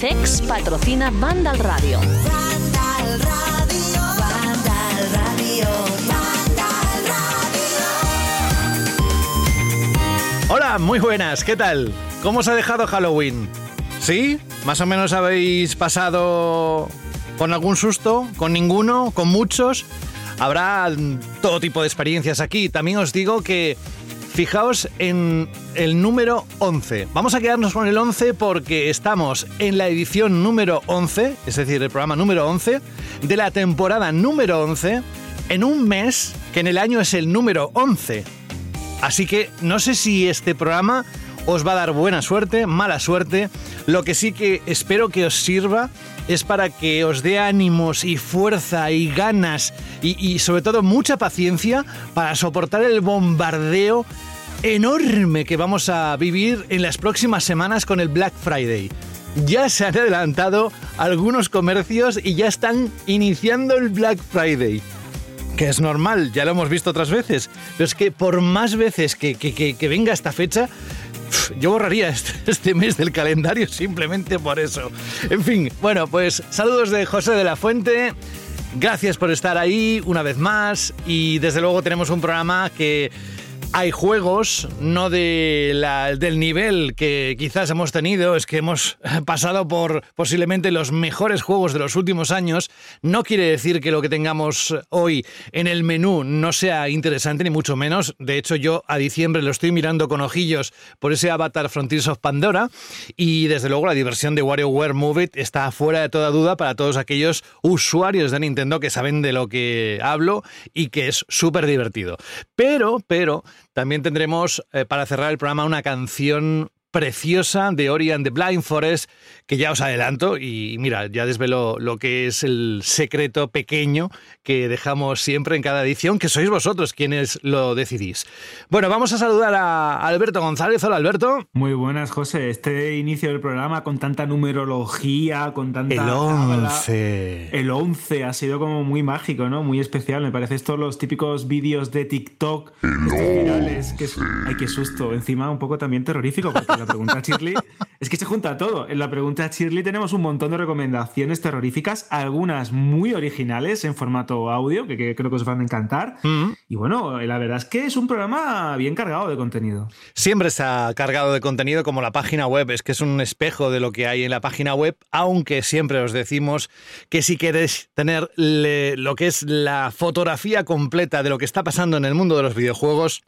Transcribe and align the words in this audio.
CEX 0.00 0.40
patrocina 0.48 1.10
Radio. 1.10 2.00
Vandal 2.00 3.20
Radio. 3.20 4.00
Vandal 4.18 5.10
Radio. 5.12 5.68
Vandal 6.08 7.04
Radio. 7.06 7.80
Hola, 10.48 10.78
muy 10.78 11.00
buenas, 11.00 11.44
¿qué 11.44 11.54
tal? 11.54 11.92
¿Cómo 12.22 12.38
os 12.38 12.48
ha 12.48 12.54
dejado 12.54 12.86
Halloween? 12.86 13.46
¿Sí? 14.00 14.40
¿Más 14.64 14.80
o 14.80 14.86
menos 14.86 15.12
habéis 15.12 15.76
pasado 15.76 16.88
con 17.36 17.52
algún 17.52 17.76
susto? 17.76 18.26
¿Con 18.38 18.54
ninguno? 18.54 19.10
¿Con 19.10 19.28
muchos? 19.28 19.84
Habrá 20.38 20.90
todo 21.42 21.60
tipo 21.60 21.82
de 21.82 21.88
experiencias 21.88 22.40
aquí. 22.40 22.70
También 22.70 22.96
os 22.96 23.12
digo 23.12 23.42
que 23.42 23.76
Fijaos 24.32 24.88
en 24.98 25.48
el 25.74 26.00
número 26.00 26.46
11. 26.60 27.08
Vamos 27.12 27.34
a 27.34 27.40
quedarnos 27.40 27.72
con 27.72 27.88
el 27.88 27.98
11 27.98 28.34
porque 28.34 28.88
estamos 28.88 29.46
en 29.58 29.76
la 29.76 29.88
edición 29.88 30.42
número 30.42 30.82
11, 30.86 31.36
es 31.46 31.56
decir, 31.56 31.82
el 31.82 31.90
programa 31.90 32.16
número 32.16 32.48
11 32.48 32.80
de 33.22 33.36
la 33.36 33.50
temporada 33.50 34.12
número 34.12 34.62
11 34.62 35.02
en 35.48 35.64
un 35.64 35.86
mes 35.86 36.32
que 36.54 36.60
en 36.60 36.68
el 36.68 36.78
año 36.78 37.00
es 37.00 37.12
el 37.12 37.32
número 37.32 37.70
11. 37.74 38.24
Así 39.02 39.26
que 39.26 39.50
no 39.62 39.78
sé 39.80 39.94
si 39.94 40.28
este 40.28 40.54
programa 40.54 41.04
os 41.46 41.66
va 41.66 41.72
a 41.72 41.76
dar 41.76 41.92
buena 41.92 42.22
suerte, 42.22 42.66
mala 42.66 43.00
suerte. 43.00 43.50
Lo 43.86 44.04
que 44.04 44.14
sí 44.14 44.32
que 44.32 44.62
espero 44.66 45.08
que 45.08 45.26
os 45.26 45.34
sirva 45.34 45.90
es 46.30 46.44
para 46.44 46.70
que 46.70 47.04
os 47.04 47.24
dé 47.24 47.40
ánimos 47.40 48.04
y 48.04 48.16
fuerza 48.16 48.92
y 48.92 49.08
ganas 49.08 49.74
y, 50.00 50.38
sobre 50.38 50.62
todo 50.62 50.80
mucha 50.80 51.16
paciencia 51.16 51.84
para 52.14 52.36
soportar 52.36 52.84
el 52.84 53.00
bombardeo 53.00 54.06
enorme 54.62 55.44
que 55.44 55.56
vamos 55.56 55.88
a 55.88 56.16
vivir 56.16 56.66
en 56.68 56.82
las 56.82 56.98
próximas 56.98 57.42
semanas 57.42 57.84
con 57.84 57.98
el 57.98 58.06
Black 58.06 58.32
Friday. 58.32 58.92
Ya 59.44 59.68
se 59.68 59.86
han 59.86 59.98
adelantado 59.98 60.70
algunos 60.98 61.48
comercios 61.48 62.20
y 62.22 62.36
ya 62.36 62.46
están 62.46 62.92
iniciando 63.06 63.76
el 63.76 63.88
Black 63.88 64.20
Friday. 64.22 64.80
Que 65.56 65.68
es 65.68 65.80
normal, 65.80 66.30
ya 66.32 66.44
lo 66.44 66.52
hemos 66.52 66.68
visto 66.68 66.90
otras 66.90 67.10
veces. 67.10 67.50
Pero 67.72 67.86
es 67.86 67.96
que 67.96 68.12
por 68.12 68.40
más 68.40 68.76
veces 68.76 69.16
que, 69.16 69.34
que, 69.34 69.52
que 69.52 69.88
venga 69.88 70.12
esta 70.12 70.30
fecha, 70.30 70.68
yo 71.58 71.70
borraría 71.70 72.08
este, 72.08 72.32
este, 72.50 72.74
mes 72.74 72.96
del 72.96 73.12
calendario 73.12 73.68
simplemente 73.68 74.38
por 74.38 74.58
eso. 74.58 74.90
En 75.28 75.42
fin, 75.42 75.72
bueno, 75.80 76.06
pues 76.06 76.42
saludos 76.50 76.90
de 76.90 77.06
José 77.06 77.32
de 77.32 77.44
la 77.44 77.56
Fuente. 77.56 78.14
Gracias 78.76 79.16
por 79.16 79.30
estar 79.32 79.58
ahí 79.58 80.00
una 80.06 80.22
vez 80.22 80.36
más 80.36 80.94
y 81.04 81.40
desde 81.40 81.60
luego 81.60 81.82
tenemos 81.82 82.08
un 82.08 82.20
programa 82.20 82.70
que 82.76 83.10
hay 83.72 83.92
juegos, 83.92 84.68
no 84.80 85.10
de 85.10 85.72
la, 85.74 86.16
del 86.16 86.40
nivel 86.40 86.94
que 86.96 87.36
quizás 87.38 87.70
hemos 87.70 87.92
tenido, 87.92 88.34
es 88.34 88.44
que 88.44 88.58
hemos 88.58 88.98
pasado 89.26 89.68
por 89.68 90.02
posiblemente 90.14 90.70
los 90.70 90.90
mejores 90.92 91.42
juegos 91.42 91.72
de 91.72 91.78
los 91.78 91.94
últimos 91.94 92.30
años. 92.30 92.70
No 93.02 93.22
quiere 93.22 93.44
decir 93.44 93.80
que 93.80 93.92
lo 93.92 94.02
que 94.02 94.08
tengamos 94.08 94.74
hoy 94.88 95.24
en 95.52 95.66
el 95.66 95.84
menú 95.84 96.24
no 96.24 96.52
sea 96.52 96.88
interesante, 96.88 97.44
ni 97.44 97.50
mucho 97.50 97.76
menos. 97.76 98.14
De 98.18 98.38
hecho, 98.38 98.56
yo 98.56 98.82
a 98.88 98.98
diciembre 98.98 99.42
lo 99.42 99.50
estoy 99.50 99.70
mirando 99.72 100.08
con 100.08 100.20
ojillos 100.20 100.72
por 100.98 101.12
ese 101.12 101.30
Avatar 101.30 101.68
Frontiers 101.68 102.08
of 102.08 102.18
Pandora. 102.18 102.70
Y 103.16 103.46
desde 103.46 103.68
luego 103.68 103.86
la 103.86 103.94
diversión 103.94 104.34
de 104.34 104.42
WarioWare 104.42 104.94
Move 104.94 105.24
It 105.24 105.36
está 105.36 105.70
fuera 105.70 106.00
de 106.00 106.08
toda 106.08 106.30
duda 106.30 106.56
para 106.56 106.74
todos 106.74 106.96
aquellos 106.96 107.44
usuarios 107.62 108.32
de 108.32 108.40
Nintendo 108.40 108.80
que 108.80 108.90
saben 108.90 109.22
de 109.22 109.32
lo 109.32 109.48
que 109.48 110.00
hablo 110.02 110.42
y 110.74 110.88
que 110.88 111.08
es 111.08 111.24
súper 111.28 111.66
divertido. 111.66 112.16
Pero, 112.56 112.98
pero, 113.06 113.44
también 113.72 114.02
tendremos 114.02 114.62
eh, 114.72 114.84
para 114.84 115.06
cerrar 115.06 115.30
el 115.30 115.38
programa 115.38 115.64
una 115.64 115.82
canción 115.82 116.70
preciosa 116.90 117.70
de 117.72 117.90
Ori 117.90 118.10
and 118.10 118.24
the 118.24 118.30
Blind 118.30 118.62
Forest, 118.62 119.10
que 119.46 119.56
ya 119.56 119.70
os 119.70 119.80
adelanto 119.80 120.36
y 120.38 120.76
mira, 120.78 121.06
ya 121.06 121.26
desvelo 121.26 121.76
lo 121.78 121.98
que 121.98 122.26
es 122.26 122.42
el 122.42 122.80
secreto 122.84 123.48
pequeño 123.48 124.10
que 124.42 124.68
dejamos 124.68 125.20
siempre 125.20 125.56
en 125.56 125.62
cada 125.62 125.84
edición, 125.84 126.18
que 126.18 126.28
sois 126.28 126.50
vosotros 126.50 126.92
quienes 126.92 127.38
lo 127.42 127.74
decidís. 127.74 128.26
Bueno, 128.68 128.88
vamos 128.88 129.12
a 129.12 129.18
saludar 129.18 129.54
a 129.54 130.06
Alberto 130.06 130.40
González. 130.40 130.82
Hola, 130.84 130.96
Alberto. 130.96 131.48
Muy 131.52 131.74
buenas, 131.74 132.10
José. 132.10 132.50
Este 132.50 132.96
inicio 132.96 133.28
del 133.30 133.40
programa 133.40 133.84
con 133.84 133.98
tanta 133.98 134.26
numerología, 134.26 135.52
con 135.54 135.72
tanta... 135.72 135.94
El 135.94 136.08
11. 136.08 137.50
El 137.52 137.70
11 137.70 138.24
ha 138.24 138.32
sido 138.32 138.58
como 138.58 138.84
muy 138.84 139.02
mágico, 139.02 139.48
¿no? 139.48 139.62
Muy 139.62 139.80
especial. 139.80 140.22
Me 140.22 140.32
parece 140.32 140.54
estos 140.54 140.78
los 140.78 140.98
típicos 140.98 141.48
vídeos 141.48 141.90
de 141.90 142.04
TikTok. 142.04 142.72
Virales, 142.82 143.92
que 143.94 144.04
es... 144.04 144.16
Ay, 144.46 144.56
qué 144.56 144.68
susto. 144.68 145.12
Encima 145.12 145.50
un 145.50 145.58
poco 145.58 145.78
también 145.78 146.04
terrorífico, 146.04 146.52
porque 146.52 146.66
la 146.80 146.86
pregunta 146.86 147.20
Shirley 147.20 147.54
es 148.00 148.08
que 148.08 148.16
se 148.16 148.24
junta 148.24 148.56
todo. 148.56 148.88
En 148.88 148.98
la 148.98 149.10
pregunta 149.10 149.48
Shirley 149.48 149.82
tenemos 149.82 150.12
un 150.12 150.22
montón 150.22 150.50
de 150.50 150.56
recomendaciones 150.56 151.40
terroríficas, 151.40 152.06
algunas 152.10 152.72
muy 152.72 153.14
originales 153.14 153.84
en 153.84 153.94
formato 153.94 154.50
audio, 154.50 154.86
que, 154.86 154.96
que 154.96 155.14
creo 155.14 155.30
que 155.30 155.36
os 155.36 155.44
van 155.44 155.60
a 155.60 155.62
encantar. 155.62 156.16
Mm. 156.22 156.52
Y 156.68 156.76
bueno, 156.76 157.20
la 157.20 157.38
verdad 157.38 157.58
es 157.58 157.64
que 157.64 157.86
es 157.86 157.96
un 157.96 158.08
programa 158.08 158.76
bien 158.76 158.94
cargado 158.94 159.28
de 159.28 159.36
contenido. 159.36 159.88
Siempre 160.14 160.48
está 160.48 160.92
cargado 160.94 161.32
de 161.32 161.40
contenido 161.40 161.82
como 161.82 162.02
la 162.02 162.12
página 162.12 162.46
web, 162.46 162.70
es 162.70 162.82
que 162.82 162.92
es 162.92 163.00
un 163.00 163.20
espejo 163.20 163.70
de 163.70 163.80
lo 163.80 163.92
que 163.92 164.06
hay 164.06 164.24
en 164.24 164.30
la 164.30 164.40
página 164.40 164.74
web, 164.74 164.96
aunque 165.10 165.62
siempre 165.62 166.00
os 166.00 166.12
decimos 166.12 166.70
que 167.08 167.22
si 167.22 167.36
queréis 167.36 167.90
tener 167.94 168.30
le, 168.36 168.96
lo 168.96 169.14
que 169.14 169.26
es 169.26 169.42
la 169.42 169.92
fotografía 169.94 170.64
completa 170.64 171.22
de 171.22 171.30
lo 171.30 171.38
que 171.38 171.44
está 171.44 171.62
pasando 171.62 171.96
en 171.96 172.04
el 172.04 172.14
mundo 172.14 172.36
de 172.36 172.42
los 172.42 172.54
videojuegos, 172.54 173.22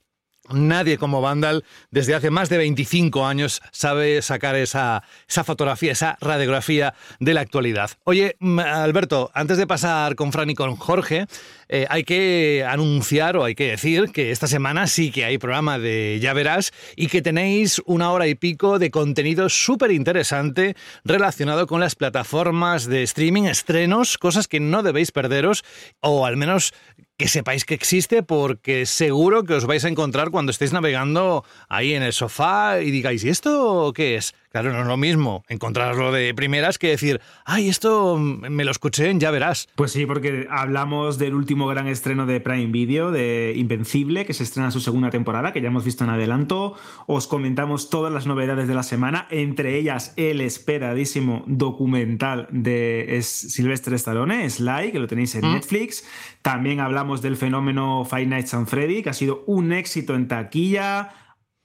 Nadie 0.50 0.98
como 0.98 1.20
Vandal 1.20 1.64
desde 1.92 2.16
hace 2.16 2.30
más 2.30 2.48
de 2.48 2.58
25 2.58 3.24
años 3.26 3.62
sabe 3.70 4.20
sacar 4.22 4.56
esa, 4.56 5.04
esa, 5.28 5.44
fotografía, 5.44 5.92
esa 5.92 6.18
radiografía 6.20 6.94
de 7.20 7.32
la 7.32 7.42
actualidad. 7.42 7.90
Oye, 8.04 8.36
Alberto, 8.58 9.30
antes 9.34 9.56
de 9.56 9.68
pasar 9.68 10.16
con 10.16 10.32
Fran 10.32 10.50
y 10.50 10.54
con 10.54 10.74
Jorge, 10.74 11.26
eh, 11.74 11.86
hay 11.88 12.04
que 12.04 12.66
anunciar 12.68 13.38
o 13.38 13.44
hay 13.44 13.54
que 13.54 13.70
decir 13.70 14.10
que 14.12 14.30
esta 14.30 14.46
semana 14.46 14.86
sí 14.86 15.10
que 15.10 15.24
hay 15.24 15.38
programa 15.38 15.78
de 15.78 16.18
Ya 16.20 16.34
Verás 16.34 16.70
y 16.96 17.06
que 17.06 17.22
tenéis 17.22 17.80
una 17.86 18.12
hora 18.12 18.26
y 18.26 18.34
pico 18.34 18.78
de 18.78 18.90
contenido 18.90 19.48
súper 19.48 19.90
interesante 19.90 20.76
relacionado 21.02 21.66
con 21.66 21.80
las 21.80 21.94
plataformas 21.94 22.84
de 22.84 23.02
streaming, 23.04 23.44
estrenos, 23.44 24.18
cosas 24.18 24.48
que 24.48 24.60
no 24.60 24.82
debéis 24.82 25.12
perderos 25.12 25.64
o 26.00 26.26
al 26.26 26.36
menos 26.36 26.74
que 27.16 27.28
sepáis 27.28 27.64
que 27.64 27.72
existe 27.72 28.22
porque 28.22 28.84
seguro 28.84 29.44
que 29.44 29.54
os 29.54 29.64
vais 29.64 29.86
a 29.86 29.88
encontrar 29.88 30.30
cuando 30.30 30.52
estéis 30.52 30.74
navegando 30.74 31.42
ahí 31.70 31.94
en 31.94 32.02
el 32.02 32.12
sofá 32.12 32.82
y 32.82 32.90
digáis, 32.90 33.24
¿y 33.24 33.30
esto 33.30 33.94
qué 33.94 34.16
es? 34.16 34.34
Claro, 34.52 34.70
no 34.72 34.82
es 34.82 34.86
lo 34.86 34.98
mismo 34.98 35.44
encontrarlo 35.48 36.12
de 36.12 36.34
primeras 36.34 36.78
que 36.78 36.88
decir, 36.88 37.22
ay, 37.46 37.70
esto 37.70 38.18
me 38.18 38.64
lo 38.64 38.70
escuché 38.70 39.08
en 39.08 39.18
Ya 39.18 39.30
Verás. 39.30 39.68
Pues 39.76 39.92
sí, 39.92 40.04
porque 40.04 40.46
hablamos 40.50 41.16
del 41.18 41.34
último 41.34 41.66
gran 41.66 41.86
estreno 41.86 42.26
de 42.26 42.38
Prime 42.40 42.66
Video, 42.66 43.10
de 43.10 43.54
Invencible, 43.56 44.26
que 44.26 44.34
se 44.34 44.42
estrena 44.42 44.70
su 44.70 44.80
segunda 44.80 45.08
temporada, 45.08 45.54
que 45.54 45.62
ya 45.62 45.68
hemos 45.68 45.86
visto 45.86 46.04
en 46.04 46.10
adelanto. 46.10 46.74
Os 47.06 47.26
comentamos 47.26 47.88
todas 47.88 48.12
las 48.12 48.26
novedades 48.26 48.68
de 48.68 48.74
la 48.74 48.82
semana, 48.82 49.26
entre 49.30 49.78
ellas 49.78 50.12
el 50.16 50.42
esperadísimo 50.42 51.44
documental 51.46 52.46
de 52.50 53.20
Silvestre 53.22 53.96
Stallone, 53.96 54.48
Sly, 54.50 54.92
que 54.92 54.98
lo 54.98 55.06
tenéis 55.06 55.34
en 55.34 55.46
¿Mm? 55.46 55.54
Netflix. 55.54 56.04
También 56.42 56.80
hablamos 56.80 57.22
del 57.22 57.38
fenómeno 57.38 58.04
Five 58.04 58.26
Nights 58.26 58.52
at 58.52 58.66
Freddy, 58.66 59.02
que 59.02 59.10
ha 59.10 59.14
sido 59.14 59.44
un 59.46 59.72
éxito 59.72 60.14
en 60.14 60.28
taquilla 60.28 61.14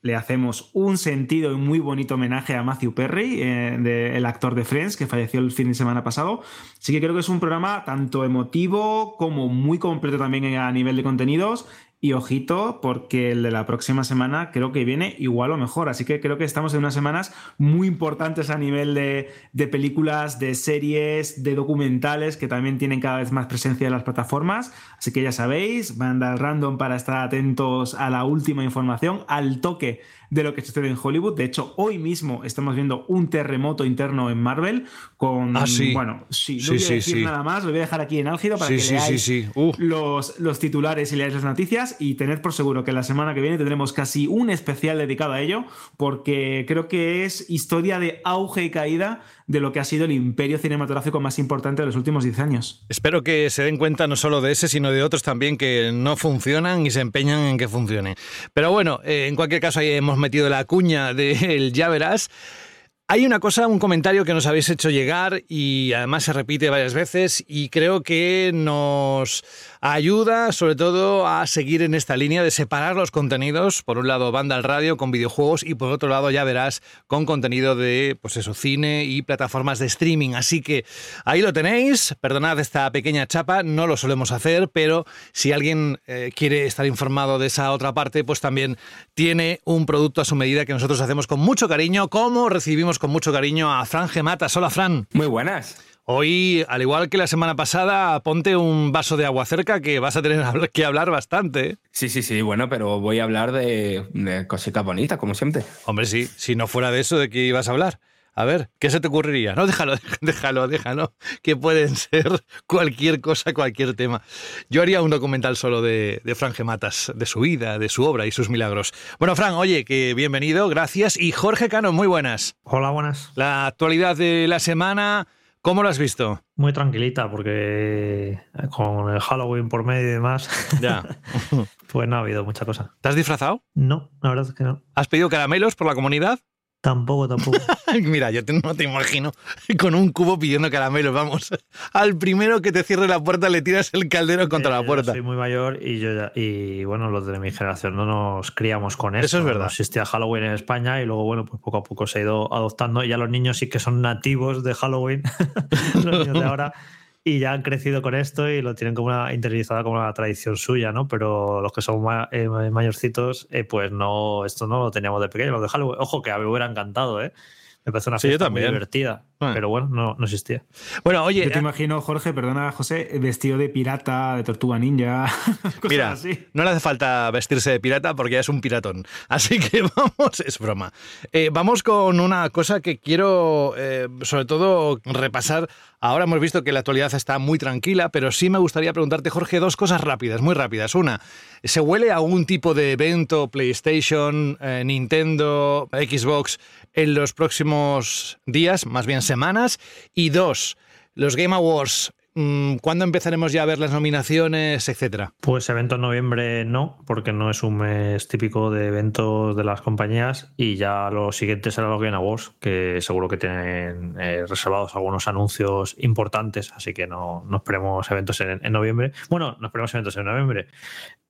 le 0.08 0.16
hacemos 0.16 0.70
un 0.74 0.98
sentido 0.98 1.52
y 1.52 1.58
muy 1.58 1.80
bonito 1.80 2.16
homenaje 2.16 2.56
a 2.56 2.64
Matthew 2.64 2.94
Perry, 2.94 3.42
eh, 3.42 4.14
el 4.16 4.26
actor 4.26 4.56
de 4.56 4.64
Friends, 4.64 4.96
que 4.96 5.06
falleció 5.06 5.42
el 5.42 5.52
fin 5.52 5.68
de 5.68 5.74
semana 5.74 6.04
pasado. 6.04 6.42
Así 6.80 6.94
que 6.94 7.02
creo 7.02 7.14
que 7.14 7.20
es 7.20 7.30
un 7.30 7.42
programa 7.42 7.84
tanto 7.86 8.24
emotivo 8.24 9.16
como 9.18 9.50
muy 9.50 9.78
completo 9.78 10.18
también 10.18 10.56
a 10.56 10.72
nivel 10.72 10.96
de 10.96 11.04
contenidos 11.04 11.68
y 12.00 12.14
ojito, 12.14 12.80
porque 12.80 13.32
el 13.32 13.42
de 13.42 13.50
la 13.50 13.66
próxima 13.66 14.04
semana 14.04 14.52
creo 14.52 14.72
que 14.72 14.86
viene 14.86 15.16
igual 15.18 15.52
o 15.52 15.58
mejor. 15.58 15.90
Así 15.90 16.06
que 16.06 16.20
creo 16.20 16.38
que 16.38 16.44
estamos 16.44 16.74
en 16.74 16.80
unas 16.80 16.94
semanas 16.94 17.34
muy 17.58 17.88
importantes 17.88 18.52
a 18.52 18.58
nivel 18.58 18.94
de, 18.94 19.30
de, 19.54 19.68
películas, 19.68 20.38
de 20.38 20.54
series, 20.54 21.44
de 21.44 21.56
documentales 21.56 22.38
que 22.38 22.48
también 22.48 22.78
tienen 22.78 23.00
cada 23.00 23.18
vez 23.18 23.32
más 23.32 23.48
presencia 23.48 23.88
en 23.88 23.94
las 23.94 24.04
plataformas. 24.04 24.72
Así 24.98 25.12
que 25.12 25.24
ya 25.24 25.32
sabéis, 25.32 25.98
banda 25.98 26.36
random 26.36 26.78
para 26.78 26.96
estar 26.96 27.18
atentos 27.18 27.96
a 27.96 28.12
la 28.12 28.26
última 28.26 28.64
información, 28.64 29.26
al 29.28 29.60
toque 29.60 30.02
de 30.30 30.44
lo 30.44 30.54
que 30.54 30.62
sucede 30.62 30.88
en 30.90 30.98
Hollywood. 31.02 31.36
De 31.36 31.44
hecho, 31.44 31.74
hoy 31.78 31.98
mismo 31.98 32.44
estamos 32.44 32.76
viendo 32.76 33.06
un 33.08 33.30
terremoto 33.30 33.86
interno 33.86 34.30
en 34.30 34.42
Marvel 34.42 34.86
con... 35.18 35.56
Ah, 35.56 35.68
sí. 35.68 35.94
Bueno, 35.94 36.26
sí, 36.30 36.58
no 36.58 36.64
Sí, 36.64 36.70
voy 36.70 36.84
a 36.84 36.96
decir 36.96 37.02
sí. 37.02 37.24
nada 37.24 37.44
más, 37.44 37.64
lo 37.64 37.72
voy 37.72 37.80
a 37.80 37.82
dejar 37.82 38.02
aquí 38.02 38.20
en 38.20 38.28
álgido 38.28 38.58
para 38.58 38.70
que 38.70 38.84
leáis. 38.84 39.32
Uh. 39.56 39.72
Los, 39.78 40.40
los 40.40 40.60
titulares 40.60 41.12
y 41.12 41.16
leáis 41.16 41.34
las 41.34 41.44
noticias 41.44 41.96
y 42.00 42.16
tened 42.16 42.42
por 42.42 42.54
seguro 42.54 42.84
que 42.84 42.92
la 42.92 43.04
semana 43.04 43.34
que 43.34 43.42
viene 43.42 43.58
tendremos 43.58 43.94
casi 43.94 44.28
un 44.28 44.50
especial 44.50 44.98
dedicado 44.98 45.34
a 45.34 45.42
ello 45.42 45.66
porque 45.98 46.66
creo 46.68 46.88
que 46.88 47.26
es 47.26 47.50
historia 47.50 48.00
de 48.00 48.22
auge 48.24 48.64
y 48.64 48.70
caída 48.70 49.22
de 49.48 49.62
lo 49.62 49.72
que 49.72 49.80
ha 49.80 49.86
sido 49.86 50.06
el 50.06 50.12
imperio 50.12 50.58
cinematográfico 50.58 51.22
más 51.22 51.40
importante 51.40 51.82
de 51.82 51.88
los 51.88 51.96
últimos 51.96 52.26
10 52.26 52.40
años. 52.40 52.86
Espero 52.90 53.24
que 53.24 53.50
se 53.50 53.64
den 53.64 53.78
cuenta 53.78 54.06
no 54.06 54.18
solo 54.18 54.42
de 54.42 54.52
ese, 54.52 54.68
sino 54.68 54.92
de 54.92 55.04
otros 55.04 55.24
también 55.24 55.58
que 55.58 55.92
no 55.94 56.18
funcionan 56.18 56.86
y 56.86 56.92
se 56.92 57.00
empeñan 57.00 57.40
en 57.40 57.58
que 57.58 57.70
funcione. 57.70 58.16
Pero 58.54 58.72
bueno, 58.72 59.00
eh, 59.06 59.28
en 59.28 59.36
cualquier 59.36 59.62
caso 59.62 59.80
ahí 59.80 59.92
hemos 59.92 60.18
metido 60.18 60.50
la 60.50 60.66
cuña 60.66 61.14
del 61.14 61.72
ya 61.72 61.88
verás. 61.88 62.30
Hay 63.10 63.26
una 63.26 63.40
cosa, 63.40 63.68
un 63.68 63.80
comentario 63.80 64.26
que 64.26 64.34
nos 64.34 64.48
habéis 64.48 64.70
hecho 64.70 64.90
llegar 64.90 65.42
y 65.48 65.94
además 65.94 66.26
se 66.26 66.34
repite 66.34 66.70
varias 66.70 66.94
veces 66.94 67.42
y 67.48 67.70
creo 67.70 68.04
que 68.04 68.52
nos 68.54 69.46
ayuda 69.94 70.52
sobre 70.52 70.76
todo 70.76 71.28
a 71.28 71.48
seguir 71.48 71.82
en 71.82 71.94
esta 71.94 72.18
línea 72.18 72.44
de 72.44 72.52
separar 72.52 72.96
los 72.96 73.12
contenidos, 73.12 73.84
por 73.84 73.98
un 73.98 74.08
lado 74.08 74.32
banda 74.32 74.56
al 74.56 74.64
radio 74.64 74.98
con 74.98 75.12
videojuegos 75.12 75.64
y 75.64 75.76
por 75.76 75.92
otro 75.92 76.10
lado 76.10 76.30
ya 76.30 76.44
verás 76.44 76.82
con 77.08 77.26
contenido 77.26 77.76
de 77.76 78.18
pues 78.22 78.38
eso, 78.38 78.54
cine 78.54 79.06
y 79.06 79.22
plataformas 79.22 79.80
de 79.80 79.86
streaming. 79.86 80.34
Así 80.34 80.62
que 80.62 80.86
ahí 81.26 81.42
lo 81.42 81.54
tenéis, 81.54 82.16
perdonad 82.20 82.60
esta 82.60 82.92
pequeña 82.92 83.28
chapa, 83.28 83.64
no 83.64 83.88
lo 83.88 83.96
solemos 83.98 84.32
hacer, 84.32 84.70
pero 84.70 85.06
si 85.32 85.52
alguien 85.52 86.00
eh, 86.08 86.32
quiere 86.36 86.66
estar 86.66 86.86
informado 86.86 87.40
de 87.40 87.48
esa 87.48 87.72
otra 87.72 87.94
parte, 87.94 88.24
pues 88.24 88.42
también 88.42 88.78
tiene 89.14 89.62
un 89.64 89.86
producto 89.86 90.22
a 90.22 90.26
su 90.26 90.36
medida 90.36 90.66
que 90.66 90.74
nosotros 90.74 91.00
hacemos 91.00 91.28
con 91.28 91.40
mucho 91.40 91.70
cariño, 91.70 92.10
como 92.10 92.50
recibimos 92.50 93.00
con 93.00 93.10
mucho 93.10 93.32
cariño 93.32 93.74
a 93.74 93.86
Fran 93.86 94.10
Gematas. 94.10 94.56
Hola 94.58 94.70
Fran. 94.70 95.08
Muy 95.14 95.28
buenas. 95.28 95.97
Hoy, 96.10 96.64
al 96.70 96.82
igual 96.82 97.10
que 97.10 97.18
la 97.18 97.28
semana 97.28 97.58
pasada, 97.58 98.18
ponte 98.24 98.56
un 98.56 98.94
vaso 98.94 99.18
de 99.18 99.26
agua 99.26 99.46
cerca 99.46 99.82
que 99.82 100.00
vas 100.00 100.16
a 100.16 100.22
tener 100.22 100.42
que 100.72 100.86
hablar 100.86 101.12
bastante. 101.12 101.72
¿eh? 101.72 101.78
Sí, 101.92 102.08
sí, 102.08 102.24
sí, 102.24 102.42
bueno, 102.42 102.70
pero 102.70 103.02
voy 103.02 103.20
a 103.20 103.26
hablar 103.26 103.52
de, 103.52 104.06
de 104.14 104.48
cositas 104.48 104.86
bonitas, 104.86 105.18
como 105.18 105.36
siempre. 105.36 105.64
Hombre, 105.84 106.06
sí, 106.06 106.30
si 106.38 106.56
no 106.56 106.68
fuera 106.68 106.92
de 106.92 107.02
eso, 107.02 107.18
¿de 107.18 107.30
qué 107.30 107.40
ibas 107.40 107.68
a 107.68 107.72
hablar? 107.72 108.00
A 108.36 108.46
ver, 108.46 108.70
¿qué 108.80 108.90
se 108.90 109.02
te 109.02 109.10
ocurriría? 109.10 109.54
No, 109.54 109.68
déjalo, 109.68 109.96
déjalo, 110.22 110.70
déjalo, 110.70 111.14
que 111.42 111.58
pueden 111.58 111.96
ser 111.98 112.42
cualquier 112.68 113.20
cosa, 113.20 113.54
cualquier 113.54 113.94
tema. 113.94 114.22
Yo 114.70 114.84
haría 114.84 115.02
un 115.02 115.10
documental 115.10 115.58
solo 115.58 115.82
de, 115.82 116.22
de 116.24 116.36
Fran 116.36 116.54
Gematas, 116.54 117.12
de 117.16 117.26
su 117.26 117.42
vida, 117.42 117.80
de 117.80 117.90
su 117.90 118.06
obra 118.06 118.26
y 118.26 118.32
sus 118.32 118.50
milagros. 118.50 118.94
Bueno, 119.20 119.36
Fran, 119.36 119.56
oye, 119.56 119.84
que 119.84 120.14
bienvenido, 120.14 120.70
gracias. 120.70 121.20
Y 121.20 121.34
Jorge 121.34 121.68
Cano, 121.68 121.92
muy 121.92 122.08
buenas. 122.08 122.56
Hola, 122.64 122.92
buenas. 122.92 123.34
La 123.36 123.68
actualidad 123.68 124.16
de 124.16 124.48
la 124.48 124.60
semana, 124.60 125.28
¿cómo 125.68 125.84
lo 125.84 125.90
has 125.90 126.00
visto? 126.00 126.42
Muy 126.56 126.72
tranquilita 126.72 127.30
porque 127.30 128.40
con 128.74 129.14
el 129.14 129.20
Halloween 129.20 129.68
por 129.68 129.84
medio 129.84 130.08
y 130.08 130.12
demás, 130.14 130.50
Ya. 130.82 131.04
pues 131.92 132.08
no 132.08 132.16
ha 132.16 132.20
habido 132.20 132.46
mucha 132.46 132.64
cosa. 132.66 132.96
¿Te 133.02 133.10
has 133.10 133.16
disfrazado? 133.16 133.66
No, 133.74 134.10
la 134.22 134.30
verdad 134.30 134.46
es 134.48 134.54
que 134.54 134.64
no. 134.64 134.82
¿Has 134.96 135.10
pedido 135.10 135.28
caramelos 135.30 135.76
por 135.76 135.86
la 135.88 135.94
comunidad? 135.94 136.40
Tampoco, 136.82 137.28
tampoco. 137.28 137.58
Mira, 138.02 138.32
yo 138.32 138.46
te- 138.46 138.54
no 138.54 138.76
te 138.76 138.84
imagino 138.86 139.32
con 139.80 139.96
un 139.96 140.12
cubo 140.12 140.38
pidiendo 140.40 140.70
caramelos, 140.70 141.14
vamos. 141.14 141.50
Al 141.92 142.18
primero 142.18 142.62
que 142.62 142.72
te 142.72 142.84
cierre 142.84 143.08
la 143.08 143.22
puerta 143.22 143.50
le 143.50 143.62
tiras 143.62 143.90
el 143.94 144.08
caldero 144.10 144.48
contra 144.48 144.70
Eh, 144.72 144.76
la 144.76 144.82
yo 144.82 144.86
puerta. 144.86 145.12
Soy 145.12 145.22
muy 145.22 145.36
mayor 145.36 145.80
y 145.82 146.00
yo 146.00 146.14
ya, 146.14 146.32
y 146.36 146.84
bueno, 146.86 147.10
los 147.10 147.26
de 147.26 147.40
mi 147.40 147.52
generación 147.52 147.96
no 147.96 148.06
nos 148.06 148.52
criamos 148.52 148.96
con 148.96 149.16
eso. 149.16 149.26
Eso 149.26 149.40
es 149.40 149.44
verdad. 149.46 149.62
No 149.62 149.68
existía 149.68 150.06
Halloween 150.06 150.44
en 150.46 150.54
España 150.54 151.02
y 151.02 151.06
luego, 151.06 151.24
bueno, 151.24 151.46
pues 151.46 151.62
poco 151.62 151.78
a 151.78 151.84
poco 151.84 152.06
se 152.08 152.20
ha 152.20 152.22
ido 152.22 152.54
adoptando 152.54 153.04
y 153.04 153.10
ya 153.10 153.18
los 153.18 153.30
niños 153.30 153.58
sí 153.58 153.68
que 153.70 153.80
son 153.80 154.02
nativos 154.02 154.64
de 154.64 154.74
Halloween, 154.76 155.24
los 155.96 156.20
niños 156.28 156.40
de 156.40 156.46
ahora. 156.46 156.74
Y 157.30 157.40
ya 157.40 157.52
han 157.52 157.62
crecido 157.62 158.02
con 158.02 158.16
esto 158.16 158.48
y 158.50 158.62
lo 158.62 158.74
tienen 158.74 158.96
como 158.96 159.08
una 159.08 159.34
interiorizada 159.34 159.84
como 159.84 159.98
una 160.00 160.14
tradición 160.14 160.56
suya, 160.56 160.94
¿no? 160.94 161.08
Pero 161.10 161.60
los 161.62 161.74
que 161.74 161.82
son 161.82 162.02
ma- 162.02 162.30
eh, 162.32 162.48
mayorcitos, 162.48 163.48
eh, 163.52 163.66
pues 163.66 163.92
no, 163.92 164.46
esto 164.46 164.66
no 164.68 164.80
lo 164.80 164.92
teníamos 164.92 165.20
de 165.22 165.28
pequeño, 165.30 165.52
lo 165.52 165.60
de. 165.62 165.68
Ojo, 166.00 166.22
que 166.22 166.32
a 166.32 166.38
mí 166.38 166.44
me 166.46 166.50
hubiera 166.52 166.68
encantado, 166.68 167.22
¿eh? 167.22 167.34
Me 167.88 167.94
parece 167.94 168.10
una 168.10 168.20
Sí, 168.20 168.28
fiesta 168.28 168.50
muy 168.50 168.62
divertida. 168.62 169.24
Ah. 169.40 169.52
Pero 169.54 169.70
bueno, 169.70 169.88
no, 169.90 170.16
no 170.20 170.26
existía. 170.26 170.66
Bueno, 171.06 171.24
oye, 171.24 171.46
Yo 171.46 171.52
te 171.52 171.60
imagino, 171.60 172.02
Jorge, 172.02 172.34
perdona, 172.34 172.70
José, 172.74 173.10
vestido 173.22 173.58
de 173.58 173.70
pirata, 173.70 174.36
de 174.36 174.44
tortuga 174.44 174.78
ninja, 174.78 175.28
cosas 175.64 175.90
Mira, 175.90 176.12
así. 176.12 176.48
no 176.52 176.66
le 176.66 176.72
hace 176.72 176.82
falta 176.82 177.32
vestirse 177.32 177.72
de 177.72 177.80
pirata 177.80 178.14
porque 178.14 178.34
ya 178.34 178.40
es 178.42 178.50
un 178.50 178.60
piratón. 178.60 179.06
Así 179.30 179.58
que 179.60 179.84
vamos, 179.84 180.42
es 180.46 180.60
broma. 180.60 180.92
Eh, 181.32 181.50
vamos 181.54 181.82
con 181.82 182.20
una 182.20 182.50
cosa 182.50 182.82
que 182.82 182.98
quiero, 182.98 183.74
eh, 183.78 184.10
sobre 184.24 184.44
todo, 184.44 185.00
repasar. 185.06 185.70
Ahora 186.02 186.26
hemos 186.26 186.40
visto 186.42 186.64
que 186.64 186.72
la 186.74 186.80
actualidad 186.80 187.14
está 187.16 187.40
muy 187.40 187.58
tranquila, 187.58 188.10
pero 188.10 188.32
sí 188.32 188.50
me 188.50 188.60
gustaría 188.60 188.92
preguntarte, 188.94 189.30
Jorge, 189.30 189.60
dos 189.60 189.78
cosas 189.78 190.02
rápidas, 190.02 190.42
muy 190.42 190.56
rápidas. 190.56 190.94
Una, 190.94 191.22
¿se 191.64 191.80
huele 191.80 192.12
a 192.12 192.16
algún 192.16 192.46
tipo 192.46 192.74
de 192.74 192.92
evento 192.92 193.48
PlayStation, 193.50 194.58
eh, 194.62 194.84
Nintendo, 194.86 195.88
Xbox 195.92 196.60
en 196.94 197.14
los 197.14 197.34
próximos 197.34 197.77
días, 198.46 198.86
más 198.86 199.06
bien 199.06 199.22
semanas? 199.22 199.80
Y 200.14 200.30
dos, 200.30 200.78
los 201.16 201.36
Game 201.36 201.56
Awards. 201.56 202.12
mm, 202.36 202.76
¿Cuándo 202.78 203.04
empezaremos 203.06 203.52
ya 203.52 203.64
a 203.64 203.66
ver 203.66 203.80
las 203.80 203.92
nominaciones, 203.92 204.88
etcétera? 204.88 205.34
Pues 205.42 205.68
evento 205.70 205.96
en 205.96 206.02
noviembre 206.02 206.64
no, 206.66 207.04
porque 207.08 207.34
no 207.34 207.50
es 207.50 207.64
un 207.64 207.78
mes 207.78 208.28
típico 208.28 208.70
de 208.70 208.88
eventos 208.88 209.56
de 209.56 209.64
las 209.64 209.82
compañías 209.82 210.54
y 210.58 210.76
ya 210.76 211.10
lo 211.10 211.32
siguiente 211.32 211.72
será 211.72 211.90
los 211.90 212.02
Game 212.02 212.16
Awards, 212.16 212.52
que 212.60 213.00
seguro 213.02 213.28
que 213.28 213.38
tienen 213.38 214.16
eh, 214.20 214.46
reservados 214.48 214.96
algunos 214.96 215.28
anuncios 215.28 215.96
importantes, 215.98 216.72
así 216.74 216.94
que 216.94 217.08
no, 217.08 217.44
no 217.48 217.58
esperemos 217.58 218.10
eventos 218.12 218.40
en, 218.42 218.60
noviembre. 218.72 219.12
Bueno, 219.30 219.58
no 219.60 219.68
esperemos 219.68 219.94
eventos 219.96 220.16
en 220.18 220.26
noviembre. 220.26 220.68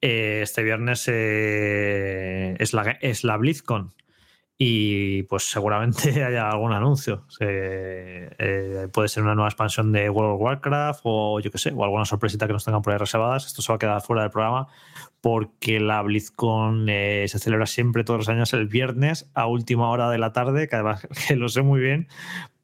Eh, 0.02 0.42
este 0.44 0.64
viernes 0.64 1.06
eh, 1.08 2.56
es, 2.60 2.74
la, 2.74 2.98
es 3.02 3.24
la 3.24 3.38
BlizzCon 3.38 3.94
y 4.58 5.24
pues 5.24 5.44
seguramente 5.44 6.24
haya 6.24 6.50
algún 6.50 6.74
anuncio. 6.74 7.26
Eh, 7.40 8.88
puede 8.92 9.08
ser 9.08 9.24
una 9.24 9.36
nueva 9.36 9.50
expansión 9.50 9.92
de 9.92 10.10
World 10.10 10.36
of 10.36 10.42
Warcraft 10.42 11.02
o 11.04 11.40
yo 11.40 11.52
qué 11.52 11.58
sé, 11.58 11.72
o 11.76 11.84
alguna 11.84 12.06
sorpresita 12.06 12.48
que 12.48 12.54
nos 12.54 12.66
tengan 12.66 12.82
por 12.82 12.94
ahí 12.94 13.00
reservadas. 13.00 13.46
Esto 13.46 13.62
se 13.62 13.72
va 13.72 13.76
a 13.76 13.80
quedar 13.80 14.02
fuera 14.02 14.24
del 14.24 14.32
programa 14.32 14.68
porque 15.22 15.80
la 15.80 16.02
BlizzCon 16.02 16.88
eh, 16.90 17.26
se 17.28 17.40
celebra 17.40 17.66
siempre 17.66 18.04
todos 18.04 18.20
los 18.20 18.30
años 18.30 18.54
el 18.54 18.68
viernes 18.68 19.30
a 19.34 19.48
última 19.48 19.90
hora 19.90 20.10
de 20.10 20.18
la 20.18 20.32
tarde, 20.32 20.68
que 20.68 20.76
además 20.76 21.08
que 21.28 21.36
lo 21.36 21.50
sé 21.50 21.62
muy 21.62 21.80
bien 21.80 22.08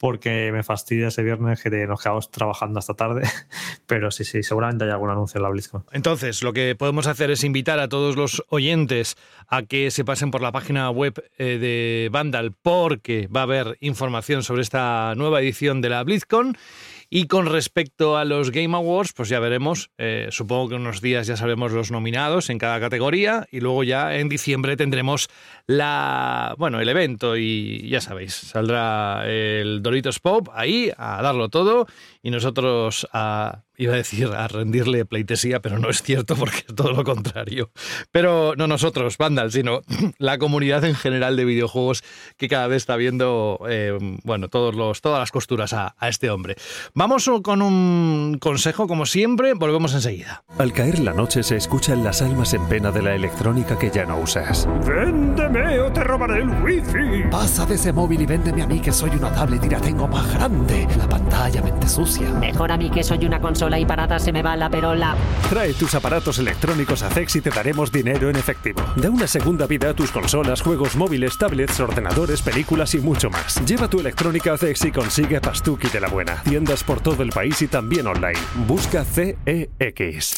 porque 0.04 0.52
me 0.52 0.64
fastidia 0.64 1.08
ese 1.08 1.24
viernes 1.24 1.64
que 1.64 1.70
nos 1.88 2.04
quedamos 2.04 2.30
trabajando 2.30 2.78
hasta 2.78 2.94
tarde. 2.94 3.22
Pero 3.88 4.12
sí, 4.12 4.26
sí, 4.26 4.44
seguramente 4.44 4.84
hay 4.84 4.92
algún 4.92 5.10
anuncio 5.10 5.38
en 5.38 5.44
la 5.44 5.50
BlizzCon. 5.50 5.86
Entonces, 5.94 6.44
lo 6.44 6.52
que 6.52 6.76
podemos 6.76 7.08
hacer 7.08 7.32
es 7.32 7.46
invitar 7.46 7.80
a 7.80 7.88
todos 7.88 8.18
los 8.18 8.44
oyentes 8.50 9.16
a 9.48 9.64
que 9.64 9.92
se 9.92 10.04
pasen 10.04 10.30
por 10.30 10.42
la 10.42 10.52
página 10.52 10.90
web 10.90 11.24
eh, 11.38 11.58
de 11.58 12.10
Vandal 12.12 12.52
porque 12.52 13.30
va 13.34 13.40
a 13.40 13.44
haber 13.44 13.78
información 13.80 14.44
sobre 14.44 14.64
esta 14.64 15.14
nueva 15.16 15.40
edición 15.40 15.80
de 15.80 15.88
la 15.88 16.04
BlizzCon. 16.04 16.58
Y 17.16 17.28
con 17.28 17.46
respecto 17.46 18.18
a 18.18 18.26
los 18.26 18.50
Game 18.50 18.76
Awards, 18.76 19.14
pues 19.14 19.30
ya 19.30 19.40
veremos. 19.40 19.92
Eh, 20.00 20.30
supongo 20.32 20.70
que 20.70 20.76
unos 20.78 21.00
días 21.00 21.28
ya 21.28 21.38
sabremos 21.38 21.72
los 21.72 21.92
nominados 21.92 22.50
en 22.50 22.58
cada 22.58 22.80
categoría 22.80 23.46
y 23.52 23.60
luego 23.60 23.84
ya 23.84 24.16
en 24.16 24.30
diciembre 24.30 24.76
tendremos 24.78 25.30
la, 25.68 26.56
bueno, 26.58 26.82
el 26.82 26.90
evento 26.90 27.38
y 27.38 27.88
ya 27.88 28.02
sabéis, 28.02 28.34
saldrá 28.34 29.30
el 29.30 29.84
Doritos 29.84 30.20
Pop 30.20 30.50
ahí 30.56 30.92
a 30.98 31.22
darlo 31.22 31.50
todo 31.50 31.86
y 32.24 32.32
nosotros 32.32 33.08
a, 33.14 33.62
iba 33.78 33.94
a 33.94 33.98
decir, 33.98 34.28
a 34.28 34.48
rendirle 34.48 35.06
pleitesía, 35.06 35.62
pero 35.62 35.80
no 35.80 35.90
es 35.90 36.02
cierto 36.02 36.36
porque 36.36 36.64
es 36.68 36.76
todo 36.76 36.92
lo 36.92 37.04
contrario. 37.04 37.72
Pero 38.12 38.54
no 38.56 38.68
nosotros, 38.68 39.18
Vandal, 39.18 39.52
sino 39.52 39.82
la 40.18 40.38
comunidad 40.38 40.84
en 40.86 40.96
general 40.96 41.36
de 41.36 41.46
videojuegos 41.46 42.04
que 42.38 42.48
cada 42.48 42.68
vez 42.68 42.78
está 42.78 42.96
viendo, 42.96 43.60
eh, 43.68 43.98
bueno, 44.24 44.50
todos 44.50 44.76
los, 44.76 45.02
todas 45.02 45.20
las 45.20 45.32
costuras 45.32 45.74
a, 45.74 45.96
a 45.98 46.10
este 46.10 46.30
hombre. 46.30 46.56
Vamos 46.94 47.30
con 47.42 47.62
un 47.62 48.38
consejo, 48.40 48.88
como 48.88 49.06
siempre, 49.06 49.54
volvemos 49.54 49.94
enseguida. 49.94 50.44
Al 50.58 50.74
caer 50.74 51.00
la 51.00 51.14
noche 51.14 51.44
se 51.44 51.56
escuchan 51.56 52.04
las 52.04 52.22
almas 52.22 52.54
en 52.54 52.68
pena 52.68 52.92
de 52.92 53.02
la 53.02 53.16
electrónica 53.16 53.78
que 53.78 53.90
ya 53.90 54.06
no 54.06 54.20
usas. 54.20 54.68
¡Véndeme 54.86 55.80
o 55.80 55.92
te 55.92 56.04
robaré 56.04 56.42
el 56.42 56.50
wifi! 56.64 57.30
Pasa 57.32 57.66
de 57.66 57.76
ese 57.76 57.92
móvil 57.92 58.22
y 58.22 58.26
véndeme 58.26 58.62
a 58.62 58.68
mí 58.68 58.80
que 58.80 58.92
soy 58.92 59.12
una 59.12 59.34
tablet 59.34 59.64
y 59.66 59.70
la 59.70 59.80
tengo 59.80 60.08
más 60.08 60.32
grande. 60.34 60.88
La 60.98 61.08
pantalla 61.08 61.62
mente 61.62 61.88
sucia. 61.88 62.30
Mejor 62.34 62.72
a 62.72 62.78
mí 62.78 62.90
que 62.90 63.04
soy 63.04 63.26
una 63.26 63.40
consola 63.40 63.63
y 63.80 63.86
para 63.86 64.04
atrás 64.04 64.24
se 64.24 64.32
me 64.32 64.44
va 64.44 64.56
la 64.56 64.70
perola. 64.70 65.16
Trae 65.50 65.74
tus 65.74 65.96
aparatos 65.96 66.40
electrónicos 66.40 67.02
a 67.04 67.10
Cex 67.10 67.38
y 67.38 67.42
te 67.42 67.50
daremos 67.50 67.92
dinero 67.92 68.30
en 68.30 68.36
efectivo. 68.36 68.82
Da 68.96 69.10
una 69.10 69.28
segunda 69.28 69.66
vida 69.68 69.90
a 69.90 69.94
tus 69.94 70.12
consolas, 70.12 70.62
juegos 70.62 70.96
móviles, 70.96 71.38
tablets, 71.38 71.80
ordenadores, 71.80 72.42
películas 72.42 72.94
y 72.96 73.00
mucho 73.00 73.30
más. 73.30 73.64
Lleva 73.66 73.88
tu 73.88 74.00
electrónica 74.00 74.54
a 74.54 74.58
Cex 74.58 74.86
y 74.86 74.92
consigue 74.92 75.40
Pastuki 75.40 75.88
de 75.90 76.02
la 76.02 76.10
buena. 76.10 76.42
Tiendas 76.44 76.84
por 76.84 77.00
todo 77.02 77.24
el 77.24 77.30
país 77.30 77.62
y 77.62 77.68
también 77.68 78.08
online. 78.08 78.40
Busca 78.68 79.06
CEX. 79.06 80.36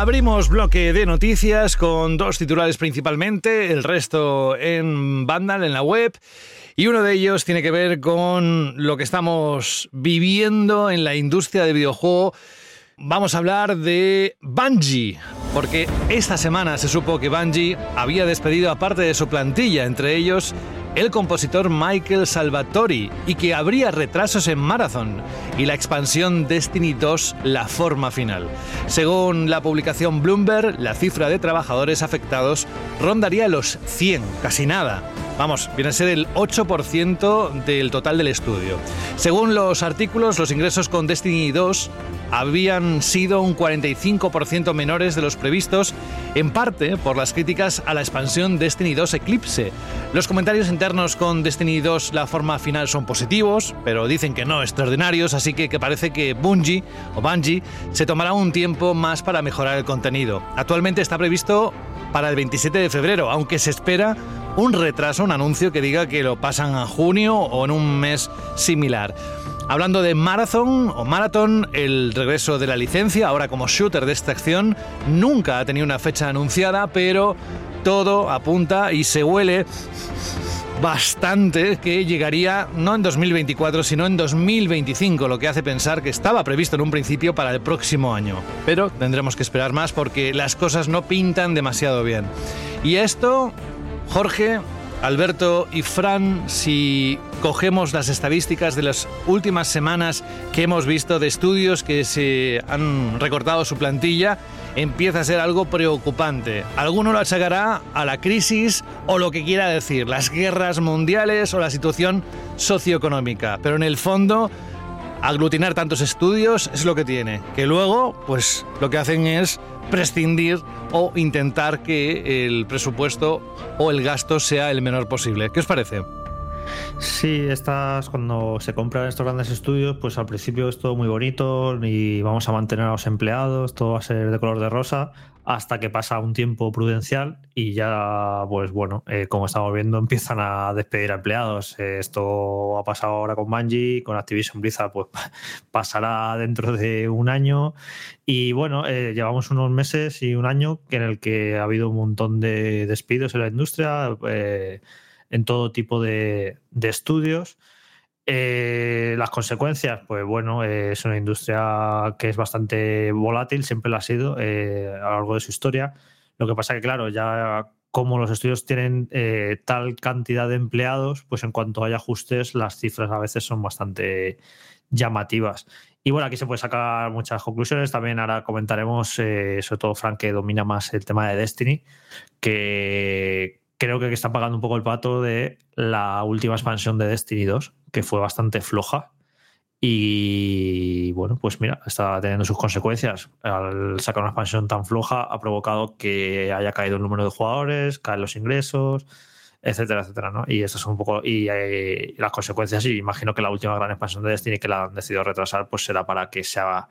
Abrimos 0.00 0.48
bloque 0.48 0.94
de 0.94 1.04
noticias 1.04 1.76
con 1.76 2.16
dos 2.16 2.38
titulares 2.38 2.78
principalmente, 2.78 3.70
el 3.70 3.84
resto 3.84 4.56
en 4.56 5.26
Vandal, 5.26 5.62
en 5.62 5.74
la 5.74 5.82
web. 5.82 6.16
Y 6.74 6.86
uno 6.86 7.02
de 7.02 7.12
ellos 7.12 7.44
tiene 7.44 7.60
que 7.60 7.70
ver 7.70 8.00
con 8.00 8.82
lo 8.82 8.96
que 8.96 9.02
estamos 9.02 9.90
viviendo 9.92 10.90
en 10.90 11.04
la 11.04 11.16
industria 11.16 11.66
de 11.66 11.74
videojuego. 11.74 12.32
Vamos 12.96 13.34
a 13.34 13.38
hablar 13.38 13.76
de 13.76 14.36
Bungie, 14.40 15.18
porque 15.52 15.86
esta 16.08 16.38
semana 16.38 16.78
se 16.78 16.88
supo 16.88 17.18
que 17.18 17.28
Bungie 17.28 17.76
había 17.94 18.24
despedido 18.24 18.70
a 18.70 18.78
parte 18.78 19.02
de 19.02 19.12
su 19.12 19.28
plantilla, 19.28 19.84
entre 19.84 20.16
ellos 20.16 20.54
el 20.94 21.10
compositor 21.10 21.70
Michael 21.70 22.26
Salvatori, 22.26 23.10
y 23.26 23.34
que 23.34 23.54
habría 23.54 23.90
retrasos 23.90 24.48
en 24.48 24.58
Marathon 24.58 25.22
y 25.56 25.66
la 25.66 25.74
expansión 25.74 26.48
Destiny 26.48 26.94
2 26.94 27.36
La 27.44 27.68
Forma 27.68 28.10
Final. 28.10 28.48
Según 28.86 29.50
la 29.50 29.62
publicación 29.62 30.22
Bloomberg, 30.22 30.80
la 30.80 30.94
cifra 30.94 31.28
de 31.28 31.38
trabajadores 31.38 32.02
afectados 32.02 32.66
rondaría 33.00 33.48
los 33.48 33.78
100, 33.86 34.22
casi 34.42 34.66
nada. 34.66 35.02
Vamos, 35.38 35.70
viene 35.74 35.88
a 35.88 35.92
ser 35.92 36.08
el 36.08 36.28
8% 36.34 37.64
del 37.64 37.90
total 37.90 38.18
del 38.18 38.26
estudio. 38.26 38.76
Según 39.16 39.54
los 39.54 39.82
artículos, 39.82 40.38
los 40.38 40.50
ingresos 40.50 40.90
con 40.90 41.06
Destiny 41.06 41.50
2 41.50 41.90
habían 42.30 43.02
sido 43.02 43.40
un 43.40 43.56
45% 43.56 44.74
menores 44.74 45.14
de 45.14 45.22
los 45.22 45.36
previstos, 45.36 45.94
en 46.34 46.50
parte 46.50 46.96
por 46.96 47.16
las 47.16 47.32
críticas 47.32 47.82
a 47.86 47.94
la 47.94 48.02
expansión 48.02 48.58
Destiny 48.58 48.94
2 48.94 49.14
Eclipse. 49.14 49.72
Los 50.12 50.28
comentarios 50.28 50.68
internos 50.80 51.14
con 51.14 51.42
Destiny 51.42 51.82
2 51.82 52.14
la 52.14 52.26
forma 52.26 52.58
final 52.58 52.88
son 52.88 53.04
positivos, 53.04 53.74
pero 53.84 54.08
dicen 54.08 54.32
que 54.32 54.46
no 54.46 54.62
extraordinarios, 54.62 55.34
así 55.34 55.52
que, 55.52 55.68
que 55.68 55.78
parece 55.78 56.10
que 56.10 56.32
Bungie 56.32 56.82
o 57.14 57.20
Bungie 57.20 57.62
se 57.92 58.06
tomará 58.06 58.32
un 58.32 58.50
tiempo 58.50 58.94
más 58.94 59.22
para 59.22 59.42
mejorar 59.42 59.76
el 59.76 59.84
contenido. 59.84 60.42
Actualmente 60.56 61.02
está 61.02 61.18
previsto 61.18 61.74
para 62.14 62.30
el 62.30 62.36
27 62.36 62.78
de 62.78 62.88
febrero, 62.88 63.30
aunque 63.30 63.58
se 63.58 63.68
espera 63.68 64.16
un 64.56 64.72
retraso, 64.72 65.22
un 65.22 65.32
anuncio 65.32 65.70
que 65.70 65.82
diga 65.82 66.06
que 66.06 66.22
lo 66.22 66.40
pasan 66.40 66.74
a 66.74 66.86
junio 66.86 67.36
o 67.36 67.62
en 67.66 67.72
un 67.72 68.00
mes 68.00 68.30
similar. 68.56 69.14
Hablando 69.68 70.00
de 70.00 70.14
Marathon 70.14 70.90
o 70.96 71.04
Marathon, 71.04 71.68
el 71.74 72.14
regreso 72.14 72.58
de 72.58 72.66
la 72.66 72.76
licencia, 72.78 73.28
ahora 73.28 73.48
como 73.48 73.68
shooter 73.68 74.06
de 74.06 74.12
esta 74.12 74.32
acción, 74.32 74.74
nunca 75.06 75.58
ha 75.58 75.64
tenido 75.66 75.84
una 75.84 75.98
fecha 75.98 76.30
anunciada, 76.30 76.86
pero 76.86 77.36
todo 77.84 78.30
apunta 78.30 78.94
y 78.94 79.04
se 79.04 79.22
huele 79.24 79.66
bastante 80.80 81.76
que 81.76 82.04
llegaría 82.06 82.68
no 82.74 82.94
en 82.94 83.02
2024, 83.02 83.82
sino 83.82 84.06
en 84.06 84.16
2025, 84.16 85.28
lo 85.28 85.38
que 85.38 85.48
hace 85.48 85.62
pensar 85.62 86.02
que 86.02 86.08
estaba 86.08 86.42
previsto 86.44 86.76
en 86.76 86.82
un 86.82 86.90
principio 86.90 87.34
para 87.34 87.50
el 87.52 87.60
próximo 87.60 88.14
año. 88.14 88.36
Pero 88.64 88.90
tendremos 88.90 89.36
que 89.36 89.42
esperar 89.42 89.72
más 89.72 89.92
porque 89.92 90.32
las 90.32 90.56
cosas 90.56 90.88
no 90.88 91.02
pintan 91.02 91.54
demasiado 91.54 92.02
bien. 92.02 92.24
Y 92.82 92.96
esto, 92.96 93.52
Jorge, 94.08 94.60
Alberto 95.02 95.66
y 95.72 95.82
Fran, 95.82 96.42
si 96.46 97.18
cogemos 97.40 97.94
las 97.94 98.10
estadísticas 98.10 98.76
de 98.76 98.82
las 98.82 99.08
últimas 99.26 99.66
semanas 99.66 100.22
que 100.52 100.62
hemos 100.62 100.84
visto 100.84 101.18
de 101.18 101.26
estudios 101.26 101.82
que 101.82 102.04
se 102.04 102.62
han 102.68 103.18
recortado 103.18 103.64
su 103.64 103.76
plantilla, 103.76 104.38
empieza 104.76 105.20
a 105.20 105.24
ser 105.24 105.40
algo 105.40 105.64
preocupante. 105.64 106.64
Alguno 106.76 107.12
lo 107.12 107.18
achacará 107.18 107.80
a 107.94 108.04
la 108.04 108.20
crisis 108.20 108.84
o 109.06 109.18
lo 109.18 109.30
que 109.30 109.42
quiera 109.42 109.68
decir, 109.68 110.06
las 110.06 110.30
guerras 110.30 110.80
mundiales 110.80 111.54
o 111.54 111.60
la 111.60 111.70
situación 111.70 112.22
socioeconómica, 112.56 113.58
pero 113.62 113.76
en 113.76 113.82
el 113.82 113.96
fondo 113.96 114.50
aglutinar 115.22 115.74
tantos 115.74 116.00
estudios 116.00 116.70
es 116.72 116.84
lo 116.84 116.94
que 116.94 117.04
tiene, 117.04 117.42
que 117.54 117.66
luego 117.66 118.14
pues 118.26 118.66
lo 118.80 118.90
que 118.90 118.98
hacen 118.98 119.26
es 119.26 119.60
prescindir 119.90 120.60
o 120.92 121.12
intentar 121.16 121.82
que 121.82 122.46
el 122.46 122.66
presupuesto 122.66 123.42
o 123.78 123.90
el 123.90 124.02
gasto 124.02 124.40
sea 124.40 124.70
el 124.70 124.82
menor 124.82 125.08
posible. 125.08 125.50
¿Qué 125.50 125.60
os 125.60 125.66
parece? 125.66 126.02
Sí, 126.98 127.46
estas 127.48 128.10
cuando 128.10 128.58
se 128.60 128.74
compran 128.74 129.08
estos 129.08 129.24
grandes 129.24 129.50
estudios, 129.50 129.96
pues 129.96 130.18
al 130.18 130.26
principio 130.26 130.68
es 130.68 130.78
todo 130.78 130.94
muy 130.94 131.08
bonito 131.08 131.78
y 131.82 132.22
vamos 132.22 132.48
a 132.48 132.52
mantener 132.52 132.86
a 132.86 132.92
los 132.92 133.06
empleados, 133.06 133.74
todo 133.74 133.92
va 133.92 133.98
a 133.98 134.02
ser 134.02 134.30
de 134.30 134.38
color 134.38 134.60
de 134.60 134.68
rosa, 134.68 135.12
hasta 135.44 135.80
que 135.80 135.90
pasa 135.90 136.18
un 136.18 136.32
tiempo 136.32 136.70
prudencial 136.70 137.38
y 137.54 137.72
ya, 137.72 138.44
pues 138.48 138.70
bueno, 138.72 139.02
eh, 139.06 139.26
como 139.28 139.46
estamos 139.46 139.72
viendo, 139.72 139.98
empiezan 139.98 140.38
a 140.40 140.72
despedir 140.74 141.12
a 141.12 141.16
empleados. 141.16 141.78
Eh, 141.78 141.98
esto 141.98 142.78
ha 142.78 142.84
pasado 142.84 143.14
ahora 143.14 143.34
con 143.34 143.50
Bungie, 143.50 144.02
con 144.02 144.16
Activision 144.16 144.60
Blizzard, 144.60 144.92
pues 144.92 145.06
pasará 145.70 146.36
dentro 146.36 146.76
de 146.76 147.08
un 147.08 147.28
año. 147.28 147.74
Y 148.26 148.52
bueno, 148.52 148.86
eh, 148.86 149.12
llevamos 149.14 149.50
unos 149.50 149.70
meses 149.70 150.22
y 150.22 150.34
un 150.34 150.46
año 150.46 150.80
en 150.90 151.02
el 151.02 151.20
que 151.20 151.58
ha 151.58 151.64
habido 151.64 151.88
un 151.88 151.96
montón 151.96 152.40
de 152.40 152.86
despidos 152.86 153.34
en 153.34 153.40
la 153.40 153.48
industria, 153.48 154.16
en 155.30 155.44
todo 155.44 155.72
tipo 155.72 156.02
de, 156.02 156.58
de 156.70 156.88
estudios. 156.88 157.58
Eh, 158.32 159.16
las 159.18 159.28
consecuencias, 159.30 160.02
pues 160.06 160.24
bueno, 160.24 160.62
eh, 160.62 160.92
es 160.92 161.04
una 161.04 161.16
industria 161.16 162.14
que 162.16 162.28
es 162.28 162.36
bastante 162.36 163.10
volátil, 163.10 163.64
siempre 163.64 163.90
lo 163.90 163.96
ha 163.96 164.00
sido 164.00 164.36
eh, 164.38 164.86
a 164.86 165.10
lo 165.10 165.10
largo 165.10 165.34
de 165.34 165.40
su 165.40 165.50
historia. 165.50 165.94
Lo 166.38 166.46
que 166.46 166.54
pasa 166.54 166.74
que, 166.74 166.80
claro, 166.80 167.08
ya 167.08 167.72
como 167.90 168.18
los 168.18 168.30
estudios 168.30 168.66
tienen 168.66 169.08
tal 169.64 169.96
cantidad 169.96 170.48
de 170.48 170.54
empleados, 170.54 171.24
pues 171.24 171.42
en 171.42 171.50
cuanto 171.50 171.82
hay 171.82 171.92
ajustes, 171.92 172.54
las 172.54 172.76
cifras 172.78 173.10
a 173.10 173.18
veces 173.18 173.42
son 173.44 173.62
bastante 173.62 174.38
llamativas. 174.90 175.66
Y 176.04 176.12
bueno, 176.12 176.28
aquí 176.28 176.36
se 176.36 176.46
puede 176.46 176.58
sacar 176.58 177.10
muchas 177.10 177.42
conclusiones. 177.42 177.90
También 177.90 178.20
ahora 178.20 178.44
comentaremos, 178.44 179.08
sobre 179.08 179.78
todo 179.78 179.96
Frank, 179.96 180.20
que 180.20 180.30
domina 180.30 180.62
más 180.62 180.94
el 180.94 181.04
tema 181.04 181.28
de 181.28 181.34
Destiny, 181.34 181.82
que 182.38 183.59
creo 183.80 183.98
que 183.98 184.12
está 184.12 184.30
pagando 184.30 184.56
un 184.58 184.60
poco 184.60 184.76
el 184.76 184.82
pato 184.82 185.22
de 185.22 185.58
la 185.74 186.22
última 186.22 186.54
expansión 186.54 186.98
de 186.98 187.06
Destiny 187.06 187.46
2, 187.46 187.72
que 187.90 188.02
fue 188.02 188.20
bastante 188.20 188.60
floja. 188.60 189.10
Y 189.80 191.12
bueno, 191.12 191.38
pues 191.40 191.62
mira, 191.62 191.80
está 191.86 192.20
teniendo 192.20 192.44
sus 192.44 192.58
consecuencias. 192.58 193.30
Al 193.42 193.98
sacar 194.00 194.22
una 194.22 194.30
expansión 194.32 194.68
tan 194.68 194.84
floja 194.84 195.22
ha 195.22 195.40
provocado 195.40 195.96
que 195.96 196.52
haya 196.52 196.72
caído 196.72 196.96
el 196.96 197.02
número 197.02 197.24
de 197.24 197.30
jugadores, 197.30 197.98
caen 197.98 198.20
los 198.20 198.36
ingresos, 198.36 199.06
etcétera, 199.62 200.02
etcétera, 200.02 200.30
¿no? 200.30 200.44
Y 200.46 200.62
estas 200.62 200.82
son 200.82 200.92
un 200.92 200.98
poco 200.98 201.22
y, 201.24 201.48
eh, 201.50 202.14
las 202.18 202.32
consecuencias. 202.32 202.84
Y 202.84 202.98
imagino 202.98 203.32
que 203.32 203.40
la 203.40 203.50
última 203.50 203.74
gran 203.76 203.90
expansión 203.90 204.22
de 204.24 204.30
Destiny 204.30 204.58
que 204.58 204.68
la 204.68 204.84
han 204.84 204.94
decidido 204.94 205.24
retrasar, 205.24 205.70
pues 205.70 205.84
será 205.84 206.04
para 206.04 206.28
que 206.28 206.44
sea 206.44 206.88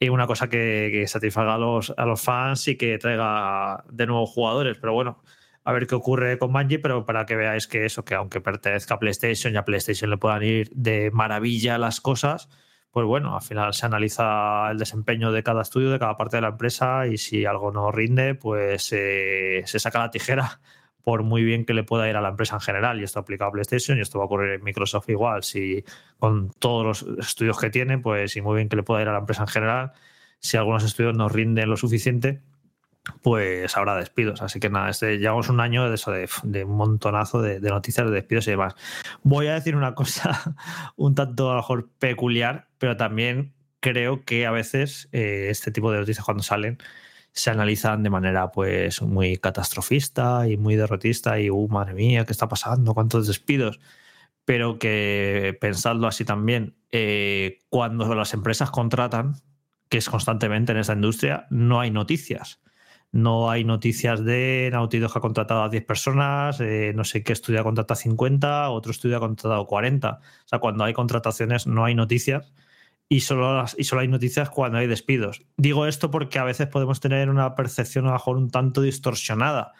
eh, 0.00 0.10
una 0.10 0.26
cosa 0.26 0.48
que, 0.48 0.88
que 0.92 1.06
satisfaga 1.06 1.54
a 1.54 1.58
los, 1.58 1.94
a 1.96 2.04
los 2.04 2.20
fans 2.20 2.66
y 2.66 2.76
que 2.76 2.98
traiga 2.98 3.84
de 3.88 4.06
nuevo 4.06 4.26
jugadores. 4.26 4.76
Pero 4.80 4.92
bueno, 4.92 5.22
a 5.66 5.72
ver 5.72 5.88
qué 5.88 5.96
ocurre 5.96 6.38
con 6.38 6.52
Bungie, 6.52 6.78
pero 6.78 7.04
para 7.04 7.26
que 7.26 7.34
veáis 7.34 7.66
que 7.66 7.84
eso, 7.84 8.04
que 8.04 8.14
aunque 8.14 8.40
pertenezca 8.40 8.94
a 8.94 8.98
PlayStation 9.00 9.52
y 9.52 9.56
a 9.56 9.64
PlayStation 9.64 10.08
le 10.08 10.16
puedan 10.16 10.44
ir 10.44 10.70
de 10.72 11.10
maravilla 11.10 11.76
las 11.76 12.00
cosas, 12.00 12.48
pues 12.92 13.04
bueno, 13.04 13.34
al 13.34 13.42
final 13.42 13.74
se 13.74 13.84
analiza 13.84 14.70
el 14.70 14.78
desempeño 14.78 15.32
de 15.32 15.42
cada 15.42 15.62
estudio, 15.62 15.90
de 15.90 15.98
cada 15.98 16.16
parte 16.16 16.36
de 16.36 16.42
la 16.42 16.50
empresa 16.50 17.08
y 17.08 17.18
si 17.18 17.46
algo 17.46 17.72
no 17.72 17.90
rinde, 17.90 18.36
pues 18.36 18.92
eh, 18.92 19.64
se 19.66 19.80
saca 19.80 19.98
la 19.98 20.10
tijera 20.12 20.60
por 21.02 21.24
muy 21.24 21.42
bien 21.42 21.64
que 21.64 21.74
le 21.74 21.82
pueda 21.82 22.08
ir 22.08 22.14
a 22.14 22.20
la 22.20 22.28
empresa 22.28 22.54
en 22.54 22.60
general. 22.60 23.00
Y 23.00 23.02
esto 23.02 23.18
aplica 23.18 23.46
a 23.46 23.50
PlayStation 23.50 23.98
y 23.98 24.02
esto 24.02 24.18
va 24.18 24.24
a 24.24 24.26
ocurrir 24.26 24.52
en 24.52 24.62
Microsoft 24.62 25.08
igual. 25.08 25.42
Si 25.42 25.84
con 26.20 26.50
todos 26.60 26.84
los 26.84 27.18
estudios 27.18 27.58
que 27.58 27.70
tiene, 27.70 27.98
pues 27.98 28.36
y 28.36 28.40
muy 28.40 28.54
bien 28.54 28.68
que 28.68 28.76
le 28.76 28.84
pueda 28.84 29.02
ir 29.02 29.08
a 29.08 29.12
la 29.12 29.18
empresa 29.18 29.42
en 29.42 29.48
general, 29.48 29.92
si 30.38 30.56
algunos 30.56 30.84
estudios 30.84 31.16
no 31.16 31.28
rinden 31.28 31.68
lo 31.68 31.76
suficiente, 31.76 32.40
pues 33.22 33.76
habrá 33.76 33.96
despidos. 33.96 34.42
Así 34.42 34.60
que 34.60 34.70
nada, 34.70 34.90
este, 34.90 35.18
llevamos 35.18 35.48
un 35.48 35.60
año 35.60 35.88
de 35.88 35.94
eso, 35.94 36.12
de, 36.12 36.64
un 36.64 36.76
montonazo 36.76 37.42
de, 37.42 37.60
de, 37.60 37.70
noticias 37.70 38.06
de 38.06 38.12
despidos 38.12 38.46
y 38.48 38.50
demás. 38.50 38.74
Voy 39.22 39.46
a 39.48 39.54
decir 39.54 39.76
una 39.76 39.94
cosa 39.94 40.56
un 40.96 41.14
tanto 41.14 41.50
a 41.50 41.54
lo 41.54 41.60
mejor 41.60 41.88
peculiar, 41.98 42.68
pero 42.78 42.96
también 42.96 43.54
creo 43.80 44.24
que 44.24 44.46
a 44.46 44.50
veces 44.50 45.08
eh, 45.12 45.48
este 45.50 45.70
tipo 45.70 45.92
de 45.92 46.00
noticias 46.00 46.24
cuando 46.24 46.42
salen 46.42 46.78
se 47.32 47.50
analizan 47.50 48.02
de 48.02 48.10
manera 48.10 48.50
pues 48.50 49.02
muy 49.02 49.36
catastrofista 49.36 50.48
y 50.48 50.56
muy 50.56 50.74
derrotista 50.74 51.38
y, 51.38 51.50
uh, 51.50 51.68
madre 51.68 51.94
mía, 51.94 52.24
¿qué 52.24 52.32
está 52.32 52.48
pasando? 52.48 52.94
¿Cuántos 52.94 53.26
despidos? 53.26 53.78
Pero 54.44 54.78
que 54.78 55.56
pensadlo 55.60 56.08
así 56.08 56.24
también, 56.24 56.76
eh, 56.90 57.58
cuando 57.68 58.12
las 58.14 58.32
empresas 58.34 58.70
contratan, 58.70 59.36
que 59.88 59.98
es 59.98 60.08
constantemente 60.08 60.72
en 60.72 60.78
esta 60.78 60.94
industria, 60.94 61.46
no 61.50 61.78
hay 61.78 61.90
noticias 61.90 62.60
no 63.12 63.50
hay 63.50 63.64
noticias 63.64 64.24
de 64.24 64.68
Naughty 64.72 64.98
Dog 64.98 65.16
ha 65.16 65.20
contratado 65.20 65.62
a 65.62 65.68
10 65.68 65.84
personas, 65.86 66.60
eh, 66.60 66.92
no 66.94 67.04
sé 67.04 67.22
qué 67.22 67.32
estudio 67.32 67.60
ha 67.60 67.64
contratado 67.64 67.94
a 67.98 68.02
50, 68.02 68.70
otro 68.70 68.92
estudio 68.92 69.16
ha 69.16 69.20
contratado 69.20 69.62
a 69.62 69.66
40. 69.66 70.10
O 70.10 70.48
sea, 70.48 70.58
cuando 70.58 70.84
hay 70.84 70.92
contrataciones 70.92 71.66
no 71.66 71.84
hay 71.84 71.94
noticias 71.94 72.52
y 73.08 73.20
solo, 73.20 73.64
y 73.78 73.84
solo 73.84 74.02
hay 74.02 74.08
noticias 74.08 74.50
cuando 74.50 74.78
hay 74.78 74.86
despidos. 74.86 75.42
Digo 75.56 75.86
esto 75.86 76.10
porque 76.10 76.38
a 76.38 76.44
veces 76.44 76.66
podemos 76.68 77.00
tener 77.00 77.30
una 77.30 77.54
percepción 77.54 78.04
a 78.06 78.08
lo 78.08 78.14
mejor 78.14 78.36
un 78.36 78.50
tanto 78.50 78.82
distorsionada. 78.82 79.72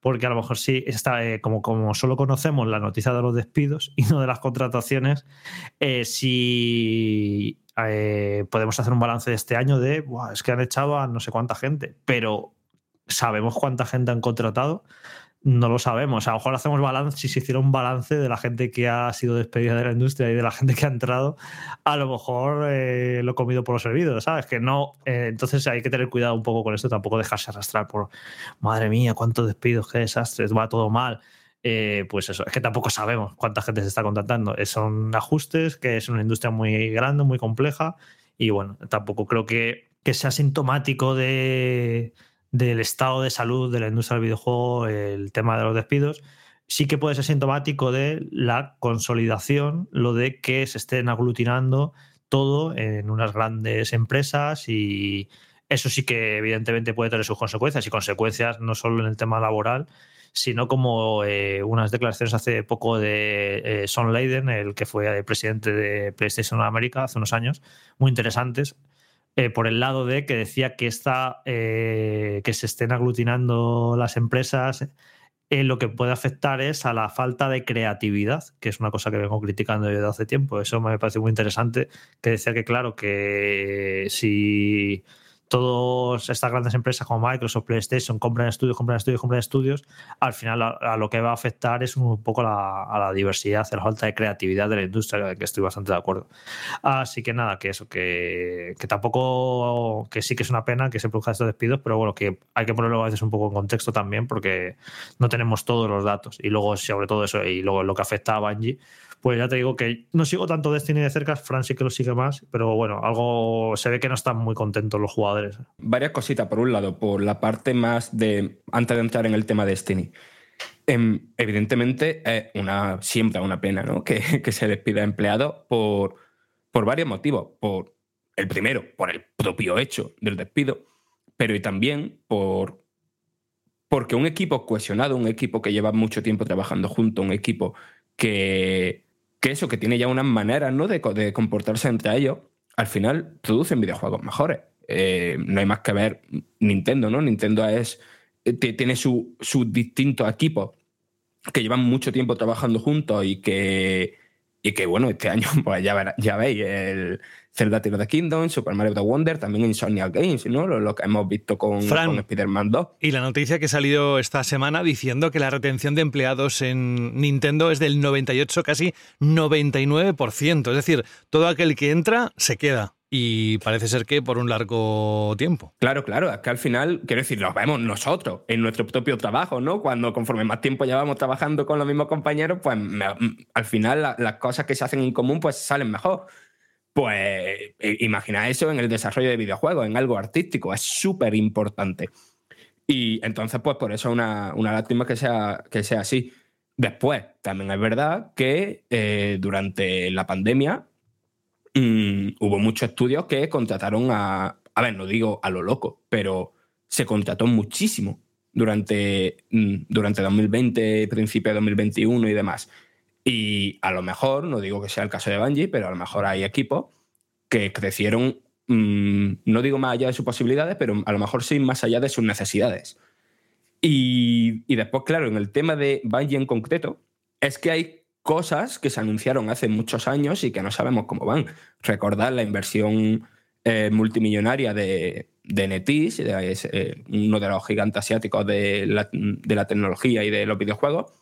Porque 0.00 0.26
a 0.26 0.28
lo 0.28 0.36
mejor 0.36 0.56
sí, 0.58 0.84
está, 0.86 1.26
eh, 1.26 1.40
como, 1.40 1.60
como 1.60 1.92
solo 1.92 2.16
conocemos 2.16 2.68
la 2.68 2.78
noticia 2.78 3.12
de 3.12 3.20
los 3.20 3.34
despidos 3.34 3.92
y 3.96 4.02
no 4.04 4.20
de 4.20 4.28
las 4.28 4.38
contrataciones, 4.38 5.26
eh, 5.80 6.04
si 6.04 7.58
podemos 8.50 8.78
hacer 8.80 8.92
un 8.92 8.98
balance 9.00 9.30
de 9.30 9.36
este 9.36 9.56
año 9.56 9.78
de, 9.78 10.00
"Buah, 10.00 10.32
es 10.32 10.42
que 10.42 10.52
han 10.52 10.60
echado 10.60 10.98
a 10.98 11.06
no 11.06 11.20
sé 11.20 11.30
cuánta 11.30 11.54
gente, 11.54 11.96
pero 12.04 12.57
¿sabemos 13.08 13.54
cuánta 13.54 13.86
gente 13.86 14.10
han 14.10 14.20
contratado? 14.20 14.84
No 15.42 15.68
lo 15.68 15.78
sabemos. 15.78 16.26
A 16.26 16.32
lo 16.32 16.38
mejor 16.38 16.54
hacemos 16.54 16.80
balance, 16.80 17.16
si 17.18 17.28
se 17.28 17.38
hiciera 17.38 17.60
un 17.60 17.70
balance 17.70 18.16
de 18.16 18.28
la 18.28 18.36
gente 18.36 18.70
que 18.70 18.88
ha 18.88 19.12
sido 19.12 19.36
despedida 19.36 19.76
de 19.76 19.84
la 19.84 19.92
industria 19.92 20.30
y 20.30 20.34
de 20.34 20.42
la 20.42 20.50
gente 20.52 20.74
que 20.74 20.84
ha 20.84 20.88
entrado, 20.88 21.36
a 21.84 21.96
lo 21.96 22.10
mejor 22.10 22.66
eh, 22.70 23.22
lo 23.22 23.34
comido 23.34 23.64
por 23.64 23.74
los 23.74 23.82
servidos, 23.82 24.24
¿sabes? 24.24 24.46
Que 24.46 24.60
no. 24.60 24.94
eh, 25.04 25.26
entonces 25.28 25.66
hay 25.66 25.80
que 25.82 25.90
tener 25.90 26.08
cuidado 26.08 26.34
un 26.34 26.42
poco 26.42 26.64
con 26.64 26.74
esto, 26.74 26.88
tampoco 26.88 27.18
dejarse 27.18 27.50
arrastrar 27.50 27.86
por, 27.88 28.08
madre 28.60 28.88
mía, 28.88 29.14
cuántos 29.14 29.46
despidos, 29.46 29.90
qué 29.90 29.98
desastres, 29.98 30.52
va 30.54 30.68
todo 30.68 30.90
mal. 30.90 31.20
Eh, 31.62 32.06
pues 32.08 32.28
eso, 32.30 32.44
es 32.46 32.52
que 32.52 32.60
tampoco 32.60 32.88
sabemos 32.90 33.34
cuánta 33.36 33.62
gente 33.62 33.82
se 33.82 33.88
está 33.88 34.02
contratando. 34.02 34.56
Eh, 34.56 34.66
Son 34.66 35.14
ajustes, 35.14 35.76
que 35.76 35.96
es 35.96 36.08
una 36.08 36.22
industria 36.22 36.50
muy 36.50 36.90
grande, 36.90 37.24
muy 37.24 37.38
compleja, 37.38 37.96
y 38.36 38.50
bueno, 38.50 38.76
tampoco 38.88 39.26
creo 39.26 39.46
que, 39.46 39.90
que 40.02 40.14
sea 40.14 40.30
sintomático 40.30 41.14
de, 41.14 42.14
del 42.50 42.80
estado 42.80 43.22
de 43.22 43.30
salud 43.30 43.72
de 43.72 43.80
la 43.80 43.88
industria 43.88 44.16
del 44.16 44.24
videojuego 44.24 44.86
el 44.86 45.32
tema 45.32 45.58
de 45.58 45.64
los 45.64 45.74
despidos. 45.74 46.22
Sí 46.66 46.86
que 46.86 46.98
puede 46.98 47.14
ser 47.14 47.24
sintomático 47.24 47.92
de 47.92 48.26
la 48.30 48.76
consolidación, 48.78 49.88
lo 49.90 50.14
de 50.14 50.40
que 50.40 50.66
se 50.66 50.78
estén 50.78 51.08
aglutinando 51.08 51.94
todo 52.28 52.76
en 52.76 53.10
unas 53.10 53.32
grandes 53.32 53.92
empresas 53.92 54.68
y 54.68 55.28
eso 55.68 55.88
sí 55.88 56.04
que 56.04 56.38
evidentemente 56.38 56.94
puede 56.94 57.10
tener 57.10 57.24
sus 57.24 57.38
consecuencias 57.38 57.86
y 57.86 57.90
consecuencias 57.90 58.60
no 58.60 58.74
solo 58.74 59.00
en 59.00 59.06
el 59.08 59.16
tema 59.16 59.40
laboral, 59.40 59.86
sino 60.32 60.68
como 60.68 61.24
eh, 61.24 61.62
unas 61.62 61.90
declaraciones 61.90 62.34
hace 62.34 62.62
poco 62.62 62.98
de 62.98 63.62
eh, 63.64 63.88
Son 63.88 64.12
Leiden, 64.12 64.48
el 64.48 64.74
que 64.74 64.86
fue 64.86 65.22
presidente 65.24 65.72
de 65.72 66.12
PlayStation 66.12 66.60
América 66.60 67.04
hace 67.04 67.18
unos 67.18 67.32
años, 67.32 67.62
muy 67.98 68.10
interesantes, 68.10 68.76
eh, 69.38 69.50
por 69.50 69.68
el 69.68 69.78
lado 69.78 70.04
de 70.04 70.26
que 70.26 70.34
decía 70.34 70.74
que, 70.74 70.88
esta, 70.88 71.42
eh, 71.44 72.40
que 72.42 72.52
se 72.52 72.66
estén 72.66 72.90
aglutinando 72.90 73.94
las 73.96 74.16
empresas, 74.16 74.88
eh, 75.48 75.62
lo 75.62 75.78
que 75.78 75.88
puede 75.88 76.10
afectar 76.10 76.60
es 76.60 76.84
a 76.84 76.92
la 76.92 77.08
falta 77.08 77.48
de 77.48 77.64
creatividad, 77.64 78.42
que 78.58 78.68
es 78.68 78.80
una 78.80 78.90
cosa 78.90 79.12
que 79.12 79.18
vengo 79.18 79.40
criticando 79.40 79.86
desde 79.86 80.04
hace 80.04 80.26
tiempo. 80.26 80.60
Eso 80.60 80.80
me 80.80 80.98
parece 80.98 81.20
muy 81.20 81.30
interesante, 81.30 81.88
que 82.20 82.30
decía 82.30 82.52
que 82.52 82.64
claro, 82.64 82.96
que 82.96 84.08
si 84.10 85.04
todas 85.48 86.28
estas 86.28 86.50
grandes 86.50 86.74
empresas 86.74 87.06
como 87.06 87.26
Microsoft, 87.26 87.64
PlayStation 87.64 88.18
compran 88.18 88.48
estudios, 88.48 88.76
compran 88.76 88.96
estudios, 88.98 89.20
compran 89.20 89.38
estudios, 89.38 89.84
al 90.20 90.34
final 90.34 90.62
a, 90.62 90.96
lo 90.96 91.08
que 91.10 91.20
va 91.20 91.30
a 91.30 91.34
afectar 91.34 91.82
es 91.82 91.96
un 91.96 92.22
poco 92.22 92.42
la, 92.42 92.84
a 92.84 92.98
la 92.98 93.12
diversidad, 93.12 93.66
a 93.70 93.76
la 93.76 93.82
falta 93.82 94.06
de 94.06 94.14
creatividad 94.14 94.68
de 94.68 94.76
la 94.76 94.82
industria, 94.82 95.34
que 95.34 95.44
estoy 95.44 95.62
bastante 95.62 95.92
de 95.92 95.98
acuerdo. 95.98 96.28
Así 96.82 97.22
que 97.22 97.32
nada, 97.32 97.58
que 97.58 97.70
eso, 97.70 97.88
que, 97.88 98.74
que 98.78 98.86
tampoco, 98.86 100.08
que 100.10 100.22
sí 100.22 100.36
que 100.36 100.42
es 100.42 100.50
una 100.50 100.64
pena 100.64 100.90
que 100.90 101.00
se 101.00 101.08
produzcan 101.08 101.32
estos 101.32 101.46
despidos, 101.46 101.80
pero 101.82 101.96
bueno, 101.96 102.14
que 102.14 102.38
hay 102.54 102.66
que 102.66 102.74
ponerlo 102.74 103.02
a 103.02 103.06
veces 103.06 103.22
un 103.22 103.30
poco 103.30 103.48
en 103.48 103.54
contexto 103.54 103.92
también 103.92 104.26
porque 104.26 104.76
no 105.18 105.28
tenemos 105.28 105.64
todos 105.64 105.88
los 105.88 106.04
datos. 106.04 106.38
Y 106.42 106.50
luego, 106.50 106.76
sobre 106.76 107.06
todo 107.06 107.24
eso, 107.24 107.44
y 107.44 107.62
luego 107.62 107.82
lo 107.82 107.94
que 107.94 108.02
afecta 108.02 108.36
a 108.36 108.40
Bungie, 108.40 108.78
pues 109.20 109.38
ya 109.38 109.48
te 109.48 109.56
digo 109.56 109.76
que 109.76 110.06
no 110.12 110.24
sigo 110.24 110.46
tanto 110.46 110.72
Destiny 110.72 111.00
de 111.00 111.10
cerca, 111.10 111.36
Fran 111.36 111.64
sí 111.64 111.74
que 111.74 111.84
lo 111.84 111.90
sigue 111.90 112.14
más, 112.14 112.46
pero 112.50 112.74
bueno, 112.76 113.00
algo 113.02 113.76
se 113.76 113.88
ve 113.88 114.00
que 114.00 114.08
no 114.08 114.14
están 114.14 114.36
muy 114.36 114.54
contentos 114.54 115.00
los 115.00 115.12
jugadores. 115.12 115.58
Varias 115.78 116.12
cositas. 116.12 116.46
Por 116.48 116.60
un 116.60 116.72
lado, 116.72 116.98
por 116.98 117.22
la 117.22 117.40
parte 117.40 117.74
más 117.74 118.16
de. 118.16 118.60
Antes 118.70 118.96
de 118.96 119.00
entrar 119.00 119.26
en 119.26 119.34
el 119.34 119.46
tema 119.46 119.64
de 119.64 119.72
Destiny. 119.72 120.12
Em, 120.86 121.32
evidentemente, 121.36 122.22
es 122.24 122.46
una, 122.54 123.02
siempre 123.02 123.40
una 123.40 123.60
pena 123.60 123.82
¿no? 123.82 124.04
que, 124.04 124.20
que 124.42 124.52
se 124.52 124.68
despida 124.68 125.00
a 125.00 125.04
empleados 125.04 125.56
por, 125.68 126.14
por 126.70 126.84
varios 126.84 127.08
motivos. 127.08 127.48
Por 127.60 127.94
el 128.36 128.46
primero, 128.46 128.84
por 128.96 129.10
el 129.10 129.24
propio 129.36 129.78
hecho 129.78 130.14
del 130.20 130.36
despido, 130.36 130.86
pero 131.36 131.54
y 131.54 131.60
también 131.60 132.20
por. 132.28 132.84
Porque 133.88 134.14
un 134.14 134.26
equipo 134.26 134.66
cohesionado, 134.66 135.16
un 135.16 135.26
equipo 135.26 135.62
que 135.62 135.72
lleva 135.72 135.92
mucho 135.92 136.22
tiempo 136.22 136.44
trabajando 136.44 136.88
junto, 136.88 137.22
un 137.22 137.32
equipo 137.32 137.74
que, 138.16 139.07
que 139.40 139.52
eso, 139.52 139.68
que 139.68 139.76
tiene 139.76 139.98
ya 139.98 140.08
unas 140.08 140.24
maneras 140.24 140.72
¿no? 140.72 140.88
de, 140.88 141.00
de 141.14 141.32
comportarse 141.32 141.88
entre 141.88 142.16
ellos, 142.16 142.38
al 142.76 142.86
final 142.86 143.38
producen 143.42 143.80
videojuegos 143.80 144.22
mejores. 144.22 144.60
Eh, 144.88 145.36
no 145.38 145.60
hay 145.60 145.66
más 145.66 145.80
que 145.80 145.92
ver 145.92 146.22
Nintendo, 146.60 147.10
¿no? 147.10 147.20
Nintendo 147.20 147.66
es, 147.68 148.00
eh, 148.44 148.54
ti- 148.54 148.72
tiene 148.72 148.96
su- 148.96 149.36
sus 149.40 149.70
distintos 149.72 150.28
equipos 150.30 150.70
que 151.52 151.62
llevan 151.62 151.80
mucho 151.80 152.12
tiempo 152.12 152.36
trabajando 152.36 152.78
juntos 152.80 153.24
y 153.24 153.40
que, 153.40 154.18
y 154.62 154.72
que 154.72 154.86
bueno, 154.86 155.08
este 155.10 155.28
año, 155.28 155.48
pues 155.64 155.82
ya, 155.82 156.14
ya 156.18 156.36
veis, 156.36 156.60
el 156.64 157.20
Zelda 157.58 157.82
Tears 157.82 157.94
of 157.94 158.00
the 158.00 158.06
Kingdom, 158.06 158.48
Super 158.48 158.72
Mario 158.74 158.94
Bros. 158.94 159.04
Wonder, 159.04 159.36
también 159.38 159.64
Insomniac 159.64 160.14
Games, 160.14 160.46
¿no? 160.46 160.66
Lo, 160.68 160.78
lo 160.78 160.94
que 160.94 161.02
hemos 161.04 161.26
visto 161.28 161.58
con, 161.58 161.80
con 161.88 162.18
Spider-Man 162.20 162.70
2. 162.70 162.86
Y 163.00 163.10
la 163.10 163.20
noticia 163.20 163.58
que 163.58 163.66
salió 163.66 164.18
esta 164.20 164.44
semana 164.44 164.82
diciendo 164.84 165.32
que 165.32 165.40
la 165.40 165.50
retención 165.50 165.96
de 165.96 166.02
empleados 166.02 166.62
en 166.62 167.20
Nintendo 167.20 167.72
es 167.72 167.80
del 167.80 168.00
98, 168.00 168.62
casi 168.62 168.94
99%. 169.20 170.68
Es 170.70 170.76
decir, 170.76 171.04
todo 171.30 171.48
aquel 171.48 171.74
que 171.74 171.90
entra 171.90 172.32
se 172.36 172.56
queda. 172.56 172.94
Y 173.10 173.56
parece 173.58 173.88
ser 173.88 174.04
que 174.04 174.20
por 174.20 174.36
un 174.36 174.50
largo 174.50 175.34
tiempo. 175.38 175.72
Claro, 175.80 176.04
claro, 176.04 176.30
es 176.30 176.38
que 176.40 176.50
al 176.50 176.58
final, 176.58 177.00
quiero 177.06 177.22
decir, 177.22 177.40
los 177.40 177.54
vemos 177.54 177.80
nosotros 177.80 178.42
en 178.48 178.60
nuestro 178.60 178.86
propio 178.86 179.16
trabajo, 179.16 179.62
¿no? 179.62 179.80
Cuando 179.80 180.12
conforme 180.12 180.44
más 180.44 180.60
tiempo 180.60 180.84
llevamos 180.84 181.16
trabajando 181.16 181.64
con 181.64 181.78
los 181.78 181.86
mismos 181.88 182.06
compañeros, 182.06 182.58
pues 182.62 182.76
me- 182.76 183.06
al 183.54 183.64
final 183.64 184.02
la- 184.02 184.16
las 184.18 184.34
cosas 184.34 184.66
que 184.66 184.74
se 184.74 184.84
hacen 184.84 185.00
en 185.00 185.12
común 185.12 185.40
pues 185.40 185.56
salen 185.56 185.90
mejor. 185.90 186.26
Pues 186.98 187.76
eh, 187.78 187.96
imagina 188.00 188.48
eso 188.48 188.72
en 188.72 188.80
el 188.80 188.88
desarrollo 188.88 189.28
de 189.28 189.36
videojuegos, 189.36 189.86
en 189.86 189.96
algo 189.96 190.18
artístico, 190.18 190.74
es 190.74 190.80
súper 190.80 191.32
importante. 191.36 192.10
Y 192.88 193.24
entonces, 193.24 193.60
pues 193.62 193.76
por 193.76 193.92
eso 193.92 194.08
es 194.08 194.12
una, 194.14 194.52
lástima 194.56 195.06
que 195.06 195.14
sea, 195.14 195.62
que 195.70 195.84
sea 195.84 196.00
así. 196.00 196.32
Después, 196.76 197.22
también 197.40 197.70
es 197.70 197.78
verdad 197.78 198.32
que 198.34 198.84
eh, 198.90 199.38
durante 199.40 200.10
la 200.10 200.26
pandemia 200.26 200.88
mm, 201.72 202.30
hubo 202.40 202.58
muchos 202.58 202.88
estudios 202.88 203.26
que 203.26 203.48
contrataron 203.48 204.10
a, 204.10 204.58
a 204.74 204.82
ver, 204.82 204.96
no 204.96 205.06
digo 205.06 205.38
a 205.44 205.50
lo 205.50 205.62
loco, 205.62 206.02
pero 206.08 206.54
se 206.88 207.06
contrató 207.06 207.46
muchísimo 207.46 208.18
durante, 208.52 209.44
mm, 209.52 209.82
durante 209.88 210.20
2020, 210.20 211.06
principio 211.06 211.50
de 211.50 211.54
2021 211.54 212.28
y 212.28 212.32
demás. 212.32 212.68
Y 213.28 213.78
a 213.82 213.90
lo 213.90 214.00
mejor, 214.00 214.44
no 214.44 214.58
digo 214.58 214.80
que 214.80 214.88
sea 214.88 215.04
el 215.04 215.10
caso 215.10 215.28
de 215.28 215.36
Bungie, 215.36 215.68
pero 215.68 215.86
a 215.86 215.90
lo 215.90 215.96
mejor 215.96 216.24
hay 216.24 216.44
equipos 216.44 216.86
que 217.50 217.74
crecieron, 217.74 218.40
mm, 218.68 219.32
no 219.44 219.60
digo 219.60 219.76
más 219.76 219.92
allá 219.92 220.06
de 220.06 220.14
sus 220.14 220.24
posibilidades, 220.24 220.76
pero 220.76 221.02
a 221.04 221.12
lo 221.12 221.18
mejor 221.18 221.44
sí 221.44 221.58
más 221.58 221.84
allá 221.84 222.00
de 222.00 222.08
sus 222.08 222.24
necesidades. 222.24 222.96
Y, 223.82 224.64
y 224.66 224.76
después, 224.76 225.02
claro, 225.04 225.28
en 225.28 225.36
el 225.36 225.50
tema 225.50 225.76
de 225.76 226.00
Bungie 226.04 226.38
en 226.38 226.46
concreto, 226.46 227.02
es 227.42 227.58
que 227.58 227.70
hay 227.70 228.00
cosas 228.22 228.78
que 228.78 228.88
se 228.88 229.00
anunciaron 229.00 229.50
hace 229.50 229.68
muchos 229.68 230.08
años 230.08 230.42
y 230.42 230.50
que 230.50 230.62
no 230.62 230.70
sabemos 230.70 231.04
cómo 231.04 231.26
van. 231.26 231.48
Recordar 231.82 232.32
la 232.32 232.42
inversión 232.42 233.28
eh, 233.62 233.90
multimillonaria 233.92 234.72
de, 234.72 235.28
de 235.44 235.82
es, 236.50 236.64
eh, 236.72 237.04
uno 237.10 237.40
de 237.40 237.48
los 237.50 237.66
gigantes 237.66 237.98
asiáticos 238.00 238.46
de 238.46 238.86
la, 238.86 239.10
de 239.12 239.54
la 239.54 239.66
tecnología 239.66 240.24
y 240.24 240.30
de 240.30 240.46
los 240.46 240.56
videojuegos, 240.56 241.12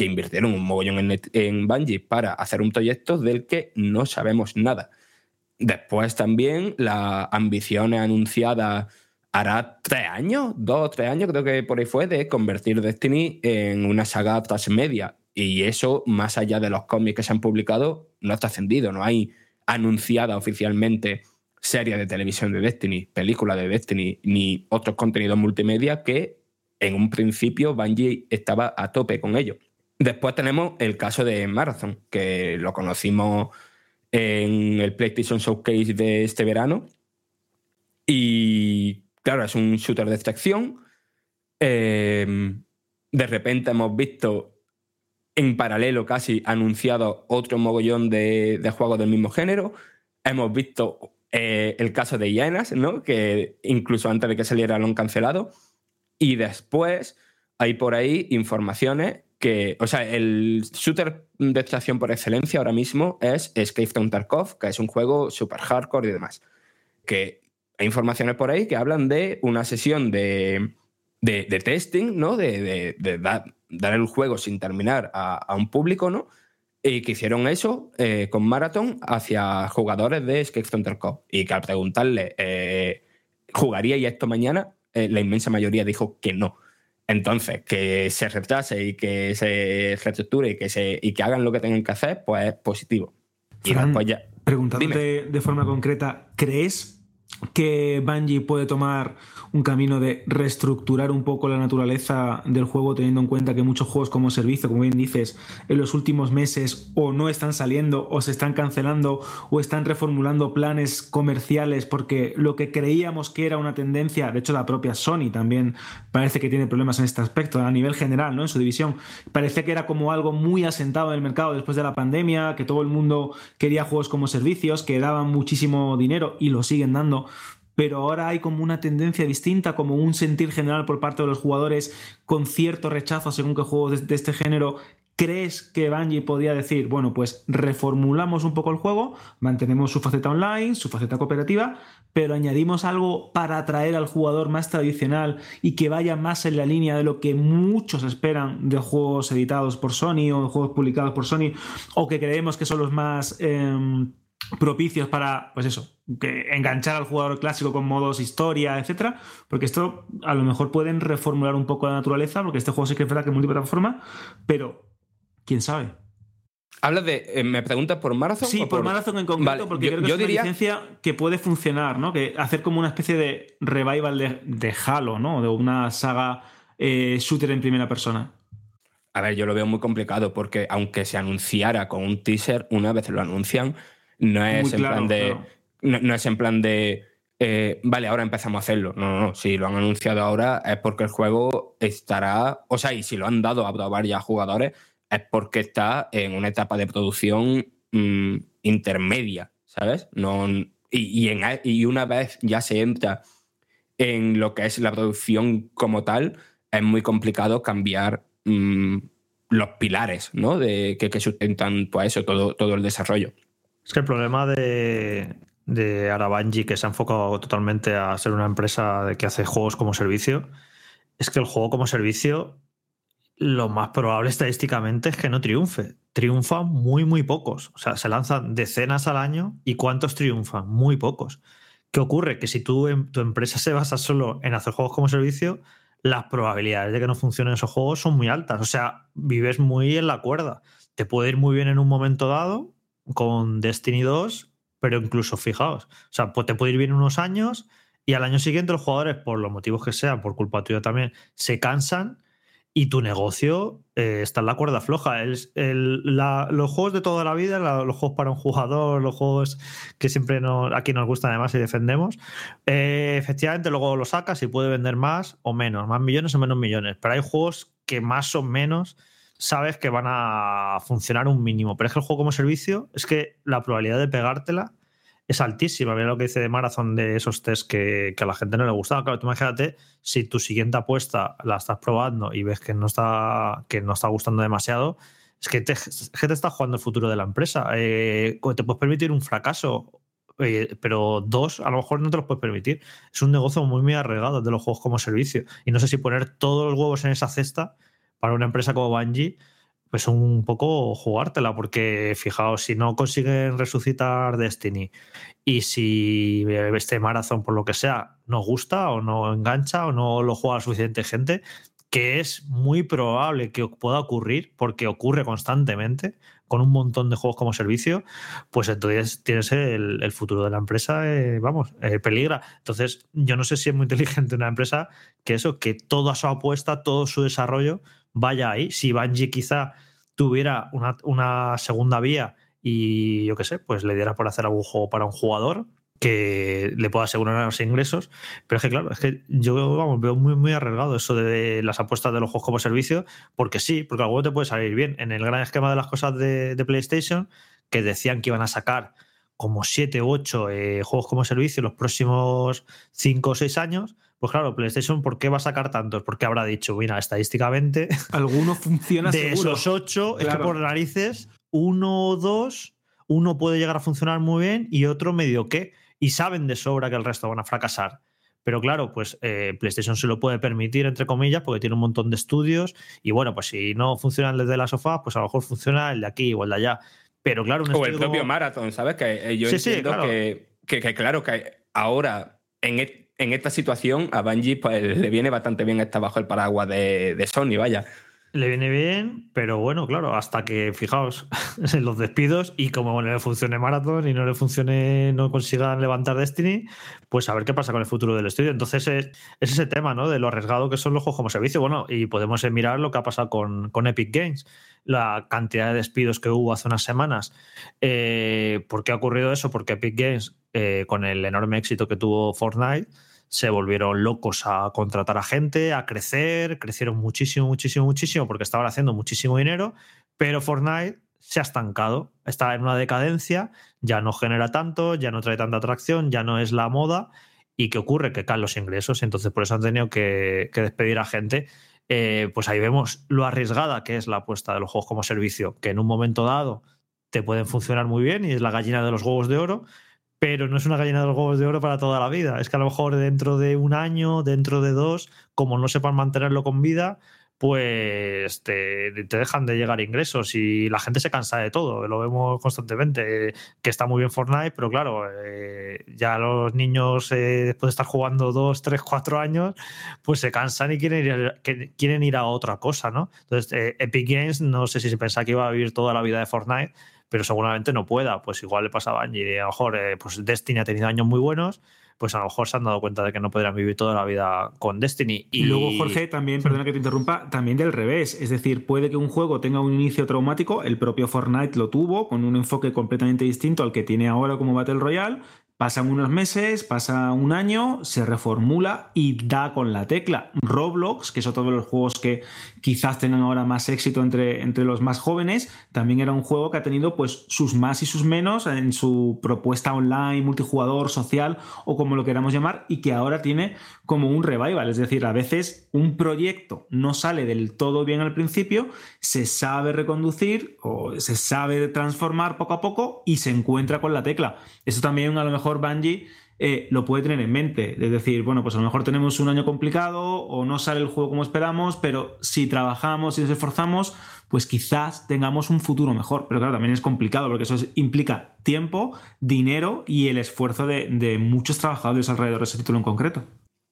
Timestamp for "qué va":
355.18-355.38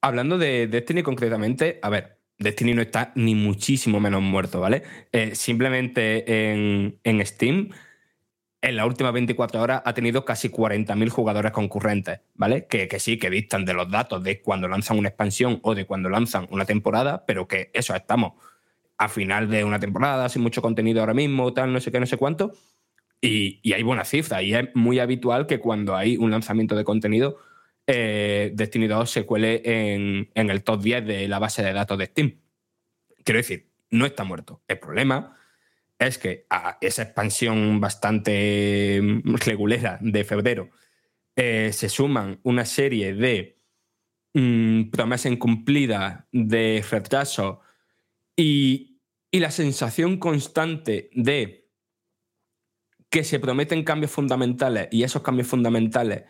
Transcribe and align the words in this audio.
Hablando 0.03 0.37
de 0.37 0.67
Destiny 0.67 1.03
concretamente, 1.03 1.79
a 1.83 1.89
ver, 1.89 2.19
Destiny 2.39 2.75
no 2.75 2.83
está 2.83 3.13
ni 3.15 3.35
muchísimo 3.35 3.99
menos 3.99 4.21
muerto, 4.21 4.61
¿vale? 4.61 4.83
Eh, 5.13 5.35
simplemente 5.35 6.53
en, 6.53 6.99
en 7.03 7.25
Steam, 7.27 7.71
en 8.61 8.77
las 8.77 8.87
últimas 8.87 9.13
24 9.13 9.61
horas 9.61 9.83
ha 9.85 9.95
tenido 9.95 10.25
casi 10.25 10.49
40.000 10.51 11.09
jugadores 11.11 11.53
concurrentes, 11.53 12.21
¿vale? 12.35 12.67
Que, 12.67 12.89
que 12.89 12.99
sí, 12.99 13.19
que 13.19 13.31
distan 13.31 13.65
de 13.65 13.75
los 13.75 13.91
datos 13.91 14.23
de 14.23 14.43
cuando 14.43 14.67
lanzan 14.69 14.99
una 14.99 15.09
expansión 15.09 15.61
o 15.63 15.75
de 15.75 15.87
cuando 15.87 16.09
lanzan 16.09 16.49
una 16.51 16.65
temporada, 16.65 17.25
pero 17.27 17.47
que 17.47 17.71
eso 17.73 17.95
estamos 17.95 18.33
a 18.99 19.09
final 19.09 19.49
de 19.49 19.63
una 19.63 19.79
temporada, 19.79 20.29
sin 20.29 20.43
mucho 20.43 20.61
contenido 20.61 21.01
ahora 21.01 21.15
mismo, 21.15 21.53
tal, 21.53 21.73
no 21.73 21.81
sé 21.81 21.93
qué, 21.93 22.01
no 22.01 22.07
sé 22.07 22.17
cuánto. 22.17 22.53
Y, 23.21 23.61
y 23.63 23.73
hay 23.73 23.83
buenas 23.85 24.09
cifras. 24.09 24.43
Y 24.43 24.55
es 24.55 24.69
muy 24.75 24.99
habitual 24.99 25.47
que 25.47 25.61
cuando 25.61 25.95
hay 25.95 26.17
un 26.17 26.33
lanzamiento 26.33 26.75
de 26.75 26.85
contenido, 26.85 27.39
eh, 27.87 28.51
Destiny 28.55 28.89
2 28.89 29.09
se 29.09 29.25
cuele 29.25 29.63
en, 29.65 30.31
en 30.35 30.51
el 30.51 30.65
top 30.65 30.83
10 30.83 31.07
de 31.07 31.29
la 31.29 31.39
base 31.39 31.63
de 31.63 31.73
datos 31.73 31.97
de 31.97 32.07
Steam. 32.07 32.41
Quiero 33.25 33.39
decir, 33.39 33.71
no 33.91 34.05
está 34.05 34.25
muerto. 34.25 34.63
El 34.67 34.79
problema 34.81 35.38
es 35.99 36.19
que 36.19 36.47
a 36.51 36.79
esa 36.81 37.03
expansión 37.03 37.81
bastante 37.81 39.01
mm, 39.03 39.35
regulera 39.37 39.99
de 40.01 40.25
febrero 40.25 40.71
eh, 41.37 41.71
se 41.73 41.89
suman 41.89 42.41
una 42.43 42.65
serie 42.65 43.15
de 43.15 43.61
mm, 44.35 44.91
promesas 44.91 45.33
incumplidas, 45.33 46.25
de 46.33 46.85
retraso 46.91 47.61
y, 48.37 49.01
y 49.31 49.41
la 49.41 49.51
sensación 49.51 50.19
constante 50.19 51.11
de 51.15 51.69
que 53.11 53.25
se 53.25 53.41
prometen 53.41 53.85
cambios 53.85 54.11
fundamentales 54.11 54.89
y 54.91 55.03
esos 55.03 55.23
cambios 55.23 55.49
fundamentales 55.49 56.25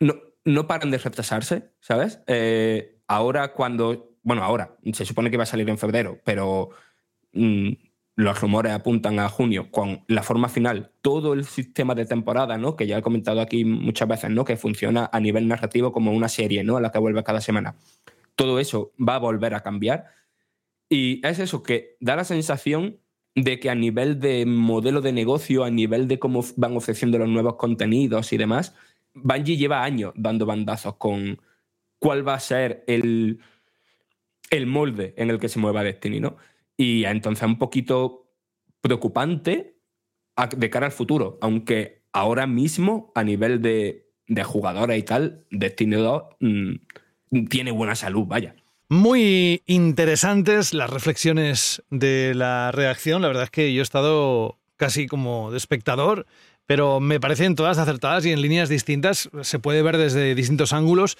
no, 0.00 0.16
no 0.44 0.66
paran 0.66 0.90
de 0.90 0.98
retrasarse, 0.98 1.70
¿sabes? 1.80 2.20
Eh, 2.26 3.00
ahora 3.06 3.52
cuando, 3.52 4.16
bueno, 4.22 4.42
ahora, 4.42 4.76
se 4.92 5.04
supone 5.04 5.30
que 5.30 5.36
va 5.36 5.42
a 5.44 5.46
salir 5.46 5.68
en 5.68 5.78
febrero, 5.78 6.20
pero 6.24 6.70
mm, 7.32 7.72
los 8.18 8.40
rumores 8.40 8.72
apuntan 8.72 9.20
a 9.20 9.28
junio 9.28 9.70
con 9.70 10.02
la 10.08 10.24
forma 10.24 10.48
final, 10.48 10.90
todo 11.02 11.34
el 11.34 11.44
sistema 11.44 11.94
de 11.94 12.04
temporada, 12.04 12.58
¿no? 12.58 12.74
Que 12.74 12.88
ya 12.88 12.98
he 12.98 13.02
comentado 13.02 13.40
aquí 13.40 13.64
muchas 13.64 14.08
veces, 14.08 14.30
¿no? 14.30 14.44
Que 14.44 14.56
funciona 14.56 15.08
a 15.12 15.20
nivel 15.20 15.46
narrativo 15.46 15.92
como 15.92 16.10
una 16.10 16.28
serie, 16.28 16.64
¿no? 16.64 16.76
A 16.76 16.80
la 16.80 16.90
que 16.90 16.98
vuelve 16.98 17.22
cada 17.22 17.40
semana. 17.40 17.76
Todo 18.34 18.58
eso 18.58 18.92
va 18.98 19.14
a 19.14 19.18
volver 19.20 19.54
a 19.54 19.62
cambiar. 19.62 20.06
Y 20.88 21.24
es 21.24 21.38
eso 21.38 21.62
que 21.62 21.96
da 22.00 22.16
la 22.16 22.24
sensación 22.24 22.98
de 23.36 23.60
que 23.60 23.70
a 23.70 23.76
nivel 23.76 24.18
de 24.18 24.44
modelo 24.46 25.00
de 25.00 25.12
negocio, 25.12 25.62
a 25.62 25.70
nivel 25.70 26.08
de 26.08 26.18
cómo 26.18 26.44
van 26.56 26.76
ofreciendo 26.76 27.18
los 27.18 27.28
nuevos 27.28 27.54
contenidos 27.54 28.32
y 28.32 28.36
demás, 28.36 28.74
Bungie 29.14 29.56
lleva 29.56 29.84
años 29.84 30.12
dando 30.16 30.44
bandazos 30.44 30.96
con 30.96 31.40
cuál 32.00 32.26
va 32.26 32.34
a 32.34 32.40
ser 32.40 32.82
el, 32.88 33.38
el 34.50 34.66
molde 34.66 35.14
en 35.16 35.30
el 35.30 35.38
que 35.38 35.48
se 35.48 35.60
mueva 35.60 35.84
Destiny, 35.84 36.18
¿no? 36.18 36.36
Y 36.78 37.04
entonces 37.04 37.44
un 37.44 37.58
poquito 37.58 38.30
preocupante 38.80 39.76
de 40.56 40.70
cara 40.70 40.86
al 40.86 40.92
futuro, 40.92 41.38
aunque 41.42 42.04
ahora 42.12 42.46
mismo 42.46 43.12
a 43.14 43.24
nivel 43.24 43.60
de, 43.60 44.08
de 44.28 44.44
jugadores 44.44 44.98
y 44.98 45.02
tal, 45.02 45.44
Destiny 45.50 45.96
2 45.96 46.22
mm, 46.38 47.46
tiene 47.48 47.72
buena 47.72 47.96
salud, 47.96 48.24
vaya. 48.26 48.54
Muy 48.88 49.62
interesantes 49.66 50.72
las 50.72 50.88
reflexiones 50.88 51.82
de 51.90 52.32
la 52.34 52.70
reacción. 52.72 53.20
La 53.20 53.28
verdad 53.28 53.44
es 53.44 53.50
que 53.50 53.74
yo 53.74 53.80
he 53.80 53.82
estado 53.82 54.56
casi 54.76 55.08
como 55.08 55.50
de 55.50 55.58
espectador, 55.58 56.26
pero 56.64 57.00
me 57.00 57.20
parecen 57.20 57.54
todas 57.54 57.78
acertadas 57.78 58.24
y 58.24 58.30
en 58.30 58.40
líneas 58.40 58.68
distintas. 58.68 59.28
Se 59.42 59.58
puede 59.58 59.82
ver 59.82 59.98
desde 59.98 60.34
distintos 60.34 60.72
ángulos 60.72 61.18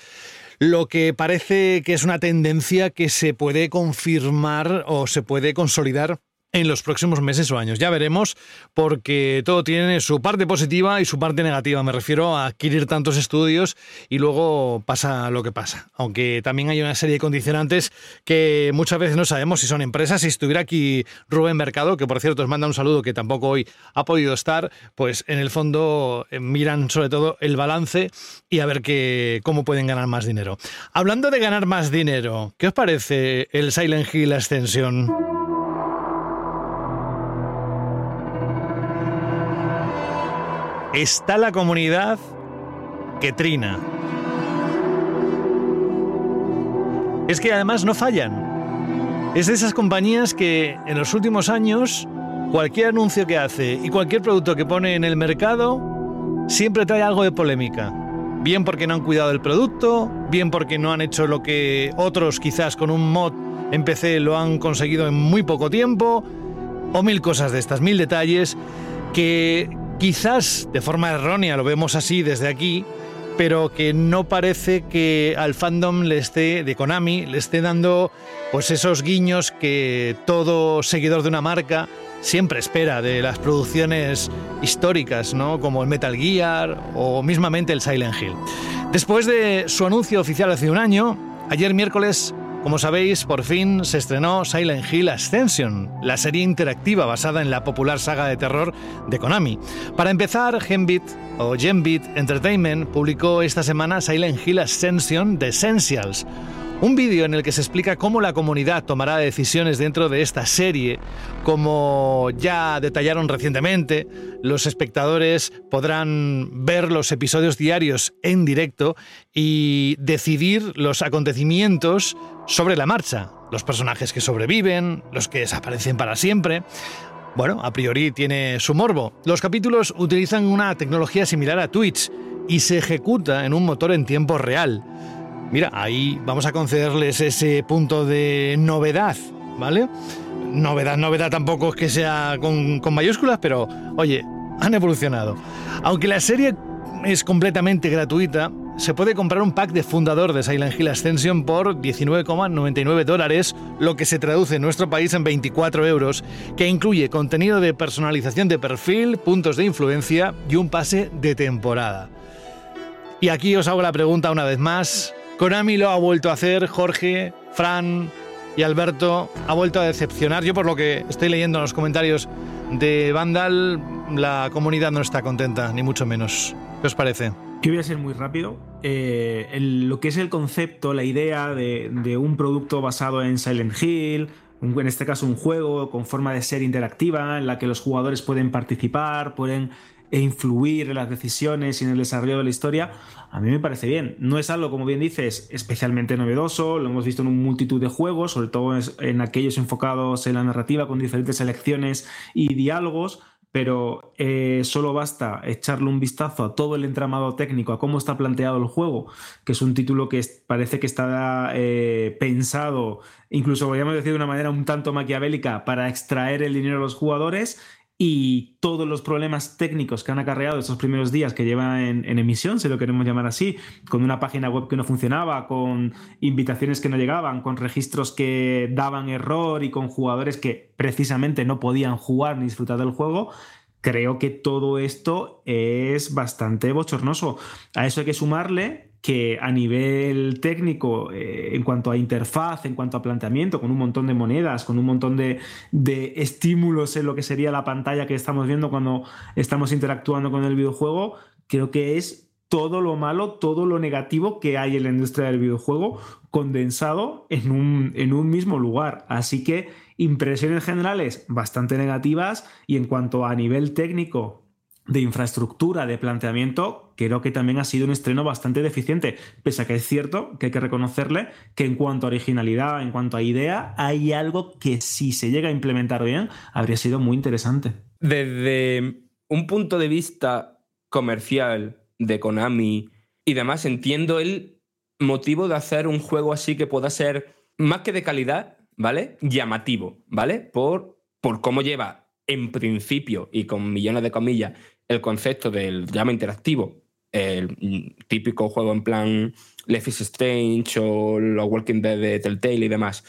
lo 0.59 0.87
que 0.87 1.14
parece 1.14 1.83
que 1.85 1.94
es 1.94 2.05
una 2.05 2.18
tendencia 2.18 2.90
que 2.90 3.09
se 3.09 3.35
puede 3.35 3.68
confirmar 3.68 4.85
o 4.87 5.07
se 5.07 5.23
puede 5.23 5.55
consolidar 5.55 6.21
en 6.53 6.67
los 6.67 6.83
próximos 6.83 7.21
meses 7.21 7.51
o 7.51 7.59
años. 7.59 7.79
Ya 7.79 7.91
veremos, 7.91 8.37
porque 8.75 9.43
todo 9.45 9.65
tiene 9.65 10.01
su 10.01 10.21
parte 10.21 10.47
positiva 10.47 11.01
y 11.01 11.05
su 11.05 11.19
parte 11.19 11.43
negativa. 11.43 11.83
Me 11.83 11.93
refiero 11.93 12.37
a 12.37 12.47
adquirir 12.47 12.87
tantos 12.87 13.17
estudios 13.17 13.77
y 14.09 14.19
luego 14.19 14.83
pasa 14.87 15.31
lo 15.31 15.43
que 15.43 15.53
pasa. 15.53 15.89
Aunque 15.95 16.41
también 16.43 16.71
hay 16.71 16.81
una 16.81 16.95
serie 16.95 17.15
de 17.15 17.21
condicionantes 17.21 17.93
que 18.25 18.71
muchas 18.73 18.99
veces 18.99 19.17
no 19.17 19.25
sabemos 19.25 19.61
si 19.61 19.67
son 19.67 19.83
empresas. 19.83 20.23
Si 20.23 20.29
estuviera 20.29 20.61
aquí 20.61 21.05
Rubén 21.29 21.57
Mercado, 21.57 21.97
que 21.97 22.07
por 22.07 22.21
cierto 22.21 22.43
os 22.43 22.49
manda 22.49 22.67
un 22.67 22.75
saludo 22.75 23.03
que 23.03 23.13
tampoco 23.13 23.49
hoy 23.49 23.69
ha 23.95 24.05
podido 24.05 24.33
estar, 24.33 24.71
pues 24.95 25.25
en 25.27 25.39
el 25.39 25.51
fondo 25.51 26.27
eh, 26.31 26.41
miran 26.41 26.91
sobre 26.91 27.09
todo 27.09 27.37
el 27.41 27.57
balance 27.57 28.11
y 28.49 28.61
a 28.61 28.67
ver 28.67 28.83
qué, 28.83 29.41
cómo 29.45 29.65
pueden 29.65 29.87
ganar 29.87 30.07
más 30.07 30.25
dinero. 30.25 30.59
Hablando 30.93 31.31
de 31.31 31.39
ganar 31.39 31.67
más 31.67 31.91
dinero, 31.91 32.55
¿qué 32.57 32.69
os 32.69 32.73
parece 32.73 33.49
el 33.53 33.73
Silent 33.73 34.15
Hill 34.15 34.33
Ascension? 34.33 35.48
Está 40.94 41.38
la 41.38 41.53
comunidad 41.53 42.18
que 43.20 43.33
trina. 43.33 43.79
Es 47.29 47.40
que 47.40 47.53
además 47.53 47.85
no 47.85 47.94
fallan. 47.94 49.33
Es 49.35 49.46
de 49.46 49.55
esas 49.55 49.74
compañías 49.74 50.33
que 50.33 50.79
en 50.87 50.98
los 50.98 51.12
últimos 51.12 51.48
años 51.48 52.09
cualquier 52.51 52.88
anuncio 52.88 53.27
que 53.27 53.37
hace 53.37 53.74
y 53.74 53.90
cualquier 53.90 54.22
producto 54.22 54.57
que 54.57 54.64
pone 54.64 54.94
en 54.94 55.05
el 55.05 55.16
mercado 55.16 55.81
siempre 56.48 56.87
trae 56.87 57.03
algo 57.03 57.22
de 57.22 57.33
polémica. 57.33 57.92
Bien 58.40 58.64
porque 58.64 58.87
no 58.87 58.94
han 58.94 59.03
cuidado 59.03 59.31
el 59.31 59.40
producto, 59.40 60.11
bien 60.31 60.51
porque 60.51 60.79
no 60.79 60.92
han 60.92 61.03
hecho 61.03 61.27
lo 61.27 61.42
que 61.42 61.92
otros 61.96 62.40
quizás 62.40 62.77
con 62.77 62.90
un 62.90 63.12
mod 63.12 63.33
en 63.70 63.85
PC 63.85 64.20
lo 64.20 64.38
han 64.38 64.59
conseguido 64.59 65.07
en 65.07 65.14
muy 65.14 65.42
poco 65.42 65.68
tiempo, 65.68 66.24
o 66.92 67.03
mil 67.03 67.20
cosas 67.20 67.53
de 67.53 67.59
estas, 67.59 67.83
mil 67.83 67.98
detalles 67.98 68.57
que 69.12 69.68
quizás 69.99 70.69
de 70.73 70.81
forma 70.81 71.11
errónea 71.11 71.57
lo 71.57 71.65
vemos 71.65 71.95
así 71.95 72.23
desde 72.23 72.49
aquí, 72.49 72.85
pero 73.37 73.73
que 73.73 73.93
no 73.93 74.25
parece 74.25 74.83
que 74.83 75.35
al 75.39 75.55
fandom 75.55 76.03
le 76.03 76.19
esté, 76.19 76.65
de 76.65 76.75
Konami, 76.75 77.27
le 77.27 77.39
esté 77.39 77.61
dando 77.61 78.11
pues 78.51 78.71
esos 78.71 79.03
guiños 79.03 79.53
que 79.53 80.17
todo 80.27 80.83
seguidor 80.83 81.23
de 81.23 81.29
una 81.29 81.41
marca 81.41 81.89
siempre 82.21 82.59
espera 82.59 83.01
de 83.03 83.23
las 83.23 83.39
producciones 83.39 84.31
históricas, 84.63 85.35
¿no? 85.35 85.61
Como 85.61 85.83
el 85.83 85.89
Metal 85.89 86.17
Gear 86.17 86.81
o 86.95 87.23
mismamente 87.23 87.73
el 87.73 87.81
Silent 87.81 88.15
Hill. 88.21 88.35
Después 88.93 89.27
de 89.27 89.65
su 89.69 89.87
anuncio 89.87 90.21
oficial 90.21 90.51
hace 90.51 90.71
un 90.71 90.79
año, 90.79 91.17
ayer 91.49 91.75
miércoles 91.75 92.35
como 92.62 92.79
sabéis, 92.79 93.25
por 93.25 93.44
fin 93.44 93.85
se 93.85 93.99
estrenó 93.99 94.44
Silent 94.44 94.92
Hill 94.92 95.09
Ascension, 95.09 95.90
la 96.03 96.16
serie 96.16 96.42
interactiva 96.42 97.07
basada 97.07 97.40
en 97.40 97.51
la 97.51 97.64
popular 97.64 97.99
saga 97.99 98.27
de 98.27 98.37
terror 98.37 98.75
de 99.09 99.18
Konami. 99.18 99.59
Para 99.97 100.11
empezar, 100.11 100.61
Genbit 100.61 101.03
o 101.38 101.55
Genbit 101.57 102.05
Entertainment 102.16 102.88
publicó 102.88 103.42
esta 103.42 103.62
semana 103.62 104.01
Silent 104.01 104.47
Hill 104.47 104.59
Ascension 104.59 105.38
The 105.38 105.49
Essentials, 105.49 106.27
un 106.81 106.95
vídeo 106.95 107.25
en 107.25 107.35
el 107.35 107.43
que 107.43 107.53
se 107.53 107.61
explica 107.61 107.97
cómo 107.97 108.21
la 108.21 108.33
comunidad 108.33 108.85
tomará 108.85 109.17
decisiones 109.17 109.79
dentro 109.79 110.09
de 110.09 110.23
esta 110.23 110.47
serie. 110.47 111.01
Como 111.43 112.31
ya 112.37 112.81
detallaron 112.81 113.29
recientemente, 113.29 114.07
los 114.43 114.67
espectadores 114.67 115.53
podrán 115.71 116.64
ver 116.64 116.93
los 116.93 117.11
episodios 117.11 117.59
diarios 117.59 118.14
en 118.23 118.45
directo 118.45 118.95
y 119.35 119.97
decidir 119.99 120.73
los 120.77 121.03
acontecimientos 121.03 122.17
sobre 122.47 122.77
la 122.77 122.87
marcha. 122.87 123.31
Los 123.51 123.64
personajes 123.64 124.12
que 124.12 124.21
sobreviven, 124.21 125.03
los 125.12 125.29
que 125.29 125.41
desaparecen 125.41 125.97
para 125.97 126.17
siempre. 126.17 126.62
Bueno, 127.35 127.61
a 127.62 127.73
priori 127.73 128.12
tiene 128.12 128.61
su 128.61 128.75
morbo. 128.75 129.12
Los 129.25 129.41
capítulos 129.41 129.95
utilizan 129.97 130.45
una 130.47 130.77
tecnología 130.77 131.27
similar 131.27 131.59
a 131.59 131.69
Twitch 131.69 132.11
y 132.49 132.61
se 132.61 132.79
ejecuta 132.79 133.45
en 133.47 133.53
un 133.53 133.64
motor 133.64 133.93
en 133.93 134.05
tiempo 134.05 134.38
real. 134.38 134.85
Mira, 135.51 135.71
ahí 135.73 136.21
vamos 136.27 136.45
a 136.45 136.53
concederles 136.53 137.23
ese 137.23 137.65
punto 137.67 138.05
de 138.05 138.57
novedad, 138.59 139.17
¿vale? 139.59 139.89
Novedad, 140.53 140.99
novedad 140.99 141.31
tampoco 141.31 141.71
es 141.71 141.75
que 141.75 141.89
sea 141.89 142.37
con, 142.39 142.83
mayúsculas, 142.93 143.39
pero 143.39 143.67
oye, 143.97 144.23
han 144.61 144.75
evolucionado. 144.75 145.37
Aunque 145.83 146.07
la 146.07 146.21
serie 146.21 146.55
es 147.05 147.25
completamente 147.25 147.89
gratuita, 147.89 148.51
se 148.77 148.93
puede 148.93 149.15
comprar 149.15 149.41
un 149.41 149.53
pack 149.53 149.73
de 149.73 149.83
fundador 149.83 150.35
de 150.35 150.43
Silent 150.43 150.79
Hill 150.79 150.89
Ascension 150.89 151.45
por 151.45 151.81
19,99 151.81 153.05
dólares, 153.05 153.57
lo 153.81 153.97
que 153.97 154.05
se 154.05 154.19
traduce 154.19 154.57
en 154.57 154.63
nuestro 154.63 154.91
país 154.91 155.15
en 155.15 155.25
24 155.25 155.87
euros, 155.87 156.25
que 156.59 156.69
incluye 156.69 157.09
contenido 157.09 157.61
de 157.61 157.73
personalización 157.73 158.49
de 158.49 158.59
perfil, 158.59 159.17
puntos 159.17 159.57
de 159.57 159.65
influencia 159.65 160.35
y 160.49 160.57
un 160.57 160.69
pase 160.69 161.11
de 161.21 161.35
temporada. 161.35 162.11
Y 163.21 163.31
aquí 163.31 163.57
os 163.57 163.67
hago 163.67 163.81
la 163.81 163.93
pregunta 163.93 164.31
una 164.31 164.45
vez 164.45 164.59
más. 164.59 165.15
Konami 165.38 165.77
lo 165.77 165.88
ha 165.90 165.96
vuelto 165.96 166.31
a 166.31 166.33
hacer, 166.33 166.66
Jorge, 166.66 167.33
Fran 167.53 168.11
y 168.57 168.64
Alberto 168.64 169.31
ha 169.46 169.55
vuelto 169.55 169.81
a 169.81 169.85
decepcionar. 169.85 170.42
Yo 170.42 170.53
por 170.53 170.66
lo 170.66 170.74
que 170.74 171.05
estoy 171.09 171.29
leyendo 171.29 171.59
en 171.59 171.62
los 171.62 171.72
comentarios 171.72 172.29
de 172.72 173.12
Vandal, 173.12 173.81
la 174.16 174.51
comunidad 174.53 174.90
no 174.90 175.01
está 175.01 175.22
contenta, 175.22 175.72
ni 175.72 175.85
mucho 175.85 176.07
menos. 176.07 176.57
¿Qué 176.81 176.88
os 176.88 176.96
parece? 176.96 177.31
Yo 177.62 177.70
voy 177.70 177.79
a 177.79 177.85
ser 177.85 177.98
muy 177.98 178.14
rápido. 178.14 178.57
Eh, 178.83 179.57
lo 179.61 180.01
que 180.01 180.09
es 180.09 180.16
el 180.16 180.29
concepto, 180.29 180.92
la 180.92 181.05
idea 181.05 181.55
de, 181.55 182.16
un 182.18 182.37
producto 182.37 182.81
basado 182.81 183.22
en 183.22 183.38
Silent 183.38 183.81
Hill, 183.81 184.29
en 184.61 184.87
este 184.88 185.07
caso 185.07 185.24
un 185.24 185.37
juego 185.37 185.88
con 185.88 186.05
forma 186.05 186.33
de 186.33 186.42
ser 186.42 186.62
interactiva, 186.62 187.38
en 187.38 187.46
la 187.46 187.61
que 187.61 187.68
los 187.68 187.81
jugadores 187.81 188.22
pueden 188.22 188.51
participar, 188.51 189.37
pueden 189.37 189.70
e 190.11 190.20
influir 190.20 190.88
en 190.88 190.94
las 190.94 191.11
decisiones 191.11 191.83
y 191.83 191.85
en 191.85 191.90
el 191.90 191.98
desarrollo 191.98 192.38
de 192.38 192.44
la 192.44 192.51
historia, 192.51 192.90
a 193.31 193.41
mí 193.41 193.51
me 193.51 193.61
parece 193.61 193.87
bien. 193.87 194.17
No 194.19 194.38
es 194.38 194.51
algo, 194.51 194.71
como 194.71 194.85
bien 194.85 195.01
dices, 195.01 195.49
especialmente 195.51 196.17
novedoso, 196.17 196.79
lo 196.79 196.88
hemos 196.88 197.05
visto 197.05 197.23
en 197.23 197.29
un 197.29 197.43
multitud 197.43 197.81
de 197.81 197.88
juegos, 197.88 198.33
sobre 198.33 198.49
todo 198.49 198.79
en 199.01 199.21
aquellos 199.21 199.59
enfocados 199.59 200.27
en 200.27 200.35
la 200.35 200.45
narrativa 200.45 200.88
con 200.88 200.99
diferentes 200.99 201.37
selecciones 201.37 202.09
y 202.35 202.55
diálogos, 202.55 203.21
pero 203.53 204.12
eh, 204.19 204.61
solo 204.64 204.93
basta 204.93 205.41
echarle 205.45 205.88
un 205.88 206.01
vistazo 206.01 206.45
a 206.45 206.55
todo 206.55 206.75
el 206.75 206.85
entramado 206.85 207.35
técnico, 207.35 207.73
a 207.73 207.79
cómo 207.79 207.99
está 207.99 208.17
planteado 208.17 208.59
el 208.59 208.67
juego, 208.67 209.11
que 209.45 209.53
es 209.53 209.62
un 209.62 209.75
título 209.75 210.09
que 210.09 210.23
parece 210.47 210.79
que 210.79 210.87
está 210.87 211.53
eh, 211.55 212.17
pensado, 212.21 213.01
incluso 213.31 213.67
podríamos 213.67 213.95
decir 213.95 214.12
de 214.12 214.17
una 214.17 214.27
manera 214.27 214.51
un 214.51 214.64
tanto 214.64 214.93
maquiavélica, 214.93 215.64
para 215.64 215.88
extraer 215.88 216.43
el 216.43 216.55
dinero 216.55 216.77
a 216.77 216.81
los 216.81 216.95
jugadores 216.95 217.61
y 218.01 218.57
todos 218.61 218.87
los 218.87 219.03
problemas 219.03 219.57
técnicos 219.57 220.05
que 220.05 220.13
han 220.13 220.21
acarreado 220.21 220.61
estos 220.61 220.77
primeros 220.77 221.11
días 221.11 221.35
que 221.35 221.45
lleva 221.45 221.83
en, 221.83 222.05
en 222.05 222.21
emisión, 222.21 222.61
si 222.61 222.69
lo 222.69 222.79
queremos 222.79 223.05
llamar 223.05 223.27
así, 223.27 223.57
con 223.91 224.05
una 224.05 224.21
página 224.21 224.49
web 224.49 224.69
que 224.69 224.77
no 224.77 224.85
funcionaba, 224.85 225.49
con 225.49 225.95
invitaciones 226.21 226.81
que 226.81 226.89
no 226.89 226.97
llegaban, 226.97 227.43
con 227.43 227.57
registros 227.57 228.13
que 228.13 228.71
daban 228.73 229.09
error 229.09 229.65
y 229.65 229.71
con 229.73 229.89
jugadores 229.89 230.37
que 230.37 230.73
precisamente 230.77 231.45
no 231.45 231.59
podían 231.59 231.97
jugar 231.97 232.39
ni 232.39 232.45
disfrutar 232.45 232.79
del 232.79 232.93
juego, 232.93 233.33
creo 233.81 234.21
que 234.21 234.31
todo 234.31 234.79
esto 234.79 235.43
es 235.45 236.15
bastante 236.15 236.71
bochornoso. 236.73 237.37
A 237.75 237.87
eso 237.87 238.01
hay 238.01 238.07
que 238.07 238.15
sumarle 238.15 238.88
que 239.09 239.38
a 239.40 239.51
nivel 239.51 240.38
técnico, 240.38 241.11
eh, 241.12 241.57
en 241.57 241.62
cuanto 241.62 241.90
a 241.90 241.97
interfaz, 241.97 242.66
en 242.66 242.75
cuanto 242.75 242.99
a 242.99 243.01
planteamiento, 243.01 243.59
con 243.59 243.71
un 243.71 243.79
montón 243.79 244.07
de 244.07 244.12
monedas, 244.12 244.64
con 244.64 244.79
un 244.79 244.85
montón 244.85 245.16
de, 245.16 245.38
de 245.73 246.12
estímulos 246.16 246.94
en 246.94 247.07
lo 247.07 247.14
que 247.14 247.23
sería 247.23 247.51
la 247.51 247.64
pantalla 247.64 248.07
que 248.07 248.14
estamos 248.14 248.47
viendo 248.47 248.68
cuando 248.68 249.05
estamos 249.35 249.73
interactuando 249.73 250.31
con 250.31 250.44
el 250.44 250.55
videojuego, 250.55 251.14
creo 251.47 251.71
que 251.71 251.97
es 251.97 252.31
todo 252.51 252.83
lo 252.83 252.97
malo, 252.97 253.31
todo 253.37 253.64
lo 253.64 253.79
negativo 253.79 254.40
que 254.40 254.59
hay 254.59 254.77
en 254.77 254.83
la 254.83 254.90
industria 254.90 255.29
del 255.29 255.38
videojuego 255.38 256.03
condensado 256.31 257.27
en 257.31 257.51
un, 257.51 257.92
en 257.94 258.12
un 258.12 258.29
mismo 258.29 258.59
lugar. 258.59 259.06
Así 259.09 259.42
que 259.42 259.71
impresiones 259.96 260.65
generales 260.65 261.25
bastante 261.29 261.79
negativas 261.79 262.46
y 262.67 262.77
en 262.77 262.85
cuanto 262.85 263.25
a 263.25 263.35
nivel 263.35 263.73
técnico 263.73 264.42
de 264.87 265.00
infraestructura, 265.00 265.87
de 265.87 265.96
planteamiento, 265.96 266.88
creo 266.99 267.21
que 267.21 267.31
también 267.31 267.59
ha 267.59 267.65
sido 267.65 267.87
un 267.87 267.92
estreno 267.92 268.25
bastante 268.25 268.61
deficiente, 268.61 269.17
pese 269.44 269.63
a 269.63 269.67
que 269.67 269.77
es 269.77 269.87
cierto 269.87 270.37
que 270.38 270.46
hay 270.46 270.53
que 270.53 270.59
reconocerle 270.59 271.29
que 271.55 271.65
en 271.65 271.77
cuanto 271.77 272.07
a 272.07 272.09
originalidad, 272.09 272.83
en 272.83 272.90
cuanto 272.90 273.17
a 273.17 273.23
idea, 273.23 273.73
hay 273.79 274.13
algo 274.13 274.59
que 274.59 274.81
si 274.81 275.13
se 275.13 275.31
llega 275.31 275.49
a 275.49 275.53
implementar 275.53 276.03
bien, 276.03 276.29
habría 276.53 276.77
sido 276.77 276.99
muy 276.99 277.17
interesante. 277.17 277.73
Desde 278.01 279.05
un 279.29 279.46
punto 279.46 279.79
de 279.79 279.87
vista 279.87 280.59
comercial 280.90 281.85
de 282.01 282.19
Konami 282.19 282.90
y 283.25 283.35
demás, 283.35 283.65
entiendo 283.65 284.19
el 284.19 284.61
motivo 284.99 285.46
de 285.46 285.55
hacer 285.55 285.87
un 285.87 286.01
juego 286.01 286.33
así 286.33 286.57
que 286.57 286.67
pueda 286.67 286.90
ser 286.90 287.37
más 287.57 287.83
que 287.83 287.92
de 287.92 288.03
calidad, 288.03 288.59
¿vale? 288.77 289.19
Llamativo, 289.21 290.03
¿vale? 290.09 290.40
Por, 290.40 291.01
por 291.21 291.40
cómo 291.40 291.63
lleva 291.63 292.11
en 292.27 292.51
principio 292.51 293.29
y 293.33 293.44
con 293.44 293.73
millones 293.73 294.03
de 294.03 294.11
comillas 294.11 294.59
el 294.88 295.01
concepto 295.01 295.51
del 295.51 295.87
llama 295.87 296.13
interactivo, 296.13 296.83
el 297.13 297.94
típico 298.09 298.48
juego 298.48 298.73
en 298.73 298.83
plan 298.83 299.35
Life 299.67 299.90
is 299.90 300.00
Strange 300.00 300.79
o 300.81 301.19
los 301.21 301.46
Walking 301.46 301.81
Dead 301.83 301.98
de 301.98 302.19
Telltale 302.21 302.65
y 302.67 302.69
demás, 302.69 303.04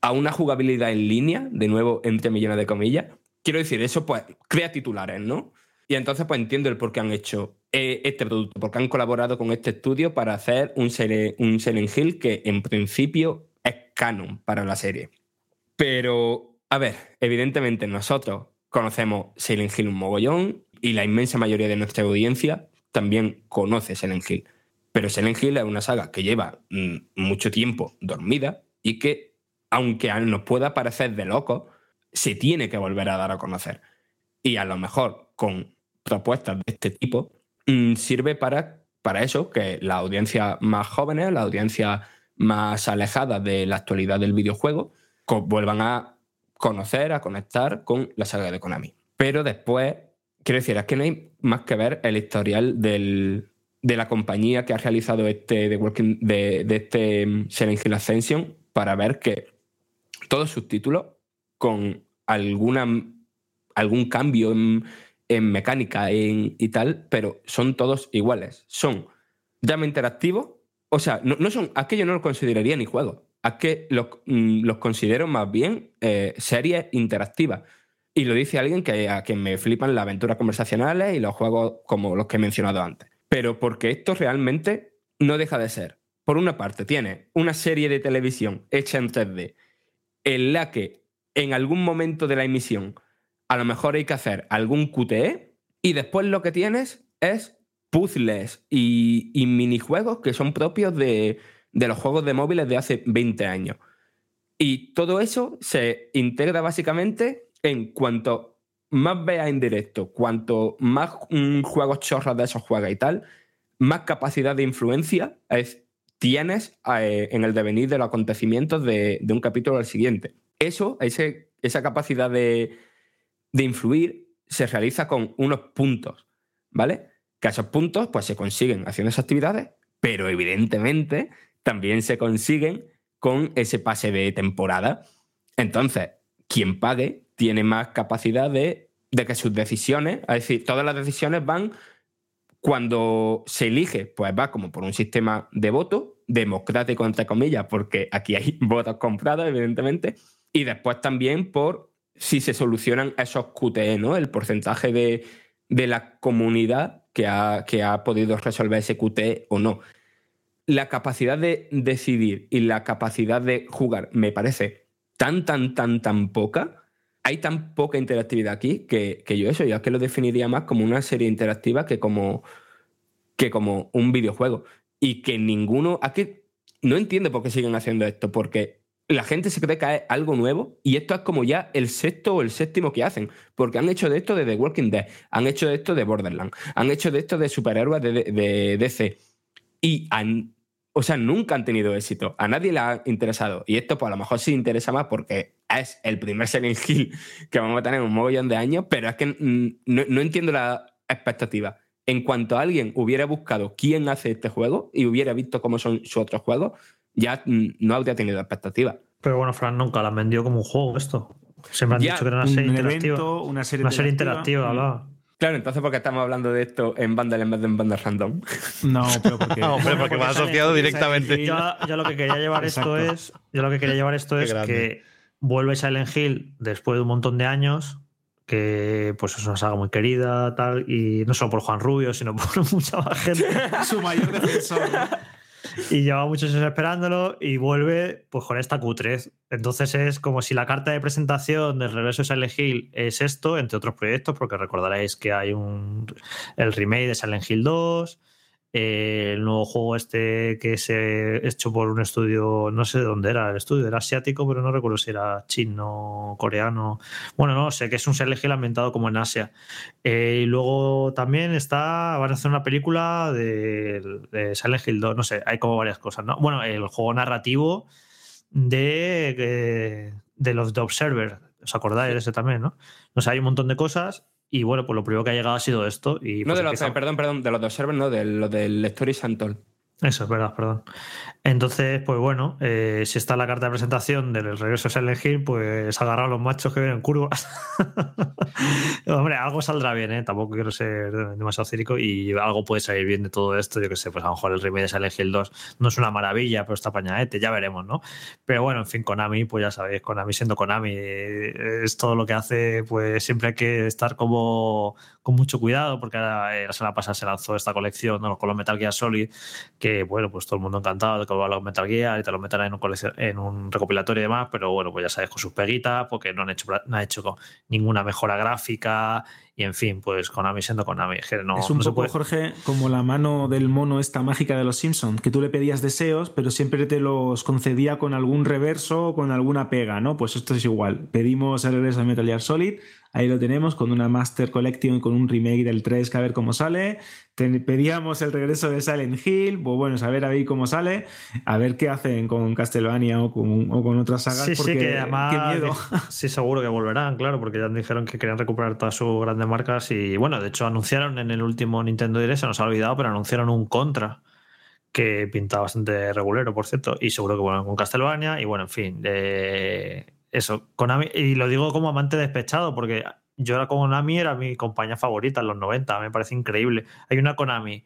a 0.00 0.12
una 0.12 0.32
jugabilidad 0.32 0.92
en 0.92 1.08
línea, 1.08 1.48
de 1.50 1.68
nuevo 1.68 2.00
entre 2.04 2.30
millones 2.30 2.58
de 2.58 2.66
comillas, 2.66 3.06
quiero 3.42 3.58
decir, 3.58 3.82
eso 3.82 4.04
pues 4.04 4.22
crea 4.48 4.70
titulares, 4.72 5.20
¿no? 5.20 5.52
Y 5.88 5.96
entonces 5.96 6.26
pues 6.26 6.40
entiendo 6.40 6.68
el 6.68 6.76
por 6.76 6.92
qué 6.92 7.00
han 7.00 7.12
hecho 7.12 7.56
eh, 7.72 8.00
este 8.04 8.24
producto, 8.26 8.58
porque 8.58 8.78
han 8.78 8.88
colaborado 8.88 9.36
con 9.36 9.52
este 9.52 9.70
estudio 9.70 10.14
para 10.14 10.34
hacer 10.34 10.72
un, 10.76 10.88
Sile- 10.90 11.34
un 11.38 11.60
Silent 11.60 11.96
Hill 11.96 12.18
que 12.18 12.42
en 12.44 12.62
principio 12.62 13.48
es 13.62 13.74
canon 13.94 14.38
para 14.44 14.64
la 14.64 14.76
serie. 14.76 15.10
Pero, 15.76 16.56
a 16.70 16.78
ver, 16.78 16.94
evidentemente 17.20 17.86
nosotros 17.86 18.46
conocemos 18.68 19.26
Silent 19.36 19.78
Hill 19.78 19.88
un 19.88 19.94
mogollón 19.94 20.64
y 20.80 20.92
la 20.92 21.04
inmensa 21.04 21.38
mayoría 21.38 21.68
de 21.68 21.76
nuestra 21.76 22.04
audiencia 22.04 22.68
también 22.94 23.42
conoce 23.48 23.96
Silent 23.96 24.30
Hill. 24.30 24.48
Pero 24.92 25.08
Silent 25.08 25.42
Hill 25.42 25.56
es 25.56 25.64
una 25.64 25.80
saga 25.80 26.12
que 26.12 26.22
lleva 26.22 26.60
mm, 26.70 26.96
mucho 27.16 27.50
tiempo 27.50 27.96
dormida 28.00 28.62
y 28.84 29.00
que, 29.00 29.34
aunque 29.68 30.14
nos 30.20 30.42
pueda 30.42 30.74
parecer 30.74 31.16
de 31.16 31.24
locos, 31.24 31.64
se 32.12 32.36
tiene 32.36 32.68
que 32.68 32.78
volver 32.78 33.08
a 33.08 33.16
dar 33.16 33.32
a 33.32 33.38
conocer. 33.38 33.82
Y 34.44 34.56
a 34.56 34.64
lo 34.64 34.78
mejor 34.78 35.32
con 35.34 35.74
propuestas 36.04 36.58
de 36.58 36.72
este 36.72 36.90
tipo 36.90 37.32
mm, 37.66 37.96
sirve 37.96 38.36
para, 38.36 38.84
para 39.02 39.24
eso, 39.24 39.50
que 39.50 39.80
la 39.82 39.96
audiencia 39.96 40.58
más 40.60 40.86
jóvenes, 40.86 41.32
la 41.32 41.42
audiencia 41.42 42.08
más 42.36 42.86
alejada 42.86 43.40
de 43.40 43.66
la 43.66 43.76
actualidad 43.76 44.20
del 44.20 44.34
videojuego, 44.34 44.92
vuelvan 45.26 45.80
a 45.80 46.16
conocer, 46.58 47.12
a 47.12 47.20
conectar 47.20 47.82
con 47.82 48.12
la 48.14 48.24
saga 48.24 48.52
de 48.52 48.60
Konami. 48.60 48.94
Pero 49.16 49.42
después, 49.42 49.96
quiero 50.44 50.60
decir, 50.60 50.76
es 50.76 50.84
que 50.84 50.96
no 50.96 51.02
hay 51.04 51.32
más 51.40 51.62
que 51.62 51.74
ver 51.76 52.00
el 52.04 52.16
historial 52.16 52.80
de 52.80 53.96
la 53.96 54.08
compañía 54.08 54.64
que 54.64 54.72
ha 54.74 54.78
realizado 54.78 55.26
este 55.26 55.68
The 55.68 55.76
Walking- 55.78 56.18
de, 56.20 56.64
de 56.64 56.76
este 56.76 57.26
mm, 57.26 57.50
Silent 57.50 57.84
Hill 57.84 57.94
Ascension 57.94 58.56
para 58.72 58.94
ver 58.96 59.18
que 59.18 59.46
todos 60.28 60.50
sus 60.50 60.68
títulos 60.68 61.06
con 61.58 62.04
alguna, 62.26 62.86
algún 63.74 64.08
cambio 64.08 64.52
en, 64.52 64.84
mecánica 65.52 66.10
en- 66.10 66.54
y 66.58 66.68
tal, 66.68 67.06
pero 67.10 67.40
son 67.44 67.74
todos 67.74 68.08
iguales. 68.12 68.64
Son 68.68 69.06
llama 69.62 69.86
interactivo, 69.86 70.62
o 70.90 70.98
sea, 70.98 71.20
no, 71.24 71.50
son, 71.50 71.70
es 71.76 71.86
que 71.86 71.96
yo 71.96 72.04
no 72.06 72.12
los 72.12 72.22
consideraría 72.22 72.76
ni 72.76 72.84
juegos, 72.84 73.22
es 73.42 73.52
que 73.54 73.86
los, 73.90 74.08
mm, 74.26 74.64
los 74.64 74.78
considero 74.78 75.26
más 75.26 75.50
bien 75.50 75.92
eh, 76.00 76.34
series 76.38 76.86
interactivas. 76.92 77.62
Y 78.14 78.24
lo 78.24 78.34
dice 78.34 78.58
alguien 78.58 78.84
que, 78.84 79.08
a 79.08 79.22
quien 79.22 79.42
me 79.42 79.58
flipan 79.58 79.94
las 79.94 80.02
aventuras 80.02 80.36
conversacionales 80.36 81.16
y 81.16 81.20
los 81.20 81.34
juegos 81.34 81.80
como 81.84 82.14
los 82.14 82.26
que 82.26 82.36
he 82.36 82.38
mencionado 82.40 82.80
antes. 82.80 83.10
Pero 83.28 83.58
porque 83.58 83.90
esto 83.90 84.14
realmente 84.14 84.98
no 85.18 85.36
deja 85.36 85.58
de 85.58 85.68
ser. 85.68 85.98
Por 86.24 86.38
una 86.38 86.56
parte, 86.56 86.84
tiene 86.84 87.30
una 87.34 87.54
serie 87.54 87.88
de 87.88 87.98
televisión 87.98 88.66
hecha 88.70 88.98
en 88.98 89.10
3D 89.10 89.56
en 90.22 90.52
la 90.52 90.70
que 90.70 91.04
en 91.34 91.52
algún 91.52 91.82
momento 91.84 92.26
de 92.26 92.36
la 92.36 92.44
emisión 92.44 92.94
a 93.48 93.56
lo 93.56 93.64
mejor 93.64 93.96
hay 93.96 94.04
que 94.04 94.14
hacer 94.14 94.46
algún 94.48 94.86
QTE 94.86 95.58
y 95.82 95.92
después 95.92 96.26
lo 96.26 96.40
que 96.40 96.52
tienes 96.52 97.04
es 97.20 97.58
puzzles 97.90 98.64
y, 98.70 99.30
y 99.34 99.46
minijuegos 99.46 100.20
que 100.20 100.32
son 100.32 100.54
propios 100.54 100.96
de, 100.96 101.40
de 101.72 101.88
los 101.88 101.98
juegos 101.98 102.24
de 102.24 102.32
móviles 102.32 102.68
de 102.68 102.76
hace 102.76 103.02
20 103.04 103.46
años. 103.46 103.76
Y 104.56 104.94
todo 104.94 105.20
eso 105.20 105.58
se 105.60 106.10
integra 106.14 106.60
básicamente 106.60 107.43
en 107.64 107.92
cuanto 107.92 108.58
más 108.90 109.24
veas 109.24 109.48
en 109.48 109.58
directo, 109.58 110.12
cuanto 110.12 110.76
más 110.78 111.10
juegos 111.64 111.98
chorras 112.00 112.36
de 112.36 112.44
esos 112.44 112.62
juegas 112.62 112.92
y 112.92 112.96
tal, 112.96 113.22
más 113.78 114.02
capacidad 114.02 114.54
de 114.54 114.62
influencia 114.62 115.36
es- 115.48 115.82
tienes 116.18 116.78
eh, 116.98 117.28
en 117.32 117.42
el 117.42 117.54
devenir 117.54 117.88
de 117.88 117.98
los 117.98 118.06
acontecimientos 118.06 118.84
de, 118.84 119.18
de 119.20 119.32
un 119.34 119.40
capítulo 119.40 119.78
al 119.78 119.84
siguiente. 119.86 120.34
Eso, 120.58 120.96
ese- 121.00 121.50
esa 121.62 121.82
capacidad 121.82 122.30
de, 122.30 122.78
de 123.52 123.62
influir 123.64 124.28
se 124.46 124.66
realiza 124.66 125.08
con 125.08 125.34
unos 125.38 125.60
puntos, 125.74 126.26
¿vale? 126.70 127.08
Que 127.40 127.48
esos 127.48 127.66
puntos 127.66 128.08
pues, 128.12 128.26
se 128.26 128.36
consiguen 128.36 128.86
haciendo 128.86 129.08
esas 129.08 129.24
actividades, 129.24 129.70
pero 130.00 130.28
evidentemente 130.28 131.30
también 131.62 132.02
se 132.02 132.18
consiguen 132.18 132.86
con 133.18 133.52
ese 133.56 133.78
pase 133.78 134.12
de 134.12 134.30
temporada. 134.32 135.04
Entonces, 135.56 136.10
quien 136.46 136.78
pague 136.78 137.23
tiene 137.36 137.64
más 137.64 137.88
capacidad 137.88 138.50
de, 138.50 138.90
de 139.10 139.26
que 139.26 139.34
sus 139.34 139.52
decisiones, 139.52 140.20
es 140.28 140.34
decir, 140.34 140.64
todas 140.64 140.84
las 140.84 140.94
decisiones 140.94 141.44
van 141.44 141.72
cuando 142.60 143.44
se 143.46 143.66
elige, 143.66 144.06
pues 144.06 144.32
va 144.36 144.50
como 144.50 144.72
por 144.72 144.84
un 144.84 144.94
sistema 144.94 145.48
de 145.52 145.70
voto, 145.70 146.22
democrático 146.26 147.04
entre 147.04 147.26
comillas, 147.26 147.66
porque 147.68 148.08
aquí 148.10 148.34
hay 148.34 148.58
votos 148.62 148.96
comprados, 148.96 149.46
evidentemente, 149.46 150.14
y 150.52 150.64
después 150.64 151.00
también 151.00 151.52
por 151.52 151.92
si 152.16 152.40
se 152.40 152.54
solucionan 152.54 153.12
esos 153.18 153.48
QTE, 153.54 153.98
¿no? 153.98 154.16
El 154.16 154.30
porcentaje 154.30 154.92
de, 154.92 155.26
de 155.68 155.86
la 155.86 156.18
comunidad 156.20 157.04
que 157.12 157.26
ha, 157.26 157.64
que 157.66 157.82
ha 157.82 158.04
podido 158.04 158.36
resolver 158.36 158.78
ese 158.78 158.96
QTE 158.96 159.46
o 159.50 159.58
no. 159.58 159.80
La 160.66 160.88
capacidad 160.88 161.36
de 161.36 161.68
decidir 161.70 162.48
y 162.50 162.60
la 162.60 162.84
capacidad 162.84 163.42
de 163.42 163.66
jugar 163.68 164.08
me 164.12 164.32
parece 164.32 164.88
tan, 165.16 165.44
tan, 165.44 165.74
tan, 165.74 166.00
tan 166.00 166.30
poca. 166.30 166.83
Hay 167.24 167.38
tan 167.38 167.74
poca 167.74 167.98
interactividad 167.98 168.52
aquí 168.52 168.80
que, 168.86 169.24
yo 169.36 169.48
eso, 169.50 169.64
yo 169.64 169.76
es 169.76 169.82
que 169.82 169.90
lo 169.90 169.98
definiría 169.98 170.46
más 170.46 170.64
como 170.64 170.84
una 170.84 171.02
serie 171.02 171.26
interactiva 171.26 171.86
que 171.86 171.98
como, 171.98 172.42
que 173.36 173.50
como 173.50 173.90
un 173.92 174.12
videojuego. 174.12 174.64
Y 175.00 175.22
que 175.22 175.38
ninguno. 175.38 175.98
Aquí 176.02 176.40
no 176.82 176.96
entiendo 176.96 177.30
por 177.32 177.42
qué 177.42 177.50
siguen 177.50 177.74
haciendo 177.74 178.06
esto, 178.06 178.30
porque 178.32 178.80
la 179.08 179.22
gente 179.24 179.50
se 179.50 179.60
cree 179.60 179.76
que 179.78 179.94
es 179.96 180.02
algo 180.08 180.34
nuevo 180.36 180.78
y 180.82 180.96
esto 180.96 181.14
es 181.14 181.20
como 181.20 181.44
ya 181.44 181.70
el 181.74 181.88
sexto 181.90 182.36
o 182.36 182.42
el 182.42 182.50
séptimo 182.50 182.92
que 182.92 183.04
hacen, 183.04 183.30
porque 183.54 183.78
han 183.78 183.88
hecho 183.88 184.08
de 184.08 184.18
esto 184.18 184.34
de 184.34 184.44
The 184.46 184.56
Walking 184.56 184.90
Dead, 184.90 185.06
han 185.30 185.46
hecho 185.46 185.68
de 185.68 185.74
esto 185.74 185.94
de 185.94 186.04
Borderlands, 186.04 186.56
han 186.74 186.90
hecho 186.90 187.10
de 187.10 187.18
esto 187.18 187.36
de 187.36 187.48
superhéroes 187.50 188.00
de, 188.02 188.12
de- 188.12 188.32
de 188.32 188.78
DC 188.78 189.18
y 189.82 190.06
han, 190.10 190.54
o 190.94 191.02
sea, 191.02 191.18
nunca 191.18 191.54
han 191.54 191.66
tenido 191.66 191.94
éxito, 191.94 192.34
a 192.38 192.48
nadie 192.48 192.72
le 192.72 192.78
ha 192.78 193.02
interesado 193.04 193.62
y 193.66 193.76
esto 193.76 193.98
pues 193.98 194.08
a 194.08 194.10
lo 194.10 194.16
mejor 194.18 194.38
sí 194.38 194.52
interesa 194.54 194.90
más 194.92 195.06
porque 195.08 195.53
es 195.68 195.98
el 196.02 196.18
primer 196.18 196.48
Silent 196.48 196.78
Hill 196.88 197.12
que 197.50 197.58
vamos 197.58 197.78
a 197.78 197.82
tener 197.82 198.00
en 198.00 198.06
un 198.06 198.14
mogollón 198.14 198.48
de 198.48 198.56
años, 198.56 198.84
pero 198.88 199.08
es 199.08 199.14
que 199.16 199.26
mm, 199.26 199.80
no, 199.86 200.02
no 200.08 200.20
entiendo 200.20 200.52
la 200.52 200.86
expectativa. 201.08 201.76
En 202.06 202.22
cuanto 202.22 202.58
alguien 202.58 202.92
hubiera 202.96 203.24
buscado 203.24 203.74
quién 203.76 204.08
hace 204.08 204.30
este 204.32 204.48
juego 204.50 204.90
y 204.92 205.06
hubiera 205.06 205.32
visto 205.32 205.62
cómo 205.62 205.78
son 205.78 206.00
sus 206.04 206.18
otros 206.18 206.42
juegos, 206.42 206.72
ya 207.14 207.42
mm, 207.46 207.66
no 207.80 207.94
habría 207.94 208.14
tenido 208.14 208.38
expectativa. 208.40 208.96
Pero 209.20 209.38
bueno, 209.38 209.52
Fran 209.54 209.78
nunca 209.78 210.02
la 210.02 210.08
han 210.08 210.14
vendido 210.16 210.44
como 210.44 210.58
un 210.58 210.64
juego 210.64 210.96
esto. 210.98 211.36
Siempre 211.70 211.96
han 211.96 212.02
Ya, 212.02 212.12
dicho 212.12 212.24
que 212.24 212.28
era 212.28 212.36
una 212.36 212.44
un 212.46 212.54
serie 212.54 212.70
evento, 212.70 212.92
interactiva. 212.94 213.42
una 213.42 213.64
serie 213.64 213.84
Una 213.84 213.90
serie 213.90 214.10
interactiva. 214.10 214.68
interactiva, 214.68 214.68
hablaba. 214.70 215.08
Claro, 215.38 215.56
entonces 215.56 215.80
porque 215.82 215.96
estamos 215.96 216.22
hablando 216.22 216.52
de 216.52 216.62
esto 216.62 216.94
en 216.96 217.16
bundle 217.16 217.40
en 217.42 217.50
vez 217.50 217.60
de 217.60 217.66
en 217.66 217.76
bundle 217.78 217.96
random. 217.96 218.40
No, 218.84 219.06
pero 219.22 219.38
porque. 219.38 219.60
No, 219.62 219.76
hombre, 219.76 219.96
porque 219.96 220.16
va 220.16 220.28
asociado 220.28 220.74
directamente. 220.74 221.44
Yo, 221.44 221.56
yo 221.88 221.96
lo 221.96 222.04
que 222.04 222.16
quería 222.16 222.36
llevar 222.36 222.64
esto 222.66 222.98
es. 222.98 223.32
Yo 223.52 223.62
lo 223.62 223.70
que 223.70 223.80
quería 223.80 223.94
llevar 223.94 224.14
esto 224.14 224.36
Qué 224.36 224.44
es 224.44 224.50
grande. 224.52 224.72
que 224.74 225.02
vuelve 225.44 225.76
Silent 225.76 226.16
Hill 226.16 226.54
después 226.58 226.96
de 226.96 227.02
un 227.02 227.08
montón 227.08 227.38
de 227.38 227.46
años. 227.46 227.98
Que 228.46 229.14
pues 229.18 229.38
es 229.38 229.46
una 229.46 229.56
saga 229.56 229.74
muy 229.74 229.88
querida, 229.88 230.54
tal, 230.54 230.84
y 230.90 231.24
no 231.26 231.32
solo 231.32 231.50
por 231.50 231.60
Juan 231.60 231.80
Rubio, 231.80 232.12
sino 232.12 232.36
por 232.36 232.72
mucha 232.72 233.00
más 233.00 233.18
gente. 233.20 233.46
su 233.84 234.02
mayor 234.02 234.32
defensor. 234.32 234.80
y 235.90 236.02
lleva 236.02 236.26
muchos 236.26 236.52
años 236.52 236.66
esperándolo 236.66 237.38
y 237.40 237.56
vuelve 237.56 238.26
pues 238.28 238.44
con 238.44 238.58
esta 238.58 238.78
Q3. 238.78 239.32
Entonces 239.48 239.94
es 239.94 240.20
como 240.20 240.42
si 240.42 240.52
la 240.52 240.66
carta 240.66 240.90
de 240.90 241.00
presentación 241.00 241.78
del 241.78 241.92
regreso 241.92 242.20
de 242.20 242.26
Silent 242.26 242.58
Hill 242.58 242.90
es 242.92 243.22
esto, 243.22 243.56
entre 243.56 243.78
otros 243.78 243.94
proyectos, 243.94 244.36
porque 244.38 244.58
recordaréis 244.58 245.16
que 245.16 245.32
hay 245.32 245.54
un 245.54 246.06
el 246.56 246.72
remake 246.74 247.08
de 247.08 247.14
Silent 247.14 247.50
Hill 247.50 247.64
2, 247.64 248.20
eh, 248.76 249.34
el 249.34 249.44
nuevo 249.44 249.64
juego 249.64 249.94
este 249.94 250.58
que 250.60 250.76
se 250.78 251.46
hecho 251.46 251.72
por 251.72 251.88
un 251.88 252.00
estudio, 252.00 252.70
no 252.72 252.84
sé 252.84 252.98
de 252.98 253.04
dónde 253.04 253.30
era 253.30 253.50
el 253.50 253.56
estudio, 253.56 253.86
era 253.86 253.98
asiático, 253.98 254.48
pero 254.48 254.62
no 254.62 254.72
recuerdo 254.72 254.98
si 254.98 255.10
era 255.10 255.44
chino, 255.46 256.34
coreano. 256.40 256.98
Bueno, 257.36 257.54
no 257.54 257.70
sé, 257.70 257.88
que 257.88 257.96
es 257.96 258.06
un 258.08 258.14
Silent 258.14 258.42
Hill 258.42 258.50
ambientado 258.50 258.90
como 258.90 259.08
en 259.08 259.16
Asia. 259.16 259.52
Eh, 260.02 260.40
y 260.42 260.46
luego 260.46 261.12
también 261.14 261.52
está, 261.54 262.18
van 262.18 262.32
a 262.32 262.34
hacer 262.34 262.50
una 262.50 262.64
película 262.64 263.30
de, 263.32 264.00
de 264.32 264.56
Silent 264.56 264.88
Hill 264.88 265.00
2, 265.00 265.16
no 265.16 265.22
sé, 265.22 265.40
hay 265.46 265.60
como 265.60 265.76
varias 265.76 266.00
cosas, 266.00 266.24
¿no? 266.24 266.36
Bueno, 266.40 266.64
el 266.64 266.88
juego 266.88 267.14
narrativo 267.14 267.86
de, 268.50 269.36
eh, 269.38 270.14
de 270.34 270.54
los 270.54 270.72
The 270.72 270.80
Observer, 270.80 271.38
¿os 271.62 271.74
acordáis 271.76 272.12
de 272.12 272.18
ese 272.18 272.32
también, 272.32 272.60
no? 272.62 272.76
No 273.14 273.22
sé, 273.22 273.30
hay 273.30 273.38
un 273.38 273.44
montón 273.44 273.68
de 273.68 273.76
cosas 273.76 274.26
y 274.54 274.62
bueno, 274.62 274.86
pues 274.86 274.94
lo 274.94 275.02
primero 275.02 275.24
que 275.24 275.30
ha 275.30 275.34
llegado 275.34 275.56
ha 275.56 275.60
sido 275.60 275.84
esto. 275.84 276.20
Y 276.22 276.44
No 276.44 276.54
pues 276.54 276.58
de 276.58 276.62
los, 276.62 276.92
perdón, 276.92 277.16
perdón, 277.16 277.42
de 277.42 277.50
los 277.50 277.60
de 277.60 277.66
Observer, 277.66 277.96
no, 277.96 278.08
de 278.08 278.24
los 278.24 278.48
del 278.48 278.84
Story 278.84 279.12
Santol. 279.12 279.56
Eso 280.00 280.24
es 280.24 280.30
verdad, 280.30 280.54
perdón. 280.54 280.82
Entonces, 281.44 282.02
pues 282.04 282.18
bueno, 282.18 282.56
eh, 282.60 283.04
si 283.06 283.18
está 283.18 283.36
la 283.36 283.46
carta 283.46 283.66
de 283.66 283.70
presentación 283.70 284.32
del 284.32 284.58
regreso 284.58 284.88
a 284.88 284.90
Silent 284.90 285.24
Hill, 285.24 285.44
pues 285.44 286.00
agarrar 286.00 286.26
a 286.26 286.28
los 286.28 286.40
machos 286.40 286.74
que 286.74 286.80
vienen 286.80 287.00
curvas. 287.00 287.46
Hombre, 289.06 289.36
algo 289.36 289.62
saldrá 289.62 289.94
bien, 289.94 290.10
¿eh? 290.10 290.22
Tampoco 290.24 290.54
quiero 290.54 290.70
ser 290.70 291.12
demasiado 291.36 291.64
cínico 291.66 291.96
y 291.96 292.32
algo 292.32 292.64
puede 292.64 292.80
salir 292.80 293.06
bien 293.06 293.22
de 293.22 293.30
todo 293.30 293.56
esto. 293.56 293.80
Yo 293.80 293.88
que 293.88 293.96
sé, 293.96 294.10
pues 294.10 294.24
a 294.24 294.28
lo 294.28 294.34
mejor 294.34 294.52
el 294.52 294.60
remake 294.60 294.82
de 294.82 294.88
Silent 294.88 295.20
Hill 295.20 295.32
2 295.32 295.76
no 295.78 295.88
es 295.88 295.98
una 295.98 296.10
maravilla, 296.10 296.64
pero 296.64 296.74
está 296.74 296.90
pañadete, 296.90 297.38
ya 297.38 297.50
veremos, 297.50 297.86
¿no? 297.86 298.00
Pero 298.44 298.62
bueno, 298.62 298.80
en 298.80 298.86
fin, 298.86 299.04
Konami, 299.04 299.44
pues 299.44 299.62
ya 299.62 299.70
sabéis, 299.70 300.02
Konami 300.02 300.32
siendo 300.32 300.56
Konami, 300.56 300.92
eh, 300.96 301.84
es 301.84 301.96
todo 301.96 302.16
lo 302.16 302.26
que 302.26 302.32
hace, 302.32 302.84
pues 302.88 303.22
siempre 303.22 303.48
hay 303.48 303.54
que 303.54 303.86
estar 303.86 304.16
como 304.16 304.96
con 305.24 305.36
mucho 305.36 305.58
cuidado, 305.58 305.98
porque 305.98 306.18
eh, 306.18 306.66
la 306.66 306.72
semana 306.74 306.94
pasada 306.94 307.14
se 307.14 307.24
lanzó 307.24 307.56
esta 307.56 307.72
colección 307.72 308.20
¿no? 308.20 308.36
con 308.36 308.46
los 308.46 308.54
Metal 308.54 308.78
Gear 308.78 308.92
Solid, 308.92 309.32
que 309.78 310.02
bueno, 310.02 310.30
pues 310.30 310.44
todo 310.44 310.56
el 310.56 310.62
mundo 310.62 310.78
encantado 310.78 311.20
de 311.20 311.26
que 311.26 311.32
vuelvan 311.32 311.50
los 311.50 311.62
Metal 311.62 311.88
Gear 311.88 312.20
y 312.20 312.22
te 312.22 312.30
lo 312.30 312.38
metan 312.38 312.60
en 312.60 312.74
un, 312.74 312.80
en 313.16 313.38
un 313.38 313.72
recopilatorio 313.72 314.20
y 314.20 314.24
demás, 314.24 314.48
pero 314.52 314.72
bueno, 314.72 314.92
pues 314.92 315.04
ya 315.04 315.08
sabes, 315.08 315.30
con 315.30 315.38
sus 315.38 315.54
peguitas, 315.54 316.08
porque 316.10 316.34
no 316.34 316.42
han 316.42 316.50
hecho, 316.50 316.70
no 316.84 316.96
han 316.96 317.02
hecho 317.02 317.38
ninguna 317.68 318.04
mejora 318.04 318.36
gráfica 318.36 319.24
y 319.56 319.62
en 319.64 319.74
fin, 319.74 320.00
pues 320.00 320.30
Konami 320.30 320.62
siendo 320.62 320.84
Konami. 320.84 321.16
no, 321.44 321.58
es 321.58 321.70
un 321.70 321.78
no 321.78 321.84
poco, 321.84 321.94
puede- 321.94 322.08
Jorge, 322.08 322.52
como 322.64 322.88
la 322.88 323.02
mano 323.02 323.46
del 323.48 323.68
mono 323.68 324.00
esta 324.00 324.22
mágica 324.22 324.58
de 324.58 324.64
los 324.64 324.76
Simpsons, 324.76 325.20
que 325.20 325.30
tú 325.30 325.40
le 325.40 325.48
pedías 325.48 325.80
deseos, 325.82 326.30
pero 326.30 326.50
siempre 326.50 326.86
te 326.86 326.98
los 327.00 327.44
concedía 327.44 327.98
con 327.98 328.14
algún 328.14 328.44
reverso 328.44 329.08
o 329.08 329.14
con 329.14 329.30
alguna 329.30 329.70
pega, 329.70 330.00
¿no? 330.00 330.16
Pues 330.16 330.34
esto 330.36 330.54
es 330.54 330.64
igual. 330.64 331.08
Pedimos 331.12 331.64
el 331.64 331.74
regreso 331.74 332.00
de 332.00 332.06
Metal 332.06 332.26
Gear 332.26 332.40
Solid, 332.40 332.80
ahí 333.12 333.28
lo 333.28 333.38
tenemos, 333.38 333.76
con 333.76 333.92
una 333.92 334.08
Master 334.08 334.50
Collection, 334.50 334.98
con 335.00 335.14
un 335.14 335.28
remake 335.28 335.62
del 335.62 335.84
3, 335.84 336.10
que 336.10 336.18
a 336.18 336.20
ver 336.20 336.32
cómo 336.32 336.52
sale. 336.52 336.98
Te- 337.36 337.60
pedíamos 337.60 338.22
el 338.22 338.32
regreso 338.32 338.70
de 338.70 338.80
Silent 338.80 339.24
Hill, 339.26 339.60
pues 339.62 339.76
bueno, 339.76 339.96
a 340.00 340.08
ver 340.10 340.24
a 340.24 340.28
ver 340.28 340.44
cómo 340.44 340.66
sale, 340.68 341.06
a 341.44 341.58
ver 341.58 341.76
qué 341.76 341.88
hacen 341.88 342.26
con 342.28 342.54
Castlevania 342.54 343.20
o 343.22 343.32
con, 343.32 343.70
o 343.72 343.82
con 343.82 343.98
otras 343.98 344.22
sagas, 344.24 344.46
Sí, 344.46 344.52
porque 344.56 344.72
sí, 344.72 344.78
que 344.78 344.98
además. 344.98 345.32
qué 345.54 345.58
miedo. 345.60 345.74
Sí, 346.10 346.28
seguro 346.28 346.60
que 346.60 346.68
volverán, 346.68 347.16
claro, 347.16 347.38
porque 347.40 347.58
ya 347.58 347.68
dijeron 347.68 348.04
que 348.04 348.18
querían 348.18 348.38
recuperar 348.38 348.78
todas 348.78 348.94
sus 348.96 349.24
marcas. 349.46 349.90
Y 349.90 350.16
bueno, 350.16 350.40
de 350.40 350.48
hecho, 350.48 350.66
anunciaron 350.66 351.18
en 351.18 351.30
el 351.30 351.42
último 351.42 351.82
Nintendo 351.82 352.20
Direct, 352.20 352.40
se 352.40 352.46
nos 352.46 352.60
ha 352.60 352.64
olvidado, 352.64 352.96
pero 352.96 353.10
anunciaron 353.10 353.48
un 353.48 353.66
Contra 353.66 354.22
que 354.92 355.28
pintaba 355.28 355.62
bastante 355.64 356.12
regulero, 356.12 356.54
por 356.54 356.66
cierto. 356.66 356.96
Y 357.00 357.10
seguro 357.10 357.36
que 357.36 357.42
vuelven 357.42 357.64
con 357.64 357.76
Castlevania. 357.76 358.40
Y 358.40 358.44
bueno, 358.44 358.64
en 358.64 358.70
fin, 358.70 359.00
eh, 359.04 360.14
eso. 360.30 360.68
Konami, 360.76 361.08
y 361.14 361.34
lo 361.34 361.48
digo 361.48 361.72
como 361.72 361.88
amante 361.88 362.16
despechado, 362.16 362.74
porque 362.74 363.04
yo 363.36 363.56
era 363.56 363.66
Konami, 363.68 364.18
era 364.18 364.34
mi 364.36 364.56
compañía 364.56 364.96
favorita 364.96 365.40
en 365.40 365.48
los 365.48 365.56
90, 365.56 366.00
me 366.00 366.10
parece 366.10 366.34
increíble. 366.34 366.84
Hay 367.08 367.18
una 367.18 367.36
Konami 367.36 367.84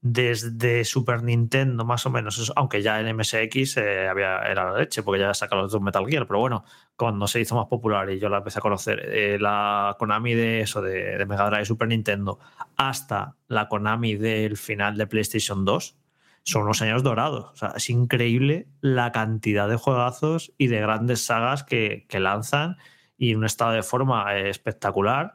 desde 0.00 0.84
Super 0.84 1.22
Nintendo, 1.22 1.84
más 1.84 2.06
o 2.06 2.10
menos, 2.10 2.52
aunque 2.54 2.82
ya 2.82 3.00
en 3.00 3.16
MSX 3.16 3.78
eh, 3.78 4.08
había, 4.08 4.38
era 4.42 4.70
la 4.70 4.78
leche, 4.78 5.02
porque 5.02 5.20
ya 5.20 5.34
sacaron 5.34 5.64
los 5.64 5.72
dos 5.72 5.82
Metal 5.82 6.06
Gear, 6.06 6.26
pero 6.26 6.38
bueno, 6.38 6.64
cuando 6.96 7.26
se 7.26 7.40
hizo 7.40 7.56
más 7.56 7.66
popular 7.66 8.08
y 8.10 8.18
yo 8.18 8.28
la 8.28 8.38
empecé 8.38 8.58
a 8.58 8.62
conocer, 8.62 9.00
eh, 9.04 9.38
la 9.40 9.96
Konami 9.98 10.34
de 10.34 10.60
eso, 10.60 10.82
de, 10.82 11.24
Mega 11.26 11.50
Drive 11.50 11.64
Super 11.64 11.88
Nintendo, 11.88 12.38
hasta 12.76 13.36
la 13.48 13.68
Konami 13.68 14.16
del 14.16 14.56
final 14.56 14.96
de 14.96 15.06
PlayStation 15.06 15.64
2, 15.64 15.96
son 16.44 16.62
unos 16.62 16.80
años 16.82 17.02
dorados. 17.02 17.50
O 17.52 17.56
sea, 17.56 17.72
es 17.76 17.90
increíble 17.90 18.68
la 18.80 19.10
cantidad 19.10 19.68
de 19.68 19.76
juegazos 19.76 20.52
y 20.58 20.68
de 20.68 20.80
grandes 20.80 21.24
sagas 21.24 21.64
que, 21.64 22.06
que 22.08 22.20
lanzan 22.20 22.76
y 23.18 23.32
en 23.32 23.38
un 23.38 23.44
estado 23.44 23.72
de 23.72 23.82
forma 23.82 24.36
eh, 24.36 24.50
espectacular. 24.50 25.34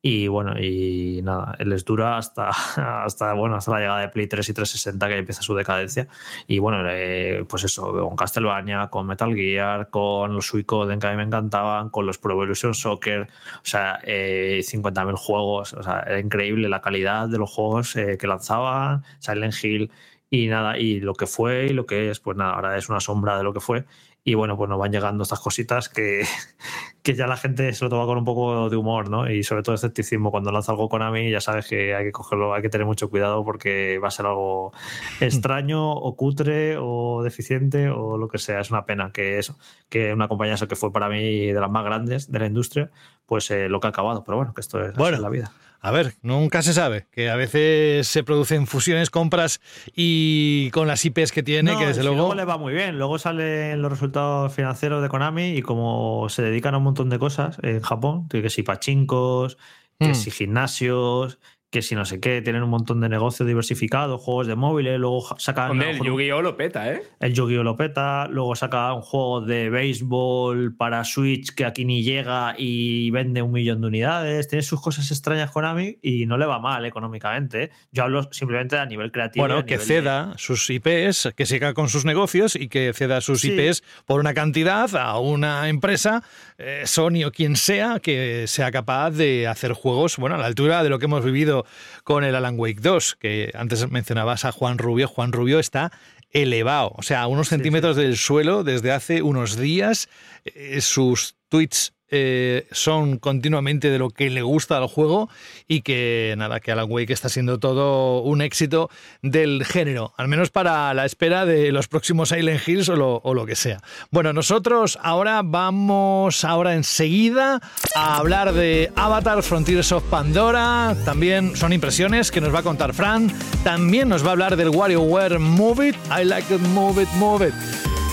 Y 0.00 0.28
bueno, 0.28 0.56
y 0.60 1.20
nada, 1.24 1.56
les 1.58 1.84
dura 1.84 2.18
hasta, 2.18 2.50
hasta, 3.04 3.32
bueno, 3.32 3.56
hasta 3.56 3.72
la 3.72 3.78
llegada 3.80 4.00
de 4.00 4.08
Play 4.08 4.28
3 4.28 4.48
y 4.48 4.52
360 4.54 5.08
que 5.08 5.16
empieza 5.18 5.42
su 5.42 5.54
decadencia. 5.56 6.06
Y 6.46 6.60
bueno, 6.60 6.84
eh, 6.88 7.44
pues 7.48 7.64
eso, 7.64 7.92
con 7.92 8.14
Castlevania, 8.16 8.88
con 8.88 9.06
Metal 9.08 9.34
Gear, 9.34 9.90
con 9.90 10.34
los 10.34 10.46
Suicoden 10.46 11.00
que 11.00 11.06
a 11.08 11.10
mí 11.10 11.16
me 11.16 11.24
encantaban, 11.24 11.90
con 11.90 12.06
los 12.06 12.18
Pro 12.18 12.32
Evolution 12.34 12.74
Soccer, 12.74 13.22
o 13.56 13.64
sea, 13.64 13.98
eh, 14.04 14.60
50.000 14.62 15.16
juegos, 15.16 15.72
o 15.74 15.82
sea, 15.82 16.00
era 16.06 16.20
increíble 16.20 16.68
la 16.68 16.80
calidad 16.80 17.28
de 17.28 17.38
los 17.38 17.50
juegos 17.50 17.96
eh, 17.96 18.16
que 18.18 18.26
lanzaban, 18.28 19.02
Silent 19.18 19.54
Hill 19.64 19.90
y 20.30 20.46
nada, 20.48 20.78
y 20.78 21.00
lo 21.00 21.14
que 21.14 21.26
fue 21.26 21.66
y 21.66 21.70
lo 21.70 21.86
que 21.86 22.10
es, 22.10 22.20
pues 22.20 22.36
nada, 22.36 22.52
ahora 22.54 22.76
es 22.76 22.88
una 22.88 23.00
sombra 23.00 23.36
de 23.38 23.44
lo 23.44 23.52
que 23.52 23.60
fue. 23.60 23.84
Y 24.28 24.34
bueno, 24.34 24.58
pues 24.58 24.68
nos 24.68 24.78
van 24.78 24.92
llegando 24.92 25.22
estas 25.22 25.40
cositas 25.40 25.88
que, 25.88 26.22
que 27.02 27.14
ya 27.14 27.26
la 27.26 27.38
gente 27.38 27.72
se 27.72 27.82
lo 27.82 27.88
toma 27.88 28.04
con 28.04 28.18
un 28.18 28.26
poco 28.26 28.68
de 28.68 28.76
humor, 28.76 29.08
¿no? 29.08 29.30
Y 29.30 29.42
sobre 29.42 29.62
todo 29.62 29.74
escepticismo. 29.74 30.30
Cuando 30.30 30.52
lanza 30.52 30.72
algo 30.72 30.90
Konami, 30.90 31.30
ya 31.30 31.40
sabes 31.40 31.66
que 31.66 31.94
hay 31.94 32.04
que 32.04 32.12
cogerlo, 32.12 32.52
hay 32.52 32.60
que 32.60 32.68
tener 32.68 32.86
mucho 32.86 33.08
cuidado 33.08 33.42
porque 33.42 33.98
va 33.98 34.08
a 34.08 34.10
ser 34.10 34.26
algo 34.26 34.74
extraño 35.20 35.92
o 35.92 36.14
cutre 36.14 36.76
o 36.78 37.22
deficiente 37.22 37.88
o 37.88 38.18
lo 38.18 38.28
que 38.28 38.36
sea. 38.36 38.60
Es 38.60 38.70
una 38.70 38.84
pena 38.84 39.12
que 39.12 39.38
eso, 39.38 39.56
que 39.88 40.12
una 40.12 40.28
compañía 40.28 40.56
eso 40.56 40.68
que 40.68 40.76
fue 40.76 40.92
para 40.92 41.08
mí 41.08 41.46
de 41.46 41.60
las 41.60 41.70
más 41.70 41.86
grandes 41.86 42.30
de 42.30 42.38
la 42.38 42.46
industria, 42.46 42.90
pues 43.24 43.50
eh, 43.50 43.70
lo 43.70 43.80
que 43.80 43.86
ha 43.86 43.90
acabado. 43.90 44.24
Pero 44.24 44.36
bueno, 44.36 44.52
que 44.52 44.60
esto 44.60 44.78
es, 44.84 44.94
Bueno. 44.94 45.18
la 45.20 45.30
vida. 45.30 45.52
A 45.80 45.90
ver, 45.92 46.14
nunca 46.22 46.62
se 46.62 46.72
sabe, 46.74 47.06
que 47.12 47.30
a 47.30 47.36
veces 47.36 48.08
se 48.08 48.24
producen 48.24 48.66
fusiones, 48.66 49.10
compras 49.10 49.60
y 49.94 50.70
con 50.72 50.88
las 50.88 51.04
IPs 51.04 51.30
que 51.30 51.42
tiene, 51.44 51.72
No, 51.72 51.78
que 51.78 51.86
desde 51.86 52.02
si 52.02 52.06
luego... 52.08 52.34
le 52.34 52.44
va 52.44 52.58
muy 52.58 52.72
bien. 52.74 52.98
Luego 52.98 53.18
salen 53.18 53.80
los 53.80 53.90
resultados 53.92 54.52
financieros 54.52 55.02
de 55.02 55.08
Konami 55.08 55.50
y 55.56 55.62
como 55.62 56.28
se 56.30 56.42
dedican 56.42 56.74
a 56.74 56.78
un 56.78 56.84
montón 56.84 57.10
de 57.10 57.18
cosas 57.18 57.58
en 57.62 57.80
Japón, 57.80 58.28
que 58.28 58.50
si 58.50 58.62
pachincos, 58.62 59.56
que 60.00 60.08
Mm. 60.10 60.14
si 60.14 60.30
gimnasios, 60.30 61.38
que 61.70 61.82
si 61.82 61.94
no 61.94 62.04
sé 62.06 62.18
qué, 62.18 62.40
tienen 62.40 62.62
un 62.62 62.70
montón 62.70 63.00
de 63.00 63.08
negocios 63.10 63.46
diversificados, 63.46 64.22
juegos 64.22 64.46
de 64.46 64.54
móviles, 64.56 64.98
luego 64.98 65.22
sacan 65.38 65.72
Hombre, 65.72 65.90
el 65.90 65.98
Yu-Gi-Oh! 66.02 66.40
lo 66.40 66.56
peta, 66.56 66.90
¿eh? 66.90 67.02
el 67.20 67.34
Yu-Gi-Oh! 67.34 67.62
lo 67.62 67.76
peta, 67.76 68.26
luego 68.28 68.54
saca 68.56 68.92
un 68.94 69.02
juego 69.02 69.42
de 69.42 69.68
béisbol 69.68 70.74
para 70.76 71.04
Switch 71.04 71.54
que 71.54 71.64
aquí 71.66 71.84
ni 71.84 72.02
llega 72.02 72.54
y 72.56 73.10
vende 73.10 73.42
un 73.42 73.52
millón 73.52 73.80
de 73.82 73.86
unidades. 73.88 74.48
Tiene 74.48 74.62
sus 74.62 74.80
cosas 74.80 75.10
extrañas 75.10 75.50
Konami 75.50 75.98
y 76.02 76.26
no 76.26 76.38
le 76.38 76.46
va 76.46 76.58
mal 76.58 76.84
económicamente. 76.86 77.64
¿eh? 77.64 77.70
Yo 77.92 78.04
hablo 78.04 78.28
simplemente 78.32 78.78
a 78.78 78.86
nivel 78.86 79.12
creativo. 79.12 79.46
Bueno, 79.46 79.64
que 79.66 79.76
de- 79.78 79.84
ceda 79.84 80.32
sus 80.38 80.70
IPs, 80.70 81.30
que 81.36 81.46
siga 81.46 81.74
con 81.74 81.88
sus 81.88 82.04
negocios 82.04 82.56
y 82.56 82.68
que 82.68 82.92
ceda 82.94 83.20
sus 83.20 83.42
Sí. 83.42 83.52
IPs 83.52 83.82
por 84.06 84.20
una 84.20 84.34
cantidad 84.34 84.94
a 84.96 85.18
una 85.18 85.68
empresa, 85.68 86.22
eh, 86.56 86.82
Sony 86.86 87.24
o 87.26 87.30
quien 87.30 87.56
sea, 87.56 88.00
que 88.00 88.44
sea 88.46 88.70
capaz 88.70 89.10
de 89.10 89.46
hacer 89.46 89.72
juegos, 89.72 90.16
bueno, 90.16 90.36
a 90.36 90.38
la 90.38 90.46
altura 90.46 90.82
de 90.82 90.88
lo 90.88 90.98
que 90.98 91.04
hemos 91.04 91.24
vivido 91.24 91.57
con 92.04 92.24
el 92.24 92.34
Alan 92.34 92.58
Wake 92.58 92.80
2, 92.80 93.16
que 93.20 93.50
antes 93.54 93.90
mencionabas 93.90 94.44
a 94.44 94.52
Juan 94.52 94.78
Rubio. 94.78 95.08
Juan 95.08 95.32
Rubio 95.32 95.58
está 95.58 95.92
elevado, 96.30 96.92
o 96.96 97.02
sea, 97.02 97.22
a 97.22 97.26
unos 97.26 97.48
centímetros 97.48 97.96
del 97.96 98.16
suelo 98.16 98.64
desde 98.64 98.92
hace 98.92 99.22
unos 99.22 99.56
días. 99.56 100.08
Eh, 100.44 100.80
sus 100.80 101.36
tweets 101.48 101.94
eh, 102.10 102.66
son 102.72 103.18
continuamente 103.18 103.90
de 103.90 103.98
lo 103.98 104.10
que 104.10 104.30
le 104.30 104.42
gusta 104.42 104.78
al 104.78 104.86
juego 104.86 105.28
y 105.66 105.82
que 105.82 106.34
nada, 106.38 106.60
que 106.60 106.72
Alan 106.72 106.86
Wake 106.88 107.12
está 107.12 107.28
siendo 107.28 107.58
todo 107.58 108.22
un 108.22 108.40
éxito 108.40 108.90
del 109.22 109.64
género, 109.64 110.14
al 110.16 110.28
menos 110.28 110.50
para 110.50 110.92
la 110.94 111.04
espera 111.04 111.44
de 111.44 111.70
los 111.70 111.88
próximos 111.88 112.30
Silent 112.30 112.66
Hills 112.66 112.88
o 112.88 112.96
lo, 112.96 113.46
que 113.46 113.56
sea. 113.56 113.80
Bueno, 114.10 114.32
nosotros 114.32 114.98
ahora 115.02 115.42
vamos 115.44 116.44
ahora 116.44 116.74
enseguida 116.74 117.60
a 117.94 118.16
hablar 118.16 118.52
de 118.52 118.90
Avatar 118.96 119.42
Frontiers 119.42 119.92
of 119.92 120.02
Pandora, 120.04 120.96
también 121.04 121.56
son 121.56 121.72
impresiones 121.72 122.30
que 122.30 122.40
nos 122.40 122.54
va 122.54 122.60
a 122.60 122.62
contar 122.62 122.94
Fran, 122.94 123.30
también 123.64 124.08
nos 124.08 124.24
va 124.24 124.28
a 124.28 124.32
hablar 124.32 124.56
del 124.56 124.70
WarioWare 124.70 125.38
Move 125.38 125.88
It, 125.88 125.96
I 126.10 126.24
like 126.24 126.52
it, 126.52 126.60
move 126.60 127.02
it, 127.02 127.08
move 127.18 127.46
it 127.46 127.54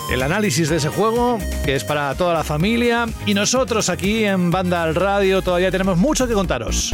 el 0.09 0.21
análisis 0.21 0.69
de 0.69 0.77
ese 0.77 0.89
juego, 0.89 1.39
que 1.63 1.75
es 1.75 1.83
para 1.83 2.13
toda 2.15 2.33
la 2.33 2.43
familia. 2.43 3.07
Y 3.25 3.33
nosotros 3.33 3.89
aquí 3.89 4.23
en 4.23 4.51
Banda 4.51 4.83
al 4.83 4.95
Radio 4.95 5.41
todavía 5.41 5.71
tenemos 5.71 5.97
mucho 5.97 6.27
que 6.27 6.33
contaros. 6.33 6.93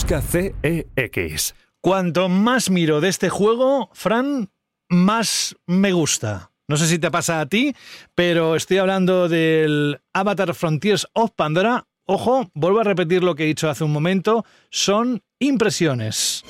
Busca 0.01 0.19
CEX. 0.19 1.53
Cuanto 1.79 2.27
más 2.27 2.71
miro 2.71 3.01
de 3.01 3.07
este 3.07 3.29
juego, 3.29 3.91
Fran, 3.93 4.49
más 4.89 5.55
me 5.67 5.91
gusta. 5.91 6.49
No 6.67 6.77
sé 6.77 6.87
si 6.87 6.97
te 6.97 7.11
pasa 7.11 7.39
a 7.39 7.45
ti, 7.45 7.75
pero 8.15 8.55
estoy 8.55 8.79
hablando 8.79 9.29
del 9.29 10.01
Avatar 10.11 10.55
Frontiers 10.55 11.07
of 11.13 11.33
Pandora. 11.35 11.85
Ojo, 12.07 12.49
vuelvo 12.55 12.79
a 12.79 12.83
repetir 12.83 13.23
lo 13.23 13.35
que 13.35 13.43
he 13.43 13.45
dicho 13.45 13.69
hace 13.69 13.83
un 13.83 13.91
momento, 13.91 14.43
son 14.71 15.21
impresiones. 15.37 16.45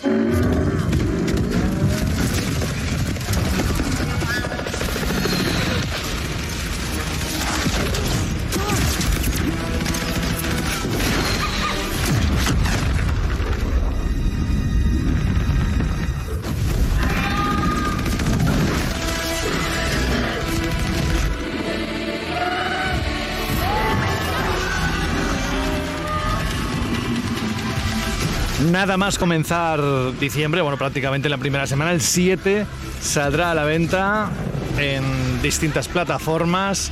Nada 28.82 28.98
más 28.98 29.20
comenzar 29.20 29.80
diciembre, 30.20 30.64
bueno, 30.64 30.76
prácticamente 30.76 31.30
la 31.30 31.38
primera 31.38 31.68
semana, 31.68 31.92
el 31.92 32.02
7 32.02 32.66
saldrá 33.00 33.52
a 33.52 33.54
la 33.54 33.64
venta 33.64 34.32
en 34.80 35.04
distintas 35.44 35.88
plataformas. 35.88 36.92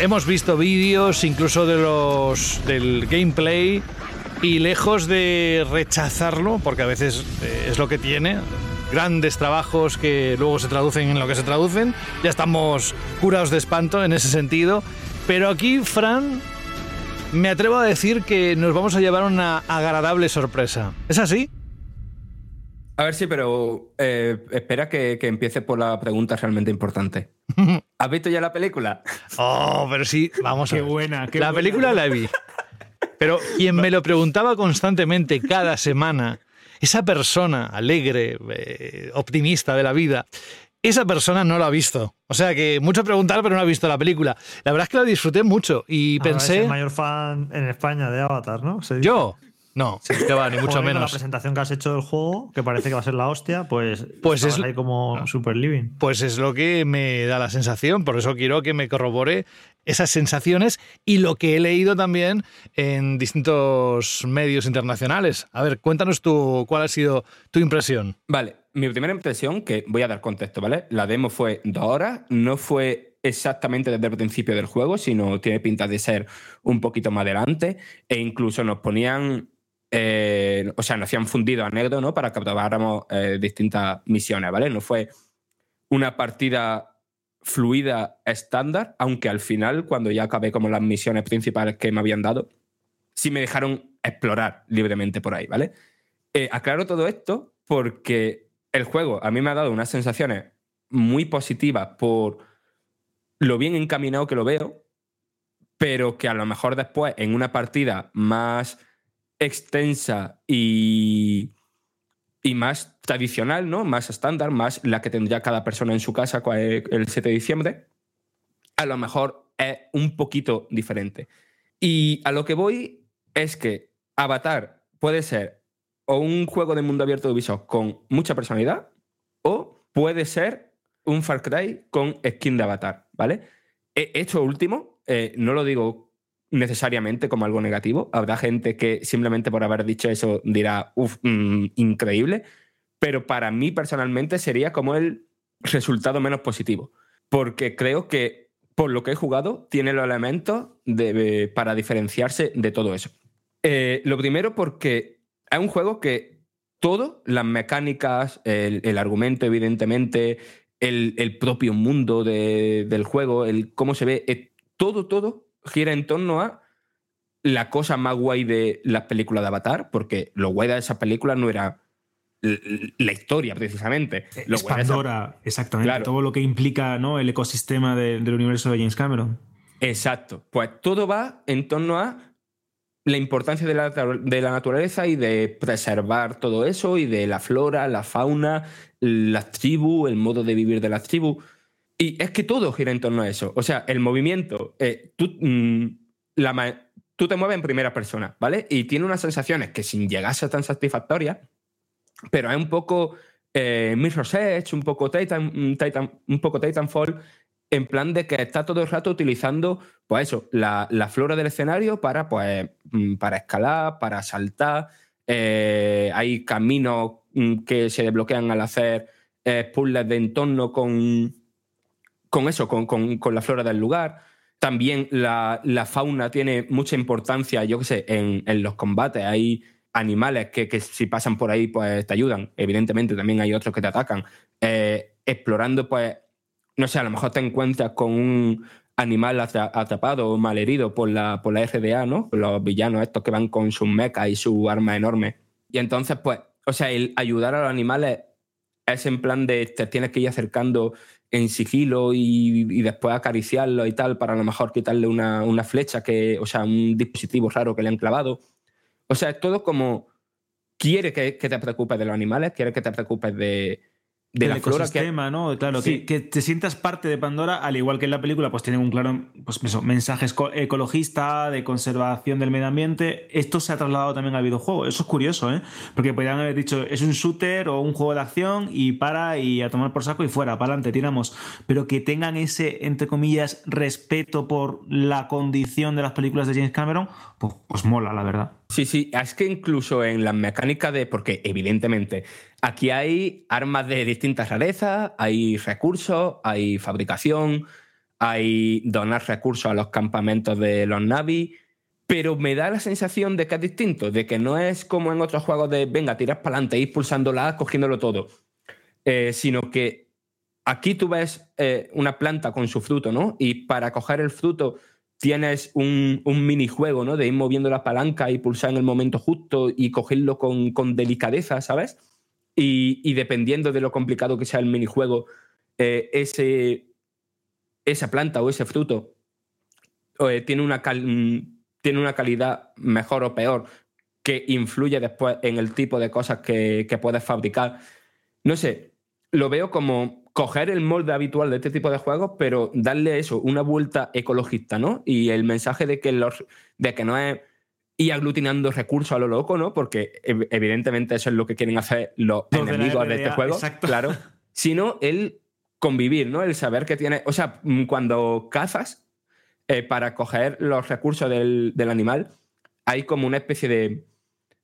Hemos 0.00 0.24
visto 0.24 0.56
vídeos 0.56 1.22
incluso 1.22 1.66
de 1.66 1.76
los 1.76 2.62
del 2.64 3.06
gameplay 3.10 3.82
y 4.40 4.58
lejos 4.60 5.06
de 5.06 5.66
rechazarlo, 5.70 6.62
porque 6.64 6.80
a 6.80 6.86
veces 6.86 7.26
eh, 7.42 7.68
es 7.70 7.76
lo 7.76 7.88
que 7.88 7.98
tiene, 7.98 8.38
grandes 8.90 9.36
trabajos 9.36 9.98
que 9.98 10.36
luego 10.38 10.58
se 10.58 10.68
traducen 10.68 11.10
en 11.10 11.18
lo 11.18 11.28
que 11.28 11.34
se 11.34 11.42
traducen, 11.42 11.94
ya 12.24 12.30
estamos 12.30 12.94
curados 13.20 13.50
de 13.50 13.58
espanto 13.58 14.02
en 14.02 14.14
ese 14.14 14.28
sentido. 14.28 14.82
Pero 15.26 15.50
aquí, 15.50 15.80
Fran, 15.80 16.40
me 17.32 17.48
atrevo 17.48 17.76
a 17.76 17.84
decir 17.84 18.22
que 18.22 18.56
nos 18.56 18.74
vamos 18.74 18.94
a 18.94 19.00
llevar 19.00 19.24
una 19.24 19.58
agradable 19.68 20.28
sorpresa. 20.28 20.92
¿Es 21.08 21.18
así? 21.18 21.50
A 22.98 23.04
ver, 23.04 23.14
sí, 23.14 23.26
pero 23.26 23.92
eh, 23.98 24.38
espera 24.52 24.88
que, 24.88 25.18
que 25.20 25.26
empiece 25.26 25.60
por 25.60 25.78
la 25.78 26.00
pregunta 26.00 26.36
realmente 26.36 26.70
importante. 26.70 27.30
¿Has 27.98 28.10
visto 28.10 28.30
ya 28.30 28.40
la 28.40 28.52
película? 28.52 29.02
Oh, 29.36 29.86
pero 29.90 30.04
sí, 30.04 30.30
vamos 30.42 30.72
a 30.72 30.76
Qué 30.76 30.82
ver. 30.82 30.90
buena, 30.90 31.26
qué 31.28 31.38
la 31.38 31.50
buena. 31.52 31.56
película 31.58 31.92
la 31.94 32.06
vi. 32.06 32.28
Pero 33.18 33.38
quien 33.56 33.76
me 33.76 33.90
lo 33.90 34.02
preguntaba 34.02 34.56
constantemente 34.56 35.40
cada 35.40 35.76
semana, 35.76 36.40
esa 36.80 37.02
persona 37.04 37.66
alegre, 37.66 38.38
eh, 38.50 39.10
optimista 39.14 39.74
de 39.74 39.82
la 39.82 39.92
vida, 39.92 40.26
esa 40.88 41.04
persona 41.04 41.44
no 41.44 41.58
lo 41.58 41.64
ha 41.64 41.70
visto. 41.70 42.14
O 42.28 42.34
sea 42.34 42.54
que 42.54 42.78
mucho 42.80 43.04
preguntar, 43.04 43.42
pero 43.42 43.54
no 43.54 43.60
ha 43.60 43.64
visto 43.64 43.86
la 43.88 43.98
película. 43.98 44.36
La 44.64 44.72
verdad 44.72 44.84
es 44.84 44.88
que 44.90 44.96
la 44.98 45.04
disfruté 45.04 45.42
mucho 45.42 45.84
y 45.88 46.18
Ahora 46.20 46.30
es 46.30 46.36
pensé. 46.36 46.62
el 46.62 46.68
mayor 46.68 46.90
fan 46.90 47.48
en 47.52 47.68
España 47.68 48.10
de 48.10 48.20
Avatar, 48.20 48.62
¿no? 48.62 48.80
¿Yo? 49.00 49.36
No, 49.74 50.00
que 50.08 50.32
va, 50.32 50.48
ni 50.48 50.56
mucho 50.56 50.68
Joder, 50.68 50.74
con 50.78 50.84
La 50.86 50.94
menos. 50.94 51.10
presentación 51.10 51.52
que 51.52 51.60
has 51.60 51.70
hecho 51.70 51.92
del 51.92 52.00
juego, 52.00 52.50
que 52.54 52.62
parece 52.62 52.88
que 52.88 52.94
va 52.94 53.00
a 53.00 53.04
ser 53.04 53.12
la 53.12 53.28
hostia, 53.28 53.68
pues, 53.68 54.06
Pues 54.22 54.42
es- 54.42 54.58
ahí 54.58 54.72
como 54.72 55.26
super 55.26 55.54
living. 55.54 55.90
Pues 55.98 56.22
es 56.22 56.38
lo 56.38 56.54
que 56.54 56.86
me 56.86 57.26
da 57.26 57.38
la 57.38 57.50
sensación, 57.50 58.02
por 58.06 58.16
eso 58.16 58.34
quiero 58.36 58.62
que 58.62 58.72
me 58.72 58.88
corrobore 58.88 59.44
esas 59.84 60.08
sensaciones 60.08 60.80
y 61.04 61.18
lo 61.18 61.34
que 61.36 61.56
he 61.56 61.60
leído 61.60 61.94
también 61.94 62.42
en 62.74 63.18
distintos 63.18 64.22
medios 64.26 64.64
internacionales. 64.64 65.46
A 65.52 65.62
ver, 65.62 65.78
cuéntanos 65.78 66.22
tú 66.22 66.64
cuál 66.66 66.82
ha 66.84 66.88
sido 66.88 67.24
tu 67.50 67.58
impresión. 67.60 68.16
Vale, 68.28 68.56
mi 68.76 68.90
primera 68.90 69.14
impresión, 69.14 69.62
que 69.62 69.84
voy 69.88 70.02
a 70.02 70.08
dar 70.08 70.20
contexto, 70.20 70.60
¿vale? 70.60 70.84
La 70.90 71.06
demo 71.06 71.30
fue 71.30 71.62
dos 71.64 71.82
horas, 71.82 72.20
no 72.28 72.58
fue 72.58 73.16
exactamente 73.22 73.90
desde 73.90 74.06
el 74.06 74.16
principio 74.18 74.54
del 74.54 74.66
juego, 74.66 74.98
sino 74.98 75.40
tiene 75.40 75.60
pinta 75.60 75.88
de 75.88 75.98
ser 75.98 76.26
un 76.62 76.82
poquito 76.82 77.10
más 77.10 77.22
adelante, 77.22 77.78
e 78.06 78.18
incluso 78.18 78.62
nos 78.64 78.80
ponían, 78.80 79.48
eh, 79.90 80.70
o 80.76 80.82
sea, 80.82 80.98
nos 80.98 81.08
hacían 81.08 81.26
fundido 81.26 81.64
a 81.64 81.70
¿no? 81.70 82.12
Para 82.12 82.34
que 82.34 82.40
probáramos 82.42 83.06
eh, 83.08 83.38
distintas 83.40 84.02
misiones, 84.04 84.52
¿vale? 84.52 84.68
No 84.68 84.82
fue 84.82 85.08
una 85.88 86.18
partida 86.18 86.98
fluida 87.40 88.20
estándar, 88.26 88.94
aunque 88.98 89.30
al 89.30 89.40
final, 89.40 89.86
cuando 89.86 90.10
ya 90.10 90.24
acabé 90.24 90.52
como 90.52 90.68
las 90.68 90.82
misiones 90.82 91.22
principales 91.22 91.78
que 91.78 91.92
me 91.92 92.00
habían 92.00 92.20
dado, 92.20 92.50
sí 93.14 93.30
me 93.30 93.40
dejaron 93.40 93.96
explorar 94.02 94.64
libremente 94.68 95.22
por 95.22 95.34
ahí, 95.34 95.46
¿vale? 95.46 95.72
Eh, 96.34 96.50
aclaro 96.52 96.84
todo 96.84 97.08
esto 97.08 97.54
porque 97.64 98.45
el 98.76 98.84
juego 98.84 99.22
a 99.24 99.30
mí 99.30 99.40
me 99.40 99.50
ha 99.50 99.54
dado 99.54 99.72
unas 99.72 99.88
sensaciones 99.90 100.52
muy 100.90 101.24
positivas 101.24 101.96
por 101.98 102.38
lo 103.38 103.58
bien 103.58 103.74
encaminado 103.74 104.26
que 104.26 104.34
lo 104.34 104.44
veo, 104.44 104.84
pero 105.78 106.16
que 106.18 106.28
a 106.28 106.34
lo 106.34 106.46
mejor 106.46 106.76
después 106.76 107.14
en 107.16 107.34
una 107.34 107.52
partida 107.52 108.10
más 108.14 108.78
extensa 109.38 110.42
y, 110.46 111.54
y 112.42 112.54
más 112.54 113.00
tradicional, 113.02 113.68
¿no? 113.68 113.84
Más 113.84 114.08
estándar, 114.10 114.50
más 114.50 114.80
la 114.84 115.02
que 115.02 115.10
tendría 115.10 115.42
cada 115.42 115.64
persona 115.64 115.92
en 115.92 116.00
su 116.00 116.12
casa 116.12 116.42
cua- 116.42 116.58
el 116.90 117.08
7 117.08 117.28
de 117.28 117.34
diciembre, 117.34 117.90
a 118.76 118.86
lo 118.86 118.96
mejor 118.96 119.52
es 119.58 119.78
un 119.92 120.16
poquito 120.16 120.66
diferente. 120.70 121.28
Y 121.80 122.22
a 122.24 122.32
lo 122.32 122.44
que 122.44 122.54
voy 122.54 123.06
es 123.34 123.56
que 123.56 123.94
Avatar 124.16 124.86
puede 124.98 125.22
ser 125.22 125.62
o 126.06 126.18
un 126.18 126.46
juego 126.46 126.74
de 126.74 126.82
mundo 126.82 127.04
abierto 127.04 127.28
de 127.28 127.34
Ubisoft 127.34 127.66
con 127.66 128.00
mucha 128.08 128.34
personalidad 128.34 128.88
o 129.42 129.86
puede 129.92 130.24
ser 130.24 130.72
un 131.04 131.22
Far 131.22 131.42
Cry 131.42 131.86
con 131.90 132.16
skin 132.26 132.56
de 132.56 132.62
Avatar, 132.64 133.08
¿vale? 133.12 133.42
E- 133.94 134.10
Esto 134.14 134.42
último, 134.42 135.00
eh, 135.06 135.32
no 135.36 135.52
lo 135.52 135.64
digo 135.64 136.12
necesariamente 136.50 137.28
como 137.28 137.44
algo 137.44 137.60
negativo. 137.60 138.08
Habrá 138.12 138.36
gente 138.36 138.76
que 138.76 139.04
simplemente 139.04 139.50
por 139.50 139.62
haber 139.64 139.84
dicho 139.84 140.08
eso 140.08 140.40
dirá, 140.44 140.92
uff, 140.94 141.16
increíble. 141.22 142.44
Pero 142.98 143.26
para 143.26 143.50
mí 143.50 143.72
personalmente 143.72 144.38
sería 144.38 144.72
como 144.72 144.94
el 144.94 145.26
resultado 145.60 146.20
menos 146.20 146.40
positivo. 146.40 146.92
Porque 147.28 147.76
creo 147.76 148.08
que 148.08 148.52
por 148.74 148.90
lo 148.90 149.02
que 149.02 149.12
he 149.12 149.16
jugado 149.16 149.66
tiene 149.70 149.92
los 149.92 150.04
elementos 150.04 150.68
de- 150.84 151.50
para 151.54 151.74
diferenciarse 151.74 152.52
de 152.54 152.70
todo 152.70 152.94
eso. 152.94 153.10
Eh, 153.62 154.02
lo 154.04 154.16
primero 154.16 154.54
porque 154.54 155.15
es 155.50 155.58
un 155.58 155.68
juego 155.68 156.00
que 156.00 156.40
todo, 156.80 157.22
las 157.26 157.44
mecánicas, 157.44 158.40
el, 158.44 158.80
el 158.84 158.98
argumento, 158.98 159.46
evidentemente, 159.46 160.38
el, 160.80 161.14
el 161.18 161.38
propio 161.38 161.72
mundo 161.72 162.22
de- 162.24 162.86
del 162.88 163.04
juego, 163.04 163.46
el 163.46 163.74
cómo 163.74 163.94
se 163.94 164.04
ve, 164.04 164.24
eh, 164.28 164.52
todo, 164.76 165.06
todo 165.06 165.48
gira 165.64 165.92
en 165.92 166.06
torno 166.06 166.40
a 166.40 166.62
la 167.42 167.70
cosa 167.70 167.96
más 167.96 168.14
guay 168.16 168.44
de 168.44 168.80
las 168.84 169.02
películas 169.04 169.42
de 169.42 169.48
Avatar, 169.48 169.90
porque 169.90 170.32
lo 170.34 170.48
guay 170.50 170.68
de 170.68 170.78
esas 170.78 170.98
películas 170.98 171.36
no 171.38 171.48
era 171.48 171.80
la 172.42 173.12
historia, 173.12 173.54
precisamente. 173.54 174.26
Lo 174.46 174.56
Es 174.56 174.62
esa- 174.62 175.36
exactamente. 175.42 175.88
Claro. 175.88 176.04
Todo 176.04 176.20
lo 176.22 176.32
que 176.32 176.40
implica 176.40 176.98
¿no? 176.98 177.18
el 177.18 177.28
ecosistema 177.28 177.96
de- 177.96 178.20
del 178.20 178.34
universo 178.34 178.70
de 178.70 178.78
James 178.78 178.94
Cameron. 178.96 179.40
Exacto. 179.80 180.44
Pues 180.50 180.70
todo 180.80 181.06
va 181.06 181.42
en 181.46 181.66
torno 181.68 181.98
a 181.98 182.18
la 183.06 183.16
importancia 183.16 183.66
de 183.66 183.72
la, 183.74 183.88
de 183.90 184.40
la 184.42 184.50
naturaleza 184.50 185.06
y 185.06 185.16
de 185.16 185.48
preservar 185.48 186.38
todo 186.40 186.66
eso 186.66 186.98
y 186.98 187.06
de 187.06 187.26
la 187.26 187.38
flora, 187.40 187.88
la 187.88 188.02
fauna, 188.02 188.64
las 189.00 189.52
tribus, 189.52 190.10
el 190.10 190.16
modo 190.16 190.44
de 190.44 190.54
vivir 190.54 190.80
de 190.80 190.88
las 190.88 191.04
tribus. 191.04 191.42
Y 191.96 192.20
es 192.22 192.32
que 192.32 192.42
todo 192.42 192.72
gira 192.72 192.90
en 192.90 193.00
torno 193.00 193.22
a 193.22 193.28
eso. 193.28 193.52
O 193.56 193.62
sea, 193.62 193.84
el 193.88 194.00
movimiento, 194.00 194.74
eh, 194.80 195.14
tú, 195.16 195.32
mm, 195.40 195.86
la 196.36 196.90
tú 197.14 197.28
te 197.28 197.36
mueves 197.36 197.54
en 197.54 197.62
primera 197.62 197.94
persona, 197.94 198.36
¿vale? 198.40 198.66
Y 198.68 198.84
tiene 198.84 199.04
unas 199.06 199.20
sensaciones 199.22 199.70
que 199.70 199.82
sin 199.82 200.08
llegar 200.08 200.32
a 200.32 200.34
ser 200.34 200.50
tan 200.50 200.62
satisfactorias, 200.64 201.38
pero 202.30 202.50
es 202.50 202.56
un 202.56 202.68
poco 202.68 203.16
eh, 203.54 203.94
Mirror's 203.96 204.34
Edge, 204.34 204.74
un 204.74 204.82
poco, 204.82 205.10
Titan, 205.10 205.46
mm, 205.46 205.76
Titan- 205.78 206.10
un 206.28 206.40
poco 206.40 206.60
Titanfall, 206.60 207.20
en 207.70 207.86
plan 207.86 208.14
de 208.14 208.26
que 208.26 208.36
está 208.40 208.64
todo 208.64 208.80
el 208.82 208.88
rato 208.88 209.10
utilizando, 209.10 209.80
pues 210.06 210.28
eso, 210.28 210.48
la, 210.52 210.86
la 210.90 211.08
flora 211.08 211.36
del 211.36 211.46
escenario 211.48 212.00
para, 212.00 212.28
pues, 212.28 212.70
mm, 212.92 213.16
para 213.16 213.38
escalar, 213.38 213.98
para 213.98 214.22
saltar. 214.22 214.88
eh, 215.26 216.10
hay 216.14 216.44
caminos 216.44 217.12
mm, 217.34 217.64
que 217.64 217.90
se 217.90 218.02
desbloquean 218.04 218.50
al 218.52 218.60
hacer 218.60 219.08
eh, 219.44 219.70
puzzles 219.74 220.08
de 220.08 220.16
entorno 220.16 220.72
con, 220.72 221.34
con 222.30 222.48
eso, 222.48 222.68
con, 222.68 222.86
con- 222.86 223.18
con 223.18 223.34
la 223.34 223.42
flora 223.42 223.62
del 223.64 223.78
lugar. 223.78 224.22
También 224.58 225.08
la, 225.10 225.60
la 225.64 225.86
fauna 225.86 226.30
tiene 226.30 226.66
mucha 226.70 226.96
importancia, 226.96 227.64
yo 227.64 227.78
qué 227.78 227.84
sé, 227.84 228.04
en, 228.08 228.42
en 228.46 228.62
los 228.62 228.74
combates. 228.74 229.24
Hay 229.24 229.62
animales 229.92 230.50
que, 230.50 230.68
que 230.68 230.80
si 230.80 231.06
pasan 231.06 231.36
por 231.38 231.50
ahí, 231.50 231.68
pues 231.68 232.06
te 232.06 232.14
ayudan. 232.14 232.52
Evidentemente, 232.56 233.14
también 233.16 233.40
hay 233.40 233.54
otros 233.54 233.74
que 233.74 233.80
te 233.80 233.86
atacan. 233.88 234.24
Eh, 234.60 235.16
explorando, 235.26 235.88
pues, 235.88 236.16
no 236.76 236.88
sé, 236.88 236.98
a 236.98 237.02
lo 237.04 237.10
mejor 237.10 237.30
te 237.30 237.40
encuentras 237.40 237.92
con 237.92 238.12
un 238.12 238.66
animal 238.96 239.40
atra- 239.40 239.70
atrapado 239.74 240.28
o 240.30 240.38
malherido 240.38 240.94
por 240.94 241.08
la, 241.10 241.40
por 241.42 241.54
la 241.54 241.62
RDA, 241.62 242.06
¿no? 242.06 242.28
Los 242.32 242.62
villanos 242.62 243.02
estos 243.02 243.22
que 243.22 243.30
van 243.30 243.48
con 243.48 243.72
sus 243.72 243.88
mechas 243.88 244.28
y 244.28 244.36
su 244.36 244.68
arma 244.70 244.96
enorme. 244.96 245.36
Y 245.70 245.78
entonces, 245.78 246.18
pues, 246.22 246.40
o 246.66 246.72
sea, 246.72 246.90
el 246.90 247.12
ayudar 247.16 247.54
a 247.54 247.62
los 247.62 247.70
animales 247.70 248.20
es 248.86 249.06
en 249.06 249.20
plan 249.20 249.46
de 249.46 249.66
te 249.66 249.86
tienes 249.86 250.10
que 250.10 250.20
ir 250.20 250.28
acercando 250.28 250.94
en 251.30 251.48
sigilo 251.48 252.14
y, 252.14 252.66
y 252.70 252.82
después 252.82 253.14
acariciarlo 253.14 253.84
y 253.86 253.92
tal 253.92 254.16
para 254.16 254.34
a 254.34 254.36
lo 254.36 254.44
mejor 254.44 254.72
quitarle 254.72 255.06
una, 255.08 255.42
una 255.42 255.64
flecha 255.64 256.02
que, 256.02 256.38
o 256.38 256.46
sea, 256.46 256.64
un 256.64 256.96
dispositivo 256.96 257.50
raro 257.50 257.74
que 257.74 257.82
le 257.82 257.88
han 257.88 257.96
clavado. 257.96 258.40
O 259.08 259.14
sea, 259.14 259.30
es 259.30 259.40
todo 259.40 259.62
como 259.62 260.08
quiere 260.78 261.12
que, 261.12 261.36
que 261.36 261.48
te 261.48 261.58
preocupes 261.58 261.98
de 261.98 262.04
los 262.04 262.14
animales, 262.14 262.52
quiere 262.52 262.72
que 262.72 262.82
te 262.82 262.92
preocupes 262.92 263.34
de, 263.36 263.80
de 264.38 264.48
la 264.48 264.56
flora. 264.56 264.88
Que, 264.90 265.10
¿no? 265.12 265.56
Claro, 265.58 265.82
Sí. 265.82 266.00
que, 266.00 266.04
que 266.06 266.20
te 266.20 266.42
sientas 266.42 266.76
parte 266.76 267.08
de 267.08 267.18
Pandora, 267.18 267.56
al 267.56 267.76
igual 267.76 267.98
que 267.98 268.04
en 268.04 268.10
la 268.10 268.20
película, 268.20 268.50
pues 268.50 268.62
tienen 268.62 268.80
un 268.80 268.90
claro 268.90 269.22
pues 269.44 269.58
eso, 269.62 269.82
mensaje 269.82 270.26
ecologista, 270.54 271.50
de 271.50 271.64
conservación 271.64 272.38
del 272.38 272.50
medio 272.50 272.66
ambiente. 272.66 273.26
Esto 273.38 273.60
se 273.60 273.72
ha 273.72 273.76
trasladado 273.76 274.14
también 274.14 274.34
al 274.34 274.42
videojuego. 274.44 274.86
Eso 274.86 275.02
es 275.02 275.08
curioso, 275.08 275.52
¿eh? 275.52 275.62
Porque 275.94 276.12
podrían 276.12 276.38
haber 276.38 276.54
dicho, 276.54 276.82
es 276.82 277.02
un 277.02 277.12
shooter 277.12 277.68
o 277.68 277.80
un 277.80 277.92
juego 277.94 278.14
de 278.14 278.20
acción 278.20 278.68
y 278.70 278.92
para 278.92 279.38
y 279.38 279.62
a 279.62 279.70
tomar 279.70 279.92
por 279.92 280.04
saco 280.04 280.24
y 280.24 280.28
fuera, 280.28 280.58
para 280.58 280.72
adelante, 280.74 280.92
tiramos. 280.92 281.34
Pero 281.66 281.86
que 281.86 282.00
tengan 282.00 282.36
ese, 282.36 282.84
entre 282.86 283.06
comillas, 283.06 283.62
respeto 283.66 284.48
por 284.48 284.80
la 284.88 285.28
condición 285.28 285.96
de 285.96 286.02
las 286.02 286.12
películas 286.12 286.46
de 286.48 286.54
James 286.54 286.72
Cameron, 286.72 287.08
pues, 287.38 287.54
pues 287.66 287.84
mola, 287.84 288.12
la 288.12 288.22
verdad. 288.22 288.52
Sí, 288.76 288.84
sí, 288.84 289.10
es 289.14 289.32
que 289.32 289.46
incluso 289.46 290.04
en 290.04 290.22
las 290.22 290.34
mecánicas 290.34 290.92
de. 290.92 291.06
Porque, 291.06 291.40
evidentemente, 291.44 292.24
aquí 292.60 292.90
hay 292.90 293.46
armas 293.48 293.88
de 293.88 294.04
distintas 294.04 294.50
rarezas, 294.50 295.12
hay 295.16 295.56
recursos, 295.56 296.36
hay 296.44 296.76
fabricación, 296.76 297.64
hay 298.18 298.82
donar 298.84 299.26
recursos 299.26 299.70
a 299.70 299.72
los 299.72 299.88
campamentos 299.88 300.58
de 300.58 300.84
los 300.84 301.00
Navi. 301.00 301.56
Pero 302.06 302.36
me 302.36 302.54
da 302.54 302.68
la 302.68 302.78
sensación 302.78 303.38
de 303.38 303.46
que 303.46 303.54
es 303.54 303.60
distinto, 303.62 304.10
de 304.10 304.26
que 304.26 304.38
no 304.38 304.58
es 304.58 304.84
como 304.84 305.10
en 305.10 305.22
otros 305.22 305.42
juegos 305.44 305.70
de 305.70 305.86
venga, 305.86 306.18
tiras 306.18 306.36
para 306.42 306.56
adelante, 306.56 306.78
ir 306.78 306.92
pulsándola, 306.92 307.56
cogiéndolo 307.56 307.98
todo. 307.98 308.28
Eh, 309.06 309.32
sino 309.32 309.70
que 309.70 310.10
aquí 310.66 310.94
tú 310.96 311.08
ves 311.08 311.50
eh, 311.56 311.88
una 311.94 312.18
planta 312.18 312.52
con 312.52 312.68
su 312.68 312.82
fruto, 312.82 313.10
¿no? 313.10 313.36
Y 313.38 313.64
para 313.64 313.90
coger 313.90 314.20
el 314.20 314.30
fruto 314.30 314.76
tienes 315.18 315.70
un, 315.74 316.22
minijuego, 316.24 317.04
¿no? 317.04 317.16
De 317.16 317.26
ir 317.26 317.32
moviendo 317.32 317.70
la 317.70 317.84
palanca 317.84 318.30
y 318.30 318.38
pulsar 318.38 318.70
en 318.70 318.76
el 318.76 318.82
momento 318.82 319.18
justo 319.18 319.70
y 319.74 319.90
cogerlo 319.90 320.38
con, 320.38 320.72
con 320.72 320.96
delicadeza, 320.96 321.60
¿sabes? 321.60 321.98
Y, 322.54 323.12
dependiendo 323.14 323.72
de 323.72 323.80
lo 323.80 323.92
complicado 323.92 324.38
que 324.38 324.46
sea 324.46 324.60
el 324.60 324.66
minijuego, 324.66 325.26
eh, 325.78 326.08
ese, 326.12 326.88
esa 327.84 328.10
planta 328.10 328.42
o 328.42 328.48
ese 328.48 328.64
fruto 328.64 329.14
eh, 330.20 330.40
tiene, 330.40 330.62
una 330.62 330.78
mm, 330.78 331.62
tiene 331.82 332.00
una 332.00 332.14
calidad 332.14 332.72
mejor 332.76 333.24
o 333.24 333.34
peor 333.34 333.66
que 334.22 334.44
influye 334.48 334.98
después 335.00 335.36
en 335.42 335.58
el 335.58 335.72
tipo 335.74 335.98
de 336.00 336.10
cosas 336.10 336.40
que 336.40 336.98
puedes 337.00 337.22
fabricar. 337.22 337.78
No 338.42 338.56
sé, 338.56 338.94
lo 339.30 339.48
veo 339.48 339.70
como 339.70 340.25
coger 340.36 340.68
el 340.68 340.82
molde 340.82 341.14
habitual 341.14 341.48
de 341.48 341.56
este 341.56 341.70
tipo 341.70 341.90
de 341.90 341.96
juegos, 341.96 342.32
pero 342.38 342.70
darle 342.74 343.18
eso, 343.18 343.40
una 343.40 343.62
vuelta 343.62 344.10
ecologista, 344.12 344.78
¿no? 344.78 345.02
Y 345.06 345.30
el 345.30 345.44
mensaje 345.44 345.86
de 345.86 345.98
que, 345.98 346.12
los, 346.12 346.44
de 346.76 346.92
que 346.92 347.06
no 347.06 347.16
es 347.16 347.40
ir 347.96 348.12
aglutinando 348.12 348.70
recursos 348.70 349.12
a 349.12 349.18
lo 349.18 349.28
loco, 349.28 349.56
¿no? 349.56 349.72
Porque 349.72 350.20
ev- 350.24 350.46
evidentemente 350.50 351.14
eso 351.14 351.30
es 351.30 351.36
lo 351.36 351.46
que 351.46 351.54
quieren 351.54 351.78
hacer 351.78 352.12
los, 352.16 352.44
enemigos 352.50 353.08
de, 353.08 353.14
este 353.14 353.30
juego, 353.30 353.54
exacto. 353.54 353.86
claro. 353.86 354.14
Sino 354.52 354.98
el 355.00 355.40
convivir, 355.78 356.26
¿no? 356.26 356.42
El 356.42 356.54
saber 356.54 356.84
que 356.84 356.98
tiene, 356.98 357.22
o 357.24 357.32
sea, 357.32 357.60
mm, 357.62 357.84
cuando 357.84 358.48
cazas 358.50 359.08
eh, 359.68 359.82
para 359.84 360.14
coger 360.14 360.58
los 360.60 360.86
recursos 360.86 361.30
del, 361.30 361.72
del 361.76 361.88
animal, 361.88 362.28
hay 362.84 363.04
como 363.04 363.26
una 363.26 363.38
especie 363.38 363.70
de, 363.70 364.04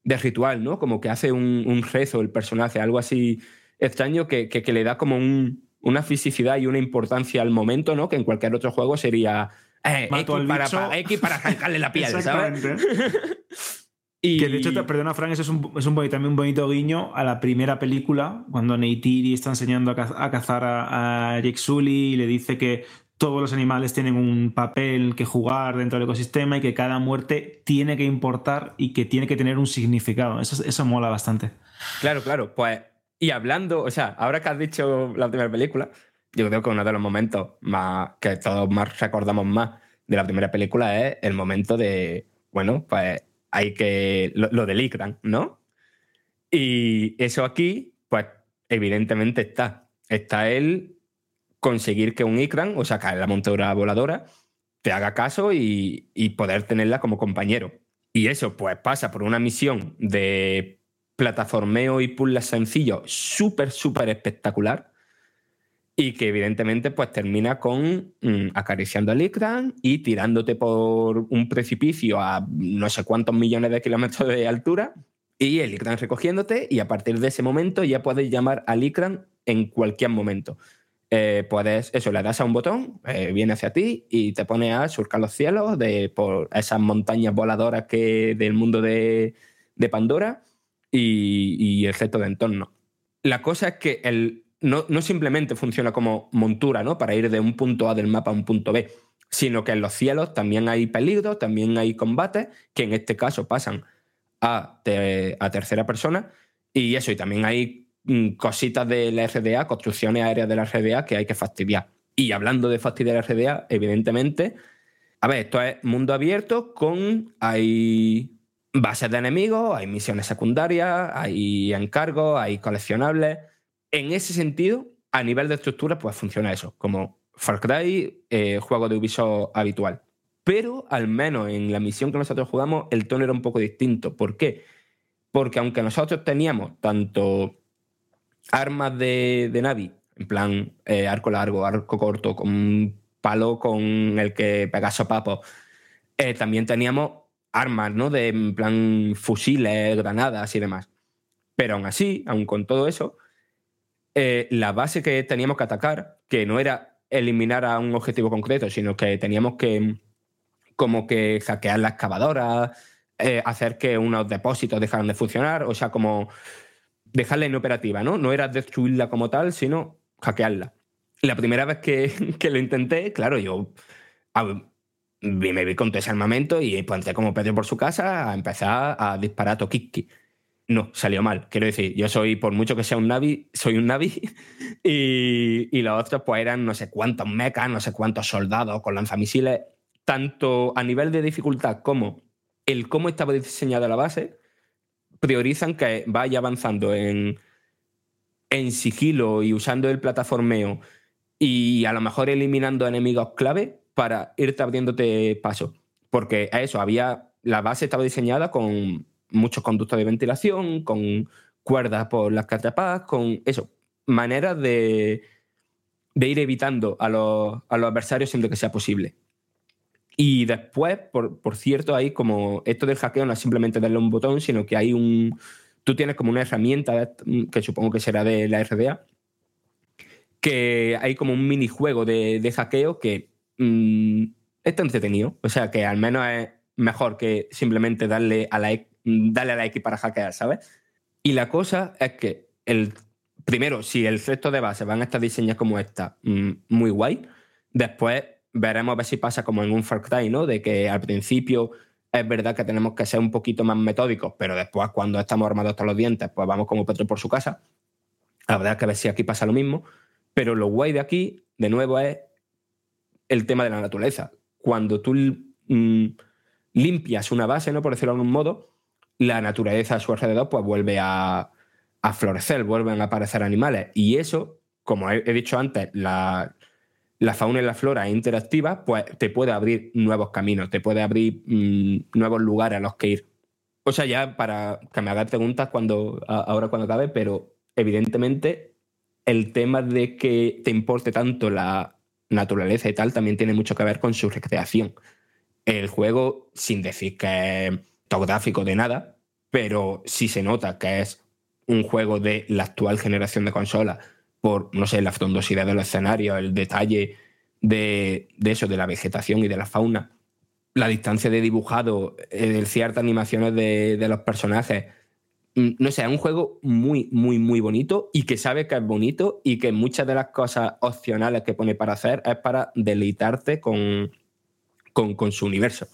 de 0.04 0.16
ritual, 0.18 0.62
¿no? 0.62 0.78
Como 0.78 1.00
que 1.00 1.08
hace 1.08 1.32
un, 1.32 1.64
un 1.66 1.82
rezo 1.82 2.20
el 2.20 2.28
personaje, 2.28 2.78
algo 2.78 2.98
así 2.98 3.40
extraño 3.86 4.26
que, 4.26 4.48
que- 4.48 4.62
que 4.62 4.72
le 4.72 4.84
da 4.84 4.96
como 4.98 5.16
un- 5.16 5.68
una 5.80 6.02
fisicidad 6.02 6.56
y 6.58 6.66
una 6.66 6.78
importancia 6.78 7.42
al 7.42 7.50
momento, 7.50 7.94
¿no? 7.96 8.08
Que 8.08 8.16
en 8.16 8.24
cualquier 8.24 8.54
otro 8.54 8.70
juego 8.70 8.96
sería 8.96 9.50
eh, 9.84 10.06
Mato 10.10 10.36
X, 10.38 10.48
para, 10.48 10.68
para- 10.68 10.98
X 10.98 11.18
para 11.20 11.34
arrancarle 11.36 11.78
la 11.80 11.92
piel, 11.92 12.22
¿sabes? 12.22 12.62
Y, 14.24 14.38
Que 14.38 14.48
de 14.48 14.58
hecho, 14.58 14.72
te- 14.72 14.84
perdona, 14.84 15.14
Frank, 15.14 15.32
eso 15.32 15.42
es 15.42 15.48
un, 15.48 15.72
es 15.76 15.84
un 15.84 15.96
también 15.96 16.26
un 16.26 16.36
bonito 16.36 16.68
guiño 16.68 17.10
a 17.16 17.24
la 17.24 17.40
primera 17.40 17.80
película, 17.80 18.44
cuando 18.52 18.78
Neytiri 18.78 19.34
está 19.34 19.50
enseñando 19.50 19.90
a, 19.90 19.96
caz- 19.96 20.14
a 20.16 20.30
cazar 20.30 20.62
a, 20.62 21.34
a 21.34 21.40
Jake 21.40 21.58
Sully 21.58 22.12
y 22.12 22.16
le 22.16 22.28
dice 22.28 22.56
que 22.56 22.84
todos 23.18 23.40
los 23.40 23.52
animales 23.52 23.92
tienen 23.92 24.14
un 24.14 24.52
papel 24.54 25.16
que 25.16 25.24
jugar 25.24 25.76
dentro 25.76 25.98
del 25.98 26.04
ecosistema 26.06 26.58
y 26.58 26.60
que 26.60 26.72
cada 26.72 27.00
muerte 27.00 27.62
tiene 27.66 27.96
que 27.96 28.04
importar 28.04 28.74
y 28.78 28.92
que 28.92 29.04
tiene 29.04 29.26
que 29.26 29.34
tener 29.36 29.58
un 29.58 29.66
significado. 29.66 30.40
Eso, 30.40 30.62
eso 30.64 30.84
mola 30.84 31.08
bastante. 31.08 31.50
Claro, 32.00 32.22
claro. 32.22 32.54
Pues, 32.54 32.78
y 33.22 33.30
hablando, 33.30 33.84
o 33.84 33.90
sea, 33.92 34.08
ahora 34.18 34.40
que 34.42 34.48
has 34.48 34.58
dicho 34.58 35.14
la 35.16 35.28
primera 35.28 35.48
película, 35.48 35.92
yo 36.32 36.48
creo 36.48 36.60
que 36.60 36.70
uno 36.70 36.82
de 36.82 36.90
los 36.92 37.00
momentos 37.00 37.50
más 37.60 38.14
que 38.20 38.36
todos 38.36 38.68
más 38.68 38.98
recordamos 38.98 39.46
más 39.46 39.80
de 40.08 40.16
la 40.16 40.24
primera 40.24 40.50
película 40.50 40.98
es 40.98 41.18
el 41.22 41.32
momento 41.32 41.76
de, 41.76 42.26
bueno, 42.50 42.84
pues 42.88 43.22
hay 43.52 43.74
que, 43.74 44.32
lo, 44.34 44.48
lo 44.50 44.66
del 44.66 44.80
Ikran, 44.80 45.20
¿no? 45.22 45.60
Y 46.50 47.14
eso 47.22 47.44
aquí, 47.44 47.94
pues 48.08 48.26
evidentemente 48.68 49.42
está. 49.42 49.88
Está 50.08 50.50
el 50.50 50.98
conseguir 51.60 52.16
que 52.16 52.24
un 52.24 52.40
Ikran, 52.40 52.74
o 52.76 52.84
sea, 52.84 52.98
que 52.98 53.14
la 53.14 53.28
montadora 53.28 53.72
voladora, 53.72 54.26
te 54.82 54.90
haga 54.90 55.14
caso 55.14 55.52
y, 55.52 56.10
y 56.12 56.30
poder 56.30 56.64
tenerla 56.64 56.98
como 56.98 57.18
compañero. 57.18 57.70
Y 58.12 58.26
eso, 58.26 58.56
pues 58.56 58.78
pasa 58.78 59.12
por 59.12 59.22
una 59.22 59.38
misión 59.38 59.94
de 60.00 60.81
plataformeo 61.22 62.00
y 62.00 62.08
puzzles 62.08 62.46
sencillos 62.46 63.02
súper, 63.06 63.70
súper 63.70 64.08
espectacular. 64.08 64.90
Y 65.94 66.14
que 66.14 66.28
evidentemente 66.28 66.90
pues 66.90 67.12
termina 67.12 67.60
con 67.60 68.14
mm, 68.20 68.48
acariciando 68.54 69.12
al 69.12 69.22
Ikran 69.22 69.74
y 69.82 69.98
tirándote 69.98 70.56
por 70.56 71.18
un 71.18 71.48
precipicio 71.48 72.18
a 72.18 72.44
no 72.50 72.90
sé 72.90 73.04
cuántos 73.04 73.36
millones 73.36 73.70
de 73.70 73.82
kilómetros 73.82 74.28
de 74.28 74.48
altura 74.48 74.94
y 75.38 75.60
el 75.60 75.74
Ikran 75.74 75.98
recogiéndote 75.98 76.66
y 76.68 76.80
a 76.80 76.88
partir 76.88 77.20
de 77.20 77.28
ese 77.28 77.42
momento 77.42 77.84
ya 77.84 78.02
puedes 78.02 78.28
llamar 78.28 78.64
al 78.66 78.82
Ikran 78.82 79.26
en 79.46 79.68
cualquier 79.68 80.10
momento. 80.10 80.58
Eh, 81.10 81.46
puedes, 81.48 81.90
eso, 81.94 82.10
le 82.10 82.22
das 82.22 82.40
a 82.40 82.46
un 82.46 82.54
botón, 82.54 83.00
eh, 83.06 83.32
viene 83.32 83.52
hacia 83.52 83.72
ti 83.72 84.06
y 84.10 84.32
te 84.32 84.44
pone 84.46 84.72
a 84.72 84.88
surcar 84.88 85.20
los 85.20 85.32
cielos 85.32 85.78
de, 85.78 86.08
por 86.08 86.48
esas 86.52 86.80
montañas 86.80 87.34
voladoras 87.34 87.84
que, 87.84 88.34
del 88.34 88.54
mundo 88.54 88.80
de, 88.80 89.34
de 89.76 89.88
Pandora 89.88 90.42
y, 90.92 91.86
el 91.86 91.94
resto 91.94 92.18
de 92.18 92.26
entorno. 92.26 92.72
La 93.22 93.42
cosa 93.42 93.68
es 93.68 93.74
que 93.76 94.00
el, 94.04 94.44
no, 94.60 94.84
no 94.88 95.02
simplemente 95.02 95.56
funciona 95.56 95.92
como 95.92 96.28
montura, 96.32 96.82
¿no? 96.82 96.98
Para 96.98 97.14
ir 97.14 97.30
de 97.30 97.40
un 97.40 97.56
punto 97.56 97.88
A 97.88 97.94
del 97.94 98.06
mapa 98.06 98.30
a 98.30 98.34
un 98.34 98.44
punto 98.44 98.72
B, 98.72 98.90
sino 99.30 99.64
que 99.64 99.72
en 99.72 99.80
los 99.80 99.94
cielos 99.94 100.34
también 100.34 100.68
hay 100.68 100.86
peligros, 100.86 101.38
también 101.38 101.78
hay 101.78 101.94
combates, 101.94 102.48
que 102.74 102.84
en 102.84 102.92
este 102.92 103.16
caso 103.16 103.48
pasan 103.48 103.84
a, 104.40 104.82
a 105.40 105.50
tercera 105.50 105.86
persona, 105.86 106.30
y 106.74 106.94
eso, 106.94 107.10
y 107.10 107.16
también 107.16 107.44
hay 107.44 107.88
mm, 108.04 108.30
cositas 108.32 108.86
de 108.86 109.10
la 109.12 109.26
RDA, 109.26 109.66
construcciones 109.66 110.24
aéreas 110.24 110.48
de 110.48 110.56
la 110.56 110.64
RDA 110.64 111.04
que 111.06 111.16
hay 111.16 111.26
que 111.26 111.34
fastidiar. 111.34 111.88
Y 112.14 112.32
hablando 112.32 112.68
de 112.68 112.78
fastidiar 112.78 113.16
la 113.16 113.22
RDA, 113.22 113.66
evidentemente, 113.70 114.54
a 115.20 115.28
ver, 115.28 115.38
esto 115.38 115.62
es 115.62 115.82
mundo 115.84 116.12
abierto 116.12 116.74
con. 116.74 117.34
Hay 117.38 118.31
bases 118.72 119.10
de 119.10 119.18
enemigos, 119.18 119.76
hay 119.76 119.86
misiones 119.86 120.26
secundarias, 120.26 121.10
hay 121.14 121.74
encargos, 121.74 122.40
hay 122.40 122.58
coleccionables. 122.58 123.38
En 123.90 124.12
ese 124.12 124.32
sentido, 124.32 124.86
a 125.10 125.22
nivel 125.22 125.48
de 125.48 125.56
estructura, 125.56 125.98
pues 125.98 126.16
funciona 126.16 126.52
eso, 126.52 126.74
como 126.78 127.20
Far 127.34 127.60
Cry, 127.60 128.24
eh, 128.30 128.58
juego 128.60 128.88
de 128.88 128.96
Ubisoft 128.96 129.50
habitual. 129.54 130.02
Pero 130.44 130.86
al 130.90 131.06
menos 131.08 131.48
en 131.50 131.70
la 131.70 131.80
misión 131.80 132.10
que 132.12 132.18
nosotros 132.18 132.48
jugamos, 132.48 132.86
el 132.90 133.06
tono 133.06 133.24
era 133.24 133.32
un 133.32 133.42
poco 133.42 133.58
distinto. 133.58 134.16
¿Por 134.16 134.36
qué? 134.36 134.64
Porque 135.30 135.58
aunque 135.58 135.82
nosotros 135.82 136.24
teníamos 136.24 136.80
tanto 136.80 137.56
armas 138.50 138.98
de, 138.98 139.50
de 139.52 139.62
Navi, 139.62 139.92
en 140.16 140.26
plan 140.26 140.72
eh, 140.84 141.06
arco 141.06 141.30
largo, 141.30 141.64
arco 141.64 141.98
corto, 141.98 142.34
con 142.34 142.48
un 142.48 143.00
palo 143.20 143.58
con 143.58 143.80
el 144.18 144.34
que 144.34 144.68
pegas 144.72 144.94
sopapos, 144.96 145.40
eh, 146.16 146.34
también 146.34 146.66
teníamos 146.66 147.21
armas, 147.52 147.92
¿no? 147.92 148.10
De 148.10 148.28
en 148.28 148.54
plan 148.54 149.14
fusiles, 149.16 149.96
granadas 149.96 150.54
y 150.54 150.60
demás. 150.60 150.90
Pero 151.56 151.74
aún 151.74 151.86
así, 151.86 152.24
aún 152.26 152.46
con 152.46 152.66
todo 152.66 152.88
eso, 152.88 153.18
eh, 154.14 154.48
la 154.50 154.72
base 154.72 155.02
que 155.02 155.22
teníamos 155.22 155.56
que 155.56 155.64
atacar, 155.64 156.20
que 156.28 156.46
no 156.46 156.60
era 156.60 157.00
eliminar 157.10 157.64
a 157.64 157.78
un 157.78 157.94
objetivo 157.94 158.30
concreto, 158.30 158.70
sino 158.70 158.96
que 158.96 159.18
teníamos 159.18 159.56
que 159.56 159.96
como 160.76 161.06
que 161.06 161.40
hackear 161.46 161.78
la 161.78 161.90
excavadora, 161.90 162.72
eh, 163.18 163.42
hacer 163.44 163.78
que 163.78 163.98
unos 163.98 164.28
depósitos 164.28 164.80
dejaran 164.80 165.06
de 165.06 165.14
funcionar, 165.14 165.64
o 165.64 165.74
sea, 165.74 165.90
como 165.90 166.28
dejarla 167.04 167.46
inoperativa, 167.46 168.02
¿no? 168.02 168.18
No 168.18 168.32
era 168.32 168.48
destruirla 168.48 169.08
como 169.08 169.30
tal, 169.30 169.52
sino 169.52 170.00
hackearla. 170.20 170.74
La 171.20 171.36
primera 171.36 171.64
vez 171.64 171.78
que, 171.78 172.12
lo 172.50 172.58
intenté, 172.58 173.12
claro, 173.12 173.38
yo 173.38 173.72
me 175.22 175.64
vi 175.64 175.74
con 175.74 175.90
todo 175.90 176.00
ese 176.00 176.10
armamento 176.10 176.60
y 176.60 176.82
planté 176.82 177.14
como 177.14 177.32
Pedro 177.32 177.54
por 177.54 177.66
su 177.66 177.76
casa 177.76 178.30
a 178.30 178.34
empezar 178.34 178.96
a 178.98 179.16
disparar 179.18 179.56
a. 179.62 180.08
No, 180.68 180.90
salió 180.94 181.22
mal. 181.22 181.48
Quiero 181.48 181.66
decir, 181.66 181.94
yo 181.94 182.08
soy, 182.08 182.36
por 182.36 182.52
mucho 182.52 182.76
que 182.76 182.84
sea 182.84 182.96
un 182.96 183.08
Navi, 183.08 183.50
soy 183.52 183.76
un 183.78 183.86
Navi. 183.86 184.20
Y, 184.84 185.68
y 185.70 185.82
los 185.82 186.00
otros, 186.00 186.22
pues 186.26 186.40
eran 186.40 186.64
no 186.64 186.74
sé 186.74 186.90
cuántos 186.90 187.28
mechas, 187.28 187.70
no 187.70 187.78
sé 187.78 187.92
cuántos 187.92 188.26
soldados 188.26 188.80
con 188.82 188.96
lanzamisiles. 188.96 189.60
Tanto 190.04 190.72
a 190.74 190.82
nivel 190.82 191.12
de 191.12 191.22
dificultad 191.22 191.82
como 191.82 192.22
el 192.66 192.88
cómo 192.88 193.08
estaba 193.08 193.32
diseñada 193.32 193.86
la 193.86 193.94
base, 193.94 194.40
priorizan 195.20 195.76
que 195.76 196.02
vaya 196.08 196.38
avanzando 196.38 196.94
en, 196.94 197.38
en 198.50 198.72
sigilo 198.72 199.44
y 199.44 199.52
usando 199.52 199.88
el 199.88 200.00
plataformeo 200.00 200.80
y 201.38 201.84
a 201.84 201.92
lo 201.92 202.00
mejor 202.00 202.28
eliminando 202.28 202.86
enemigos 202.86 203.30
clave 203.36 203.81
para 203.94 204.34
irte 204.36 204.62
abriéndote 204.62 205.36
paso. 205.42 205.74
Porque 206.10 206.48
a 206.52 206.62
eso 206.62 206.80
había. 206.80 207.28
La 207.42 207.60
base 207.60 207.86
estaba 207.86 208.04
diseñada 208.04 208.50
con 208.50 209.06
muchos 209.30 209.64
conductos 209.64 209.98
de 209.98 210.04
ventilación, 210.04 210.84
con 210.84 211.28
cuerdas 211.62 212.06
por 212.06 212.32
las 212.32 212.46
que 212.46 212.54
atrapas, 212.54 213.02
con 213.02 213.42
eso. 213.44 213.70
Maneras 214.06 214.58
de, 214.60 215.22
de 216.14 216.28
ir 216.28 216.38
evitando 216.38 216.96
a 217.00 217.08
los, 217.08 217.62
a 217.68 217.76
los 217.76 217.90
adversarios 217.90 218.30
siempre 218.30 218.50
que 218.50 218.56
sea 218.56 218.70
posible. 218.72 219.16
Y 220.16 220.44
después, 220.44 220.98
por, 221.10 221.40
por 221.40 221.56
cierto, 221.56 221.94
hay 221.94 222.12
como 222.12 222.62
esto 222.66 222.86
del 222.86 222.98
hackeo 222.98 223.24
no 223.24 223.32
es 223.32 223.38
simplemente 223.38 223.80
darle 223.80 223.98
un 223.98 224.10
botón, 224.10 224.40
sino 224.40 224.66
que 224.66 224.76
hay 224.76 224.92
un. 224.92 225.38
Tú 225.84 225.96
tienes 225.96 226.16
como 226.16 226.30
una 226.30 226.42
herramienta 226.42 227.12
que 227.50 227.62
supongo 227.62 227.90
que 227.90 228.00
será 228.00 228.22
de 228.22 228.48
la 228.48 228.62
RDA, 228.62 229.04
que 230.40 230.98
hay 231.00 231.14
como 231.14 231.32
un 231.32 231.48
minijuego 231.48 232.04
de, 232.04 232.40
de 232.40 232.52
hackeo 232.52 233.00
que 233.00 233.31
mm, 233.58 234.24
está 234.64 234.82
entretenido. 234.82 235.38
O 235.42 235.48
sea, 235.48 235.70
que 235.70 235.84
al 235.84 235.96
menos 235.96 236.26
es 236.26 236.50
mejor 236.76 237.16
que 237.16 237.48
simplemente 237.50 238.08
darle 238.08 238.48
a 238.50 238.58
la, 238.58 238.78
darle 239.04 239.52
a 239.52 239.56
la 239.56 239.66
X 239.66 239.82
para 239.82 239.96
hackear, 239.96 240.32
¿sabes? 240.32 240.70
Y 241.22 241.32
la 241.32 241.48
cosa 241.48 241.94
es 242.00 242.12
que, 242.12 242.50
el, 242.66 242.94
primero, 243.44 243.82
si 243.82 244.06
el 244.06 244.18
resto 244.20 244.50
de 244.50 244.60
bases 244.60 244.86
van 244.86 245.00
a 245.00 245.04
estar 245.04 245.20
como 245.56 245.78
esta, 245.78 246.18
mm, 246.22 246.50
muy 246.68 246.90
guay, 246.90 247.26
después 247.70 248.24
veremos 248.52 248.92
a 248.92 248.96
ver 248.96 249.06
si 249.06 249.16
pasa 249.16 249.44
como 249.44 249.62
en 249.62 249.70
un 249.70 249.82
Far 249.82 250.02
Cry, 250.02 250.28
¿no? 250.30 250.46
De 250.46 250.62
que 250.62 250.88
al 250.88 251.00
principio 251.00 251.70
es 252.12 252.28
verdad 252.28 252.54
que 252.54 252.64
tenemos 252.64 252.94
que 252.94 253.06
ser 253.06 253.20
un 253.20 253.30
poquito 253.30 253.64
más 253.64 253.76
metódicos, 253.76 254.34
pero 254.38 254.54
después 254.54 254.90
cuando 254.90 255.18
estamos 255.18 255.46
armados 255.46 255.70
hasta 255.70 255.84
los 255.84 255.96
dientes, 255.96 256.28
pues 256.34 256.46
vamos 256.46 256.66
como 256.66 256.84
Petro 256.84 257.06
por 257.06 257.18
su 257.18 257.28
casa. 257.28 257.62
Habrá 258.46 258.76
que 258.76 258.86
ver 258.86 258.96
si 258.96 259.08
aquí 259.08 259.22
pasa 259.24 259.46
lo 259.46 259.52
mismo. 259.52 259.84
Pero 260.34 260.54
lo 260.54 260.66
guay 260.66 260.92
de 260.92 261.00
aquí, 261.00 261.44
de 261.58 261.68
nuevo, 261.68 261.98
es 261.98 262.18
el 263.32 263.46
tema 263.46 263.64
de 263.64 263.70
la 263.70 263.80
naturaleza. 263.80 264.30
Cuando 264.58 265.00
tú 265.00 265.14
mm, 265.14 266.06
limpias 266.74 267.32
una 267.32 267.46
base, 267.46 267.72
¿no? 267.72 267.80
Por 267.80 267.94
decirlo 267.94 268.12
de 268.12 268.20
algún 268.20 268.30
modo, 268.30 268.76
la 269.18 269.40
naturaleza 269.40 269.94
a 269.96 270.00
su 270.00 270.12
alrededor 270.12 270.50
pues 270.50 270.62
vuelve 270.64 270.98
a, 271.00 271.50
florecer, 272.12 272.64
vuelven 272.64 273.00
a 273.00 273.04
aparecer 273.04 273.42
animales. 273.42 273.88
Y 273.94 274.16
eso, 274.16 274.60
como 274.82 275.10
he, 275.10 275.32
dicho 275.32 275.58
antes, 275.58 275.88
la, 275.94 276.56
la 277.18 277.32
fauna 277.32 277.62
y 277.62 277.64
la 277.64 277.72
flora 277.72 278.08
interactiva, 278.10 278.84
pues 278.84 279.04
te 279.16 279.30
puede 279.30 279.52
abrir 279.52 279.92
nuevos 279.94 280.30
caminos, 280.30 280.68
te 280.68 280.80
puede 280.80 281.00
abrir 281.00 281.42
mm, 281.46 282.18
nuevos 282.18 282.42
lugares 282.42 282.76
a 282.76 282.80
los 282.80 282.96
que 282.96 283.06
ir. 283.08 283.32
O 283.84 283.92
sea, 283.92 284.04
ya 284.04 284.36
para 284.36 284.78
que 284.92 285.00
me 285.00 285.10
hagas 285.10 285.30
preguntas 285.30 285.70
cuando, 285.70 286.20
ahora 286.28 286.68
cuando 286.68 286.84
acabe, 286.84 287.08
pero 287.08 287.56
evidentemente 287.76 288.74
el 289.24 289.54
tema 289.54 289.80
de 289.80 290.16
que 290.16 290.60
te 290.64 290.70
importe 290.70 291.12
tanto 291.12 291.48
la 291.48 291.96
naturaleza 292.32 292.88
y 292.88 292.94
tal 292.94 293.12
también 293.12 293.36
tiene 293.36 293.54
mucho 293.54 293.74
que 293.74 293.84
ver 293.84 294.00
con 294.00 294.14
su 294.14 294.30
recreación. 294.30 294.94
El 295.64 295.86
juego, 295.88 296.50
sin 296.54 296.82
decir 296.82 297.16
que 297.16 297.66
es 297.66 297.72
fotográfico 298.10 298.64
de 298.64 298.76
nada, 298.76 299.16
pero 299.50 300.02
sí 300.06 300.28
se 300.28 300.42
nota 300.42 300.78
que 300.78 301.00
es 301.00 301.20
un 301.66 301.82
juego 301.82 302.20
de 302.20 302.44
la 302.48 302.64
actual 302.64 302.98
generación 302.98 303.44
de 303.44 303.52
consolas 303.52 303.98
por, 304.40 304.74
no 304.74 304.86
sé, 304.86 305.00
la 305.02 305.12
frondosidad 305.12 305.64
de 305.66 305.74
los 305.74 305.84
escenarios, 305.84 306.38
el 306.38 306.52
detalle 306.52 307.16
de, 307.60 308.28
de 308.36 308.50
eso, 308.50 308.66
de 308.66 308.76
la 308.76 308.86
vegetación 308.86 309.38
y 309.38 309.48
de 309.48 309.56
la 309.56 309.66
fauna, 309.66 310.10
la 310.74 310.88
distancia 310.88 311.30
de 311.30 311.40
dibujado, 311.40 312.16
eh, 312.30 312.64
ciertas 312.66 313.02
animaciones 313.02 313.54
de, 313.54 313.96
de 313.96 314.08
los 314.08 314.20
personajes. 314.20 314.86
Mm, 315.54 315.70
No 315.78 315.90
sé, 315.90 316.02
es 316.02 316.08
un 316.08 316.18
juego 316.18 316.58
muy, 316.62 317.08
muy, 317.12 317.38
muy 317.38 317.60
bonito 317.60 318.10
y 318.12 318.24
que 318.24 318.36
sabe 318.36 318.66
que 318.66 318.76
es 318.76 318.86
bonito 318.86 319.40
y 319.44 319.58
que 319.58 319.72
muchas 319.72 320.06
de 320.06 320.14
las 320.14 320.28
cosas 320.28 320.74
opcionales 320.80 321.42
que 321.42 321.54
pone 321.54 321.74
para 321.74 321.92
hacer 321.94 322.22
es 322.24 322.36
para 322.36 322.72
deleitarte 322.74 323.60
con, 323.60 324.10
con, 324.92 325.14
con 325.14 325.32
su 325.32 325.46
universo. 325.46 325.88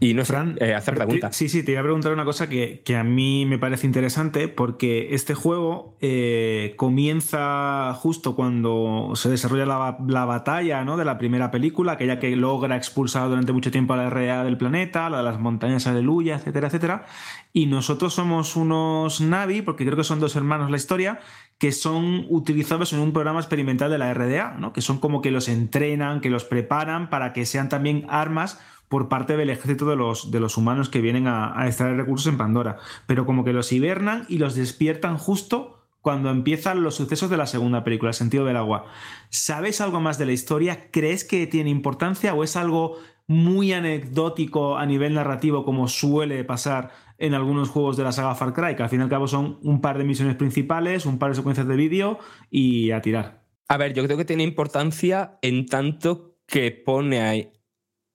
Y 0.00 0.14
no 0.14 0.24
sé, 0.24 0.32
Fran, 0.32 0.56
eh, 0.60 0.74
hacer 0.74 0.94
preguntas. 0.94 1.34
Sí, 1.34 1.48
sí, 1.48 1.64
te 1.64 1.72
iba 1.72 1.80
a 1.80 1.82
preguntar 1.82 2.12
una 2.12 2.24
cosa 2.24 2.48
que, 2.48 2.82
que 2.84 2.94
a 2.94 3.02
mí 3.02 3.44
me 3.46 3.58
parece 3.58 3.84
interesante 3.84 4.46
porque 4.46 5.12
este 5.12 5.34
juego 5.34 5.96
eh, 6.00 6.74
comienza 6.76 7.92
justo 7.94 8.36
cuando 8.36 9.10
se 9.16 9.28
desarrolla 9.28 9.66
la, 9.66 9.98
la 10.06 10.24
batalla 10.24 10.84
¿no? 10.84 10.96
de 10.96 11.04
la 11.04 11.18
primera 11.18 11.50
película, 11.50 11.92
aquella 11.92 12.20
que 12.20 12.36
logra 12.36 12.76
expulsar 12.76 13.28
durante 13.28 13.52
mucho 13.52 13.72
tiempo 13.72 13.94
a 13.94 13.96
la 13.96 14.08
RDA 14.08 14.44
del 14.44 14.56
planeta, 14.56 15.10
la 15.10 15.16
de 15.16 15.24
las 15.24 15.40
montañas 15.40 15.88
Aleluya, 15.88 16.36
etcétera, 16.36 16.68
etcétera. 16.68 17.06
Y 17.52 17.66
nosotros 17.66 18.14
somos 18.14 18.54
unos 18.54 19.20
Navi, 19.20 19.62
porque 19.62 19.84
creo 19.84 19.96
que 19.96 20.04
son 20.04 20.20
dos 20.20 20.36
hermanos 20.36 20.70
la 20.70 20.76
historia, 20.76 21.18
que 21.58 21.72
son 21.72 22.24
utilizados 22.28 22.92
en 22.92 23.00
un 23.00 23.12
programa 23.12 23.40
experimental 23.40 23.90
de 23.90 23.98
la 23.98 24.14
RDA, 24.14 24.54
¿no? 24.60 24.72
que 24.72 24.80
son 24.80 25.00
como 25.00 25.22
que 25.22 25.32
los 25.32 25.48
entrenan, 25.48 26.20
que 26.20 26.30
los 26.30 26.44
preparan 26.44 27.10
para 27.10 27.32
que 27.32 27.44
sean 27.46 27.68
también 27.68 28.06
armas 28.08 28.60
por 28.88 29.08
parte 29.08 29.36
del 29.36 29.50
ejército 29.50 29.86
de 29.86 29.96
los, 29.96 30.30
de 30.30 30.40
los 30.40 30.56
humanos 30.56 30.88
que 30.88 31.00
vienen 31.00 31.26
a, 31.26 31.54
extraer 31.66 31.96
recursos 31.96 32.26
en 32.26 32.38
Pandora. 32.38 32.78
Pero 33.06 33.26
como 33.26 33.44
que 33.44 33.52
los 33.52 33.72
hibernan 33.72 34.24
y 34.28 34.38
los 34.38 34.54
despiertan 34.54 35.18
justo 35.18 35.86
cuando 36.00 36.30
empiezan 36.30 36.82
los 36.82 36.94
sucesos 36.94 37.28
de 37.28 37.36
la 37.36 37.46
segunda 37.46 37.84
película, 37.84 38.10
El 38.10 38.14
sentido 38.14 38.44
del 38.44 38.56
agua. 38.56 38.86
¿Sabes 39.30 39.80
algo 39.80 40.00
más 40.00 40.16
de 40.18 40.26
la 40.26 40.32
historia? 40.32 40.90
¿Crees 40.90 41.24
que 41.24 41.46
tiene 41.46 41.70
importancia 41.70 42.34
o 42.34 42.44
es 42.44 42.56
algo 42.56 42.96
muy 43.26 43.74
anecdótico 43.74 44.78
a 44.78 44.86
nivel 44.86 45.14
narrativo 45.14 45.64
como 45.64 45.86
suele 45.86 46.44
pasar 46.44 46.90
en 47.18 47.34
algunos 47.34 47.68
juegos 47.68 47.96
de 47.96 48.04
la 48.04 48.12
saga 48.12 48.34
Far 48.34 48.54
Cry, 48.54 48.74
que 48.74 48.82
al 48.82 48.88
fin 48.88 49.00
y 49.00 49.02
al 49.02 49.10
cabo 49.10 49.28
son 49.28 49.58
un 49.62 49.80
par 49.82 49.98
de 49.98 50.04
misiones 50.04 50.36
principales, 50.36 51.04
un 51.04 51.18
par 51.18 51.30
de 51.30 51.36
secuencias 51.36 51.68
de 51.68 51.76
vídeo 51.76 52.18
y 52.50 52.90
a 52.92 53.02
tirar? 53.02 53.42
A 53.68 53.76
ver, 53.76 53.92
yo 53.92 54.02
creo 54.04 54.16
que 54.16 54.24
tiene 54.24 54.44
importancia 54.44 55.38
en 55.42 55.66
tanto 55.66 56.38
que 56.46 56.70
pone 56.70 57.52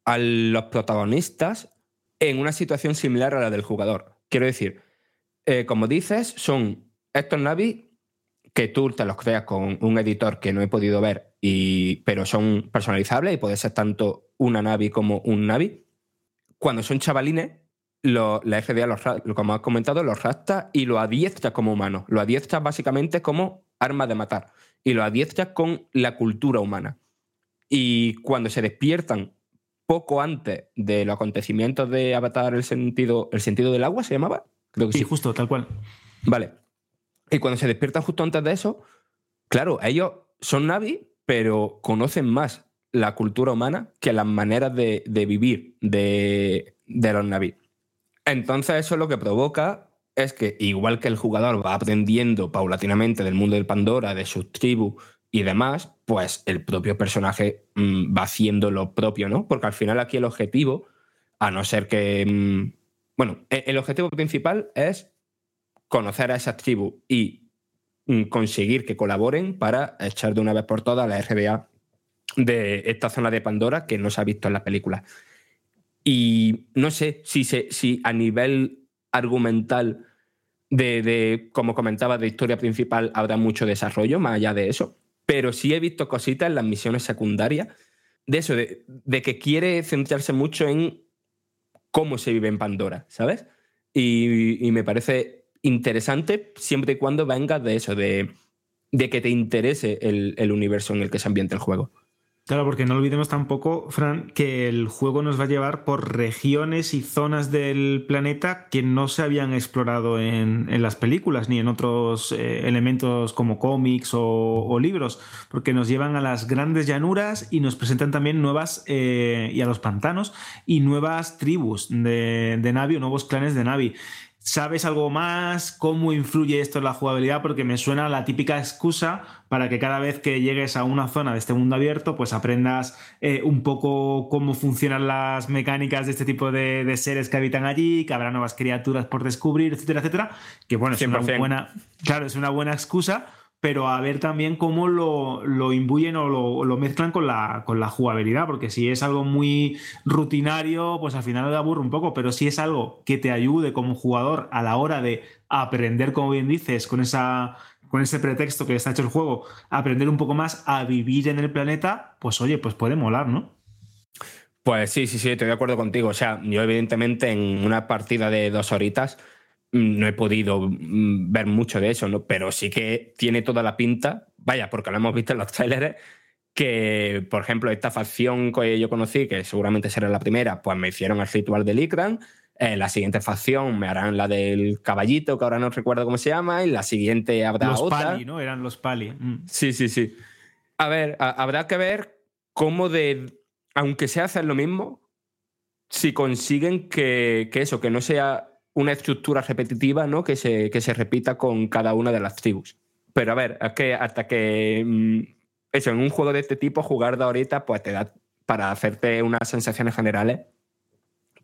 a, 0.05 0.17
los 0.17 0.63
protagonistas 0.65 1.73
en 2.19 2.39
una 2.39 2.51
situación 2.51 2.95
similar 2.95 3.33
a 3.33 3.41
la 3.41 3.49
del 3.49 3.61
jugador. 3.61 4.19
Quiero 4.29 4.45
decir, 4.45 4.81
eh, 5.45 5.65
como 5.65 5.87
dices, 5.87 6.33
son 6.37 6.91
estos 7.13 7.39
Navi 7.39 7.97
que 8.53 8.67
tú 8.67 8.91
te 8.91 9.05
los 9.05 9.17
creas 9.17 9.43
con 9.43 9.77
un 9.81 9.97
editor 9.97 10.39
que 10.39 10.53
no 10.53 10.61
he 10.61 10.67
podido 10.67 11.01
ver, 11.01 11.35
y, 11.41 11.97
pero 12.03 12.25
son 12.25 12.69
personalizables 12.71 13.33
y 13.33 13.37
puede 13.37 13.57
ser 13.57 13.71
tanto 13.71 14.31
una 14.37 14.61
Navi 14.61 14.89
como 14.89 15.19
un 15.19 15.47
Navi. 15.47 15.85
Cuando 16.57 16.83
son 16.83 16.99
chavalines, 16.99 17.51
la 18.03 18.61
FDA, 18.61 18.85
los, 18.85 19.01
como 19.35 19.53
has 19.53 19.61
comentado, 19.61 20.03
los 20.03 20.21
rapta 20.21 20.69
y 20.73 20.85
lo 20.85 20.99
adiestra 20.99 21.51
como 21.51 21.73
humanos. 21.73 22.03
Lo 22.07 22.21
adiestra 22.21 22.59
básicamente 22.59 23.21
como 23.21 23.65
arma 23.79 24.07
de 24.07 24.15
matar 24.15 24.51
y 24.83 24.93
lo 24.93 25.03
adiestra 25.03 25.53
con 25.53 25.87
la 25.93 26.17
cultura 26.17 26.59
humana. 26.59 26.99
Y 27.69 28.15
cuando 28.15 28.49
se 28.49 28.61
despiertan 28.61 29.32
poco 29.85 30.21
antes 30.21 30.65
de 30.75 31.05
los 31.05 31.15
acontecimientos 31.15 31.89
de 31.89 32.15
Avatar, 32.15 32.53
el 32.53 32.63
sentido, 32.63 33.29
el 33.31 33.41
sentido 33.41 33.71
del 33.71 33.83
agua, 33.83 34.03
¿se 34.03 34.15
llamaba? 34.15 34.45
Creo 34.71 34.87
que 34.87 34.93
Sí, 34.93 34.99
sí. 34.99 35.05
justo, 35.05 35.33
tal 35.33 35.47
cual. 35.47 35.67
Vale. 36.23 36.51
Y 37.29 37.39
cuando 37.39 37.57
se 37.57 37.67
despiertan 37.67 38.03
justo 38.03 38.23
antes 38.23 38.43
de 38.43 38.51
eso, 38.51 38.81
claro, 39.49 39.79
ellos 39.81 40.11
son 40.41 40.67
Navi, 40.67 41.07
pero 41.25 41.79
conocen 41.81 42.25
más 42.25 42.65
la 42.91 43.15
cultura 43.15 43.53
humana 43.53 43.91
que 43.99 44.13
las 44.13 44.25
maneras 44.25 44.75
de, 44.75 45.03
de 45.07 45.25
vivir 45.25 45.77
de, 45.81 46.77
de 46.85 47.13
los 47.13 47.25
Navi. 47.25 47.55
Entonces 48.25 48.85
eso 48.85 48.97
lo 48.97 49.07
que 49.07 49.17
provoca 49.17 49.89
es 50.15 50.33
que, 50.33 50.55
igual 50.59 50.99
que 50.99 51.07
el 51.07 51.17
jugador 51.17 51.65
va 51.65 51.73
aprendiendo 51.73 52.51
paulatinamente 52.51 53.23
del 53.23 53.33
mundo 53.33 53.55
del 53.55 53.65
Pandora, 53.65 54.13
de 54.13 54.25
sus 54.25 54.51
tribus 54.51 55.01
y 55.31 55.41
demás, 55.43 55.92
pues 56.05 56.43
el 56.45 56.63
propio 56.63 56.97
personaje 56.97 57.65
mm, 57.75 58.15
va 58.17 58.23
haciendo 58.23 58.71
lo 58.71 58.93
propio, 58.93 59.29
¿no? 59.29 59.47
Porque 59.47 59.67
al 59.67 59.73
final 59.73 59.99
aquí 59.99 60.17
el 60.17 60.25
objetivo, 60.25 60.87
a 61.39 61.51
no 61.51 61.63
ser 61.63 61.87
que... 61.87 62.25
mm, 62.25 62.73
bueno, 63.17 63.45
e- 63.49 63.63
el 63.67 63.77
objetivo 63.77 64.09
principal 64.09 64.71
es 64.75 65.11
conocer 65.87 66.31
a 66.31 66.35
esas 66.35 66.57
tribus 66.57 66.95
y 67.07 67.49
mm, 68.07 68.23
conseguir 68.23 68.85
que 68.85 68.97
colaboren 68.97 69.57
para 69.57 69.95
echar 69.99 70.33
de 70.33 70.41
una 70.41 70.53
vez 70.53 70.63
por 70.65 70.81
todas 70.81 71.07
la 71.07 71.21
RDA 71.21 71.69
de 72.35 72.83
esta 72.87 73.09
zona 73.09 73.31
de 73.31 73.41
Pandora 73.41 73.85
que 73.85 73.97
no 73.97 74.09
se 74.09 74.19
ha 74.19 74.23
visto 74.23 74.47
en 74.47 74.53
las 74.53 74.63
películas. 74.63 75.03
Y 76.03 76.67
no 76.73 76.91
sé 76.91 77.21
si, 77.23 77.43
se, 77.43 77.67
si 77.71 78.01
a 78.03 78.11
nivel 78.11 78.87
argumental 79.11 80.05
de, 80.69 81.01
de, 81.01 81.49
como 81.53 81.75
comentaba, 81.75 82.17
de 82.17 82.27
historia 82.27 82.57
principal 82.57 83.11
habrá 83.13 83.37
mucho 83.37 83.65
desarrollo 83.65 84.19
más 84.19 84.33
allá 84.33 84.53
de 84.53 84.67
eso, 84.69 84.97
pero 85.25 85.53
sí 85.53 85.73
he 85.73 85.79
visto 85.79 86.07
cositas 86.07 86.47
en 86.47 86.55
las 86.55 86.65
misiones 86.65 87.03
secundarias 87.03 87.67
de 88.25 88.37
eso, 88.37 88.55
de, 88.55 89.21
que 89.21 89.39
quiere 89.39 89.83
centrarse 89.83 90.33
mucho 90.33 90.67
en 90.67 91.03
cómo 91.91 92.17
se 92.17 92.33
vive 92.33 92.47
en 92.47 92.57
Pandora, 92.57 93.05
¿sabes? 93.09 93.45
Y, 93.93 94.65
y 94.65 94.71
me 94.71 94.83
parece 94.83 95.49
interesante 95.61 96.53
siempre 96.55 96.93
y 96.93 96.97
cuando 96.97 97.25
venga 97.25 97.59
de 97.59 97.75
eso, 97.75 97.95
de, 97.95 98.33
de 98.91 99.09
que 99.09 99.21
te 99.21 99.29
interese 99.29 99.97
el, 100.01 100.35
el 100.37 100.51
universo 100.51 100.93
en 100.93 101.01
el 101.01 101.09
que 101.09 101.19
se 101.19 101.27
ambienta 101.27 101.55
el 101.55 101.61
juego. 101.61 101.91
Claro, 102.45 102.65
porque 102.65 102.85
no 102.85 102.95
olvidemos 102.95 103.29
tampoco, 103.29 103.89
Fran, 103.89 104.29
que 104.35 104.67
el 104.67 104.89
juego 104.89 105.21
nos 105.21 105.39
va 105.39 105.45
a 105.45 105.47
llevar 105.47 105.85
por 105.85 106.17
regiones 106.17 106.93
y 106.93 107.01
zonas 107.01 107.51
del 107.51 108.03
planeta 108.05 108.67
que 108.67 108.83
no 108.83 109.07
se 109.07 109.21
habían 109.21 109.53
explorado 109.53 110.19
en, 110.19 110.67
las 110.81 110.97
películas 110.97 111.47
ni 111.47 111.59
en 111.59 111.69
otros 111.69 112.33
eh, 112.33 112.67
elementos 112.67 113.31
como 113.31 113.59
cómics 113.59 114.13
o, 114.13 114.65
o 114.65 114.77
libros, 114.81 115.21
porque 115.47 115.73
nos 115.73 115.87
llevan 115.87 116.17
a 116.17 116.21
las 116.21 116.45
grandes 116.45 116.85
llanuras 116.85 117.47
y 117.49 117.61
nos 117.61 117.77
presentan 117.77 118.11
también 118.11 118.41
nuevas, 118.41 118.83
eh, 118.87 119.49
y 119.53 119.61
a 119.61 119.65
los 119.65 119.79
pantanos, 119.79 120.33
y 120.65 120.81
nuevas 120.81 121.37
tribus 121.37 121.87
de, 121.89 122.59
de 122.61 122.73
Navi 122.73 122.97
o 122.97 122.99
nuevos 122.99 123.23
clanes 123.23 123.55
de 123.55 123.63
Navi. 123.63 123.95
¿Sabes 124.45 124.83
algo 124.83 125.09
más? 125.09 125.71
¿Cómo 125.71 126.11
influye 126.11 126.59
esto 126.59 126.79
en 126.79 126.83
la 126.83 126.93
jugabilidad? 126.93 127.41
Porque 127.41 127.63
me 127.63 127.77
suena 127.77 128.09
la 128.09 128.25
típica 128.25 128.59
excusa 128.59 129.21
para 129.47 129.69
que 129.69 129.79
cada 129.79 129.99
vez 129.99 130.19
que 130.19 130.41
llegues 130.41 130.75
a 130.75 130.83
una 130.83 131.07
zona 131.07 131.31
de 131.31 131.39
este 131.39 131.53
mundo 131.53 131.77
abierto, 131.77 132.17
pues 132.17 132.33
aprendas 132.33 132.99
eh, 133.21 133.41
un 133.45 133.63
poco 133.63 134.27
cómo 134.27 134.53
funcionan 134.53 135.07
las 135.07 135.47
mecánicas 135.47 136.07
de 136.07 136.11
este 136.11 136.25
tipo 136.25 136.51
de, 136.51 136.83
de 136.83 136.97
seres 136.97 137.29
que 137.29 137.37
habitan 137.37 137.65
allí, 137.65 138.05
que 138.05 138.13
habrá 138.13 138.31
nuevas 138.31 138.53
criaturas 138.53 139.05
por 139.05 139.23
descubrir, 139.23 139.71
etcétera, 139.71 140.01
etcétera. 140.01 140.31
Que 140.67 140.75
bueno, 140.75 140.97
es 140.97 141.01
una 141.03 141.21
100%. 141.21 141.37
buena, 141.37 141.73
claro, 142.03 142.25
es 142.25 142.35
una 142.35 142.49
buena 142.49 142.73
excusa, 142.73 143.27
pero 143.63 143.87
a 143.87 144.01
ver 144.01 144.19
también 144.19 144.57
cómo 144.57 144.89
lo, 144.89 145.45
lo 145.45 145.71
imbuyen 145.71 146.17
o 146.17 146.27
lo, 146.27 146.65
lo 146.65 146.75
mezclan 146.75 147.13
con 147.13 147.27
la, 147.27 147.63
con 147.65 147.79
la 147.79 147.87
jugabilidad, 147.87 148.45
porque 148.45 148.69
si 148.69 148.89
es 148.89 149.03
algo 149.03 149.23
muy 149.23 149.79
rutinario, 150.03 150.97
pues 150.99 151.15
al 151.15 151.23
final 151.23 151.49
te 151.49 151.55
aburre 151.55 151.79
un 151.79 151.89
poco, 151.89 152.13
pero 152.13 152.33
si 152.33 152.45
es 152.45 152.59
algo 152.59 153.01
que 153.05 153.17
te 153.17 153.31
ayude 153.31 153.71
como 153.71 153.95
jugador 153.95 154.49
a 154.51 154.63
la 154.63 154.75
hora 154.75 155.01
de 155.01 155.23
aprender, 155.47 156.11
como 156.11 156.31
bien 156.31 156.49
dices, 156.49 156.87
con, 156.87 156.99
esa, 156.99 157.55
con 157.87 158.01
ese 158.01 158.19
pretexto 158.19 158.65
que 158.65 158.75
está 158.75 158.91
hecho 158.91 159.03
el 159.03 159.07
juego, 159.07 159.45
aprender 159.69 160.09
un 160.09 160.17
poco 160.17 160.33
más 160.33 160.65
a 160.65 160.83
vivir 160.83 161.29
en 161.29 161.39
el 161.39 161.49
planeta, 161.49 162.17
pues 162.19 162.41
oye, 162.41 162.57
pues 162.57 162.75
puede 162.75 162.97
molar, 162.97 163.29
¿no? 163.29 163.55
Pues 164.63 164.89
sí, 164.89 165.07
sí, 165.07 165.19
sí, 165.19 165.29
estoy 165.29 165.47
de 165.47 165.53
acuerdo 165.53 165.77
contigo. 165.77 166.09
O 166.09 166.13
sea, 166.13 166.41
yo 166.43 166.61
evidentemente 166.61 167.31
en 167.31 167.65
una 167.65 167.87
partida 167.87 168.29
de 168.29 168.49
dos 168.49 168.73
horitas 168.73 169.17
no 169.73 170.07
he 170.07 170.13
podido 170.13 170.61
mm, 170.69 171.31
ver 171.31 171.45
mucho 171.47 171.81
de 171.81 171.89
eso, 171.89 172.07
¿no? 172.07 172.25
Pero 172.25 172.51
sí 172.51 172.69
que 172.69 173.13
tiene 173.17 173.41
toda 173.41 173.61
la 173.63 173.75
pinta, 173.75 174.27
vaya, 174.37 174.69
porque 174.69 174.91
lo 174.91 174.97
hemos 174.97 175.13
visto 175.13 175.33
en 175.33 175.39
los 175.39 175.51
trailers, 175.51 175.95
que, 176.53 177.25
por 177.29 177.41
ejemplo, 177.41 177.71
esta 177.71 177.89
facción 177.91 178.51
que 178.51 178.79
yo 178.79 178.89
conocí, 178.89 179.27
que 179.27 179.43
seguramente 179.43 179.89
será 179.89 180.07
la 180.09 180.19
primera, 180.19 180.61
pues 180.61 180.77
me 180.77 180.89
hicieron 180.89 181.19
el 181.19 181.27
ritual 181.27 181.65
del 181.65 181.79
Ikran. 181.79 182.19
Eh, 182.59 182.77
la 182.77 182.87
siguiente 182.89 183.19
facción 183.19 183.79
me 183.79 183.87
harán 183.87 184.15
la 184.15 184.27
del 184.27 184.79
caballito, 184.83 185.39
que 185.39 185.43
ahora 185.43 185.57
no 185.57 185.71
recuerdo 185.71 186.05
cómo 186.05 186.19
se 186.19 186.29
llama, 186.29 186.63
y 186.63 186.69
la 186.69 186.83
siguiente 186.83 187.43
habrá 187.45 187.69
Los 187.69 187.81
otra. 187.81 188.11
pali, 188.11 188.25
¿no? 188.25 188.39
Eran 188.39 188.61
los 188.61 188.77
pali. 188.77 189.11
Mm. 189.11 189.45
Sí, 189.47 189.73
sí, 189.73 189.89
sí. 189.89 190.15
A 190.77 190.87
ver, 190.87 191.15
a- 191.19 191.31
habrá 191.31 191.65
que 191.65 191.77
ver 191.77 192.19
cómo 192.53 192.89
de, 192.89 193.33
aunque 193.73 194.07
sea 194.07 194.25
hacer 194.25 194.45
lo 194.45 194.53
mismo, 194.53 195.01
si 195.89 196.13
consiguen 196.13 196.89
que, 196.89 197.49
que 197.51 197.61
eso, 197.61 197.81
que 197.81 197.89
no 197.89 198.01
sea 198.01 198.49
una 198.73 198.91
estructura 198.91 199.41
repetitiva, 199.41 200.07
¿no? 200.07 200.23
Que 200.23 200.35
se, 200.35 200.69
que 200.69 200.81
se 200.81 200.93
repita 200.93 201.37
con 201.37 201.67
cada 201.67 201.93
una 201.93 202.11
de 202.11 202.19
las 202.19 202.35
tribus. 202.35 202.77
Pero 203.13 203.31
a 203.31 203.35
ver, 203.35 203.57
es 203.61 203.73
que 203.73 203.93
hasta 203.93 204.27
que 204.27 204.83
mm, 204.85 205.21
eso, 205.71 205.91
en 205.91 205.99
un 205.99 206.09
juego 206.09 206.33
de 206.33 206.39
este 206.39 206.55
tipo, 206.55 206.83
jugar 206.83 207.17
de 207.17 207.23
ahorita, 207.23 207.65
pues 207.65 207.83
te 207.83 207.91
da 207.91 208.13
para 208.45 208.71
hacerte 208.71 209.21
unas 209.21 209.47
sensaciones 209.47 209.95
generales, 209.95 210.41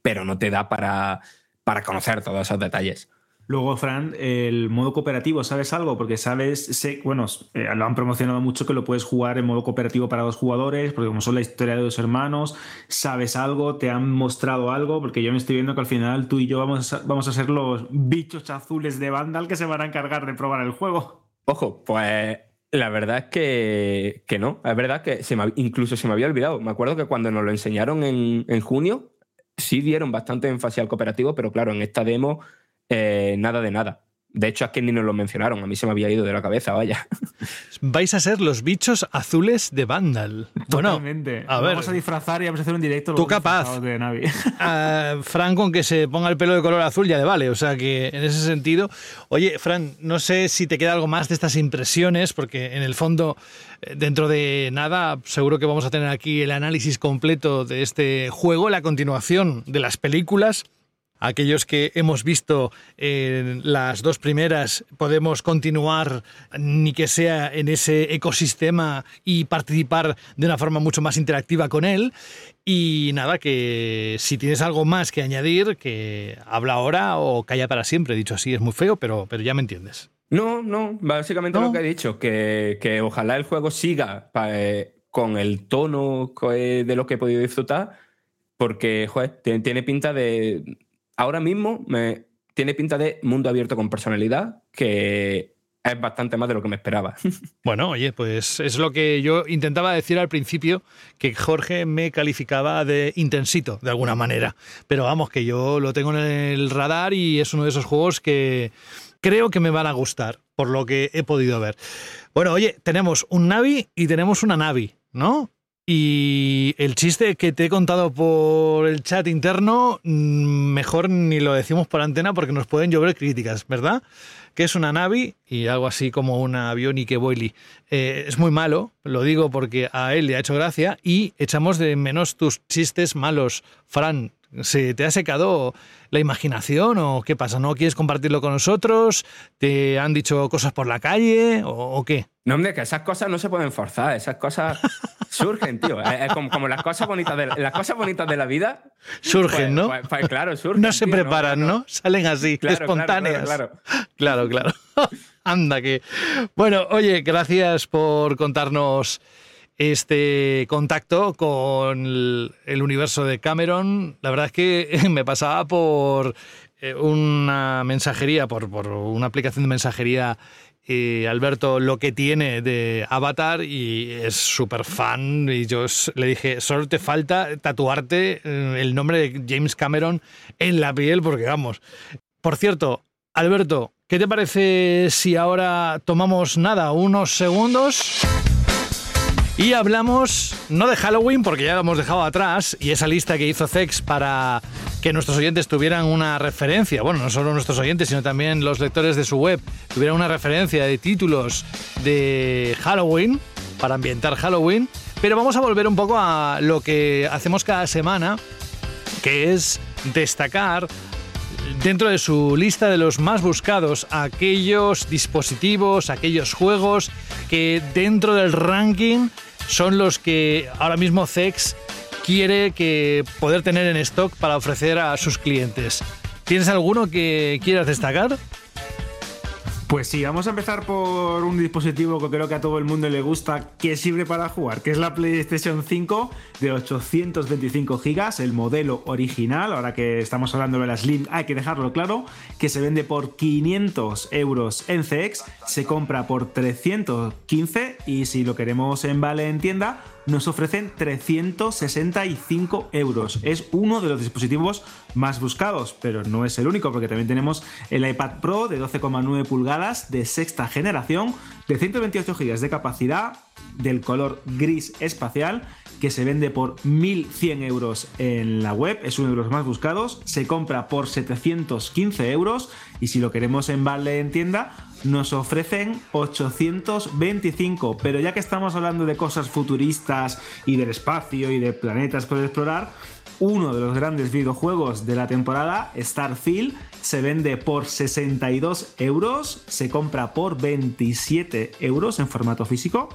pero 0.01 0.25
no 0.25 0.37
te 0.37 0.49
da 0.49 0.69
para, 0.69 1.21
para 1.63 1.83
conocer 1.83 2.23
todos 2.23 2.41
esos 2.41 2.59
detalles. 2.59 3.09
Luego, 3.51 3.75
Fran, 3.77 4.13
el 4.19 4.69
modo 4.69 4.93
cooperativo, 4.93 5.43
¿sabes 5.43 5.73
algo? 5.73 5.97
Porque 5.97 6.17
sabes, 6.17 6.67
sé, 6.67 7.01
bueno, 7.03 7.25
eh, 7.55 7.65
lo 7.75 7.83
han 7.85 7.95
promocionado 7.95 8.39
mucho 8.41 8.67
que 8.67 8.75
lo 8.75 8.83
puedes 8.83 9.03
jugar 9.03 9.39
en 9.39 9.45
modo 9.47 9.63
cooperativo 9.63 10.07
para 10.07 10.21
dos 10.21 10.35
jugadores, 10.35 10.93
porque 10.93 11.07
como 11.07 11.19
son 11.19 11.33
la 11.33 11.41
historia 11.41 11.75
de 11.75 11.81
dos 11.81 11.97
hermanos, 11.97 12.55
¿sabes 12.89 13.35
algo? 13.35 13.77
¿Te 13.77 13.89
han 13.89 14.11
mostrado 14.11 14.69
algo? 14.71 15.01
Porque 15.01 15.23
yo 15.23 15.31
me 15.31 15.39
estoy 15.39 15.55
viendo 15.55 15.73
que 15.73 15.81
al 15.81 15.87
final 15.87 16.27
tú 16.27 16.39
y 16.39 16.45
yo 16.45 16.59
vamos 16.59 16.93
a, 16.93 16.99
vamos 17.07 17.27
a 17.27 17.33
ser 17.33 17.49
los 17.49 17.87
bichos 17.89 18.47
azules 18.51 18.99
de 18.99 19.09
Vandal 19.09 19.47
que 19.47 19.55
se 19.55 19.65
van 19.65 19.81
a 19.81 19.85
encargar 19.85 20.27
de 20.27 20.35
probar 20.35 20.61
el 20.63 20.71
juego. 20.71 21.27
Ojo, 21.45 21.83
pues 21.83 22.37
la 22.71 22.89
verdad 22.89 23.17
es 23.17 23.25
que, 23.25 24.23
que 24.27 24.37
no. 24.37 24.61
Es 24.63 24.75
verdad 24.75 25.01
que 25.01 25.23
se 25.23 25.35
me- 25.35 25.53
incluso 25.55 25.97
se 25.97 26.07
me 26.07 26.13
había 26.13 26.27
olvidado. 26.27 26.59
Me 26.61 26.69
acuerdo 26.69 26.95
que 26.95 27.05
cuando 27.05 27.31
nos 27.31 27.43
lo 27.43 27.49
enseñaron 27.49 28.03
en, 28.03 28.45
en 28.47 28.61
junio, 28.61 29.11
sí 29.57 29.81
dieron 29.81 30.11
bastante 30.11 30.47
énfasis 30.49 30.79
al 30.79 30.87
cooperativo, 30.87 31.33
pero 31.33 31.51
claro, 31.51 31.71
en 31.73 31.81
esta 31.81 32.03
demo, 32.03 32.41
eh, 32.89 33.35
nada 33.37 33.61
de 33.61 33.71
nada. 33.71 34.01
De 34.31 34.47
hecho, 34.47 34.65
es 34.65 34.69
que 34.71 34.83
ni 34.83 34.91
nos 34.91 35.03
lo 35.03 35.11
mencionaron. 35.11 35.63
A 35.63 35.65
mí 35.65 35.75
se 35.75 35.87
me 35.87 35.91
había 35.91 36.07
ido 36.07 36.23
de 36.23 36.31
la 36.31 36.43
cabeza, 36.43 36.73
vaya. 36.73 37.07
Vais 37.81 38.13
a 38.13 38.19
ser 38.19 38.39
los 38.41 38.61
bichos 38.61 39.07
azules 39.11 39.71
de 39.71 39.85
Vandal. 39.85 40.49
Bueno, 40.67 40.89
Totalmente. 40.89 41.45
a 41.47 41.53
Nos 41.55 41.61
ver. 41.63 41.71
Vamos 41.71 41.89
a 41.89 41.91
disfrazar 41.93 42.41
y 42.43 42.45
vamos 42.45 42.59
a 42.59 42.61
hacer 42.61 42.75
un 42.75 42.81
directo. 42.81 43.15
Tú 43.15 43.25
capaz. 43.25 43.79
De 43.79 43.97
Navi. 43.97 44.21
a 44.59 45.15
Fran 45.23 45.55
con 45.55 45.71
que 45.71 45.81
se 45.81 46.07
ponga 46.07 46.29
el 46.29 46.37
pelo 46.37 46.53
de 46.53 46.61
color 46.61 46.79
azul 46.81 47.07
ya 47.07 47.17
le 47.17 47.23
vale. 47.23 47.49
O 47.49 47.55
sea 47.55 47.75
que 47.75 48.09
en 48.09 48.23
ese 48.23 48.39
sentido. 48.39 48.91
Oye, 49.29 49.57
Fran, 49.57 49.95
no 49.99 50.19
sé 50.19 50.47
si 50.47 50.67
te 50.67 50.77
queda 50.77 50.93
algo 50.93 51.07
más 51.07 51.27
de 51.27 51.33
estas 51.33 51.55
impresiones, 51.55 52.33
porque 52.33 52.75
en 52.77 52.83
el 52.83 52.93
fondo, 52.93 53.35
eh, 53.81 53.95
dentro 53.97 54.27
de 54.27 54.69
nada, 54.71 55.17
seguro 55.23 55.57
que 55.57 55.65
vamos 55.65 55.85
a 55.85 55.89
tener 55.89 56.07
aquí 56.07 56.43
el 56.43 56.51
análisis 56.51 56.99
completo 56.99 57.65
de 57.65 57.81
este 57.81 58.29
juego, 58.29 58.69
la 58.69 58.83
continuación 58.83 59.63
de 59.65 59.79
las 59.79 59.97
películas. 59.97 60.65
Aquellos 61.19 61.65
que 61.65 61.91
hemos 61.95 62.23
visto 62.23 62.71
eh, 62.97 63.59
las 63.63 64.01
dos 64.01 64.19
primeras 64.19 64.85
podemos 64.97 65.41
continuar, 65.41 66.23
ni 66.57 66.93
que 66.93 67.07
sea 67.07 67.53
en 67.53 67.67
ese 67.67 68.13
ecosistema 68.13 69.05
y 69.23 69.45
participar 69.45 70.15
de 70.37 70.45
una 70.45 70.57
forma 70.57 70.79
mucho 70.79 71.01
más 71.01 71.17
interactiva 71.17 71.69
con 71.69 71.85
él. 71.85 72.13
Y 72.65 73.11
nada, 73.13 73.37
que 73.37 74.15
si 74.19 74.37
tienes 74.37 74.61
algo 74.61 74.85
más 74.85 75.11
que 75.11 75.21
añadir, 75.21 75.77
que 75.77 76.37
habla 76.45 76.73
ahora 76.73 77.17
o 77.17 77.43
calla 77.43 77.67
para 77.67 77.83
siempre. 77.83 78.15
Dicho 78.15 78.35
así, 78.35 78.53
es 78.53 78.61
muy 78.61 78.73
feo, 78.73 78.95
pero, 78.95 79.25
pero 79.29 79.43
ya 79.43 79.53
me 79.53 79.61
entiendes. 79.61 80.09
No, 80.29 80.61
no, 80.61 80.97
básicamente 81.01 81.59
¿No? 81.59 81.65
lo 81.65 81.71
que 81.71 81.79
he 81.79 81.83
dicho, 81.83 82.19
que, 82.19 82.77
que 82.79 83.01
ojalá 83.01 83.35
el 83.35 83.43
juego 83.43 83.71
siga 83.71 84.29
eh, 84.35 84.93
con 85.09 85.37
el 85.37 85.67
tono 85.67 86.33
eh, 86.53 86.83
de 86.85 86.95
lo 86.95 87.07
que 87.07 87.15
he 87.15 87.17
podido 87.17 87.41
disfrutar, 87.41 87.97
porque, 88.57 89.07
joder, 89.09 89.41
tiene, 89.41 89.59
tiene 89.61 89.83
pinta 89.83 90.13
de... 90.13 90.77
Ahora 91.19 91.41
mismo 91.41 91.83
me, 91.85 92.27
tiene 92.53 92.73
pinta 92.73 92.97
de 92.97 93.19
mundo 93.23 93.49
abierto 93.49 93.75
con 93.75 93.89
personalidad, 93.89 94.63
que 94.71 95.53
es 95.83 95.99
bastante 95.99 96.37
más 96.37 96.47
de 96.47 96.53
lo 96.53 96.61
que 96.61 96.69
me 96.69 96.77
esperaba. 96.77 97.15
Bueno, 97.65 97.89
oye, 97.89 98.13
pues 98.13 98.61
es 98.61 98.77
lo 98.77 98.91
que 98.91 99.21
yo 99.21 99.43
intentaba 99.45 99.91
decir 99.91 100.17
al 100.17 100.29
principio, 100.29 100.81
que 101.17 101.35
Jorge 101.35 101.85
me 101.85 102.11
calificaba 102.11 102.85
de 102.85 103.11
intensito, 103.17 103.79
de 103.81 103.89
alguna 103.89 104.15
manera. 104.15 104.55
Pero 104.87 105.03
vamos, 105.03 105.29
que 105.29 105.43
yo 105.43 105.81
lo 105.81 105.91
tengo 105.91 106.11
en 106.11 106.19
el 106.19 106.69
radar 106.69 107.13
y 107.13 107.41
es 107.41 107.53
uno 107.53 107.63
de 107.63 107.69
esos 107.71 107.83
juegos 107.83 108.21
que 108.21 108.71
creo 109.19 109.49
que 109.49 109.59
me 109.59 109.71
van 109.71 109.87
a 109.87 109.91
gustar, 109.91 110.39
por 110.55 110.69
lo 110.69 110.85
que 110.85 111.11
he 111.13 111.23
podido 111.23 111.59
ver. 111.59 111.75
Bueno, 112.33 112.53
oye, 112.53 112.77
tenemos 112.81 113.27
un 113.29 113.49
Navi 113.49 113.89
y 113.93 114.07
tenemos 114.07 114.41
una 114.41 114.55
Navi, 114.55 114.95
¿no? 115.11 115.51
Y 115.91 116.75
el 116.77 116.93
chiste 116.93 117.35
que 117.35 117.51
te 117.51 117.65
he 117.65 117.69
contado 117.69 118.13
por 118.13 118.87
el 118.87 119.01
chat 119.01 119.25
interno, 119.25 119.99
mm, 120.03 120.11
mejor 120.71 121.09
ni 121.09 121.39
lo 121.39 121.55
decimos 121.55 121.87
por 121.87 122.01
antena 122.01 122.31
porque 122.31 122.53
nos 122.53 122.67
pueden 122.67 122.91
llover 122.91 123.15
críticas, 123.15 123.65
¿verdad? 123.67 124.03
Que 124.53 124.65
es 124.65 124.75
una 124.75 124.93
Navi 124.93 125.33
y 125.47 125.65
algo 125.65 125.87
así 125.87 126.11
como 126.11 126.43
una 126.43 126.71
Bionic 126.75 127.17
Boily. 127.17 127.55
Eh, 127.89 128.25
es 128.27 128.37
muy 128.37 128.51
malo, 128.51 128.91
lo 129.03 129.23
digo 129.23 129.49
porque 129.49 129.89
a 129.91 130.13
él 130.13 130.27
le 130.27 130.35
ha 130.35 130.41
hecho 130.41 130.53
gracia 130.53 130.99
y 131.01 131.33
echamos 131.39 131.79
de 131.79 131.95
menos 131.95 132.35
tus 132.35 132.61
chistes 132.67 133.15
malos. 133.15 133.63
Fran, 133.87 134.31
¿se 134.61 134.93
te 134.93 135.05
ha 135.05 135.11
secado 135.11 135.73
la 136.09 136.19
imaginación 136.19 136.97
o 136.97 137.21
qué 137.23 137.35
pasa? 137.35 137.59
¿No 137.59 137.75
quieres 137.75 137.95
compartirlo 137.95 138.41
con 138.41 138.53
nosotros? 138.53 139.25
¿Te 139.57 139.99
han 139.99 140.13
dicho 140.13 140.49
cosas 140.49 140.73
por 140.73 140.87
la 140.87 140.99
calle 140.99 141.63
o, 141.63 141.69
o 141.69 142.05
qué? 142.05 142.27
No, 142.45 142.55
hombre, 142.55 142.73
que 142.73 142.81
esas 142.81 143.01
cosas 143.01 143.29
no 143.29 143.37
se 143.37 143.47
pueden 143.49 143.71
forzar, 143.71 144.15
esas 144.15 144.37
cosas 144.37 144.79
surgen, 145.29 145.79
tío. 145.79 146.01
Es- 146.01 146.21
es 146.21 146.33
como, 146.33 146.49
como 146.49 146.67
las, 146.67 146.81
cosas 146.81 147.07
bonitas 147.07 147.37
de, 147.37 147.45
las 147.45 147.71
cosas 147.71 147.95
bonitas 147.95 148.27
de 148.27 148.37
la 148.37 148.45
vida. 148.47 148.83
Surgen, 149.21 149.57
pues- 149.57 149.69
¿no? 149.71 149.87
pues- 149.87 150.01
pues 150.09 150.27
claro, 150.27 150.57
surgen. 150.57 150.81
no 150.81 150.91
se 150.91 151.05
tío, 151.05 151.13
preparan, 151.13 151.59
¿no? 151.59 151.85
Salen 151.87 152.25
así, 152.25 152.57
Claro, 152.57 152.77
claro, 152.77 152.85
espontáneas. 152.93 153.43
claro, 153.43 153.71
claro, 154.17 154.49
claro. 154.49 154.73
Anda 155.43 155.81
que. 155.81 156.01
Bueno, 156.55 156.87
oye, 156.91 157.21
gracias 157.21 157.87
por 157.87 158.35
contarnos 158.35 159.21
este 159.79 160.65
contacto 160.69 161.33
con 161.33 162.05
el 162.05 162.81
universo 162.81 163.23
de 163.23 163.39
Cameron. 163.39 164.17
La 164.21 164.29
verdad 164.29 164.47
es 164.47 164.51
que 164.51 164.99
me 165.09 165.25
pasaba 165.25 165.65
por 165.65 166.35
eh, 166.81 166.93
una 166.93 167.83
mensajería, 167.85 168.45
por, 168.47 168.69
por 168.69 168.87
una 168.87 169.25
aplicación 169.27 169.63
de 169.63 169.69
mensajería. 169.69 170.37
eh, 170.85 171.27
Alberto 171.29 171.79
lo 171.79 171.97
que 171.97 172.11
tiene 172.11 172.61
de 172.61 173.05
Avatar 173.09 173.63
y 173.63 174.11
es 174.11 174.35
súper 174.35 174.83
fan 174.83 175.47
y 175.49 175.65
yo 175.65 175.85
le 176.15 176.27
dije, 176.27 176.61
solo 176.61 176.87
te 176.87 176.99
falta 176.99 177.55
tatuarte 177.57 178.41
eh, 178.43 178.81
el 178.81 178.95
nombre 178.95 179.19
de 179.19 179.43
James 179.47 179.75
Cameron 179.75 180.21
en 180.57 180.81
la 180.81 180.93
piel 180.93 181.21
porque 181.21 181.45
vamos. 181.45 181.81
Por 182.41 182.57
cierto, 182.57 183.03
Alberto, 183.33 183.93
¿qué 184.07 184.19
te 184.19 184.27
parece 184.27 185.07
si 185.09 185.35
ahora 185.37 186.01
tomamos 186.03 186.57
nada, 186.57 186.91
unos 186.91 187.31
segundos? 187.31 188.25
Y 189.59 189.73
hablamos 189.73 190.55
no 190.69 190.87
de 190.87 190.95
Halloween, 190.95 191.43
porque 191.43 191.65
ya 191.65 191.73
lo 191.73 191.81
hemos 191.81 191.97
dejado 191.97 192.23
atrás, 192.23 192.77
y 192.79 192.91
esa 192.91 193.07
lista 193.07 193.37
que 193.37 193.45
hizo 193.45 193.67
Zex 193.67 194.01
para 194.01 194.61
que 195.01 195.11
nuestros 195.11 195.35
oyentes 195.35 195.67
tuvieran 195.67 196.05
una 196.05 196.39
referencia, 196.39 197.01
bueno, 197.01 197.19
no 197.19 197.29
solo 197.29 197.51
nuestros 197.51 197.77
oyentes, 197.77 198.07
sino 198.07 198.23
también 198.23 198.63
los 198.63 198.79
lectores 198.79 199.17
de 199.17 199.25
su 199.25 199.35
web, 199.35 199.59
tuvieran 199.93 200.15
una 200.15 200.29
referencia 200.29 200.85
de 200.85 200.97
títulos 200.97 201.65
de 202.05 202.77
Halloween, 202.79 203.37
para 203.81 203.95
ambientar 203.95 204.35
Halloween, 204.35 204.87
pero 205.21 205.35
vamos 205.35 205.57
a 205.57 205.59
volver 205.59 205.89
un 205.89 205.97
poco 205.97 206.17
a 206.17 206.59
lo 206.61 206.79
que 206.79 207.27
hacemos 207.29 207.65
cada 207.65 207.85
semana, 207.85 208.37
que 209.21 209.51
es 209.51 209.81
destacar 210.13 210.87
dentro 211.83 212.07
de 212.07 212.17
su 212.17 212.55
lista 212.55 212.89
de 212.89 212.97
los 212.97 213.19
más 213.19 213.41
buscados 213.41 214.07
aquellos 214.09 215.09
dispositivos, 215.09 216.09
aquellos 216.09 216.53
juegos 216.53 217.11
que 217.49 217.81
dentro 217.93 218.35
del 218.35 218.53
ranking 218.53 219.27
son 219.69 219.97
los 219.97 220.17
que 220.17 220.67
ahora 220.79 220.97
mismo 220.97 221.27
CEX 221.27 221.75
quiere 222.25 222.73
poder 223.39 223.61
tener 223.61 223.85
en 223.85 223.97
stock 223.97 224.35
para 224.35 224.57
ofrecer 224.57 224.97
a 224.97 225.15
sus 225.15 225.37
clientes. 225.37 226.03
¿Tienes 226.43 226.67
alguno 226.67 227.09
que 227.09 227.59
quieras 227.63 227.85
destacar? 227.85 228.37
Pues 229.89 230.07
sí, 230.07 230.23
vamos 230.23 230.45
a 230.45 230.51
empezar 230.51 230.85
por 230.85 231.43
un 231.43 231.57
dispositivo 231.57 232.19
que 232.19 232.29
creo 232.29 232.47
que 232.47 232.53
a 232.53 232.61
todo 232.61 232.77
el 232.77 232.85
mundo 232.85 233.09
le 233.09 233.23
gusta, 233.23 233.71
que 233.79 233.97
sirve 233.97 234.23
para 234.23 234.47
jugar, 234.47 234.83
que 234.83 234.91
es 234.91 234.99
la 234.99 235.15
PlayStation 235.15 235.81
5 235.81 236.29
de 236.59 236.71
825 236.73 237.97
GB, 237.97 238.43
el 238.43 238.53
modelo 238.53 239.01
original, 239.07 239.73
ahora 239.73 239.95
que 239.95 240.19
estamos 240.19 240.53
hablando 240.53 240.79
de 240.79 240.85
la 240.85 240.95
Slim, 240.95 241.25
hay 241.31 241.45
que 241.45 241.55
dejarlo 241.55 241.91
claro, 241.91 242.25
que 242.59 242.69
se 242.69 242.81
vende 242.81 243.03
por 243.03 243.35
500 243.35 244.27
euros 244.29 244.87
en 244.89 245.01
CX, 245.01 245.45
se 245.65 245.85
compra 245.85 246.27
por 246.27 246.53
315 246.53 247.97
y 248.05 248.27
si 248.27 248.43
lo 248.43 248.55
queremos 248.55 249.03
en 249.05 249.21
Vale 249.21 249.49
en 249.49 249.57
tienda, 249.57 250.03
nos 250.29 250.47
ofrecen 250.47 250.91
365 250.95 252.89
euros. 252.91 253.39
Es 253.43 253.67
uno 253.71 254.01
de 254.01 254.09
los 254.09 254.19
dispositivos 254.19 254.83
más 255.15 255.39
buscados, 255.39 255.95
pero 256.01 256.23
no 256.23 256.45
es 256.45 256.57
el 256.59 256.67
único, 256.67 256.91
porque 256.91 257.07
también 257.07 257.27
tenemos 257.27 257.63
el 257.89 258.07
iPad 258.07 258.39
Pro 258.41 258.67
de 258.67 258.79
12,9 258.79 259.45
pulgadas 259.45 260.11
de 260.11 260.25
sexta 260.25 260.67
generación, 260.67 261.33
de 261.67 261.77
128 261.77 262.35
GB 262.35 262.59
de 262.59 262.69
capacidad, 262.69 263.37
del 263.77 264.01
color 264.01 264.41
gris 264.45 264.93
espacial, 264.99 265.67
que 265.99 266.11
se 266.11 266.23
vende 266.23 266.49
por 266.49 266.77
1.100 266.77 267.63
euros 267.63 268.07
en 268.17 268.63
la 268.63 268.73
web, 268.73 268.99
es 269.03 269.19
uno 269.19 269.29
de 269.29 269.35
los 269.35 269.51
más 269.51 269.65
buscados, 269.65 270.21
se 270.23 270.47
compra 270.47 270.87
por 270.87 271.07
715 271.07 272.31
euros. 272.31 272.69
Y 273.01 273.07
si 273.07 273.19
lo 273.19 273.31
queremos 273.31 273.69
en 273.69 273.83
vale 273.83 274.19
en 274.19 274.31
tienda, 274.31 274.88
nos 275.03 275.33
ofrecen 275.33 276.01
825. 276.11 277.97
Pero 277.97 278.19
ya 278.19 278.33
que 278.33 278.39
estamos 278.39 278.75
hablando 278.75 279.05
de 279.05 279.17
cosas 279.17 279.49
futuristas 279.49 280.41
y 280.65 280.77
del 280.77 280.89
espacio 280.89 281.51
y 281.51 281.59
de 281.59 281.73
planetas 281.73 282.25
por 282.25 282.39
explorar, 282.39 282.91
uno 283.39 283.73
de 283.73 283.81
los 283.81 283.95
grandes 283.95 284.31
videojuegos 284.31 285.05
de 285.05 285.15
la 285.15 285.27
temporada, 285.27 285.93
Starfield, 285.97 286.75
se 287.01 287.21
vende 287.21 287.55
por 287.57 287.85
62 287.85 288.95
euros, 288.97 289.63
se 289.67 289.89
compra 289.89 290.33
por 290.33 290.59
27 290.59 291.71
euros 291.79 292.19
en 292.19 292.27
formato 292.27 292.65
físico 292.65 293.09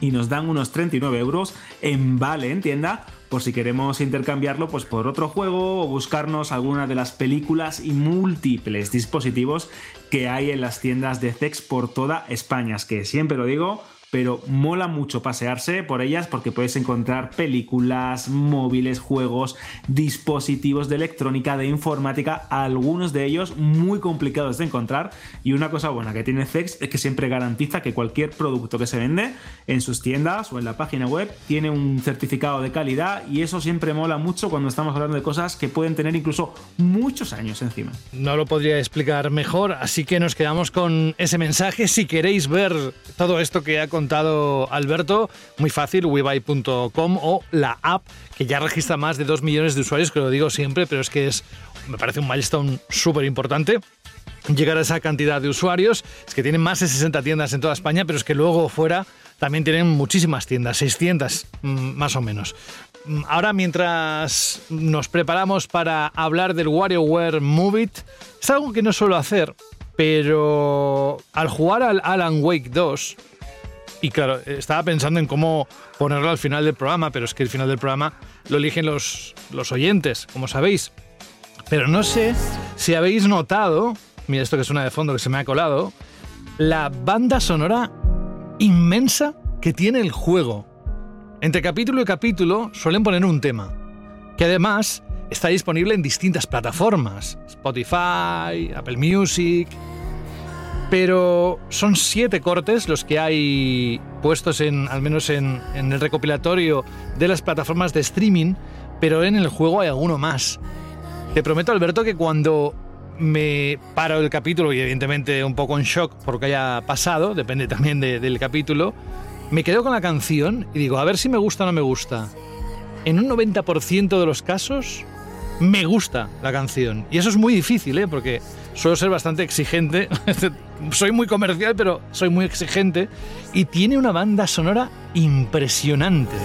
y 0.00 0.10
nos 0.10 0.28
dan 0.28 0.48
unos 0.48 0.72
39 0.72 1.18
euros 1.18 1.54
en 1.82 2.18
vale 2.18 2.50
en 2.50 2.60
tienda 2.60 3.06
por 3.28 3.42
si 3.42 3.52
queremos 3.52 4.00
intercambiarlo 4.00 4.68
pues 4.68 4.84
por 4.84 5.06
otro 5.06 5.28
juego 5.28 5.82
o 5.82 5.86
buscarnos 5.86 6.50
alguna 6.50 6.86
de 6.86 6.96
las 6.96 7.12
películas 7.12 7.80
y 7.80 7.92
múltiples 7.92 8.90
dispositivos 8.90 9.70
que 10.10 10.28
hay 10.28 10.50
en 10.50 10.60
las 10.60 10.80
tiendas 10.80 11.20
de 11.20 11.32
Zex 11.32 11.62
por 11.62 11.88
toda 11.88 12.26
España. 12.28 12.74
Es 12.74 12.84
que 12.84 13.04
siempre 13.04 13.38
lo 13.38 13.46
digo, 13.46 13.84
pero 14.10 14.42
mola 14.46 14.88
mucho 14.88 15.22
pasearse 15.22 15.82
por 15.82 16.02
ellas 16.02 16.26
porque 16.26 16.52
puedes 16.52 16.76
encontrar 16.76 17.30
películas, 17.30 18.28
móviles, 18.28 18.98
juegos, 18.98 19.56
dispositivos 19.88 20.88
de 20.88 20.96
electrónica, 20.96 21.56
de 21.56 21.66
informática, 21.66 22.34
algunos 22.50 23.12
de 23.12 23.24
ellos 23.24 23.56
muy 23.56 24.00
complicados 24.00 24.58
de 24.58 24.64
encontrar. 24.64 25.10
Y 25.44 25.52
una 25.52 25.70
cosa 25.70 25.90
buena 25.90 26.12
que 26.12 26.24
tiene 26.24 26.46
Zex 26.46 26.78
es 26.80 26.88
que 26.88 26.98
siempre 26.98 27.28
garantiza 27.28 27.82
que 27.82 27.94
cualquier 27.94 28.30
producto 28.30 28.78
que 28.78 28.86
se 28.86 28.98
vende 28.98 29.32
en 29.66 29.80
sus 29.80 30.02
tiendas 30.02 30.52
o 30.52 30.58
en 30.58 30.64
la 30.64 30.76
página 30.76 31.06
web 31.06 31.30
tiene 31.46 31.70
un 31.70 32.00
certificado 32.00 32.60
de 32.62 32.72
calidad 32.72 33.22
y 33.28 33.42
eso 33.42 33.60
siempre 33.60 33.94
mola 33.94 34.18
mucho 34.18 34.50
cuando 34.50 34.68
estamos 34.68 34.94
hablando 34.94 35.16
de 35.16 35.22
cosas 35.22 35.56
que 35.56 35.68
pueden 35.68 35.94
tener 35.94 36.16
incluso 36.16 36.54
muchos 36.78 37.32
años 37.32 37.62
encima. 37.62 37.92
No 38.12 38.36
lo 38.36 38.46
podría 38.46 38.78
explicar 38.78 39.30
mejor, 39.30 39.72
así 39.72 40.04
que 40.04 40.18
nos 40.20 40.34
quedamos 40.34 40.70
con 40.70 41.14
ese 41.18 41.38
mensaje. 41.38 41.86
Si 41.88 42.06
queréis 42.06 42.48
ver 42.48 42.74
todo 43.16 43.40
esto 43.40 43.62
que 43.62 43.80
ha 43.80 43.88
contado 44.00 44.66
Alberto, 44.72 45.28
muy 45.58 45.68
fácil, 45.68 46.06
webuy.com 46.06 47.18
o 47.20 47.44
la 47.50 47.78
app 47.82 48.02
que 48.34 48.46
ya 48.46 48.58
registra 48.58 48.96
más 48.96 49.18
de 49.18 49.26
2 49.26 49.42
millones 49.42 49.74
de 49.74 49.82
usuarios, 49.82 50.10
que 50.10 50.20
lo 50.20 50.30
digo 50.30 50.48
siempre, 50.48 50.86
pero 50.86 51.02
es 51.02 51.10
que 51.10 51.26
es, 51.26 51.44
me 51.86 51.98
parece 51.98 52.20
un 52.20 52.26
milestone 52.26 52.78
súper 52.88 53.26
importante 53.26 53.78
llegar 54.56 54.78
a 54.78 54.80
esa 54.80 55.00
cantidad 55.00 55.42
de 55.42 55.50
usuarios. 55.50 56.02
Es 56.26 56.34
que 56.34 56.42
tienen 56.42 56.62
más 56.62 56.80
de 56.80 56.88
60 56.88 57.20
tiendas 57.20 57.52
en 57.52 57.60
toda 57.60 57.74
España, 57.74 58.06
pero 58.06 58.16
es 58.16 58.24
que 58.24 58.34
luego 58.34 58.70
fuera 58.70 59.06
también 59.38 59.64
tienen 59.64 59.86
muchísimas 59.86 60.46
tiendas, 60.46 60.78
600 60.78 61.46
mm, 61.60 61.68
más 61.68 62.16
o 62.16 62.22
menos. 62.22 62.56
Mm, 63.04 63.24
Ahora, 63.28 63.52
mientras 63.52 64.62
nos 64.70 65.08
preparamos 65.08 65.66
para 65.66 66.06
hablar 66.06 66.54
del 66.54 66.68
WarioWare 66.68 67.42
Move 67.42 67.82
It, 67.82 67.98
es 68.42 68.48
algo 68.48 68.72
que 68.72 68.80
no 68.80 68.94
suelo 68.94 69.16
hacer, 69.16 69.54
pero 69.94 71.18
al 71.34 71.48
jugar 71.48 71.82
al 71.82 72.00
Alan 72.02 72.42
Wake 72.42 72.70
2, 72.70 73.16
y 74.02 74.10
claro, 74.10 74.40
estaba 74.46 74.82
pensando 74.82 75.20
en 75.20 75.26
cómo 75.26 75.68
ponerlo 75.98 76.30
al 76.30 76.38
final 76.38 76.64
del 76.64 76.74
programa, 76.74 77.10
pero 77.10 77.24
es 77.24 77.34
que 77.34 77.42
el 77.42 77.48
final 77.48 77.68
del 77.68 77.78
programa 77.78 78.14
lo 78.48 78.56
eligen 78.56 78.86
los, 78.86 79.34
los 79.50 79.72
oyentes, 79.72 80.26
como 80.32 80.48
sabéis. 80.48 80.92
Pero 81.68 81.86
no 81.86 82.02
sé 82.02 82.34
si 82.76 82.94
habéis 82.94 83.28
notado, 83.28 83.94
mira 84.26 84.42
esto 84.42 84.56
que 84.56 84.64
suena 84.64 84.84
de 84.84 84.90
fondo 84.90 85.12
que 85.12 85.18
se 85.18 85.28
me 85.28 85.38
ha 85.38 85.44
colado, 85.44 85.92
la 86.58 86.88
banda 86.88 87.40
sonora 87.40 87.90
inmensa 88.58 89.34
que 89.60 89.72
tiene 89.72 90.00
el 90.00 90.10
juego. 90.10 90.66
Entre 91.40 91.62
capítulo 91.62 92.00
y 92.02 92.04
capítulo 92.04 92.70
suelen 92.74 93.02
poner 93.02 93.24
un 93.24 93.40
tema, 93.40 93.72
que 94.36 94.44
además 94.44 95.02
está 95.30 95.48
disponible 95.48 95.94
en 95.94 96.02
distintas 96.02 96.46
plataformas, 96.46 97.38
Spotify, 97.46 98.72
Apple 98.74 98.96
Music, 98.96 99.68
pero 100.90 101.58
son 101.68 101.94
siete 101.96 102.40
cortes 102.40 102.88
los 102.88 103.04
que 103.04 103.18
hay 103.18 104.00
puestos 104.22 104.60
en, 104.60 104.88
al 104.88 105.00
menos 105.02 105.30
en, 105.30 105.60
en 105.74 105.92
el 105.92 106.00
recopilatorio 106.00 106.84
de 107.18 107.28
las 107.28 107.42
plataformas 107.42 107.92
de 107.92 108.00
streaming, 108.00 108.54
pero 109.00 109.22
en 109.24 109.36
el 109.36 109.46
juego 109.48 109.80
hay 109.80 109.88
alguno 109.88 110.18
más. 110.18 110.58
Te 111.32 111.42
prometo, 111.44 111.70
Alberto, 111.72 112.02
que 112.02 112.16
cuando 112.16 112.74
me 113.18 113.78
paro 113.94 114.18
el 114.18 114.30
capítulo 114.30 114.72
y 114.72 114.80
evidentemente 114.80 115.44
un 115.44 115.54
poco 115.54 115.78
en 115.78 115.84
shock 115.84 116.12
por 116.24 116.34
lo 116.34 116.40
que 116.40 116.46
haya 116.46 116.82
pasado, 116.86 117.34
depende 117.34 117.68
también 117.68 118.00
de- 118.00 118.18
del 118.18 118.38
capítulo, 118.38 118.92
me 119.50 119.62
quedo 119.62 119.82
con 119.82 119.92
la 119.92 120.00
canción 120.00 120.66
y 120.74 120.78
digo, 120.80 120.98
a 120.98 121.04
ver 121.04 121.18
si 121.18 121.28
me 121.28 121.38
gusta 121.38 121.64
o 121.64 121.66
no 121.66 121.72
me 121.72 121.80
gusta. 121.82 122.28
En 123.04 123.18
un 123.18 123.28
90% 123.28 124.18
de 124.18 124.26
los 124.26 124.42
casos, 124.42 125.04
me 125.60 125.84
gusta 125.84 126.28
la 126.42 126.52
canción. 126.52 127.06
Y 127.10 127.18
eso 127.18 127.28
es 127.28 127.36
muy 127.36 127.54
difícil, 127.54 127.98
¿eh? 127.98 128.08
porque 128.08 128.40
suelo 128.74 128.96
ser 128.96 129.10
bastante 129.10 129.42
exigente. 129.42 130.08
soy 130.90 131.12
muy 131.12 131.26
comercial, 131.26 131.74
pero 131.76 132.00
soy 132.10 132.30
muy 132.30 132.44
exigente. 132.44 133.08
Y 133.52 133.66
tiene 133.66 133.98
una 133.98 134.12
banda 134.12 134.46
sonora 134.46 134.90
impresionante. 135.14 136.36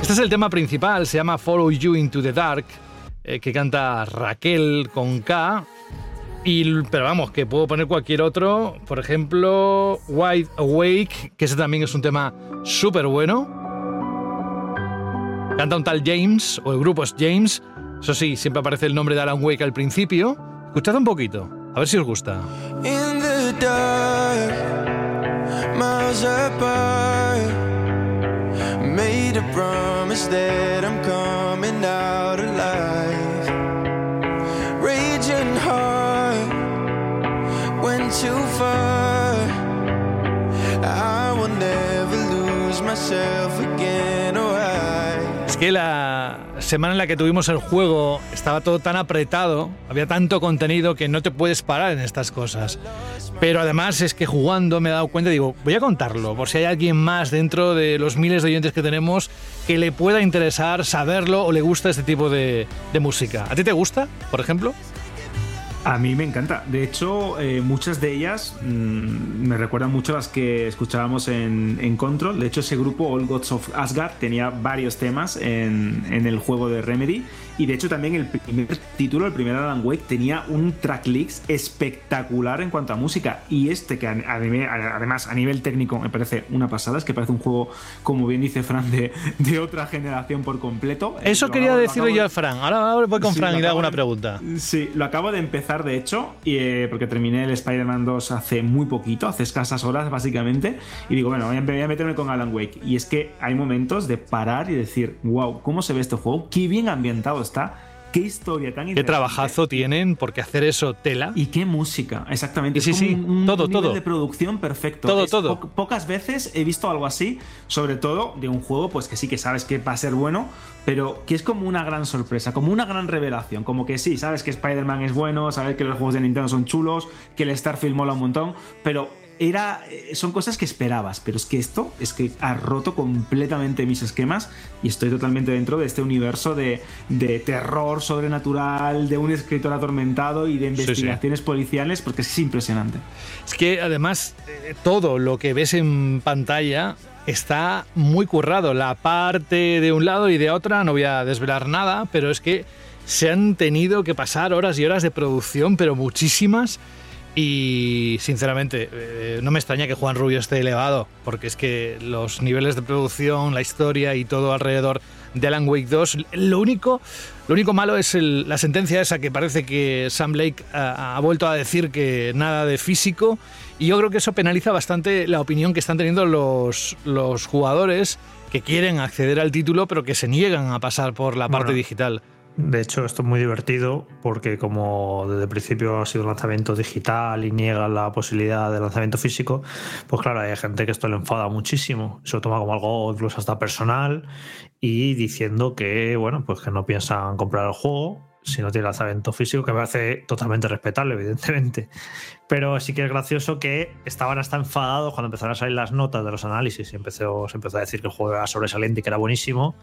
Este 0.00 0.12
es 0.12 0.18
el 0.18 0.28
tema 0.28 0.50
principal, 0.50 1.06
se 1.06 1.16
llama 1.16 1.38
Follow 1.38 1.70
You 1.70 1.94
Into 1.94 2.20
the 2.20 2.34
Dark, 2.34 2.66
eh, 3.24 3.40
que 3.40 3.54
canta 3.54 4.04
Raquel 4.04 4.90
con 4.92 5.20
K. 5.20 5.64
Y, 6.44 6.82
pero 6.90 7.04
vamos, 7.04 7.30
que 7.30 7.46
puedo 7.46 7.66
poner 7.66 7.86
cualquier 7.86 8.20
otro, 8.20 8.76
por 8.86 8.98
ejemplo, 8.98 9.98
Wide 10.08 10.48
Awake, 10.58 11.32
que 11.38 11.46
ese 11.46 11.56
también 11.56 11.84
es 11.84 11.94
un 11.94 12.02
tema 12.02 12.34
súper 12.64 13.06
bueno. 13.06 13.63
Canta 15.56 15.76
un 15.76 15.84
tal 15.84 16.02
James, 16.04 16.60
o 16.64 16.72
el 16.72 16.80
grupo 16.80 17.04
es 17.04 17.14
James. 17.16 17.62
Eso 18.00 18.12
sí, 18.12 18.36
siempre 18.36 18.60
aparece 18.60 18.86
el 18.86 18.94
nombre 18.94 19.14
de 19.14 19.20
Alan 19.20 19.42
Wake 19.42 19.62
al 19.62 19.72
principio. 19.72 20.36
Escuchad 20.66 20.96
un 20.96 21.04
poquito, 21.04 21.48
a 21.74 21.78
ver 21.78 21.88
si 21.88 21.96
os 21.96 22.04
gusta. 22.04 22.40
In 22.82 23.20
the 23.20 23.54
dark, 23.60 24.52
miles 25.78 26.24
apart. 26.24 27.52
Made 28.82 29.36
a 29.38 29.52
promise 29.52 30.26
that 30.28 30.84
I'm 30.84 31.00
coming 31.02 31.84
out 31.84 32.40
alive. 32.40 33.48
Raging 34.82 35.56
heart 35.56 36.48
went 37.80 38.12
too 38.12 38.38
far. 38.58 39.36
I 40.82 41.32
will 41.32 41.48
never 41.48 42.16
lose 42.34 42.82
myself 42.82 43.58
again. 43.60 44.23
Que 45.64 45.72
la 45.72 46.40
semana 46.58 46.92
en 46.92 46.98
la 46.98 47.06
que 47.06 47.16
tuvimos 47.16 47.48
el 47.48 47.56
juego 47.56 48.20
estaba 48.34 48.60
todo 48.60 48.80
tan 48.80 48.96
apretado, 48.96 49.70
había 49.88 50.06
tanto 50.06 50.38
contenido 50.38 50.94
que 50.94 51.08
no 51.08 51.22
te 51.22 51.30
puedes 51.30 51.62
parar 51.62 51.92
en 51.92 52.00
estas 52.00 52.30
cosas. 52.30 52.78
Pero 53.40 53.60
además 53.60 54.02
es 54.02 54.12
que 54.12 54.26
jugando 54.26 54.82
me 54.82 54.90
he 54.90 54.92
dado 54.92 55.08
cuenta, 55.08 55.30
digo, 55.30 55.56
voy 55.64 55.72
a 55.72 55.80
contarlo, 55.80 56.36
por 56.36 56.50
si 56.50 56.58
hay 56.58 56.64
alguien 56.64 56.98
más 56.98 57.30
dentro 57.30 57.74
de 57.74 57.98
los 57.98 58.18
miles 58.18 58.42
de 58.42 58.50
oyentes 58.50 58.74
que 58.74 58.82
tenemos 58.82 59.30
que 59.66 59.78
le 59.78 59.90
pueda 59.90 60.20
interesar 60.20 60.84
saberlo 60.84 61.46
o 61.46 61.50
le 61.50 61.62
gusta 61.62 61.88
este 61.88 62.02
tipo 62.02 62.28
de, 62.28 62.66
de 62.92 63.00
música. 63.00 63.46
¿A 63.48 63.54
ti 63.54 63.64
te 63.64 63.72
gusta, 63.72 64.06
por 64.30 64.40
ejemplo? 64.40 64.74
A 65.84 65.98
mí 65.98 66.14
me 66.14 66.24
encanta. 66.24 66.64
De 66.66 66.82
hecho, 66.82 67.38
eh, 67.38 67.60
muchas 67.60 68.00
de 68.00 68.12
ellas 68.12 68.56
mm, 68.62 69.46
me 69.46 69.58
recuerdan 69.58 69.92
mucho 69.92 70.12
a 70.12 70.16
las 70.16 70.28
que 70.28 70.66
escuchábamos 70.66 71.28
en, 71.28 71.96
Control. 71.98 72.40
De 72.40 72.46
hecho, 72.46 72.60
ese 72.60 72.76
grupo, 72.76 73.06
All 73.08 73.26
Gods 73.26 73.52
of 73.52 73.68
Asgard, 73.74 74.12
tenía 74.18 74.48
varios 74.50 74.96
temas 74.96 75.36
en 75.36 76.26
el 76.26 76.38
juego 76.38 76.68
de 76.70 76.80
Remedy. 76.80 77.24
Y 77.58 77.66
de 77.66 77.74
hecho 77.74 77.88
también 77.88 78.14
el 78.14 78.26
primer 78.26 78.66
título, 78.96 79.26
el 79.26 79.32
primer 79.32 79.54
Alan 79.54 79.80
Wake, 79.84 80.02
tenía 80.08 80.44
un 80.48 80.72
tracklist 80.72 81.48
espectacular 81.48 82.60
en 82.60 82.70
cuanto 82.70 82.92
a 82.92 82.96
música. 82.96 83.42
Y 83.48 83.68
este, 83.70 83.98
que 83.98 84.06
además 84.08 85.28
a 85.28 85.34
nivel 85.34 85.62
técnico 85.62 85.98
me 85.98 86.08
parece 86.10 86.44
una 86.50 86.68
pasada, 86.68 86.98
es 86.98 87.04
que 87.04 87.14
parece 87.14 87.32
un 87.32 87.38
juego, 87.38 87.68
como 88.02 88.26
bien 88.26 88.40
dice 88.40 88.62
Fran, 88.62 88.90
de, 88.90 89.12
de 89.38 89.58
otra 89.58 89.86
generación 89.86 90.42
por 90.42 90.58
completo. 90.58 91.16
Eso 91.22 91.46
lo 91.46 91.52
quería 91.52 91.68
acabo- 91.70 91.76
lo 91.76 91.82
decirle 91.82 92.08
acabo 92.10 92.16
yo 92.16 92.24
a 92.24 92.28
Fran. 92.28 92.58
Ahora, 92.58 92.90
ahora 92.92 93.06
voy 93.06 93.20
con 93.20 93.32
Sí, 93.34 93.38
Fran 93.40 93.56
y 93.56 93.60
le 93.60 93.68
hago 93.68 93.78
una 93.78 93.88
de- 93.90 93.94
pregunta. 93.94 94.40
Sí, 94.56 94.90
lo 94.94 95.04
acabo 95.04 95.30
de 95.32 95.38
empezar, 95.38 95.84
de 95.84 95.96
hecho, 95.96 96.34
y, 96.44 96.56
eh, 96.56 96.86
porque 96.90 97.06
terminé 97.06 97.44
el 97.44 97.50
Spider-Man 97.50 98.04
2 98.04 98.30
hace 98.32 98.62
muy 98.62 98.86
poquito, 98.86 99.28
hace 99.28 99.42
escasas 99.42 99.84
horas 99.84 100.10
básicamente, 100.10 100.78
y 101.08 101.14
digo, 101.14 101.28
bueno, 101.30 101.46
voy 101.46 101.56
a, 101.56 101.60
voy 101.60 101.80
a 101.80 101.88
meterme 101.88 102.14
con 102.14 102.30
Alan 102.30 102.52
Wake. 102.54 102.80
Y 102.84 102.96
es 102.96 103.06
que 103.06 103.32
hay 103.40 103.54
momentos 103.54 104.08
de 104.08 104.18
parar 104.18 104.70
y 104.70 104.74
decir, 104.74 105.18
wow, 105.22 105.60
¿cómo 105.62 105.82
se 105.82 105.92
ve 105.92 106.00
este 106.00 106.16
juego? 106.16 106.48
Qué 106.50 106.68
bien 106.68 106.88
ambientado 106.88 107.40
está, 107.44 107.74
qué 108.12 108.20
historia 108.20 108.72
tan 108.74 108.84
Qué 108.86 108.90
interesante. 108.92 109.04
trabajazo 109.12 109.66
tienen, 109.68 110.14
porque 110.16 110.40
hacer 110.40 110.62
eso 110.64 110.94
tela. 110.94 111.32
Y 111.34 111.46
qué 111.46 111.64
música, 111.64 112.24
exactamente. 112.30 112.80
Sí, 112.80 112.90
es 112.90 112.96
sí, 112.98 113.14
un, 113.14 113.24
un 113.24 113.46
todo, 113.46 113.66
nivel 113.68 113.82
todo. 113.82 113.94
de 113.94 114.00
producción 114.02 114.58
perfecto. 114.58 115.08
Todo, 115.08 115.24
Es 115.24 115.30
todo. 115.30 115.58
po- 115.60 115.68
pocas 115.68 116.06
veces 116.06 116.52
he 116.54 116.62
visto 116.64 116.88
algo 116.88 117.06
así, 117.06 117.38
sobre 117.66 117.96
todo 117.96 118.34
de 118.40 118.48
un 118.48 118.60
juego, 118.60 118.88
pues 118.88 119.08
que 119.08 119.16
sí 119.16 119.26
que 119.28 119.36
sabes 119.38 119.64
que 119.64 119.78
va 119.78 119.92
a 119.92 119.96
ser 119.96 120.14
bueno, 120.14 120.48
pero 120.84 121.24
que 121.26 121.34
es 121.34 121.42
como 121.42 121.66
una 121.66 121.82
gran 121.82 122.06
sorpresa, 122.06 122.52
como 122.54 122.70
una 122.72 122.84
gran 122.84 123.08
revelación. 123.08 123.64
Como 123.64 123.84
que 123.84 123.98
sí, 123.98 124.16
sabes 124.16 124.42
que 124.44 124.50
Spider-Man 124.50 125.02
es 125.02 125.12
bueno, 125.12 125.50
sabes 125.50 125.74
que 125.76 125.82
los 125.84 125.96
juegos 125.96 126.14
de 126.14 126.20
Nintendo 126.20 126.48
son 126.48 126.66
chulos, 126.66 127.08
que 127.36 127.42
el 127.42 127.56
Starfield 127.56 127.96
mola 127.96 128.12
un 128.12 128.20
montón, 128.20 128.54
pero 128.84 129.08
era, 129.38 129.84
eh, 129.90 130.14
son 130.14 130.32
cosas 130.32 130.56
que 130.56 130.64
esperabas. 130.64 131.20
Pero 131.20 131.36
es 131.36 131.46
que 131.46 131.58
esto 131.58 131.92
es 132.00 132.12
que 132.12 132.30
ha 132.40 132.54
roto 132.54 132.94
completamente 132.94 133.86
mis 133.86 134.02
esquemas 134.02 134.50
y 134.82 134.88
estoy 134.88 135.10
totalmente 135.10 135.52
dentro 135.52 135.78
de 135.78 135.86
este 135.86 136.02
universo 136.02 136.54
de, 136.54 136.82
de 137.08 137.38
terror 137.38 138.02
sobrenatural, 138.02 139.08
de 139.08 139.18
un 139.18 139.30
escritor 139.30 139.72
atormentado 139.72 140.48
y 140.48 140.58
de 140.58 140.74
sí. 140.74 140.82
investigaciones 140.82 141.40
policiales, 141.40 142.02
porque 142.02 142.22
es 142.22 142.38
impresionante. 142.38 142.98
Es 143.46 143.54
que 143.54 143.80
además 143.80 144.34
eh, 144.48 144.74
todo 144.82 145.18
lo 145.18 145.38
que 145.38 145.54
ves 145.54 145.74
en 145.74 146.20
pantalla 146.22 146.96
está 147.26 147.86
muy 147.94 148.26
currado. 148.26 148.74
La 148.74 148.94
parte 148.94 149.80
de 149.80 149.92
un 149.92 150.04
lado 150.04 150.28
y 150.28 150.38
de 150.38 150.50
otra, 150.50 150.84
no 150.84 150.92
voy 150.92 151.04
a 151.04 151.24
desvelar 151.24 151.68
nada, 151.68 152.06
pero 152.10 152.30
es 152.30 152.40
que 152.40 152.64
se 153.06 153.30
han 153.30 153.54
tenido 153.54 154.04
que 154.04 154.14
pasar 154.14 154.52
horas 154.52 154.78
y 154.78 154.84
horas 154.84 155.02
de 155.02 155.10
producción, 155.10 155.76
pero 155.76 155.94
muchísimas. 155.94 156.78
Y 157.36 158.16
sinceramente, 158.20 158.88
eh, 158.92 159.40
no 159.42 159.50
me 159.50 159.58
extraña 159.58 159.86
que 159.88 159.94
Juan 159.94 160.14
Rubio 160.14 160.38
esté 160.38 160.60
elevado, 160.60 161.08
porque 161.24 161.48
es 161.48 161.56
que 161.56 161.98
los 162.00 162.42
niveles 162.42 162.76
de 162.76 162.82
producción, 162.82 163.54
la 163.54 163.60
historia 163.60 164.14
y 164.14 164.24
todo 164.24 164.52
alrededor 164.52 165.00
de 165.34 165.46
Alan 165.48 165.68
Wake 165.68 165.86
2, 165.88 166.18
lo 166.32 166.60
único, 166.60 167.00
lo 167.48 167.54
único 167.54 167.72
malo 167.72 167.96
es 167.96 168.14
el- 168.14 168.48
la 168.48 168.56
sentencia 168.56 169.00
esa 169.00 169.18
que 169.18 169.32
parece 169.32 169.66
que 169.66 170.06
Sam 170.10 170.30
Blake 170.32 170.62
ha, 170.72 171.16
ha 171.16 171.20
vuelto 171.20 171.48
a 171.48 171.56
decir 171.56 171.90
que 171.90 172.30
nada 172.36 172.66
de 172.66 172.78
físico, 172.78 173.36
y 173.80 173.88
yo 173.88 173.98
creo 173.98 174.10
que 174.10 174.18
eso 174.18 174.32
penaliza 174.32 174.70
bastante 174.70 175.26
la 175.26 175.40
opinión 175.40 175.74
que 175.74 175.80
están 175.80 175.96
teniendo 175.96 176.26
los, 176.26 176.96
los 177.04 177.46
jugadores 177.46 178.20
que 178.52 178.60
quieren 178.60 179.00
acceder 179.00 179.40
al 179.40 179.50
título, 179.50 179.88
pero 179.88 180.04
que 180.04 180.14
se 180.14 180.28
niegan 180.28 180.70
a 180.70 180.78
pasar 180.78 181.14
por 181.14 181.36
la 181.36 181.48
parte 181.48 181.64
Bueno, 181.66 181.76
digital. 181.78 182.22
De 182.56 182.80
hecho, 182.80 183.04
esto 183.04 183.22
es 183.22 183.28
muy 183.28 183.40
divertido 183.40 184.06
porque 184.22 184.58
como 184.58 185.26
desde 185.28 185.42
el 185.42 185.48
principio 185.48 186.00
ha 186.00 186.06
sido 186.06 186.22
un 186.22 186.28
lanzamiento 186.30 186.76
digital 186.76 187.44
y 187.44 187.50
niega 187.50 187.88
la 187.88 188.12
posibilidad 188.12 188.70
de 188.72 188.78
lanzamiento 188.78 189.18
físico, 189.18 189.62
pues 190.06 190.22
claro, 190.22 190.40
hay 190.40 190.54
gente 190.54 190.86
que 190.86 190.92
esto 190.92 191.08
le 191.08 191.16
enfada 191.16 191.48
muchísimo. 191.48 192.20
Se 192.22 192.36
lo 192.36 192.40
toma 192.40 192.60
como 192.60 192.72
algo 192.72 193.12
incluso 193.12 193.38
hasta 193.38 193.58
personal 193.58 194.28
y 194.80 195.14
diciendo 195.14 195.74
que, 195.74 196.14
bueno, 196.16 196.44
pues 196.44 196.60
que 196.60 196.70
no 196.70 196.86
piensan 196.86 197.36
comprar 197.36 197.66
el 197.66 197.72
juego 197.72 198.22
si 198.44 198.62
no 198.62 198.70
tiene 198.70 198.84
lanzamiento 198.84 199.32
físico, 199.32 199.64
que 199.64 199.72
me 199.72 199.78
parece 199.78 200.16
totalmente 200.28 200.68
respetable, 200.68 201.14
evidentemente. 201.14 201.88
Pero 202.48 202.78
sí 202.78 202.92
que 202.92 203.02
es 203.02 203.10
gracioso 203.10 203.58
que 203.58 203.96
estaban 204.04 204.38
hasta 204.38 204.56
enfadados 204.56 205.14
cuando 205.14 205.26
empezaron 205.26 205.52
a 205.52 205.54
salir 205.54 205.74
las 205.74 205.92
notas 205.92 206.24
de 206.24 206.30
los 206.30 206.44
análisis 206.44 206.92
y 206.92 206.96
empezó, 206.96 207.48
se 207.48 207.56
empezó 207.56 207.78
a 207.78 207.80
decir 207.80 208.00
que 208.00 208.08
el 208.08 208.12
juego 208.12 208.34
era 208.34 208.46
sobresaliente 208.46 209.00
y 209.00 209.02
que 209.02 209.08
era 209.08 209.16
buenísimo 209.16 209.74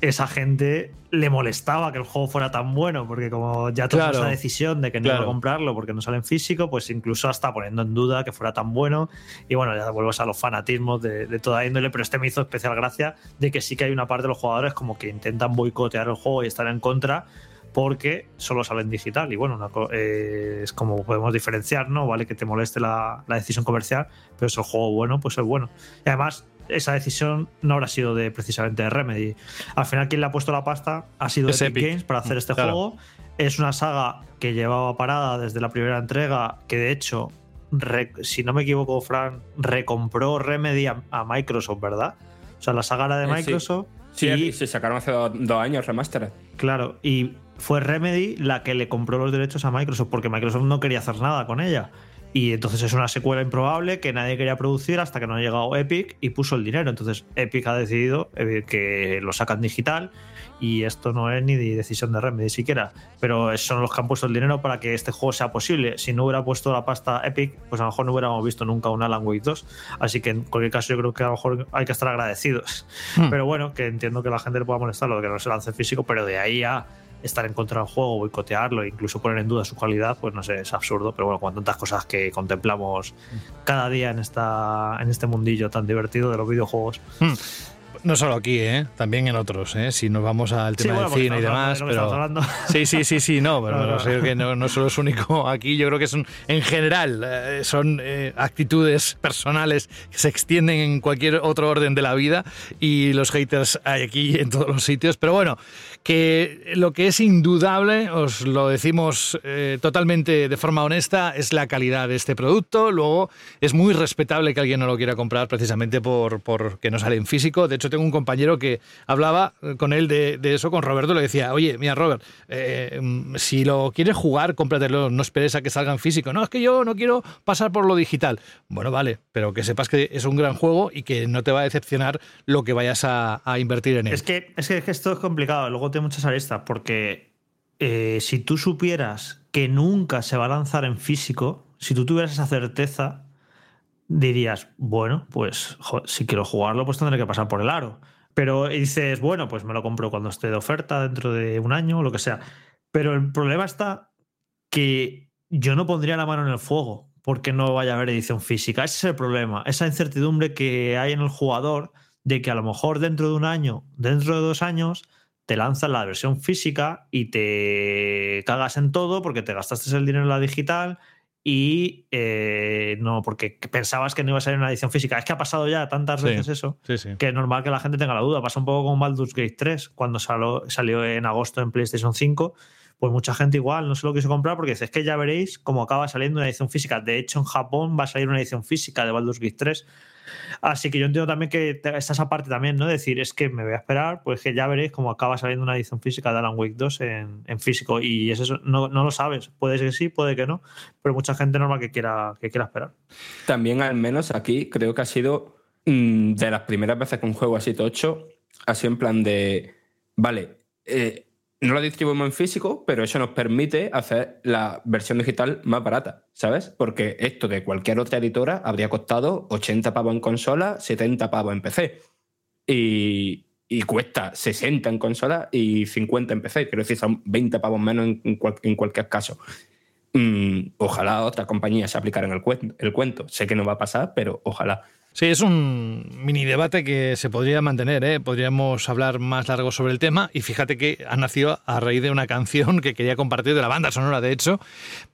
esa 0.00 0.26
gente 0.26 0.92
le 1.10 1.30
molestaba 1.30 1.90
que 1.90 1.98
el 1.98 2.04
juego 2.04 2.28
fuera 2.28 2.50
tan 2.50 2.74
bueno, 2.74 3.06
porque 3.08 3.30
como 3.30 3.70
ya 3.70 3.88
tomó 3.88 4.02
Claro. 4.04 4.18
esa 4.18 4.28
decisión 4.28 4.80
de 4.82 4.92
que 4.92 5.00
no 5.00 5.08
iba 5.08 5.18
a 5.20 5.24
comprarlo 5.24 5.74
porque 5.74 5.92
no 5.94 6.02
sale 6.02 6.18
en 6.18 6.24
físico, 6.24 6.68
pues 6.70 6.90
incluso 6.90 7.28
hasta 7.28 7.52
poniendo 7.52 7.82
en 7.82 7.94
duda 7.94 8.24
que 8.24 8.32
fuera 8.32 8.52
tan 8.52 8.72
bueno. 8.74 9.08
Y 9.48 9.54
bueno, 9.54 9.74
ya 9.76 9.90
vuelves 9.90 10.20
a 10.20 10.26
los 10.26 10.38
fanatismos 10.38 11.00
de, 11.02 11.26
de 11.26 11.38
toda 11.38 11.64
índole, 11.64 11.90
pero 11.90 12.02
este 12.02 12.18
me 12.18 12.26
hizo 12.26 12.42
especial 12.42 12.74
gracia 12.74 13.16
de 13.38 13.50
que 13.50 13.60
sí 13.60 13.74
que 13.76 13.84
hay 13.84 13.90
una 13.92 14.06
parte 14.06 14.22
de 14.22 14.28
los 14.28 14.38
jugadores 14.38 14.74
como 14.74 14.98
que 14.98 15.08
intentan 15.08 15.54
boicotear 15.56 16.08
el 16.08 16.14
juego 16.14 16.44
y 16.44 16.46
estar 16.46 16.66
en 16.66 16.78
contra 16.80 17.26
porque 17.72 18.26
solo 18.38 18.64
sale 18.64 18.82
en 18.82 18.90
digital. 18.90 19.32
Y 19.32 19.36
bueno, 19.36 19.54
una 19.56 19.68
eh, 19.92 20.60
es 20.64 20.72
como 20.72 21.04
podemos 21.04 21.32
diferenciar, 21.32 21.88
¿no? 21.90 22.06
Vale 22.06 22.26
que 22.26 22.34
te 22.34 22.44
moleste 22.44 22.80
la, 22.80 23.24
la 23.26 23.36
decisión 23.36 23.64
comercial, 23.64 24.08
pero 24.38 24.48
si 24.48 24.58
el 24.60 24.66
juego 24.66 24.92
bueno, 24.92 25.20
pues 25.20 25.38
es 25.38 25.44
bueno. 25.44 25.68
Y 26.04 26.08
además, 26.08 26.44
esa 26.68 26.92
decisión 26.92 27.48
no 27.62 27.74
habrá 27.74 27.86
sido 27.88 28.14
de 28.14 28.30
precisamente 28.30 28.82
de 28.82 28.90
Remedy. 28.90 29.36
Al 29.76 29.86
final, 29.86 30.08
quien 30.08 30.20
le 30.20 30.26
ha 30.26 30.32
puesto 30.32 30.52
la 30.52 30.64
pasta 30.64 31.06
ha 31.18 31.28
sido 31.28 31.48
Es 31.50 31.60
Epic, 31.62 31.76
Epic. 31.76 31.88
Games 31.88 32.04
para 32.04 32.20
hacer 32.20 32.36
este 32.36 32.54
Claro. 32.54 32.72
juego. 32.72 32.96
Es 33.38 33.58
una 33.58 33.72
saga 33.72 34.22
que 34.40 34.52
llevaba 34.54 34.96
parada 34.96 35.38
desde 35.38 35.60
la 35.60 35.68
primera 35.70 35.98
entrega, 35.98 36.58
que 36.68 36.76
de 36.76 36.90
hecho, 36.90 37.30
re- 37.70 38.12
si 38.22 38.42
no 38.44 38.52
me 38.52 38.62
equivoco, 38.62 39.00
Fran, 39.00 39.42
recompró 39.56 40.38
Remedy 40.38 40.86
a, 40.86 41.02
a 41.10 41.24
Microsoft, 41.24 41.80
¿verdad? 41.80 42.14
O 42.58 42.62
sea, 42.62 42.72
la 42.72 42.82
saga 42.82 43.06
era 43.06 43.18
de 43.18 43.24
Eh, 43.24 43.28
sí. 43.28 43.34
Microsoft. 43.34 43.86
Sí, 44.12 44.28
y- 44.28 44.52
se 44.52 44.66
sacaron 44.66 44.96
hace 44.98 45.12
do- 45.12 45.28
dos 45.30 45.58
años 45.62 45.86
remastered. 45.86 46.30
Claro, 46.56 46.98
y 47.02 47.34
fue 47.56 47.78
Remedy 47.80 48.36
la 48.36 48.62
que 48.64 48.74
le 48.74 48.88
compró 48.88 49.18
los 49.18 49.30
derechos 49.30 49.64
a 49.64 49.70
Microsoft 49.70 50.08
porque 50.10 50.28
Microsoft 50.28 50.62
no 50.64 50.80
quería 50.80 50.98
hacer 50.98 51.20
nada 51.20 51.46
con 51.46 51.60
ella. 51.60 51.90
Y 52.32 52.52
entonces 52.52 52.82
es 52.82 52.92
una 52.92 53.08
secuela 53.08 53.42
improbable 53.42 54.00
que 54.00 54.12
nadie 54.12 54.36
quería 54.36 54.56
producir 54.56 55.00
hasta 55.00 55.18
que 55.18 55.26
no 55.26 55.34
ha 55.34 55.40
llegado 55.40 55.74
Epic 55.76 56.16
y 56.20 56.30
puso 56.30 56.56
el 56.56 56.64
dinero. 56.64 56.90
Entonces 56.90 57.24
Epic 57.36 57.66
ha 57.66 57.74
decidido 57.74 58.30
eh, 58.36 58.64
que 58.66 59.20
lo 59.22 59.32
sacan 59.32 59.60
digital 59.60 60.10
y 60.60 60.84
esto 60.84 61.12
no 61.12 61.32
es 61.32 61.42
ni 61.42 61.56
de 61.56 61.76
decisión 61.76 62.12
de 62.12 62.20
Remedy 62.20 62.50
siquiera. 62.50 62.92
Pero 63.20 63.56
son 63.56 63.80
los 63.80 63.94
que 63.94 64.00
han 64.00 64.08
puesto 64.08 64.26
el 64.26 64.34
dinero 64.34 64.60
para 64.60 64.78
que 64.80 64.94
este 64.94 65.10
juego 65.10 65.32
sea 65.32 65.52
posible. 65.52 65.96
Si 65.98 66.12
no 66.12 66.24
hubiera 66.24 66.44
puesto 66.44 66.72
la 66.72 66.84
pasta 66.84 67.22
Epic, 67.24 67.54
pues 67.70 67.80
a 67.80 67.84
lo 67.84 67.90
mejor 67.90 68.06
no 68.06 68.12
hubiéramos 68.12 68.44
visto 68.44 68.64
nunca 68.64 68.90
un 68.90 69.02
Alan 69.02 69.26
Wake 69.26 69.42
2. 69.42 69.66
Así 70.00 70.20
que 70.20 70.30
en 70.30 70.42
cualquier 70.42 70.72
caso 70.72 70.92
yo 70.92 70.98
creo 70.98 71.14
que 71.14 71.22
a 71.22 71.26
lo 71.26 71.32
mejor 71.32 71.66
hay 71.72 71.84
que 71.84 71.92
estar 71.92 72.08
agradecidos. 72.08 72.86
Hmm. 73.16 73.30
Pero 73.30 73.46
bueno, 73.46 73.72
que 73.72 73.86
entiendo 73.86 74.22
que 74.22 74.30
la 74.30 74.38
gente 74.38 74.58
le 74.58 74.64
pueda 74.64 74.78
molestar 74.78 75.08
lo 75.08 75.16
de 75.16 75.22
que 75.22 75.28
no 75.28 75.38
se 75.38 75.48
lance 75.48 75.72
físico, 75.72 76.02
pero 76.02 76.26
de 76.26 76.38
ahí 76.38 76.62
a 76.62 76.86
estar 77.22 77.44
en 77.46 77.52
contra 77.52 77.80
del 77.80 77.88
juego, 77.88 78.18
boicotearlo, 78.18 78.82
e 78.82 78.88
incluso 78.88 79.20
poner 79.20 79.38
en 79.38 79.48
duda 79.48 79.64
su 79.64 79.76
calidad, 79.76 80.16
pues 80.20 80.34
no 80.34 80.42
sé, 80.42 80.60
es 80.60 80.72
absurdo. 80.72 81.12
Pero 81.12 81.26
bueno, 81.26 81.40
con 81.40 81.54
tantas 81.54 81.76
cosas 81.76 82.06
que 82.06 82.30
contemplamos 82.30 83.14
cada 83.64 83.88
día 83.88 84.10
en, 84.10 84.18
esta, 84.18 84.98
en 85.00 85.10
este 85.10 85.26
mundillo 85.26 85.70
tan 85.70 85.86
divertido 85.86 86.30
de 86.30 86.36
los 86.36 86.48
videojuegos. 86.48 87.00
Hmm. 87.20 87.34
No 88.04 88.16
solo 88.16 88.34
aquí, 88.34 88.58
¿eh? 88.60 88.86
también 88.96 89.28
en 89.28 89.36
otros, 89.36 89.74
¿eh? 89.76 89.92
si 89.92 90.08
nos 90.08 90.22
vamos 90.22 90.52
al 90.52 90.76
Sí, 90.76 90.84
tema 90.84 90.94
bueno, 90.94 91.10
del 91.10 91.22
cine 91.22 91.38
y 91.38 91.42
demás. 91.42 91.80
hablando 91.82 92.40
Pero... 92.40 92.46
Sí, 92.68 92.86
sí, 92.86 93.04
sí, 93.04 93.20
sí, 93.20 93.40
no, 93.40 93.62
pero 93.64 93.78
No, 93.78 93.86
no, 93.86 93.92
no. 93.92 93.98
sé 93.98 94.20
que 94.20 94.34
no, 94.34 94.54
no 94.56 94.68
solo 94.68 94.86
es 94.86 94.98
único 94.98 95.48
aquí, 95.48 95.76
yo 95.76 95.86
creo 95.88 95.98
que 95.98 96.06
son 96.06 96.26
en 96.46 96.62
general, 96.62 97.22
eh, 97.24 97.60
son 97.64 98.00
eh, 98.02 98.32
actitudes 98.36 99.16
personales 99.20 99.88
que 100.10 100.18
se 100.18 100.28
extienden 100.28 100.78
en 100.78 101.00
cualquier 101.00 101.36
otro 101.36 101.68
orden 101.68 101.94
de 101.94 102.02
la 102.02 102.14
vida 102.14 102.44
y 102.80 103.12
los 103.12 103.30
haters 103.30 103.80
hay 103.84 104.02
aquí 104.02 104.38
en 104.38 104.50
todos 104.50 104.68
los 104.68 104.84
sitios, 104.84 105.16
pero 105.16 105.32
bueno, 105.32 105.58
que 106.02 106.72
lo 106.74 106.92
que 106.92 107.08
es 107.08 107.20
indudable, 107.20 108.10
os 108.10 108.42
lo 108.42 108.68
decimos 108.68 109.38
eh, 109.42 109.78
totalmente 109.80 110.48
de 110.48 110.56
forma 110.56 110.84
honesta, 110.84 111.34
es 111.36 111.52
la 111.52 111.66
calidad 111.66 112.08
de 112.08 112.16
este 112.16 112.34
producto, 112.36 112.90
luego 112.92 113.30
es 113.60 113.74
muy 113.74 113.92
respetable 113.94 114.54
que 114.54 114.60
alguien 114.60 114.80
no 114.80 114.86
lo 114.86 114.96
quiera 114.96 115.16
comprar 115.16 115.48
precisamente 115.48 116.00
por, 116.00 116.40
por 116.40 116.78
que 116.78 116.90
no 116.90 116.98
sale 116.98 117.16
en 117.16 117.26
físico, 117.26 117.68
de 117.68 117.74
hecho 117.76 117.87
tengo 117.90 118.04
un 118.04 118.10
compañero 118.10 118.58
que 118.58 118.80
hablaba 119.06 119.54
eh, 119.62 119.76
con 119.76 119.92
él 119.92 120.08
de, 120.08 120.38
eso, 120.42 120.70
con 120.70 120.82
Roberto, 120.82 121.14
le 121.14 121.22
decía, 121.22 121.52
oye, 121.52 121.78
mira 121.78 121.94
Robert, 121.94 122.22
eh, 122.48 122.98
mm, 123.00 123.36
si 123.36 123.64
lo 123.64 123.92
quieres 123.94 124.16
jugar, 124.16 124.54
cómpratelo, 124.54 125.10
no 125.10 125.22
esperes 125.22 125.54
a 125.54 125.62
que 125.62 125.70
salga 125.70 125.92
en 125.92 125.98
físico. 125.98 126.32
No, 126.32 126.42
es 126.42 126.48
que 126.48 126.60
yo 126.60 126.84
no 126.84 126.94
quiero 126.94 127.22
pasar 127.44 127.72
por 127.72 127.86
lo 127.86 127.96
digital. 127.96 128.40
Bueno, 128.68 128.90
vale, 128.90 129.18
pero 129.32 129.52
que 129.52 129.64
sepas 129.64 129.88
que 129.88 130.10
es 130.12 130.24
un 130.24 130.36
gran 130.36 130.54
juego 130.54 130.90
y 130.92 131.02
que 131.02 131.26
no 131.26 131.42
te 131.42 131.52
va 131.52 131.60
a 131.60 131.64
decepcionar 131.64 132.20
lo 132.46 132.64
que 132.64 132.72
vayas 132.72 133.04
a, 133.04 133.42
a 133.44 133.58
invertir 133.58 133.96
en 133.96 134.06
él. 134.08 134.12
Es 134.12 134.22
que, 134.22 134.52
es 134.56 134.68
que 134.68 134.82
esto 134.90 135.12
es 135.12 135.18
complicado, 135.18 135.70
luego 135.70 135.90
tiene 135.90 136.06
muchas 136.06 136.24
aristas, 136.24 136.62
porque 136.64 137.28
eh, 137.78 138.18
si 138.20 138.40
tú 138.40 138.58
supieras 138.58 139.40
que 139.52 139.68
nunca 139.68 140.22
se 140.22 140.36
va 140.36 140.46
a 140.46 140.48
lanzar 140.48 140.84
en 140.84 140.98
físico, 140.98 141.66
si 141.78 141.94
tú 141.94 142.04
tuvieras 142.04 142.32
esa 142.32 142.46
certeza, 142.46 143.24
dirías, 144.08 144.70
bueno, 144.78 145.26
pues 145.30 145.78
si 146.06 146.26
quiero 146.26 146.44
jugarlo, 146.44 146.84
pues 146.84 146.98
tendré 146.98 147.18
que 147.18 147.26
pasar 147.26 147.46
por 147.48 147.60
el 147.60 147.70
aro. 147.70 148.00
Pero 148.34 148.68
dices, 148.68 149.20
bueno, 149.20 149.48
pues 149.48 149.64
me 149.64 149.74
lo 149.74 149.82
compro 149.82 150.10
cuando 150.10 150.28
esté 150.28 150.48
de 150.48 150.56
oferta, 150.56 151.02
dentro 151.02 151.32
de 151.32 151.60
un 151.60 151.72
año 151.72 152.02
lo 152.02 152.10
que 152.10 152.18
sea. 152.18 152.40
Pero 152.90 153.14
el 153.14 153.32
problema 153.32 153.64
está 153.64 154.12
que 154.70 155.30
yo 155.50 155.76
no 155.76 155.86
pondría 155.86 156.16
la 156.16 156.26
mano 156.26 156.46
en 156.46 156.52
el 156.52 156.58
fuego 156.58 157.08
porque 157.22 157.52
no 157.52 157.74
vaya 157.74 157.92
a 157.92 157.96
haber 157.96 158.10
edición 158.10 158.40
física. 158.40 158.84
Ese 158.84 158.96
es 158.96 159.04
el 159.04 159.16
problema, 159.16 159.62
esa 159.66 159.86
incertidumbre 159.86 160.54
que 160.54 160.96
hay 160.96 161.12
en 161.12 161.20
el 161.20 161.28
jugador 161.28 161.92
de 162.24 162.40
que 162.40 162.50
a 162.50 162.54
lo 162.54 162.62
mejor 162.62 163.00
dentro 163.00 163.28
de 163.28 163.34
un 163.34 163.44
año, 163.44 163.84
dentro 163.96 164.34
de 164.34 164.40
dos 164.40 164.62
años, 164.62 165.02
te 165.46 165.56
lanzan 165.56 165.92
la 165.92 166.04
versión 166.04 166.40
física 166.40 167.08
y 167.10 167.30
te 167.30 168.44
cagas 168.46 168.76
en 168.76 168.92
todo 168.92 169.22
porque 169.22 169.42
te 169.42 169.54
gastaste 169.54 169.94
el 169.96 170.06
dinero 170.06 170.24
en 170.24 170.28
la 170.28 170.40
digital 170.40 170.98
y 171.44 172.06
eh, 172.10 172.96
no, 173.00 173.22
porque 173.22 173.58
pensabas 173.70 174.14
que 174.14 174.22
no 174.24 174.30
iba 174.30 174.38
a 174.38 174.40
salir 174.40 174.58
una 174.58 174.68
edición 174.68 174.90
física. 174.90 175.18
Es 175.18 175.24
que 175.24 175.32
ha 175.32 175.38
pasado 175.38 175.68
ya 175.68 175.88
tantas 175.88 176.20
Sí. 176.20 176.26
veces 176.26 176.48
eso 176.48 176.78
Sí, 176.82 176.98
sí. 176.98 177.10
que 177.18 177.28
es 177.28 177.34
normal 177.34 177.62
que 177.62 177.70
la 177.70 177.80
gente 177.80 177.96
tenga 177.98 178.14
la 178.14 178.20
duda. 178.20 178.42
Pasa 178.42 178.60
un 178.60 178.66
poco 178.66 178.88
con 178.88 178.98
Baldur's 179.00 179.32
Gate 179.34 179.54
3, 179.56 179.88
cuando 179.90 180.18
salió, 180.18 180.64
salió 180.68 181.04
en 181.04 181.24
agosto 181.26 181.60
en 181.62 181.70
PlayStation 181.72 182.12
5. 182.14 182.54
Pues 182.98 183.12
mucha 183.12 183.32
gente 183.32 183.56
igual 183.58 183.88
no 183.88 183.94
se 183.94 184.06
lo 184.06 184.12
quiso 184.12 184.28
comprar 184.28 184.56
porque 184.56 184.72
dice, 184.72 184.84
es 184.86 184.90
que 184.90 185.04
ya 185.04 185.16
veréis 185.16 185.58
cómo 185.60 185.82
acaba 185.82 186.08
saliendo 186.08 186.40
una 186.40 186.48
edición 186.48 186.68
física. 186.68 187.00
De 187.00 187.16
hecho, 187.18 187.38
en 187.38 187.44
Japón 187.44 187.96
va 187.98 188.04
a 188.04 188.06
salir 188.08 188.28
una 188.28 188.38
edición 188.38 188.64
física 188.64 189.04
de 189.06 189.12
Baldur's 189.12 189.38
Gate 189.38 189.54
3. 189.56 189.86
Así 190.60 190.90
que 190.90 190.98
yo 190.98 191.06
entiendo 191.06 191.26
también 191.26 191.50
que 191.50 191.70
está 191.70 191.96
esa 191.96 192.28
parte 192.28 192.48
también, 192.48 192.76
¿no? 192.76 192.86
Decir, 192.86 193.20
es 193.20 193.32
que 193.32 193.48
me 193.48 193.64
voy 193.64 193.72
a 193.72 193.76
esperar, 193.76 194.22
pues 194.22 194.42
que 194.42 194.54
ya 194.54 194.66
veréis 194.66 194.92
cómo 194.92 195.10
acaba 195.10 195.38
saliendo 195.38 195.62
una 195.62 195.76
edición 195.76 196.00
física 196.00 196.32
de 196.32 196.38
Alan 196.38 196.54
Wake 196.56 196.74
2 196.76 197.00
en, 197.00 197.60
físico. 197.60 198.00
Y 198.00 198.30
es 198.30 198.40
eso, 198.40 198.58
no, 198.64 198.88
no 198.88 199.04
lo 199.04 199.10
sabes. 199.10 199.48
Puede 199.58 199.78
que 199.78 199.92
sí, 199.92 200.08
puede 200.08 200.36
que 200.36 200.46
no, 200.46 200.62
pero 201.02 201.14
mucha 201.14 201.34
gente 201.34 201.58
normal 201.58 201.80
que 201.80 201.90
quiera, 201.90 202.36
que 202.40 202.50
quiera 202.50 202.66
esperar. 202.66 202.92
También, 203.46 203.82
al 203.82 203.94
menos 203.94 204.30
aquí, 204.30 204.68
creo 204.68 204.94
que 204.94 205.02
ha 205.02 205.06
sido 205.06 205.56
mm, 205.86 206.34
de 206.34 206.50
las 206.50 206.62
primeras 206.62 206.98
veces 206.98 207.18
que 207.18 207.26
un 207.26 207.34
juego 207.34 207.58
hecho, 207.58 208.28
ha 208.66 208.74
sido 208.74 208.92
en 208.92 208.98
plan 208.98 209.22
de, 209.22 209.74
vale, 210.16 210.58
eh, 210.84 211.27
no 211.60 211.74
lo 211.74 211.80
distribuimos 211.80 212.26
en 212.26 212.32
físico, 212.32 212.84
pero 212.86 213.02
eso 213.02 213.18
nos 213.18 213.30
permite 213.30 213.90
hacer 213.92 214.40
la 214.44 214.80
versión 214.84 215.18
digital 215.18 215.60
más 215.64 215.82
barata, 215.82 216.26
¿sabes? 216.32 216.68
Porque 216.68 217.16
esto 217.18 217.48
de 217.48 217.64
cualquier 217.64 217.98
otra 217.98 218.18
editora 218.18 218.62
habría 218.64 218.88
costado 218.88 219.46
80 219.50 219.92
pavos 219.92 220.14
en 220.14 220.20
consola, 220.20 220.78
70 220.80 221.30
pavos 221.30 221.52
en 221.52 221.60
PC. 221.62 222.00
Y, 222.66 223.44
cuesta 223.86 224.34
60 224.34 224.88
en 224.88 224.98
consola 224.98 225.48
y 225.52 225.86
50 225.86 226.32
en 226.32 226.42
PC. 226.42 226.68
Quiero 226.68 226.82
decir, 226.82 226.96
son 226.96 227.22
20 227.24 227.58
pavos 227.60 227.80
menos 227.80 228.06
en, 228.06 228.20
en 228.24 228.36
cual- 228.36 228.56
en 228.62 228.76
cualquier 228.76 229.08
caso. 229.08 229.38
Mm, 230.14 230.70
ojalá 230.78 231.24
otra 231.24 231.46
compañía 231.46 231.88
se 231.88 231.98
aplicara 231.98 232.26
en 232.26 232.32
el, 232.34 232.74
el 232.78 232.92
cuento. 232.92 233.28
Sé 233.28 233.46
que 233.46 233.54
no 233.54 233.64
va 233.64 233.72
a 233.72 233.78
pasar, 233.78 234.12
pero 234.14 234.40
ojalá. 234.44 234.82
Sí, 235.18 235.26
es 235.26 235.40
un 235.40 236.08
mini 236.14 236.44
debate 236.44 236.84
que 236.84 237.16
se 237.16 237.28
podría 237.28 237.60
mantener, 237.60 238.04
¿eh? 238.04 238.20
podríamos 238.20 238.88
hablar 238.88 239.18
más 239.18 239.48
largo 239.48 239.72
sobre 239.72 239.92
el 239.92 239.98
tema 239.98 240.30
y 240.32 240.42
fíjate 240.42 240.78
que 240.78 241.04
ha 241.10 241.16
nacido 241.16 241.58
a 241.66 241.80
raíz 241.80 242.02
de 242.02 242.12
una 242.12 242.28
canción 242.28 242.80
que 242.80 242.94
quería 242.94 243.16
compartir 243.16 243.56
de 243.56 243.60
la 243.60 243.66
banda 243.66 243.90
sonora, 243.90 244.20
de 244.20 244.30
hecho, 244.30 244.60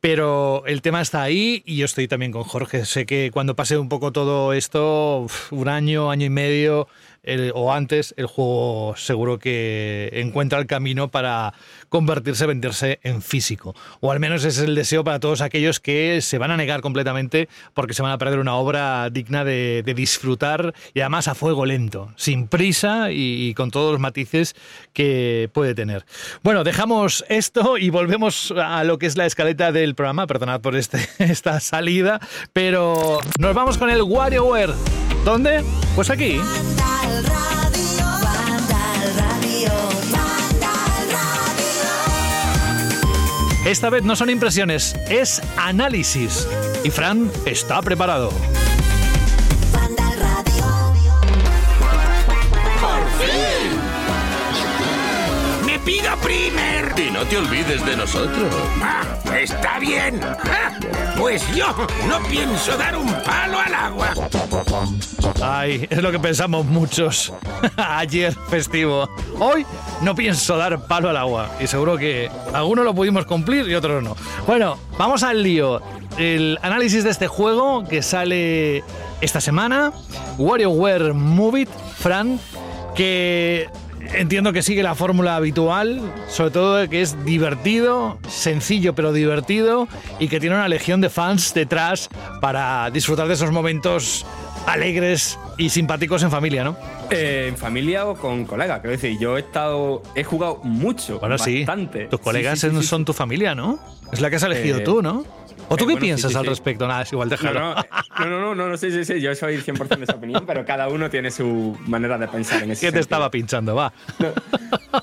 pero 0.02 0.62
el 0.66 0.82
tema 0.82 1.01
está 1.01 1.22
ahí 1.22 1.62
y 1.64 1.76
yo 1.76 1.86
estoy 1.86 2.06
también 2.06 2.32
con 2.32 2.43
Jorge. 2.44 2.85
Sé 2.85 3.06
que 3.06 3.31
cuando 3.32 3.56
pase 3.56 3.78
un 3.78 3.89
poco 3.89 4.12
todo 4.12 4.52
esto, 4.52 5.26
un 5.51 5.68
año, 5.68 6.10
año 6.10 6.26
y 6.26 6.31
medio 6.31 6.86
el- 7.22 7.52
o 7.55 7.72
antes, 7.72 8.12
el 8.18 8.26
juego 8.26 8.94
seguro 8.98 9.39
que 9.39 10.10
encuentra 10.12 10.59
el 10.59 10.66
camino 10.66 11.10
para 11.10 11.55
convertirse, 11.89 12.44
venderse 12.47 13.01
en 13.02 13.22
físico. 13.22 13.74
O 14.01 14.12
al 14.12 14.20
menos 14.20 14.44
ese 14.44 14.60
es 14.62 14.68
el 14.68 14.74
deseo 14.74 15.05
para 15.05 15.20
todos 15.20 15.40
aquellos 15.40 15.81
que 15.81 16.20
se 16.20 16.36
van 16.36 16.51
a 16.51 16.59
negar 16.59 16.82
completamente 16.82 17.48
porque 17.72 17.94
se 17.94 18.02
van 18.02 18.12
a 18.12 18.18
perder 18.18 18.39
una 18.40 18.56
obra 18.56 19.09
digna 19.10 19.44
de, 19.44 19.82
de 19.82 19.94
disfrutar 19.95 20.75
y 20.93 21.01
además 21.01 21.29
a 21.29 21.35
fuego 21.35 21.66
lento, 21.66 22.12
sin 22.16 22.49
prisa 22.49 23.11
y, 23.11 23.55
con 23.55 23.71
todos 23.71 23.93
los 23.93 24.01
matices 24.01 24.55
que 24.93 25.51
puede 25.53 25.75
tener. 25.75 26.05
Bueno, 26.43 26.65
dejamos 26.65 27.25
esto 27.29 27.79
y 27.79 27.91
volvemos 27.91 28.53
a 28.57 28.85
lo 28.85 28.99
que 28.99 29.07
es 29.07 29.16
la 29.16 29.27
escaleta 29.27 29.73
del 29.73 29.95
programa. 29.95 30.27
Perdonad 30.27 30.61
por 30.61 30.77
este, 30.77 31.09
esta 31.19 31.61
salida, 31.61 32.21
pero 32.53 33.19
nos 33.39 33.55
vamos 33.55 33.79
con 33.79 33.91
el 33.91 34.03
WarioWare. 34.03 34.75
¿Dónde? 35.25 35.65
Pues 35.95 36.11
aquí. 36.11 36.41
Esta 43.65 43.89
vez 43.89 44.03
no 44.03 44.15
son 44.15 44.29
impresiones, 44.29 44.95
es 45.09 45.41
análisis. 45.57 46.47
Y 46.85 46.91
Fran 46.91 47.31
está 47.47 47.81
preparado. 47.81 48.31
Primer! 56.25 56.93
Y 56.97 57.11
no 57.11 57.25
te 57.27 57.39
olvides 57.39 57.85
de 57.85 57.97
nosotros. 57.97 58.55
Ah, 58.81 59.03
está 59.37 59.79
bien. 59.79 60.21
Ah, 60.23 60.79
pues 61.19 61.45
yo 61.55 61.67
no 62.09 62.23
pienso 62.29 62.77
dar 62.77 62.97
un 62.97 63.13
palo 63.25 63.59
al 63.59 63.75
agua. 63.75 64.15
Ay, 65.43 65.87
es 65.91 66.03
lo 66.03 66.11
que 66.11 66.19
pensamos 66.19 66.65
muchos. 66.65 67.33
Ayer 67.77 68.35
festivo. 68.49 69.09
Hoy 69.39 69.67
no 70.03 70.15
pienso 70.15 70.57
dar 70.57 70.87
palo 70.87 71.11
al 71.11 71.17
agua. 71.17 71.51
Y 71.61 71.67
seguro 71.67 71.97
que 71.97 72.31
algunos 72.53 72.85
lo 72.85 72.95
pudimos 72.95 73.27
cumplir 73.27 73.69
y 73.69 73.75
otros 73.75 74.03
no. 74.03 74.17
Bueno, 74.47 74.79
vamos 74.97 75.23
al 75.23 75.43
lío. 75.43 75.83
El 76.17 76.59
análisis 76.63 77.03
de 77.03 77.11
este 77.11 77.27
juego 77.27 77.85
que 77.89 78.03
sale 78.03 78.85
esta 79.21 79.41
semana. 79.41 79.93
WarioWare 80.39 81.13
Move 81.13 81.63
It, 81.63 81.71
Fran, 81.99 82.39
que 82.95 83.69
entiendo 84.12 84.52
que 84.52 84.62
sigue 84.62 84.82
la 84.82 84.94
fórmula 84.94 85.36
habitual, 85.36 86.01
sobre 86.28 86.51
todo 86.51 86.89
que 86.89 87.02
es 87.02 87.24
divertido, 87.24 88.18
sencillo 88.28 88.94
pero 88.94 89.12
divertido 89.12 89.89
y 90.18 90.28
que 90.28 90.40
tiene 90.40 90.56
una 90.56 90.68
legión 90.68 91.01
de 91.01 91.10
fans 91.10 91.55
detrás 91.55 92.09
para 92.40 92.90
disfrutar 92.90 93.28
de 93.28 93.35
esos 93.35 93.51
momentos 93.51 94.26
alegres 94.66 95.39
y 95.59 95.68
simpáticos 95.70 96.22
en 96.22 96.31
familia, 96.31 96.64
¿no? 96.64 96.76
Eh, 97.10 97.47
en 97.48 97.56
familia 97.56 98.06
o 98.06 98.14
con 98.16 98.44
colegas. 98.44 98.81
Quiero 98.81 98.93
decir, 98.93 99.18
yo 99.18 99.36
he 99.36 99.40
estado. 99.40 100.02
He 100.14 100.24
jugado 100.24 100.60
mucho. 100.62 101.18
Bueno, 101.20 101.36
sí. 101.39 101.64
bastante. 101.64 102.06
Tus 102.06 102.20
Sí, 102.20 102.24
colegas 102.24 102.59
sí, 102.59 102.70
sí, 102.70 102.76
sí, 102.81 102.82
son 102.86 103.05
tu 103.05 103.12
familia, 103.12 103.55
¿no? 103.55 103.78
Es 104.12 104.20
la 104.20 104.31
que 104.31 104.36
has 104.36 104.43
elegido 104.43 104.78
Eh, 104.78 104.82
tú, 104.82 105.02
¿no? 105.02 105.24
¿O 105.69 105.77
tú 105.77 105.85
eh, 105.85 105.86
qué 105.89 105.95
sí, 105.95 106.01
piensas 106.01 106.31
sí, 106.32 106.36
al 106.36 106.45
sí. 106.45 106.49
respecto? 106.51 106.86
Nada, 106.86 107.03
es 107.03 107.12
igual, 107.12 107.28
déjalo. 107.28 107.61
No, 107.61 107.74
no, 108.20 108.27
no, 108.41 108.55
no, 108.55 108.69
no, 108.69 108.77
sí, 108.77 108.91
sí, 108.91 109.05
sí, 109.05 109.20
yo 109.20 109.35
soy 109.35 109.57
100% 109.59 109.97
de 109.97 110.05
esa 110.05 110.15
opinión, 110.15 110.45
pero 110.47 110.65
cada 110.65 110.89
uno 110.89 111.09
tiene 111.11 111.31
su 111.31 111.77
manera 111.86 112.19
de 112.19 112.28
pensar 112.28 112.62
en 112.62 112.70
ese 112.73 112.86
¿Qué 112.86 112.93
te 112.93 113.01
estaba 113.01 113.31
pinchando? 113.31 113.74
Va. 113.74 113.93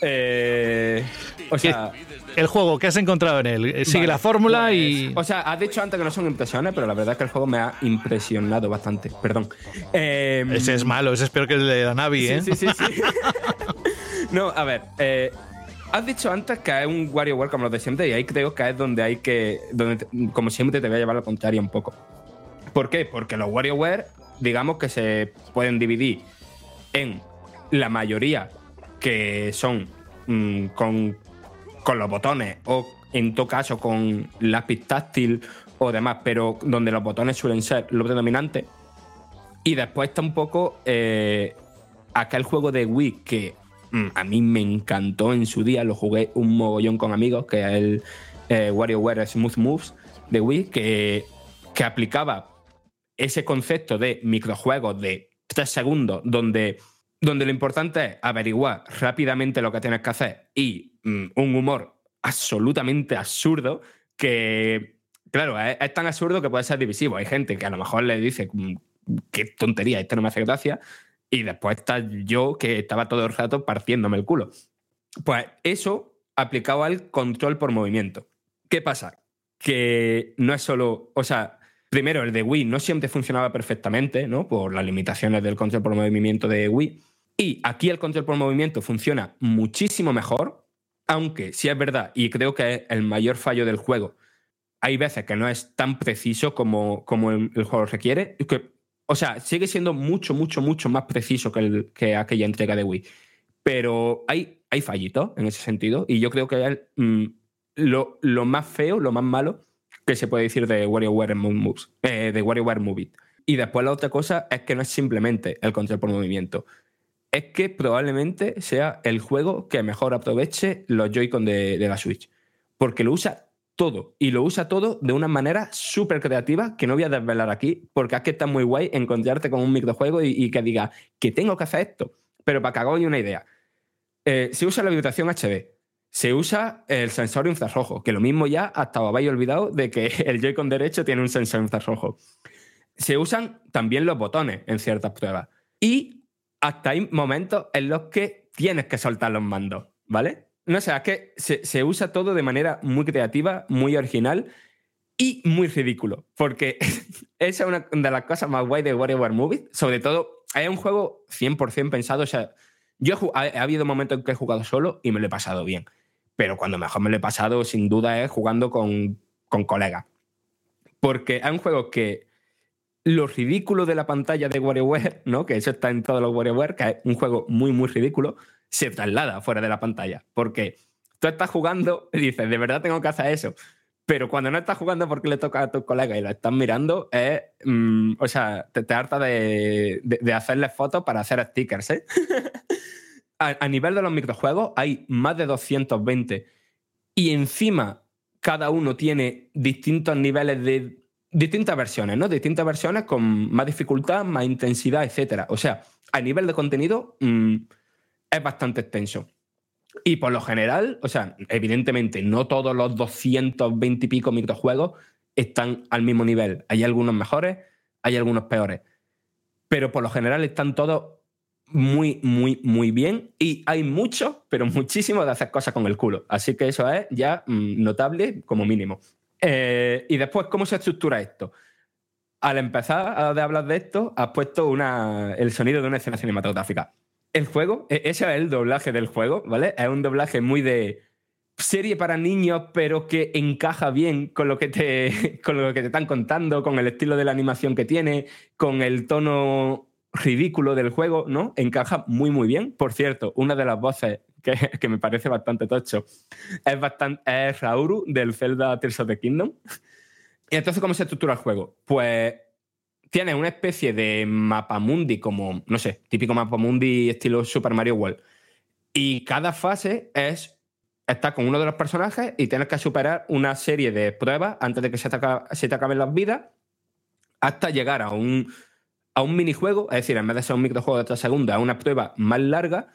Eh, 0.01 1.03
o 1.49 1.57
sea, 1.57 1.91
El 2.35 2.47
juego, 2.47 2.79
¿qué 2.79 2.88
has 2.88 2.95
encontrado 2.97 3.39
en 3.41 3.47
él? 3.47 3.65
Eh, 3.65 3.85
Sigue 3.85 3.99
vale, 3.99 4.07
la 4.07 4.17
fórmula 4.17 4.59
pues, 4.67 4.75
y. 4.77 5.11
O 5.15 5.23
sea, 5.23 5.41
has 5.41 5.59
dicho 5.59 5.81
antes 5.81 5.97
que 5.97 6.03
no 6.03 6.11
son 6.11 6.27
impresiones, 6.27 6.73
pero 6.73 6.88
la 6.88 6.93
verdad 6.93 7.13
es 7.13 7.17
que 7.17 7.23
el 7.25 7.29
juego 7.29 7.47
me 7.47 7.57
ha 7.57 7.73
impresionado 7.81 8.69
bastante. 8.69 9.11
Perdón. 9.21 9.49
Eh, 9.93 10.45
Ese 10.51 10.73
es 10.75 10.85
malo, 10.85 11.11
ese 11.13 11.25
es 11.25 11.29
peor 11.29 11.47
que 11.47 11.55
el 11.55 11.67
de 11.67 11.83
la 11.85 11.93
Navi, 11.93 12.27
¿eh? 12.27 12.41
Sí, 12.41 12.55
sí, 12.55 12.67
sí. 12.67 12.85
sí. 12.95 13.01
no, 14.31 14.49
a 14.49 14.63
ver. 14.63 14.81
eh, 14.97 15.31
has 15.91 16.05
dicho 16.05 16.31
antes 16.31 16.59
que 16.59 16.81
es 16.81 16.88
un 16.88 17.09
WarioWare 17.11 17.49
como 17.49 17.63
los 17.63 17.72
de 17.72 17.80
siempre 17.80 18.07
y 18.07 18.13
ahí 18.13 18.23
creo 18.23 18.55
que 18.55 18.69
es 18.69 18.77
donde 18.77 19.03
hay 19.03 19.18
que. 19.18 19.59
Donde, 19.72 20.07
como 20.34 20.49
siempre, 20.49 20.81
te 20.81 20.88
voy 20.88 20.97
a 20.97 20.99
llevar 20.99 21.15
la 21.15 21.22
contraria 21.22 21.61
un 21.61 21.69
poco. 21.69 21.93
¿Por 22.73 22.89
qué? 22.89 23.05
Porque 23.05 23.38
los 23.38 23.49
WarioWare, 23.49 24.05
digamos 24.39 24.77
que 24.77 24.89
se 24.89 25.34
pueden 25.53 25.80
dividir 25.80 26.22
en 26.93 27.22
la 27.72 27.89
mayoría 27.89 28.49
que 28.99 29.51
son 29.53 29.88
mm, 30.27 30.68
con, 30.68 31.18
con 31.84 31.99
los 31.99 32.09
botones 32.09 32.57
o 32.65 32.88
en 33.13 33.34
todo 33.35 33.47
caso 33.47 33.77
con 33.77 34.30
lápiz 34.39 34.85
táctil 34.88 35.41
o 35.80 35.91
demás, 35.91 36.18
pero 36.23 36.59
donde 36.61 36.91
los 36.91 37.03
botones 37.03 37.38
suelen 37.38 37.61
ser 37.61 37.88
lo 37.89 38.03
predominante. 38.05 38.65
Y 39.63 39.76
después 39.76 40.09
está 40.09 40.22
un 40.22 40.34
poco 40.34 40.80
eh, 40.85 41.55
aquel 42.13 42.43
juego 42.43 42.72
de 42.72 42.85
Wii 42.85 43.11
que 43.23 43.55
a 44.15 44.23
mí 44.23 44.41
me 44.41 44.61
encantó 44.61 45.34
en 45.34 45.45
su 45.45 45.63
día, 45.63 45.84
lo 45.84 45.95
jugué 45.95 46.31
un 46.34 46.55
mogollón 46.55 46.97
con 46.97 47.11
amigos, 47.11 47.45
que 47.45 47.61
es 47.61 47.68
el 47.68 48.03
eh, 48.49 48.72
WarioWare 48.72 49.27
Smooth 49.27 49.57
Moves 49.57 49.93
de 50.30 50.41
Wii, 50.41 50.65
que, 50.65 51.26
que 51.73 51.84
aplicaba 51.84 52.49
ese 53.18 53.43
concepto 53.45 53.97
de 53.97 54.19
microjuegos 54.23 54.99
de 55.01 55.30
tres 55.47 55.69
segundos, 55.69 56.22
donde, 56.23 56.80
donde 57.19 57.45
lo 57.45 57.51
importante 57.51 58.05
es 58.05 58.18
averiguar 58.22 58.84
rápidamente 58.99 59.61
lo 59.61 59.72
que 59.72 59.81
tienes 59.81 60.01
que 60.01 60.09
hacer 60.09 60.49
y 60.55 60.99
mm, 61.03 61.26
un 61.35 61.55
humor 61.55 61.95
absolutamente 62.22 63.15
absurdo 63.18 63.81
que, 64.15 64.99
claro, 65.31 65.59
es, 65.59 65.77
es 65.80 65.93
tan 65.93 66.07
absurdo 66.07 66.41
que 66.41 66.49
puede 66.49 66.63
ser 66.63 66.80
divisivo. 66.80 67.18
Hay 67.18 67.26
gente 67.26 67.57
que 67.57 67.65
a 67.65 67.69
lo 67.69 67.77
mejor 67.77 68.03
le 68.03 68.19
dice, 68.19 68.49
"Mm, 68.53 68.76
qué 69.31 69.45
tontería, 69.45 69.99
esto 69.99 70.15
no 70.15 70.22
me 70.22 70.30
hace 70.30 70.41
gracia, 70.41 70.80
y 71.31 71.43
después 71.43 71.77
está 71.77 72.07
yo 72.23 72.57
que 72.59 72.77
estaba 72.77 73.07
todo 73.07 73.25
el 73.25 73.33
rato 73.33 73.65
partiéndome 73.65 74.17
el 74.17 74.25
culo. 74.25 74.51
Pues 75.23 75.45
eso 75.63 76.13
aplicado 76.35 76.83
al 76.83 77.09
control 77.09 77.57
por 77.57 77.71
movimiento. 77.71 78.29
¿Qué 78.69 78.81
pasa? 78.81 79.23
Que 79.57 80.35
no 80.37 80.53
es 80.53 80.61
solo, 80.61 81.11
o 81.15 81.23
sea, 81.23 81.59
primero 81.89 82.21
el 82.23 82.31
de 82.31 82.43
Wii 82.43 82.65
no 82.65 82.79
siempre 82.79 83.09
funcionaba 83.09 83.51
perfectamente, 83.51 84.27
¿no? 84.27 84.47
Por 84.47 84.73
las 84.73 84.85
limitaciones 84.85 85.41
del 85.41 85.55
control 85.55 85.81
por 85.83 85.95
movimiento 85.95 86.47
de 86.47 86.67
Wii. 86.69 87.01
Y 87.37 87.59
aquí 87.63 87.89
el 87.89 87.97
control 87.99 88.25
por 88.25 88.35
movimiento 88.35 88.81
funciona 88.81 89.35
muchísimo 89.39 90.13
mejor, 90.13 90.67
aunque 91.07 91.53
sí 91.53 91.69
es 91.69 91.77
verdad, 91.77 92.11
y 92.13 92.29
creo 92.29 92.53
que 92.53 92.73
es 92.73 92.83
el 92.89 93.03
mayor 93.03 93.35
fallo 93.35 93.65
del 93.65 93.77
juego, 93.77 94.15
hay 94.81 94.97
veces 94.97 95.25
que 95.25 95.35
no 95.35 95.47
es 95.47 95.75
tan 95.75 95.99
preciso 95.99 96.55
como, 96.55 97.05
como 97.05 97.31
el, 97.31 97.51
juego 97.63 97.85
requiere. 97.85 98.35
que- 98.47 98.71
o 99.11 99.15
sea, 99.15 99.39
sigue 99.39 99.67
siendo 99.67 99.93
mucho, 99.93 100.33
mucho, 100.33 100.61
mucho 100.61 100.89
más 100.89 101.03
preciso 101.03 101.51
que, 101.51 101.59
el- 101.59 101.91
que 101.93 102.15
aquella 102.15 102.45
entrega 102.45 102.75
de 102.75 102.83
Wii. 102.83 103.03
Pero 103.63 104.23
hay 104.27 104.61
hay 104.71 104.81
fallitos 104.81 105.31
en 105.38 105.45
ese 105.45 105.61
sentido. 105.61 106.05
Y 106.07 106.19
yo 106.19 106.31
creo 106.31 106.47
que 106.47 106.65
es 106.65 106.79
mm, 106.95 107.25
lo, 107.75 108.45
más 108.45 108.65
feo, 108.65 108.99
lo 108.99 109.11
más 109.11 109.23
malo 109.23 109.65
que 110.05 110.15
se 110.15 110.27
puede 110.27 110.43
decir 110.45 110.65
de 110.65 110.88
WarioWare 110.88 111.35
Moves, 111.35 111.91
eh, 112.01 112.31
de 112.33 112.41
WarioWare 112.41 112.79
Move 112.79 113.03
It. 113.03 113.15
Y 113.45 113.57
después 113.57 113.85
la 113.85 113.91
otra 113.91 114.09
cosa 114.09 114.47
es 114.49 114.61
que 114.61 114.75
no 114.75 114.81
es 114.81 114.88
simplemente 114.88 115.59
el 115.61 115.73
control 115.73 115.99
por 115.99 116.09
movimiento. 116.09 116.65
Es 117.31 117.45
que 117.53 117.69
probablemente 117.69 118.59
sea 118.61 119.01
el 119.03 119.19
juego 119.19 119.67
que 119.67 119.83
mejor 119.83 120.13
aproveche 120.13 120.85
los 120.88 121.11
Joy-Con 121.11 121.45
de 121.45 121.77
la 121.79 121.97
Switch. 121.97 122.29
Porque 122.77 123.03
lo 123.03 123.11
usa 123.11 123.50
todo. 123.81 124.15
Y 124.19 124.29
lo 124.29 124.43
usa 124.43 124.67
todo 124.67 124.99
de 125.01 125.11
una 125.11 125.27
manera 125.27 125.69
súper 125.71 126.21
creativa 126.21 126.77
que 126.77 126.85
no 126.85 126.93
voy 126.93 127.01
a 127.01 127.09
desvelar 127.09 127.49
aquí, 127.49 127.89
porque 127.93 128.15
es 128.15 128.21
que 128.21 128.29
está 128.29 128.45
muy 128.45 128.63
guay 128.63 128.91
encontrarte 128.93 129.49
con 129.49 129.59
un 129.59 129.73
microjuego 129.73 130.21
y, 130.21 130.51
que 130.51 130.61
diga 130.61 130.91
que 131.17 131.31
tengo 131.31 131.57
que 131.57 131.63
hacer 131.63 131.87
esto. 131.87 132.11
Pero 132.43 132.61
para 132.61 132.73
que 132.73 132.79
hagáis 132.79 133.07
una 133.07 133.17
idea, 133.17 133.43
eh, 134.23 134.51
se 134.53 134.67
usa 134.67 134.83
la 134.83 134.91
vibración 134.91 135.29
HD, 135.29 135.71
se 136.11 136.31
usa 136.31 136.85
el 136.87 137.09
sensor 137.09 137.47
infrarrojo, 137.47 138.03
que 138.03 138.11
lo 138.11 138.19
mismo 138.19 138.45
ya 138.45 138.65
hasta 138.65 139.01
os 139.01 139.09
habéis 139.09 139.29
olvidado 139.29 139.71
de 139.71 139.89
que 139.89 140.05
el 140.27 140.39
Joy-Con 140.39 140.69
derecho 140.69 141.03
tiene 141.03 141.23
un 141.23 141.29
sensor 141.29 141.61
infrarrojo. 141.61 142.19
Se 142.95 143.17
usan 143.17 143.63
también 143.71 144.05
los 144.05 144.15
botones 144.15 144.61
en 144.67 144.77
ciertas 144.77 145.13
pruebas. 145.13 145.47
Y 145.79 146.27
hasta 146.61 146.91
hay 146.91 147.09
momentos 147.09 147.65
en 147.73 147.89
los 147.89 148.09
que 148.11 148.47
tienes 148.55 148.85
que 148.85 148.99
soltar 148.99 149.31
los 149.31 149.41
mandos, 149.41 149.87
¿vale? 150.05 150.50
No 150.65 150.79
sé, 150.81 150.95
es 150.95 151.01
que 151.01 151.33
se, 151.38 151.65
se 151.65 151.83
usa 151.83 152.11
todo 152.11 152.33
de 152.33 152.43
manera 152.43 152.79
muy 152.83 153.05
creativa, 153.05 153.65
muy 153.67 153.97
original 153.97 154.47
y 155.17 155.41
muy 155.45 155.67
ridículo. 155.67 156.25
Porque 156.35 156.77
esa 157.39 157.63
es 157.63 157.67
una 157.67 157.88
de 157.91 158.11
las 158.11 158.23
cosas 158.25 158.49
más 158.49 158.65
guay 158.65 158.83
de 158.83 158.93
WarioWare 158.93 159.33
Movie. 159.33 159.65
Sobre 159.71 159.99
todo, 159.99 160.45
es 160.55 160.67
un 160.67 160.75
juego 160.75 161.25
100% 161.29 161.89
pensado. 161.89 162.23
O 162.23 162.27
sea, 162.27 162.51
yo 162.99 163.31
he 163.35 163.57
ha 163.57 163.61
habido 163.61 163.85
momentos 163.85 164.17
en 164.17 164.23
que 164.23 164.31
he 164.31 164.35
jugado 164.35 164.63
solo 164.63 164.99
y 165.03 165.11
me 165.11 165.19
lo 165.19 165.27
he 165.27 165.29
pasado 165.29 165.65
bien. 165.65 165.85
Pero 166.35 166.57
cuando 166.57 166.77
mejor 166.77 167.01
me 167.01 167.09
lo 167.09 167.17
he 167.17 167.19
pasado, 167.19 167.63
sin 167.63 167.89
duda, 167.89 168.23
es 168.23 168.31
jugando 168.31 168.71
con, 168.71 169.19
con 169.47 169.65
colegas. 169.65 170.05
Porque 170.99 171.38
es 171.38 171.51
un 171.51 171.57
juego 171.57 171.91
que 171.91 172.27
lo 173.03 173.27
ridículo 173.27 173.85
de 173.85 173.95
la 173.95 174.05
pantalla 174.05 174.49
de 174.49 174.59
WarioWare, 174.59 175.23
¿no? 175.25 175.45
que 175.45 175.55
eso 175.55 175.71
está 175.71 175.89
en 175.89 176.03
todos 176.03 176.21
los 176.21 176.33
WarioWare, 176.33 176.75
que 176.75 176.83
es 176.83 176.97
un 177.03 177.15
juego 177.15 177.45
muy, 177.49 177.71
muy 177.71 177.88
ridículo, 177.89 178.38
se 178.72 178.89
traslada 178.89 179.41
fuera 179.41 179.61
de 179.61 179.69
la 179.69 179.80
pantalla. 179.80 180.26
Porque 180.34 180.77
tú 181.19 181.27
estás 181.27 181.49
jugando 181.49 182.10
y 182.14 182.19
dices, 182.19 182.49
de 182.49 182.57
verdad 182.57 182.81
tengo 182.81 183.02
que 183.02 183.10
hacer 183.10 183.27
eso. 183.27 183.53
Pero 184.06 184.30
cuando 184.30 184.49
no 184.52 184.57
estás 184.57 184.77
jugando 184.77 185.07
porque 185.07 185.30
le 185.30 185.38
toca 185.38 185.61
a 185.61 185.72
tus 185.72 185.85
colegas 185.85 186.18
y 186.18 186.22
lo 186.22 186.30
estás 186.30 186.52
mirando, 186.52 187.07
es. 187.11 187.41
mm, 187.64 188.14
o 188.19 188.27
sea, 188.27 188.68
te, 188.73 188.84
te 188.84 188.93
harta 188.93 189.19
de, 189.19 190.02
de, 190.03 190.19
de 190.22 190.34
hacerles 190.34 190.73
fotos 190.73 191.03
para 191.03 191.19
hacer 191.19 191.41
stickers, 191.52 191.91
¿eh? 191.91 192.06
a, 193.39 193.57
a 193.60 193.68
nivel 193.68 193.95
de 193.95 194.02
los 194.02 194.11
microjuegos, 194.11 194.72
hay 194.76 195.06
más 195.07 195.38
de 195.38 195.45
220. 195.45 196.45
Y 197.15 197.30
encima, 197.31 198.03
cada 198.41 198.69
uno 198.69 198.95
tiene 198.95 199.49
distintos 199.53 200.18
niveles 200.18 200.64
de. 200.64 201.06
distintas 201.31 201.77
versiones, 201.77 202.18
¿no? 202.18 202.27
Distintas 202.27 202.65
versiones 202.65 203.03
con 203.03 203.52
más 203.53 203.65
dificultad, 203.65 204.26
más 204.26 204.43
intensidad, 204.43 205.03
etc. 205.03 205.45
O 205.49 205.57
sea, 205.57 205.84
a 206.11 206.22
nivel 206.22 206.48
de 206.48 206.53
contenido, 206.53 207.18
mm, 207.22 207.56
es 208.31 208.41
bastante 208.41 208.81
extenso. 208.81 209.27
Y 210.03 210.15
por 210.15 210.31
lo 210.31 210.41
general, 210.41 210.99
o 211.01 211.09
sea, 211.09 211.35
evidentemente 211.49 212.21
no 212.21 212.47
todos 212.47 212.75
los 212.75 212.95
220 212.95 214.05
y 214.05 214.09
pico 214.09 214.31
microjuegos 214.31 214.93
están 215.35 215.83
al 215.89 216.01
mismo 216.01 216.25
nivel. 216.25 216.65
Hay 216.69 216.83
algunos 216.83 217.13
mejores, 217.13 217.57
hay 218.01 218.15
algunos 218.15 218.45
peores. 218.45 218.81
Pero 219.67 219.91
por 219.91 220.03
lo 220.03 220.09
general 220.09 220.43
están 220.43 220.75
todos 220.75 221.19
muy, 221.67 222.19
muy, 222.23 222.59
muy 222.63 222.91
bien. 222.91 223.33
Y 223.37 223.63
hay 223.65 223.83
muchos, 223.83 224.37
pero 224.49 224.65
muchísimos 224.65 225.25
de 225.25 225.31
hacer 225.31 225.51
cosas 225.51 225.73
con 225.73 225.85
el 225.87 225.97
culo. 225.97 226.25
Así 226.29 226.55
que 226.55 226.67
eso 226.67 226.89
es 226.89 227.07
ya 227.11 227.43
mm, 227.47 227.83
notable 227.83 228.43
como 228.45 228.65
mínimo. 228.65 229.01
Eh, 229.41 230.05
y 230.07 230.17
después, 230.17 230.47
¿cómo 230.47 230.65
se 230.65 230.77
estructura 230.77 231.19
esto? 231.19 231.51
Al 232.41 232.57
empezar 232.57 233.07
a 233.07 233.29
hablar 233.29 233.65
de 233.65 233.75
esto, 233.75 234.13
has 234.15 234.29
puesto 234.29 234.67
una, 234.67 235.35
el 235.35 235.51
sonido 235.51 235.81
de 235.81 235.87
una 235.87 235.97
escena 235.97 236.17
cinematográfica. 236.17 236.93
El 237.33 237.45
juego, 237.45 237.87
e- 237.89 238.01
ese 238.05 238.29
es 238.29 238.37
el 238.37 238.49
doblaje 238.49 238.91
del 238.91 239.07
juego, 239.07 239.43
¿vale? 239.45 239.73
Es 239.77 239.87
un 239.87 240.01
doblaje 240.01 240.41
muy 240.41 240.61
de 240.61 241.03
serie 241.57 241.95
para 241.95 242.17
niños, 242.17 242.63
pero 242.73 243.07
que 243.07 243.31
encaja 243.35 243.91
bien 243.91 244.27
con 244.27 244.47
lo 244.47 244.57
que 244.57 244.67
te, 244.67 245.39
con 245.43 245.61
lo 245.61 245.73
que 245.73 245.81
te 245.81 245.87
están 245.87 246.05
contando, 246.05 246.63
con 246.63 246.79
el 246.79 246.87
estilo 246.87 247.15
de 247.15 247.25
la 247.25 247.31
animación 247.31 247.75
que 247.75 247.85
tiene, 247.85 248.27
con 248.57 248.81
el 248.81 249.07
tono 249.07 249.87
ridículo 250.13 250.75
del 250.75 250.89
juego, 250.89 251.25
¿no? 251.27 251.53
Encaja 251.55 252.03
muy, 252.07 252.31
muy 252.31 252.47
bien. 252.47 252.73
Por 252.73 252.91
cierto, 252.93 253.31
una 253.35 253.55
de 253.55 253.65
las 253.65 253.79
voces 253.79 254.19
que, 254.41 254.53
que 254.79 254.89
me 254.89 254.97
parece 254.97 255.29
bastante 255.29 255.67
tocho 255.67 256.05
es, 256.65 256.79
bastante, 256.79 257.21
es 257.25 257.61
Rauru 257.61 258.03
del 258.07 258.33
Zelda 258.33 258.77
Tears 258.79 258.99
of 258.99 259.07
the 259.07 259.19
Kingdom. 259.19 259.53
Y 260.49 260.57
entonces, 260.57 260.81
¿cómo 260.81 260.93
se 260.93 261.03
estructura 261.03 261.33
el 261.33 261.39
juego? 261.39 261.77
Pues 261.85 262.33
tiene 263.11 263.35
una 263.35 263.49
especie 263.49 263.93
de 263.93 264.25
mapamundi 264.27 265.19
como, 265.19 265.63
no 265.67 265.77
sé, 265.77 266.01
típico 266.09 266.33
mapamundi 266.33 267.09
estilo 267.11 267.45
Super 267.45 267.73
Mario 267.75 267.95
World. 267.95 268.17
Y 268.93 269.23
cada 269.25 269.53
fase 269.53 270.11
es 270.15 270.57
estás 271.07 271.33
con 271.33 271.47
uno 271.47 271.59
de 271.59 271.65
los 271.65 271.75
personajes 271.75 272.33
y 272.38 272.47
tienes 272.47 272.67
que 272.69 272.77
superar 272.77 273.25
una 273.27 273.55
serie 273.55 273.91
de 273.91 274.13
pruebas 274.13 274.57
antes 274.61 274.81
de 274.81 274.89
que 274.91 274.97
se 274.97 275.09
te, 275.09 275.17
aca- 275.17 275.45
se 275.51 275.67
te 275.69 275.75
acaben 275.75 275.99
las 275.99 276.13
vidas 276.13 276.41
hasta 277.41 277.69
llegar 277.69 278.01
a 278.01 278.11
un, 278.11 278.53
a 279.15 279.21
un 279.21 279.35
minijuego, 279.35 279.89
es 279.91 279.97
decir, 279.97 280.15
en 280.17 280.27
vez 280.27 280.35
de 280.35 280.43
ser 280.43 280.55
un 280.55 280.61
microjuego 280.61 280.97
de 280.99 281.03
3 281.05 281.19
segundos, 281.19 281.53
a 281.55 281.59
una 281.59 281.79
prueba 281.79 282.13
más 282.17 282.39
larga 282.39 282.93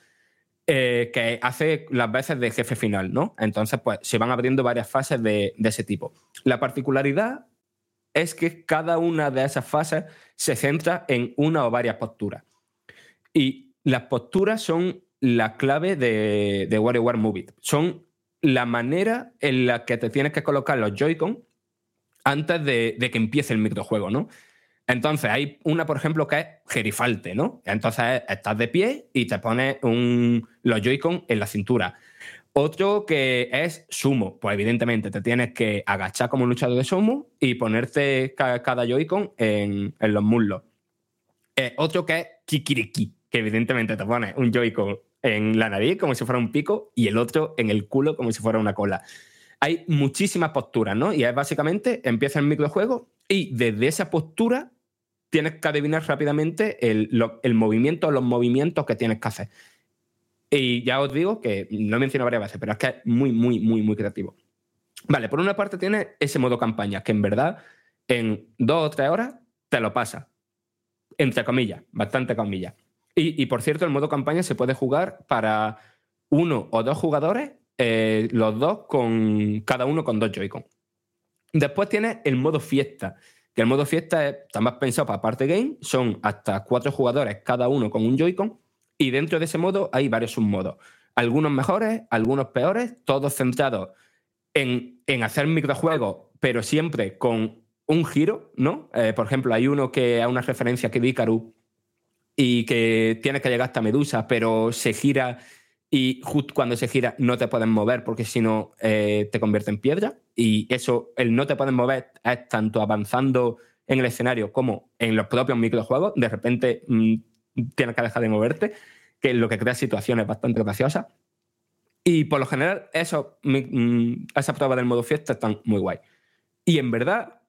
eh, 0.66 1.10
que 1.12 1.38
hace 1.42 1.86
las 1.90 2.10
veces 2.10 2.40
de 2.40 2.50
jefe 2.50 2.74
final, 2.76 3.12
¿no? 3.12 3.34
Entonces, 3.38 3.80
pues 3.82 3.98
se 4.02 4.18
van 4.18 4.30
abriendo 4.30 4.62
varias 4.62 4.88
fases 4.88 5.22
de, 5.22 5.52
de 5.58 5.68
ese 5.68 5.84
tipo. 5.84 6.14
La 6.44 6.58
particularidad 6.58 7.46
es 8.16 8.34
que 8.34 8.64
cada 8.64 8.96
una 8.96 9.30
de 9.30 9.44
esas 9.44 9.66
fases 9.66 10.04
se 10.36 10.56
centra 10.56 11.04
en 11.06 11.34
una 11.36 11.66
o 11.66 11.70
varias 11.70 11.96
posturas. 11.96 12.44
Y 13.34 13.74
las 13.84 14.04
posturas 14.04 14.62
son 14.62 15.04
la 15.20 15.58
clave 15.58 15.96
de, 15.96 16.66
de 16.70 16.78
WarioWare 16.78 17.18
Move 17.18 17.40
It. 17.40 17.52
Son 17.60 18.06
la 18.40 18.64
manera 18.64 19.32
en 19.40 19.66
la 19.66 19.84
que 19.84 19.98
te 19.98 20.08
tienes 20.08 20.32
que 20.32 20.42
colocar 20.42 20.78
los 20.78 20.92
Joy-Con 20.94 21.44
antes 22.24 22.64
de, 22.64 22.96
que 22.98 23.18
empiece 23.18 23.52
el 23.52 23.58
microjuego, 23.58 24.10
¿no? 24.10 24.28
Entonces, 24.86 25.30
hay 25.30 25.58
una, 25.64 25.84
por 25.84 25.98
ejemplo, 25.98 26.26
que 26.26 26.38
es 26.38 26.46
gerifalte, 26.68 27.34
¿no? 27.34 27.60
Entonces, 27.66 28.22
estás 28.28 28.56
de 28.56 28.68
pie 28.68 29.10
y 29.12 29.26
te 29.26 29.38
pones 29.40 29.76
un, 29.82 30.48
los 30.62 30.80
Joy-Con 30.80 31.26
en 31.28 31.38
la 31.38 31.46
cintura. 31.46 31.94
Otro 32.58 33.04
que 33.04 33.50
es 33.52 33.84
sumo. 33.90 34.40
Pues 34.40 34.54
evidentemente 34.54 35.10
te 35.10 35.20
tienes 35.20 35.52
que 35.52 35.82
agachar 35.84 36.30
como 36.30 36.44
un 36.44 36.48
luchador 36.48 36.74
de 36.78 36.84
sumo 36.84 37.28
y 37.38 37.56
ponerte 37.56 38.34
ca- 38.34 38.62
cada 38.62 38.86
Joy-Con 38.86 39.32
en, 39.36 39.94
los 40.00 40.22
muslos. 40.22 40.62
Eh, 41.54 41.74
otro 41.76 42.06
que 42.06 42.18
es 42.18 42.26
kikiriki, 42.46 43.14
que 43.28 43.38
evidentemente 43.40 43.94
te 43.94 44.06
pones 44.06 44.32
un 44.38 44.50
Joy-Con 44.50 44.98
en 45.20 45.58
la 45.58 45.68
nariz 45.68 45.98
como 45.98 46.14
si 46.14 46.24
fuera 46.24 46.38
un 46.38 46.50
pico 46.50 46.92
y 46.94 47.08
el 47.08 47.18
otro 47.18 47.54
en 47.58 47.68
el 47.68 47.88
culo 47.88 48.16
como 48.16 48.32
si 48.32 48.40
fuera 48.40 48.58
una 48.58 48.72
cola. 48.72 49.02
Hay 49.60 49.84
muchísimas 49.86 50.50
posturas, 50.52 50.96
¿no? 50.96 51.12
Y 51.12 51.24
es 51.24 51.34
básicamente 51.34 52.00
empieza 52.08 52.38
el 52.38 52.46
microjuego 52.46 53.10
y 53.28 53.54
desde 53.54 53.86
esa 53.86 54.08
postura 54.08 54.72
tienes 55.28 55.56
que 55.56 55.68
adivinar 55.68 56.06
rápidamente 56.06 56.90
el, 56.90 57.10
el 57.42 57.52
movimiento, 57.54 58.10
los 58.10 58.22
movimientos 58.22 58.86
que 58.86 58.96
tienes 58.96 59.20
que 59.20 59.28
hacer. 59.28 59.48
Y 60.50 60.84
ya 60.84 61.00
os 61.00 61.12
digo 61.12 61.40
que 61.40 61.66
lo 61.70 61.96
he 61.96 62.18
varias 62.18 62.42
veces, 62.42 62.58
pero 62.58 62.72
es 62.72 62.78
que 62.78 62.86
es 62.86 62.94
muy, 63.04 63.32
muy, 63.32 63.60
muy, 63.60 63.82
muy 63.82 63.96
creativo. 63.96 64.36
Vale, 65.08 65.28
por 65.28 65.40
una 65.40 65.56
parte 65.56 65.78
tiene 65.78 66.08
ese 66.20 66.38
modo 66.38 66.58
campaña, 66.58 67.02
que 67.02 67.12
en 67.12 67.22
verdad 67.22 67.58
en 68.08 68.54
dos 68.58 68.86
o 68.86 68.90
tres 68.90 69.08
horas 69.10 69.34
te 69.68 69.80
lo 69.80 69.92
pasa. 69.92 70.28
Entre 71.18 71.44
comillas, 71.44 71.82
bastante 71.92 72.36
comillas. 72.36 72.74
Y, 73.14 73.40
y, 73.42 73.46
por 73.46 73.62
cierto, 73.62 73.84
el 73.84 73.90
modo 73.90 74.08
campaña 74.08 74.42
se 74.42 74.54
puede 74.54 74.74
jugar 74.74 75.24
para 75.26 75.78
uno 76.28 76.68
o 76.70 76.82
dos 76.82 76.98
jugadores, 76.98 77.52
eh, 77.78 78.28
los 78.30 78.58
dos 78.58 78.86
con 78.88 79.60
cada 79.60 79.86
uno 79.86 80.04
con 80.04 80.18
dos 80.18 80.30
Joy-Con. 80.32 80.66
Después 81.52 81.88
tienes 81.88 82.18
el 82.24 82.36
modo 82.36 82.60
fiesta, 82.60 83.16
que 83.54 83.62
el 83.62 83.68
modo 83.68 83.86
fiesta 83.86 84.28
es- 84.28 84.36
está 84.46 84.60
más 84.60 84.74
pensado 84.74 85.06
para 85.06 85.22
parte 85.22 85.46
game, 85.46 85.78
son 85.80 86.18
hasta 86.22 86.62
cuatro 86.64 86.92
jugadores, 86.92 87.38
cada 87.44 87.68
uno 87.68 87.88
con 87.90 88.04
un 88.04 88.18
Joy-Con, 88.18 88.58
y 88.98 89.10
dentro 89.10 89.38
de 89.38 89.44
ese 89.44 89.58
modo 89.58 89.90
hay 89.92 90.08
varios 90.08 90.32
submodos. 90.32 90.76
Algunos 91.14 91.50
mejores, 91.50 92.02
algunos 92.10 92.48
peores, 92.48 92.96
todos 93.04 93.34
centrados 93.34 93.90
en, 94.54 95.02
en 95.06 95.22
hacer 95.22 95.46
microjuegos, 95.46 96.28
pero 96.40 96.62
siempre 96.62 97.18
con 97.18 97.64
un 97.86 98.04
giro, 98.04 98.52
¿no? 98.56 98.90
Eh, 98.94 99.12
por 99.14 99.26
ejemplo, 99.26 99.54
hay 99.54 99.68
uno 99.68 99.92
que 99.92 100.22
a 100.22 100.28
una 100.28 100.42
referencia 100.42 100.90
que 100.90 100.98
Icarus 100.98 101.42
y 102.36 102.66
que 102.66 103.18
tienes 103.22 103.40
que 103.42 103.48
llegar 103.48 103.68
hasta 103.68 103.80
Medusa, 103.80 104.26
pero 104.26 104.72
se 104.72 104.92
gira 104.92 105.38
y 105.90 106.20
justo 106.24 106.52
cuando 106.52 106.76
se 106.76 106.88
gira 106.88 107.14
no 107.18 107.38
te 107.38 107.48
puedes 107.48 107.68
mover 107.68 108.02
porque 108.02 108.24
si 108.24 108.40
no 108.40 108.72
eh, 108.80 109.28
te 109.30 109.40
convierte 109.40 109.70
en 109.70 109.80
piedra. 109.80 110.18
Y 110.34 110.72
eso, 110.72 111.12
el 111.16 111.34
no 111.34 111.46
te 111.46 111.56
puedes 111.56 111.72
mover 111.72 112.10
es 112.22 112.48
tanto 112.48 112.82
avanzando 112.82 113.58
en 113.86 114.00
el 114.00 114.06
escenario 114.06 114.52
como 114.52 114.90
en 114.98 115.14
los 115.16 115.28
propios 115.28 115.56
microjuegos. 115.56 116.12
De 116.16 116.28
repente 116.28 116.82
mm, 116.88 117.14
tienes 117.74 117.94
que 117.96 118.02
dejar 118.02 118.22
de 118.22 118.28
moverte, 118.28 118.72
que 119.20 119.30
es 119.30 119.36
lo 119.36 119.48
que 119.48 119.58
crea 119.58 119.74
situaciones 119.74 120.26
bastante 120.26 120.62
graciosas. 120.62 121.06
Y 122.04 122.24
por 122.24 122.38
lo 122.40 122.46
general, 122.46 122.88
eso, 122.92 123.38
mm, 123.42 124.26
esa 124.34 124.54
prueba 124.54 124.76
del 124.76 124.84
modo 124.84 125.02
fiesta 125.02 125.32
están 125.32 125.60
muy 125.64 125.80
guay. 125.80 125.98
Y 126.64 126.78
en 126.78 126.90
verdad, 126.90 127.40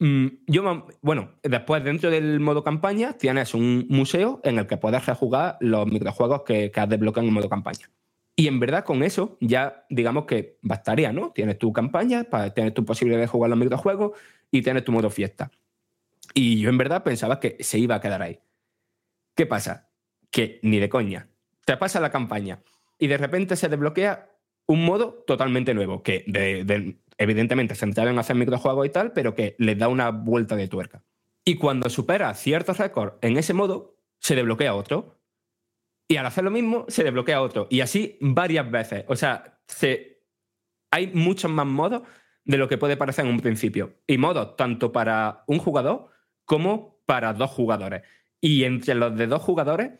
mm, 0.00 0.26
yo, 0.46 0.86
bueno, 1.02 1.30
después 1.42 1.84
dentro 1.84 2.10
del 2.10 2.40
modo 2.40 2.64
campaña 2.64 3.12
tienes 3.14 3.54
un 3.54 3.86
museo 3.88 4.40
en 4.44 4.58
el 4.58 4.66
que 4.66 4.76
puedes 4.76 5.04
rejugar 5.06 5.56
los 5.60 5.86
microjuegos 5.86 6.42
que, 6.42 6.70
que 6.70 6.80
has 6.80 6.88
desbloqueado 6.88 7.22
en 7.26 7.28
el 7.28 7.34
modo 7.34 7.48
campaña. 7.48 7.90
Y 8.36 8.46
en 8.46 8.60
verdad 8.60 8.84
con 8.84 9.02
eso 9.02 9.36
ya 9.40 9.84
digamos 9.90 10.24
que 10.26 10.58
bastaría, 10.62 11.12
¿no? 11.12 11.32
Tienes 11.32 11.58
tu 11.58 11.72
campaña, 11.72 12.24
pa- 12.24 12.50
tienes 12.54 12.72
tu 12.74 12.84
posibilidad 12.84 13.20
de 13.20 13.26
jugar 13.26 13.50
los 13.50 13.58
microjuegos 13.58 14.12
y 14.52 14.62
tienes 14.62 14.84
tu 14.84 14.92
modo 14.92 15.10
fiesta. 15.10 15.50
Y 16.34 16.60
yo 16.60 16.70
en 16.70 16.78
verdad 16.78 17.02
pensaba 17.02 17.40
que 17.40 17.56
se 17.60 17.78
iba 17.80 17.96
a 17.96 18.00
quedar 18.00 18.22
ahí. 18.22 18.38
¿Qué 19.38 19.46
pasa? 19.46 19.88
Que 20.32 20.58
ni 20.64 20.80
de 20.80 20.88
coña. 20.88 21.28
Te 21.64 21.76
pasa 21.76 22.00
la 22.00 22.10
campaña 22.10 22.60
y 22.98 23.06
de 23.06 23.16
repente 23.16 23.54
se 23.54 23.68
desbloquea 23.68 24.32
un 24.66 24.84
modo 24.84 25.22
totalmente 25.28 25.74
nuevo, 25.74 26.02
que 26.02 26.24
de- 26.26 26.64
de- 26.64 26.98
evidentemente 27.18 27.76
centrado 27.76 28.10
en 28.10 28.18
hacer 28.18 28.34
microjuegos 28.34 28.84
y 28.84 28.90
tal, 28.90 29.12
pero 29.12 29.36
que 29.36 29.54
le 29.58 29.76
da 29.76 29.86
una 29.86 30.10
vuelta 30.10 30.56
de 30.56 30.66
tuerca. 30.66 31.04
Y 31.44 31.54
cuando 31.54 31.88
supera 31.88 32.34
ciertos 32.34 32.78
récords 32.78 33.14
en 33.20 33.36
ese 33.36 33.54
modo, 33.54 33.94
se 34.18 34.34
desbloquea 34.34 34.74
otro. 34.74 35.20
Y 36.08 36.16
al 36.16 36.26
hacer 36.26 36.42
lo 36.42 36.50
mismo, 36.50 36.84
se 36.88 37.04
desbloquea 37.04 37.40
otro. 37.40 37.68
Y 37.70 37.80
así 37.80 38.18
varias 38.20 38.68
veces. 38.68 39.04
O 39.06 39.14
sea, 39.14 39.60
se- 39.68 40.24
hay 40.90 41.12
muchos 41.14 41.48
más 41.48 41.66
modos 41.66 42.02
de 42.44 42.56
lo 42.56 42.66
que 42.66 42.76
puede 42.76 42.96
parecer 42.96 43.24
en 43.24 43.30
un 43.30 43.40
principio. 43.40 44.00
Y 44.04 44.18
modos 44.18 44.56
tanto 44.56 44.90
para 44.90 45.44
un 45.46 45.60
jugador 45.60 46.08
como 46.44 46.98
para 47.06 47.32
dos 47.34 47.50
jugadores. 47.50 48.02
Y 48.40 48.64
entre 48.64 48.94
los 48.94 49.16
de 49.16 49.26
dos 49.26 49.42
jugadores 49.42 49.92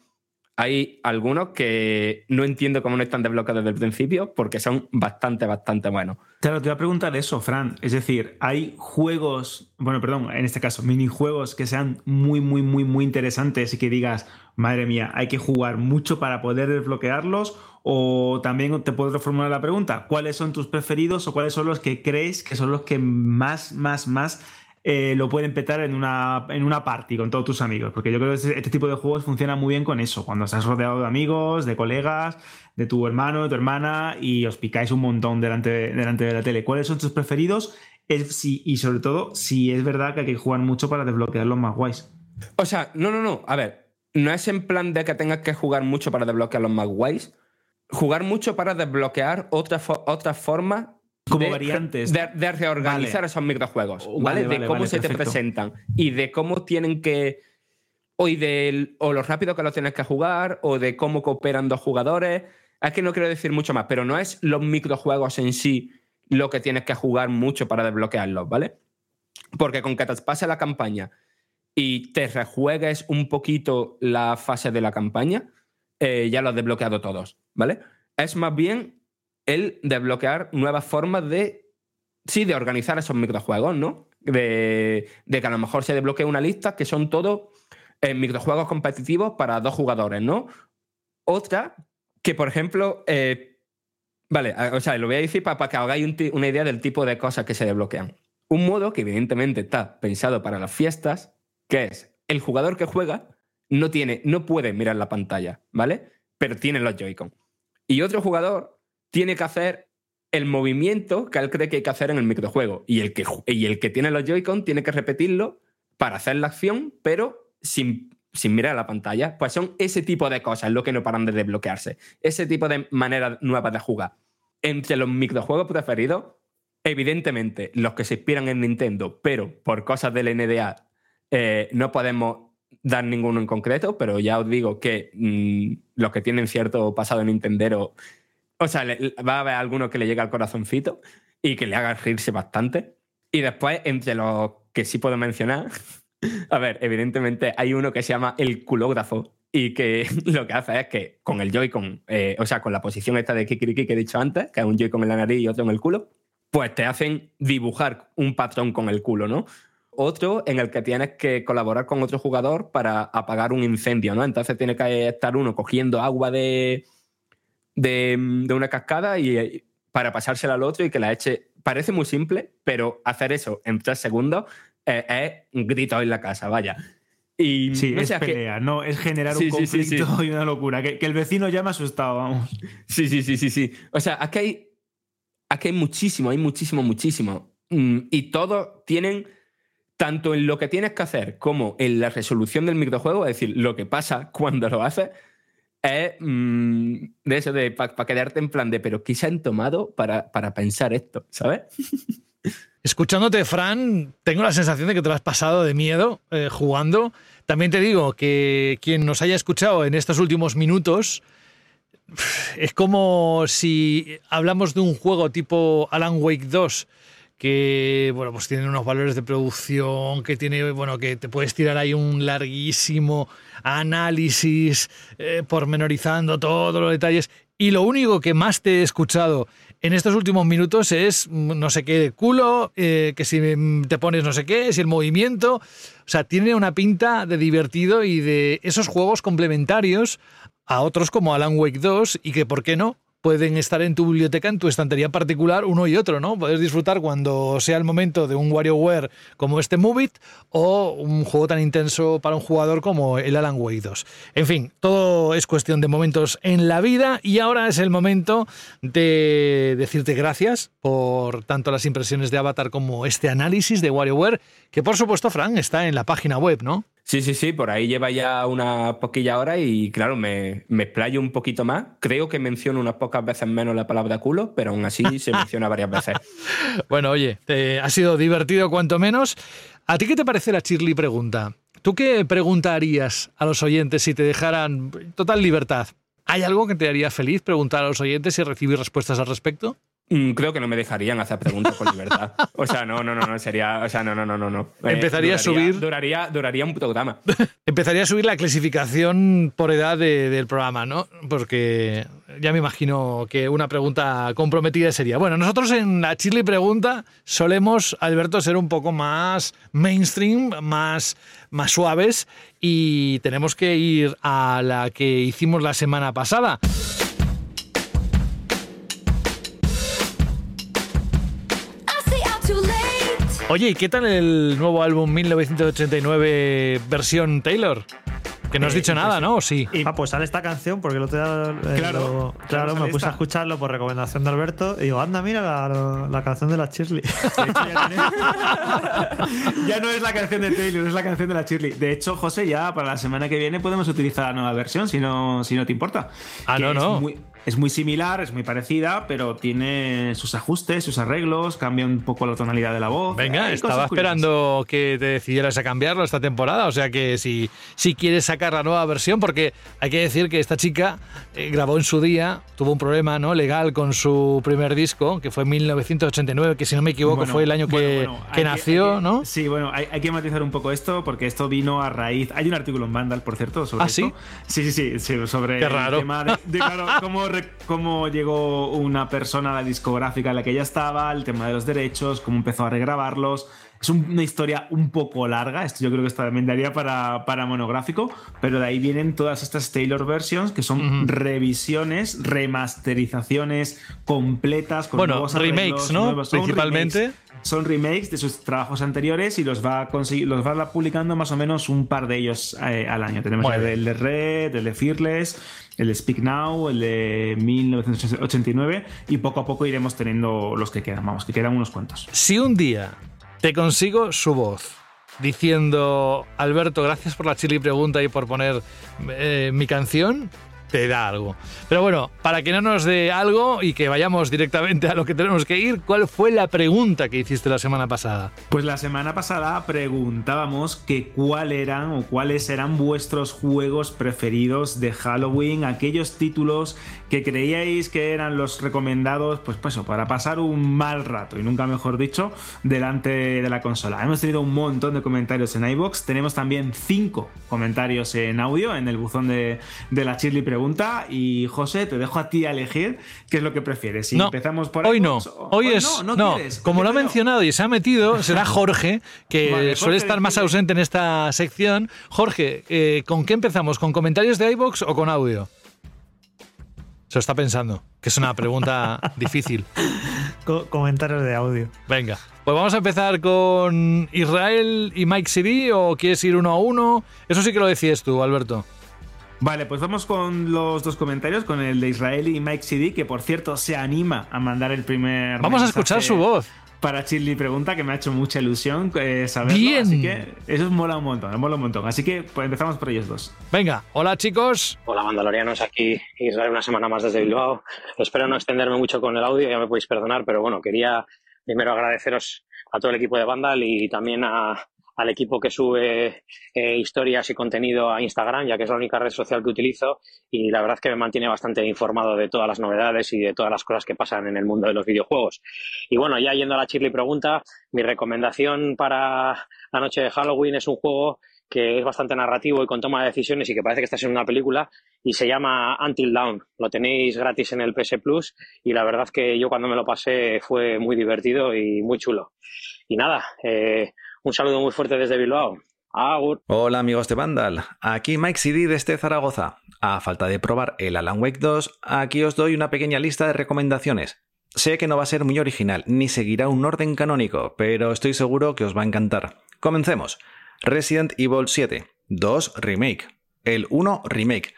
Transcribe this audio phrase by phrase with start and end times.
[0.59, 5.47] hay algunos que no entiendo cómo no están desbloqueados desde el principio porque son bastante,
[5.47, 6.17] bastante buenos.
[6.41, 7.77] Claro, te voy a preguntar eso, Fran.
[7.81, 12.83] Es decir, hay juegos, bueno, perdón, en este caso, minijuegos que sean muy, muy, muy,
[12.83, 17.57] muy interesantes y que digas, madre mía, hay que jugar mucho para poder desbloquearlos.
[17.85, 21.79] O también te puedo reformular la pregunta, ¿cuáles son tus preferidos o cuáles son los
[21.79, 24.45] que crees que son los que más, más, más
[24.91, 27.93] eh, lo pueden petar en una, en una party con todos tus amigos?
[27.93, 30.65] Porque yo creo que este, tipo de juegos funciona muy bien con eso, cuando estás
[30.65, 32.39] rodeado de amigos, de colegas,
[32.75, 36.43] de tu hermano, de tu hermana y os picáis un montón delante, delante de la
[36.43, 36.65] tele.
[36.65, 37.77] ¿Cuáles son tus preferidos?
[38.09, 41.77] Y sobre todo, si es verdad que hay que jugar mucho para desbloquear los más
[41.77, 42.11] guays.
[42.57, 43.43] O sea, no, no, no.
[43.47, 46.73] A ver, no es en plan de que tengas que jugar mucho para desbloquear los
[46.73, 47.35] más guays.
[47.91, 50.87] Jugar mucho para desbloquear otras formas.
[51.29, 52.13] Como de, variantes.
[52.13, 53.27] De, de reorganizar Vale.
[53.27, 54.09] esos microjuegos.
[54.21, 54.45] ¿Vale?
[54.47, 55.73] vale, de cómo se te presentan.
[55.97, 57.43] Y de cómo tienen que.
[58.17, 60.59] O, y del- o lo rápido que los tienes que jugar.
[60.63, 62.43] O de cómo cooperan dos jugadores.
[62.81, 63.87] Es que no quiero decir mucho más.
[63.89, 65.93] Pero no es los microjuegos en sí
[66.31, 68.77] lo que tienes que jugar mucho para desbloquearlos, ¿vale?
[69.57, 71.11] Porque con que te pase la campaña
[71.75, 75.49] y te rejuegues un poquito la fase de la campaña,
[75.99, 77.81] eh, ya lo has desbloqueado todos, ¿vale?
[78.17, 78.98] Es más bien
[79.49, 81.73] el desbloquear nuevas formas de,
[82.27, 84.09] sí, de organizar esos microjuegos, ¿no?
[84.21, 87.49] De, de que a lo mejor se desbloquee una lista que son todos
[88.03, 90.49] eh, microjuegos competitivos para dos jugadores, ¿no?
[91.25, 91.75] Otra
[92.23, 93.63] que, por ejemplo, eh,
[94.29, 97.17] vale, o sea, lo voy a decir para, que hagáis una idea del tipo de
[97.17, 98.17] cosas que se desbloquean.
[98.51, 101.35] Un modo que evidentemente está pensado para las fiestas,
[101.69, 103.31] que es el jugador que juega
[103.71, 106.13] no tiene, no puede mirar la pantalla, ¿vale?
[106.37, 107.35] Pero tiene los Joy-Con.
[107.87, 108.78] Y otro jugador
[109.11, 109.89] tiene que hacer
[110.33, 112.85] el movimiento que él cree que hay que hacer en el microjuego.
[112.87, 115.61] Y el que, y el que tiene los Joy-Con tiene que repetirlo
[115.97, 119.39] para hacer la acción, pero sin, sin mirar la pantalla.
[119.39, 121.99] Pues son ese tipo de cosas lo que no paran de desbloquearse.
[122.21, 124.17] Ese tipo de maneras nuevas de jugar.
[124.61, 126.25] Entre los microjuegos preferidos,
[126.85, 130.89] evidentemente los que se inspiran en Nintendo, pero por cosas del NDA
[131.31, 132.49] eh, no podemos
[132.83, 137.25] dar ninguno en concreto, pero ya os digo que mm, los que tienen cierto pasado
[137.25, 137.95] nintendero,
[138.59, 138.85] o sea,
[139.27, 141.01] va a haber alguno que le llegue al corazoncito
[141.43, 142.97] y que le haga reírse bastante.
[143.31, 145.69] Y después, entre los que sí puedo mencionar,
[146.51, 150.81] a ver, evidentemente hay uno que se llama el culógrafo y que lo que hace
[150.81, 153.93] es que con el Joy-Con, eh, o sea, con la posición esta de Kikiriki que
[153.93, 156.11] he dicho antes, que es un Joy-Con en la nariz y otro en el culo,
[156.51, 159.47] pues te hacen dibujar un patrón con el culo, ¿no?
[159.91, 164.25] Otro en el que tienes que colaborar con otro jugador para apagar un incendio, ¿no?
[164.25, 166.85] Entonces tiene que estar uno cogiendo agua de,
[167.81, 171.51] de, de una cascada y eh, para pasársela al otro y que la eche.
[171.63, 174.45] Parece muy simple, pero hacer eso en tres segundos
[174.87, 175.05] eh,
[175.53, 176.77] es un grito en la casa, vaya.
[177.37, 180.27] Y Sí, no es que- pelea, no, es generar Sí, un sí, conflicto sí.
[180.27, 180.83] y una locura.
[180.83, 182.49] Que, que el vecino ya me ha asustado, vamos.
[182.87, 183.73] Sí, sí, sí, sí, sí.
[183.93, 184.69] O sea, aquí hay,
[185.49, 187.53] aquí hay muchísimo, hay muchísimo, muchísimo.
[187.71, 189.27] Mm, Y todos tienen,
[189.97, 193.57] tanto en lo que tienes que hacer como en la resolución del microjuego, es decir,
[193.57, 195.11] lo que pasa cuando lo haces,
[195.83, 196.95] es mm,
[197.25, 200.55] de eso de para quedarte en plan de, pero ¿qué se han tomado para, para
[200.55, 201.27] pensar esto?
[201.31, 201.63] ¿Sabes?
[202.83, 207.13] Escuchándote, Fran, tengo la sensación de que te lo has pasado de miedo eh, jugando.
[207.45, 211.23] También te digo que quien nos haya escuchado en estos últimos minutos
[212.57, 216.87] es como si hablamos de un juego tipo Alan Wake 2
[217.39, 221.77] que bueno pues tiene unos valores de producción que tiene bueno que te puedes tirar
[221.79, 223.29] ahí un larguísimo
[223.63, 229.49] análisis eh, pormenorizando todos los detalles y lo único que más te he escuchado
[229.81, 233.41] en estos últimos minutos es no sé qué de culo, eh, que si
[233.89, 235.57] te pones no sé qué, si el movimiento.
[235.57, 235.63] O
[236.07, 240.19] sea, tiene una pinta de divertido y de esos juegos complementarios
[240.67, 242.97] a otros como Alan Wake 2 y que, ¿por qué no?
[243.21, 246.39] Pueden estar en tu biblioteca, en tu estantería particular, uno y otro, ¿no?
[246.39, 250.13] Puedes disfrutar cuando sea el momento de un WarioWare como este Move It
[250.51, 254.07] o un juego tan intenso para un jugador como el Alan Wake 2.
[254.35, 258.47] En fin, todo es cuestión de momentos en la vida y ahora es el momento
[258.83, 264.41] de decirte gracias por tanto las impresiones de Avatar como este análisis de WarioWare,
[264.71, 266.85] que por supuesto, Fran, está en la página web, ¿no?
[267.09, 271.21] Sí, sí, sí, por ahí lleva ya una poquilla hora y claro, me, me explayo
[271.21, 271.87] un poquito más.
[272.01, 275.69] Creo que menciono unas pocas veces menos la palabra culo, pero aún así se menciona
[275.71, 276.17] varias veces.
[276.91, 277.39] Bueno, oye,
[277.83, 279.37] ha sido divertido cuanto menos.
[279.87, 281.57] ¿A ti qué te parece la Shirley pregunta?
[281.81, 285.89] ¿Tú qué preguntarías a los oyentes si te dejaran total libertad?
[286.27, 289.79] ¿Hay algo que te haría feliz preguntar a los oyentes y recibir respuestas al respecto?
[290.11, 292.33] Mm, Creo que no me dejarían hacer preguntas con libertad.
[292.55, 293.81] O sea, no, no, no, no, sería.
[293.85, 294.49] O sea, no, no, no, no.
[294.51, 294.61] no.
[294.83, 297.19] Eh, Empezaría a subir- Duraría, duraría un programa.
[297.67, 301.09] Empezaría a subir la clasificación por edad de- del programa, ¿no?
[301.29, 302.07] Porque
[302.41, 305.19] ya me imagino que una pregunta comprometida sería.
[305.19, 311.17] Bueno, nosotros en la Chile Pregunta solemos, Alberto, ser un poco más mainstream, más,
[311.51, 312.29] más suaves
[312.61, 316.59] y tenemos que ir a la que hicimos la semana pasada.
[323.51, 327.83] Oye, ¿y qué tal el nuevo álbum 1989 versión Taylor?
[328.53, 329.37] Que no has Eh, dicho nada, ¿no?
[329.37, 329.67] ¿O sí?
[329.85, 331.99] Ah, pues sale esta canción porque el otro día eh, Claro,
[332.39, 333.09] lo- claro, me puse esta.
[333.09, 336.67] a escucharlo por recomendación de Alberto y digo, anda, mira la, la canción de la
[336.67, 337.03] Shirley.
[339.67, 341.73] Ya no es la canción de Taylor, es la canción de la Shirley.
[341.73, 344.99] De hecho, José, ya para la semana que viene podemos utilizar la nueva versión, si
[344.99, 346.09] no, si no te importa.
[346.47, 347.01] Ah, Que no, no.
[347.01, 347.19] muy-
[347.49, 352.27] es muy similar, es muy parecida, pero tiene sus ajustes, sus arreglos, cambia un poco
[352.27, 353.17] la tonalidad de la voz.
[353.17, 356.67] Venga, Hay estaba esperando que te decidieras a cambiarlo esta temporada.
[356.67, 360.41] O sea que si, si quieres sacar la nueva versión, porque hay que decir que
[360.41, 360.99] esta chica
[361.35, 363.35] eh, grabó en su día, tuvo un problema ¿no?
[363.35, 367.33] legal con su primer disco, que fue en 1989, que si no me equivoco Bueno,
[367.33, 369.25] fue el año bueno, que, bueno, que nació, que- ¿no?
[369.25, 372.31] Sí, bueno, hay, hay que matizar un poco esto porque esto vino a raíz.
[372.35, 374.03] Hay un artículo en Vandal, por cierto, sobre ¿Ah, sí?
[374.05, 374.17] esto.
[374.47, 375.99] Sí, sí, sí, sí, sobre Qué el raro.
[376.01, 377.27] tema de, de, claro, cómo,
[377.67, 381.53] cómo llegó una persona a la discográfica en la que ella estaba, el tema de
[381.55, 383.47] los derechos, cómo empezó a regrabarlos.
[383.81, 387.25] Es un- una historia un poco larga, esto yo creo que esto también daría para,
[387.27, 388.11] para monográfico,
[388.41, 395.15] pero de ahí vienen todas estas Taylor versions que son revisiones, remasterizaciones completas con Bueno,
[395.15, 396.05] nuevos remakes, arreglos, ¿no?
[396.07, 396.99] nuevos- Principalmente.
[397.01, 401.15] remakes son remakes de sus trabajos anteriores y los va a conseguir, los va publicando
[401.15, 403.23] más o menos un par de ellos eh, al año.
[403.23, 405.41] Tenemos el de Red, el de Fearless,
[405.79, 411.07] el Speak Now, el de 1989 y poco a poco iremos teniendo los que quedan.
[411.07, 412.09] Vamos, que quedan unos cuantos.
[412.13, 412.93] Si un día
[413.41, 414.75] te consigo su voz
[415.21, 418.63] diciendo, Alberto, gracias por la chili pregunta y por poner
[419.09, 420.31] eh, mi canción,
[420.71, 421.37] te da algo.
[421.69, 425.15] Pero bueno, para que no nos dé algo y que vayamos directamente a lo que
[425.15, 428.33] tenemos que ir, ¿cuál fue la pregunta que hiciste la semana pasada?
[428.49, 434.93] Pues la semana pasada preguntábamos que cuál eran o cuáles eran vuestros juegos preferidos de
[434.93, 436.77] Halloween, aquellos títulos
[437.11, 441.43] que creíais que eran los recomendados, pues, pues eso, para pasar un mal rato, y
[441.43, 442.33] nunca mejor dicho,
[442.63, 444.03] delante de la consola.
[444.03, 448.89] Hemos tenido un montón de comentarios en iBox, tenemos también cinco comentarios en audio en
[448.89, 449.61] el buzón de,
[449.91, 451.07] de la Shirley Pregunta.
[451.09, 452.99] Y José, te dejo a ti a elegir
[453.31, 454.09] qué es lo que prefieres.
[454.09, 455.19] Si no, empezamos por hoy no.
[455.51, 455.85] Hoy es.
[456.05, 456.61] no, No, no quieres.
[456.61, 460.21] como lo ha mencionado y se ha metido, será Jorge, que Vale, Jorge, suele estar
[460.21, 461.91] más ausente en esta sección.
[462.09, 463.79] Jorge, eh, ¿con qué empezamos?
[463.79, 465.49] ¿Con comentarios de iBox o con audio?
[467.09, 469.65] Se lo está pensando, que es una pregunta difícil.
[470.45, 471.69] Co- comentarios de audio.
[471.89, 476.59] Venga, pues vamos a empezar con Israel y Mike CD o quieres ir uno a
[476.59, 477.05] uno.
[477.29, 478.65] Eso sí que lo decías tú, Alberto.
[479.41, 483.05] Vale, pues vamos con los dos comentarios, con el de Israel y Mike CD, que
[483.05, 485.41] por cierto se anima a mandar el primer.
[485.41, 486.47] Vamos a escuchar su voz.
[486.81, 489.59] Para Chili Pregunta, que me ha hecho mucha ilusión eh, saberlo.
[489.59, 489.83] Bien.
[489.83, 491.87] Así que eso mola un montón, mola un montón.
[491.89, 493.35] Así que pues empezamos por ellos dos.
[493.51, 494.79] Venga, hola chicos.
[494.85, 497.65] Hola Mandalorianos, aquí Israel una semana más desde Bilbao.
[497.99, 501.05] Espero no extenderme mucho con el audio, ya me podéis perdonar, pero bueno, quería
[501.45, 504.65] primero agradeceros a todo el equipo de Vandal y también a-
[504.99, 508.99] al equipo que sube eh, historias y contenido a Instagram, ya que es la única
[508.99, 512.49] red social que utilizo y la verdad es que me mantiene bastante informado de todas
[512.49, 515.41] las novedades y de todas las cosas que pasan en el mundo de los videojuegos.
[515.89, 520.57] Y bueno, ya yendo a la Chirly pregunta, mi recomendación para la noche de Halloween
[520.57, 523.81] es un juego que es bastante narrativo y con toma de decisiones y que parece
[523.81, 524.69] que estás en una película
[525.03, 526.43] y se llama Until Dawn.
[526.59, 528.35] Lo tenéis gratis en el PS Plus
[528.65, 532.33] y la verdad que yo cuando me lo pasé fue muy divertido y muy chulo.
[532.89, 533.93] Y nada, eh,
[534.23, 535.59] un saludo muy fuerte desde Bilbao.
[535.93, 536.43] Agur.
[536.47, 539.59] Hola amigos de Vandal, aquí Mike CD desde Zaragoza.
[539.81, 543.33] A falta de probar el Alan Wake 2, aquí os doy una pequeña lista de
[543.33, 544.23] recomendaciones.
[544.55, 548.15] Sé que no va a ser muy original, ni seguirá un orden canónico, pero estoy
[548.15, 549.39] seguro que os va a encantar.
[549.61, 550.19] Comencemos.
[550.63, 553.07] Resident Evil 7, 2 Remake,
[553.45, 554.55] el 1 Remake.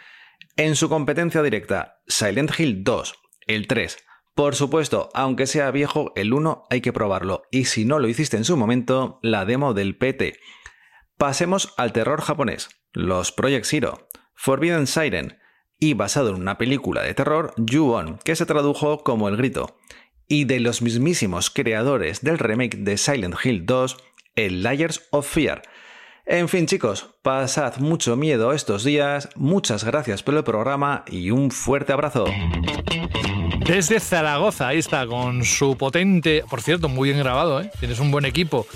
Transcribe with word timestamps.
En 0.57 0.77
su 0.77 0.89
competencia 0.89 1.43
directa, 1.43 2.01
Silent 2.07 2.59
Hill 2.59 2.83
2, 2.83 3.15
el 3.47 3.67
3. 3.67 3.99
Por 4.35 4.55
supuesto, 4.55 5.11
aunque 5.13 5.47
sea 5.47 5.71
viejo, 5.71 6.13
el 6.17 6.33
1 6.33 6.67
hay 6.71 6.81
que 6.81 6.93
probarlo, 6.93 7.43
y 7.51 7.65
si 7.65 7.85
no 7.85 7.99
lo 7.99 8.09
hiciste 8.09 8.37
en 8.37 8.45
su 8.45 8.57
momento, 8.57 9.19
la 9.23 9.45
demo 9.45 9.75
del 9.75 9.97
PT. 9.97 10.39
Pasemos 11.19 11.75
al 11.77 11.93
terror 11.93 12.23
japonés, 12.23 12.69
los 12.93 13.33
Project 13.33 13.67
Zero, 13.67 14.09
Forbidden 14.35 14.87
Siren, 14.87 15.39
y 15.79 15.95
basado 15.95 16.31
en 16.31 16.37
una 16.37 16.59
película 16.59 17.03
de 17.03 17.15
terror, 17.15 17.55
Ju-On, 17.57 18.19
que 18.25 18.37
se 18.37 18.47
tradujo 18.47 19.03
como 19.03 19.29
El 19.29 19.37
Grito, 19.37 19.79
y 20.29 20.45
de 20.45 20.61
los 20.61 20.81
mismísimos 20.81 21.51
creadores 21.51 22.23
del 22.23 22.39
remake 22.39 22.77
de 22.79 22.97
Silent 22.97 23.35
Hill 23.45 23.67
2, 23.67 23.97
el 24.37 24.63
Layers 24.63 25.09
of 25.11 25.29
Fear. 25.29 25.63
En 26.25 26.49
fin, 26.49 26.67
chicos, 26.67 27.17
pasad 27.23 27.79
mucho 27.79 28.15
miedo 28.15 28.53
estos 28.53 28.85
días, 28.85 29.29
muchas 29.35 29.83
gracias 29.85 30.23
por 30.23 30.37
el 30.37 30.45
programa 30.45 31.05
y 31.09 31.33
un 31.33 31.51
fuerte 31.51 31.93
abrazo. 31.93 32.27
Desde 33.71 34.01
Zaragoza, 34.01 34.67
ahí 34.67 34.79
está, 34.79 35.07
con 35.07 35.45
su 35.45 35.77
potente. 35.77 36.43
Por 36.51 36.61
cierto, 36.61 36.89
muy 36.89 37.11
bien 37.11 37.21
grabado, 37.21 37.61
¿eh? 37.61 37.71
Tienes 37.79 38.01
un 38.01 38.11
buen 38.11 38.25
equipo. 38.25 38.67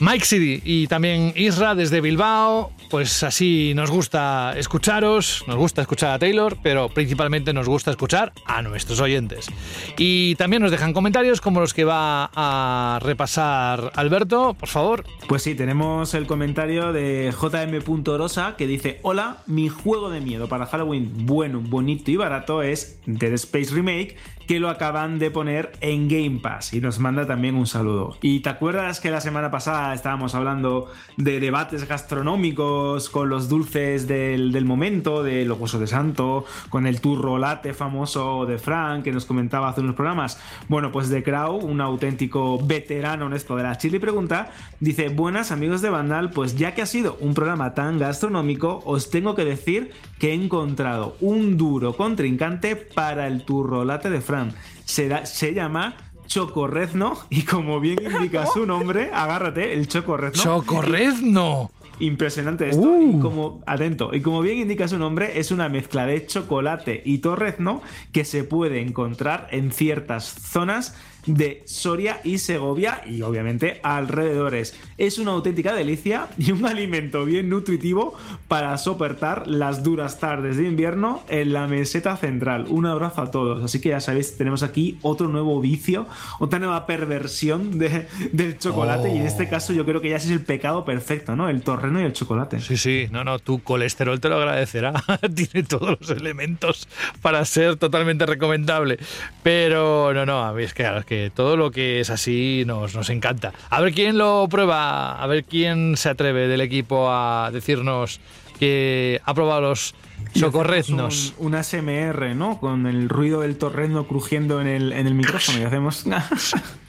Mike 0.00 0.24
City 0.24 0.62
y 0.64 0.86
también 0.86 1.32
Isra 1.36 1.74
desde 1.74 2.00
Bilbao. 2.00 2.72
Pues 2.90 3.22
así 3.22 3.72
nos 3.74 3.90
gusta 3.90 4.54
escucharos, 4.56 5.42
nos 5.48 5.56
gusta 5.56 5.82
escuchar 5.82 6.12
a 6.12 6.18
Taylor, 6.18 6.56
pero 6.62 6.88
principalmente 6.88 7.52
nos 7.52 7.68
gusta 7.68 7.90
escuchar 7.90 8.32
a 8.44 8.62
nuestros 8.62 9.00
oyentes. 9.00 9.48
Y 9.96 10.36
también 10.36 10.62
nos 10.62 10.70
dejan 10.70 10.92
comentarios 10.92 11.40
como 11.40 11.60
los 11.60 11.74
que 11.74 11.84
va 11.84 12.30
a 12.34 13.00
repasar 13.02 13.92
Alberto, 13.96 14.54
por 14.54 14.68
favor. 14.68 15.04
Pues 15.26 15.42
sí, 15.42 15.54
tenemos 15.54 16.14
el 16.14 16.26
comentario 16.26 16.92
de 16.92 17.32
JM.rosa 17.32 18.54
que 18.56 18.66
dice: 18.66 19.00
Hola, 19.02 19.38
mi 19.46 19.68
juego 19.68 20.10
de 20.10 20.20
miedo 20.20 20.48
para 20.48 20.66
Halloween 20.66 21.26
bueno, 21.26 21.60
bonito 21.60 22.10
y 22.10 22.16
barato 22.16 22.62
es 22.62 23.00
Dead 23.06 23.32
Space 23.32 23.74
Remake, 23.74 24.16
que 24.46 24.60
lo 24.60 24.68
acaban 24.68 25.18
de 25.18 25.30
poner 25.30 25.72
en 25.80 26.08
Game 26.08 26.40
Pass. 26.40 26.72
Y 26.72 26.80
nos 26.80 26.98
manda 26.98 27.26
también 27.26 27.54
un 27.56 27.66
saludo. 27.66 28.16
¿Y 28.22 28.40
te 28.40 28.48
acuerdas 28.48 29.00
que 29.00 29.10
la 29.10 29.20
semana 29.20 29.50
pasada 29.50 29.92
estábamos 29.94 30.34
hablando 30.34 30.90
de 31.16 31.40
debates 31.40 31.88
gastronómicos 31.88 33.10
con 33.10 33.28
los 33.28 33.48
dulces 33.48 34.06
del, 34.06 34.52
del 34.52 34.64
momento, 34.64 35.22
de 35.22 35.44
los 35.44 35.58
huesos 35.58 35.80
de 35.80 35.86
santo, 35.86 36.44
con 36.70 36.86
el 36.86 37.00
turro 37.00 37.38
latte 37.38 37.74
famoso 37.74 38.46
de 38.46 38.58
Frank 38.58 39.02
que 39.04 39.12
nos 39.12 39.26
comentaba 39.26 39.68
hace 39.68 39.80
unos 39.80 39.94
programas? 39.94 40.40
Bueno, 40.68 40.92
pues 40.92 41.08
de 41.08 41.22
Crow, 41.22 41.56
un 41.56 41.80
auténtico 41.80 42.58
veterano 42.64 43.26
en 43.26 43.32
esto 43.32 43.56
de 43.56 43.64
la 43.64 43.78
chile 43.78 44.00
pregunta, 44.00 44.50
dice: 44.80 45.08
Buenas 45.08 45.50
amigos 45.50 45.82
de 45.82 45.90
Vandal, 45.90 46.30
pues 46.30 46.56
ya 46.56 46.74
que 46.74 46.82
ha 46.82 46.86
sido 46.86 47.16
un 47.20 47.34
programa 47.34 47.74
tan 47.74 47.98
gastronómico, 47.98 48.82
os 48.84 49.10
tengo 49.10 49.34
que 49.34 49.44
decir 49.44 49.92
que 50.18 50.30
he 50.30 50.34
encontrado 50.34 51.16
un 51.20 51.56
duro 51.56 51.96
contrincante 51.96 52.76
para 52.76 53.26
el 53.26 53.44
turro 53.44 53.84
latte 53.84 54.08
de 54.08 54.20
Frank. 54.20 54.35
Se, 54.84 55.08
da- 55.08 55.26
se 55.26 55.54
llama 55.54 55.96
Chocorrezno 56.26 57.18
y 57.30 57.42
como 57.42 57.80
bien 57.80 57.98
indica 58.02 58.46
su 58.46 58.66
nombre, 58.66 59.10
agárrate, 59.12 59.72
el 59.72 59.88
Chocorrezno. 59.88 60.42
¡Chocorrezno! 60.42 61.70
Impresionante 61.98 62.68
esto. 62.68 63.00
Y 63.00 63.18
como, 63.20 63.62
atento, 63.66 64.10
y 64.14 64.20
como 64.20 64.42
bien 64.42 64.58
indica 64.58 64.86
su 64.86 64.98
nombre, 64.98 65.38
es 65.40 65.50
una 65.50 65.70
mezcla 65.70 66.04
de 66.04 66.26
chocolate 66.26 67.00
y 67.06 67.18
torrezno 67.18 67.80
que 68.12 68.26
se 68.26 68.44
puede 68.44 68.82
encontrar 68.82 69.48
en 69.50 69.72
ciertas 69.72 70.24
zonas 70.26 70.94
de 71.26 71.62
Soria 71.66 72.20
y 72.24 72.38
Segovia 72.38 73.02
y 73.06 73.22
obviamente 73.22 73.80
alrededores. 73.82 74.74
Es 74.98 75.18
una 75.18 75.32
auténtica 75.32 75.74
delicia 75.74 76.28
y 76.38 76.52
un 76.52 76.64
alimento 76.66 77.24
bien 77.24 77.48
nutritivo 77.48 78.14
para 78.48 78.76
soportar 78.78 79.46
las 79.46 79.82
duras 79.82 80.18
tardes 80.20 80.56
de 80.56 80.64
invierno 80.64 81.22
en 81.28 81.52
la 81.52 81.66
meseta 81.66 82.16
central. 82.16 82.66
Un 82.68 82.86
abrazo 82.86 83.22
a 83.22 83.30
todos. 83.30 83.62
Así 83.64 83.80
que 83.80 83.90
ya 83.90 84.00
sabéis, 84.00 84.36
tenemos 84.36 84.62
aquí 84.62 84.98
otro 85.02 85.28
nuevo 85.28 85.60
vicio, 85.60 86.06
otra 86.38 86.58
nueva 86.58 86.86
perversión 86.86 87.78
de- 87.78 88.06
del 88.32 88.58
chocolate 88.58 89.12
y 89.14 89.18
en 89.18 89.26
este 89.26 89.48
caso 89.48 89.72
yo 89.72 89.84
creo 89.84 90.00
que 90.00 90.10
ya 90.10 90.16
es 90.16 90.28
el 90.30 90.40
pecado 90.40 90.84
perfecto, 90.84 91.36
¿no? 91.36 91.48
El 91.48 91.62
torreno 91.62 92.00
y 92.00 92.04
el 92.04 92.12
chocolate. 92.12 92.60
Sí, 92.60 92.76
sí, 92.76 93.08
no, 93.10 93.24
no, 93.24 93.38
tu 93.38 93.62
colesterol 93.62 94.20
te 94.20 94.28
lo 94.28 94.36
agradecerá. 94.36 94.92
Tiene 95.34 95.66
todos 95.66 95.98
los 96.00 96.10
elementos 96.10 96.88
para 97.22 97.44
ser 97.44 97.76
totalmente 97.76 98.26
recomendable. 98.26 98.98
Pero 99.42 100.12
no, 100.14 100.26
no, 100.26 100.44
a 100.44 100.52
mí 100.52 100.62
es 100.62 100.72
que, 100.74 100.82
claro, 100.82 100.98
es 101.00 101.04
que 101.06 101.15
todo 101.34 101.56
lo 101.56 101.70
que 101.70 102.00
es 102.00 102.10
así 102.10 102.64
nos, 102.66 102.94
nos 102.94 103.10
encanta. 103.10 103.52
A 103.70 103.80
ver 103.80 103.92
quién 103.94 104.18
lo 104.18 104.46
prueba, 104.48 105.22
a 105.22 105.26
ver 105.26 105.44
quién 105.44 105.96
se 105.96 106.08
atreve 106.08 106.48
del 106.48 106.60
equipo 106.60 107.08
a 107.10 107.50
decirnos 107.52 108.20
que 108.58 109.20
ha 109.24 109.34
probado 109.34 109.60
los 109.60 109.94
hacemos 110.34 110.48
Un, 111.38 111.46
un 111.46 111.54
ASMR, 111.54 112.34
¿no? 112.34 112.58
Con 112.58 112.86
el 112.86 113.08
ruido 113.08 113.40
del 113.40 113.56
torrezno 113.56 114.06
crujiendo 114.06 114.60
en 114.60 114.66
el, 114.66 114.92
en 114.92 115.06
el 115.06 115.14
micrófono 115.14 115.60
y 115.60 115.62
hacemos... 115.62 116.04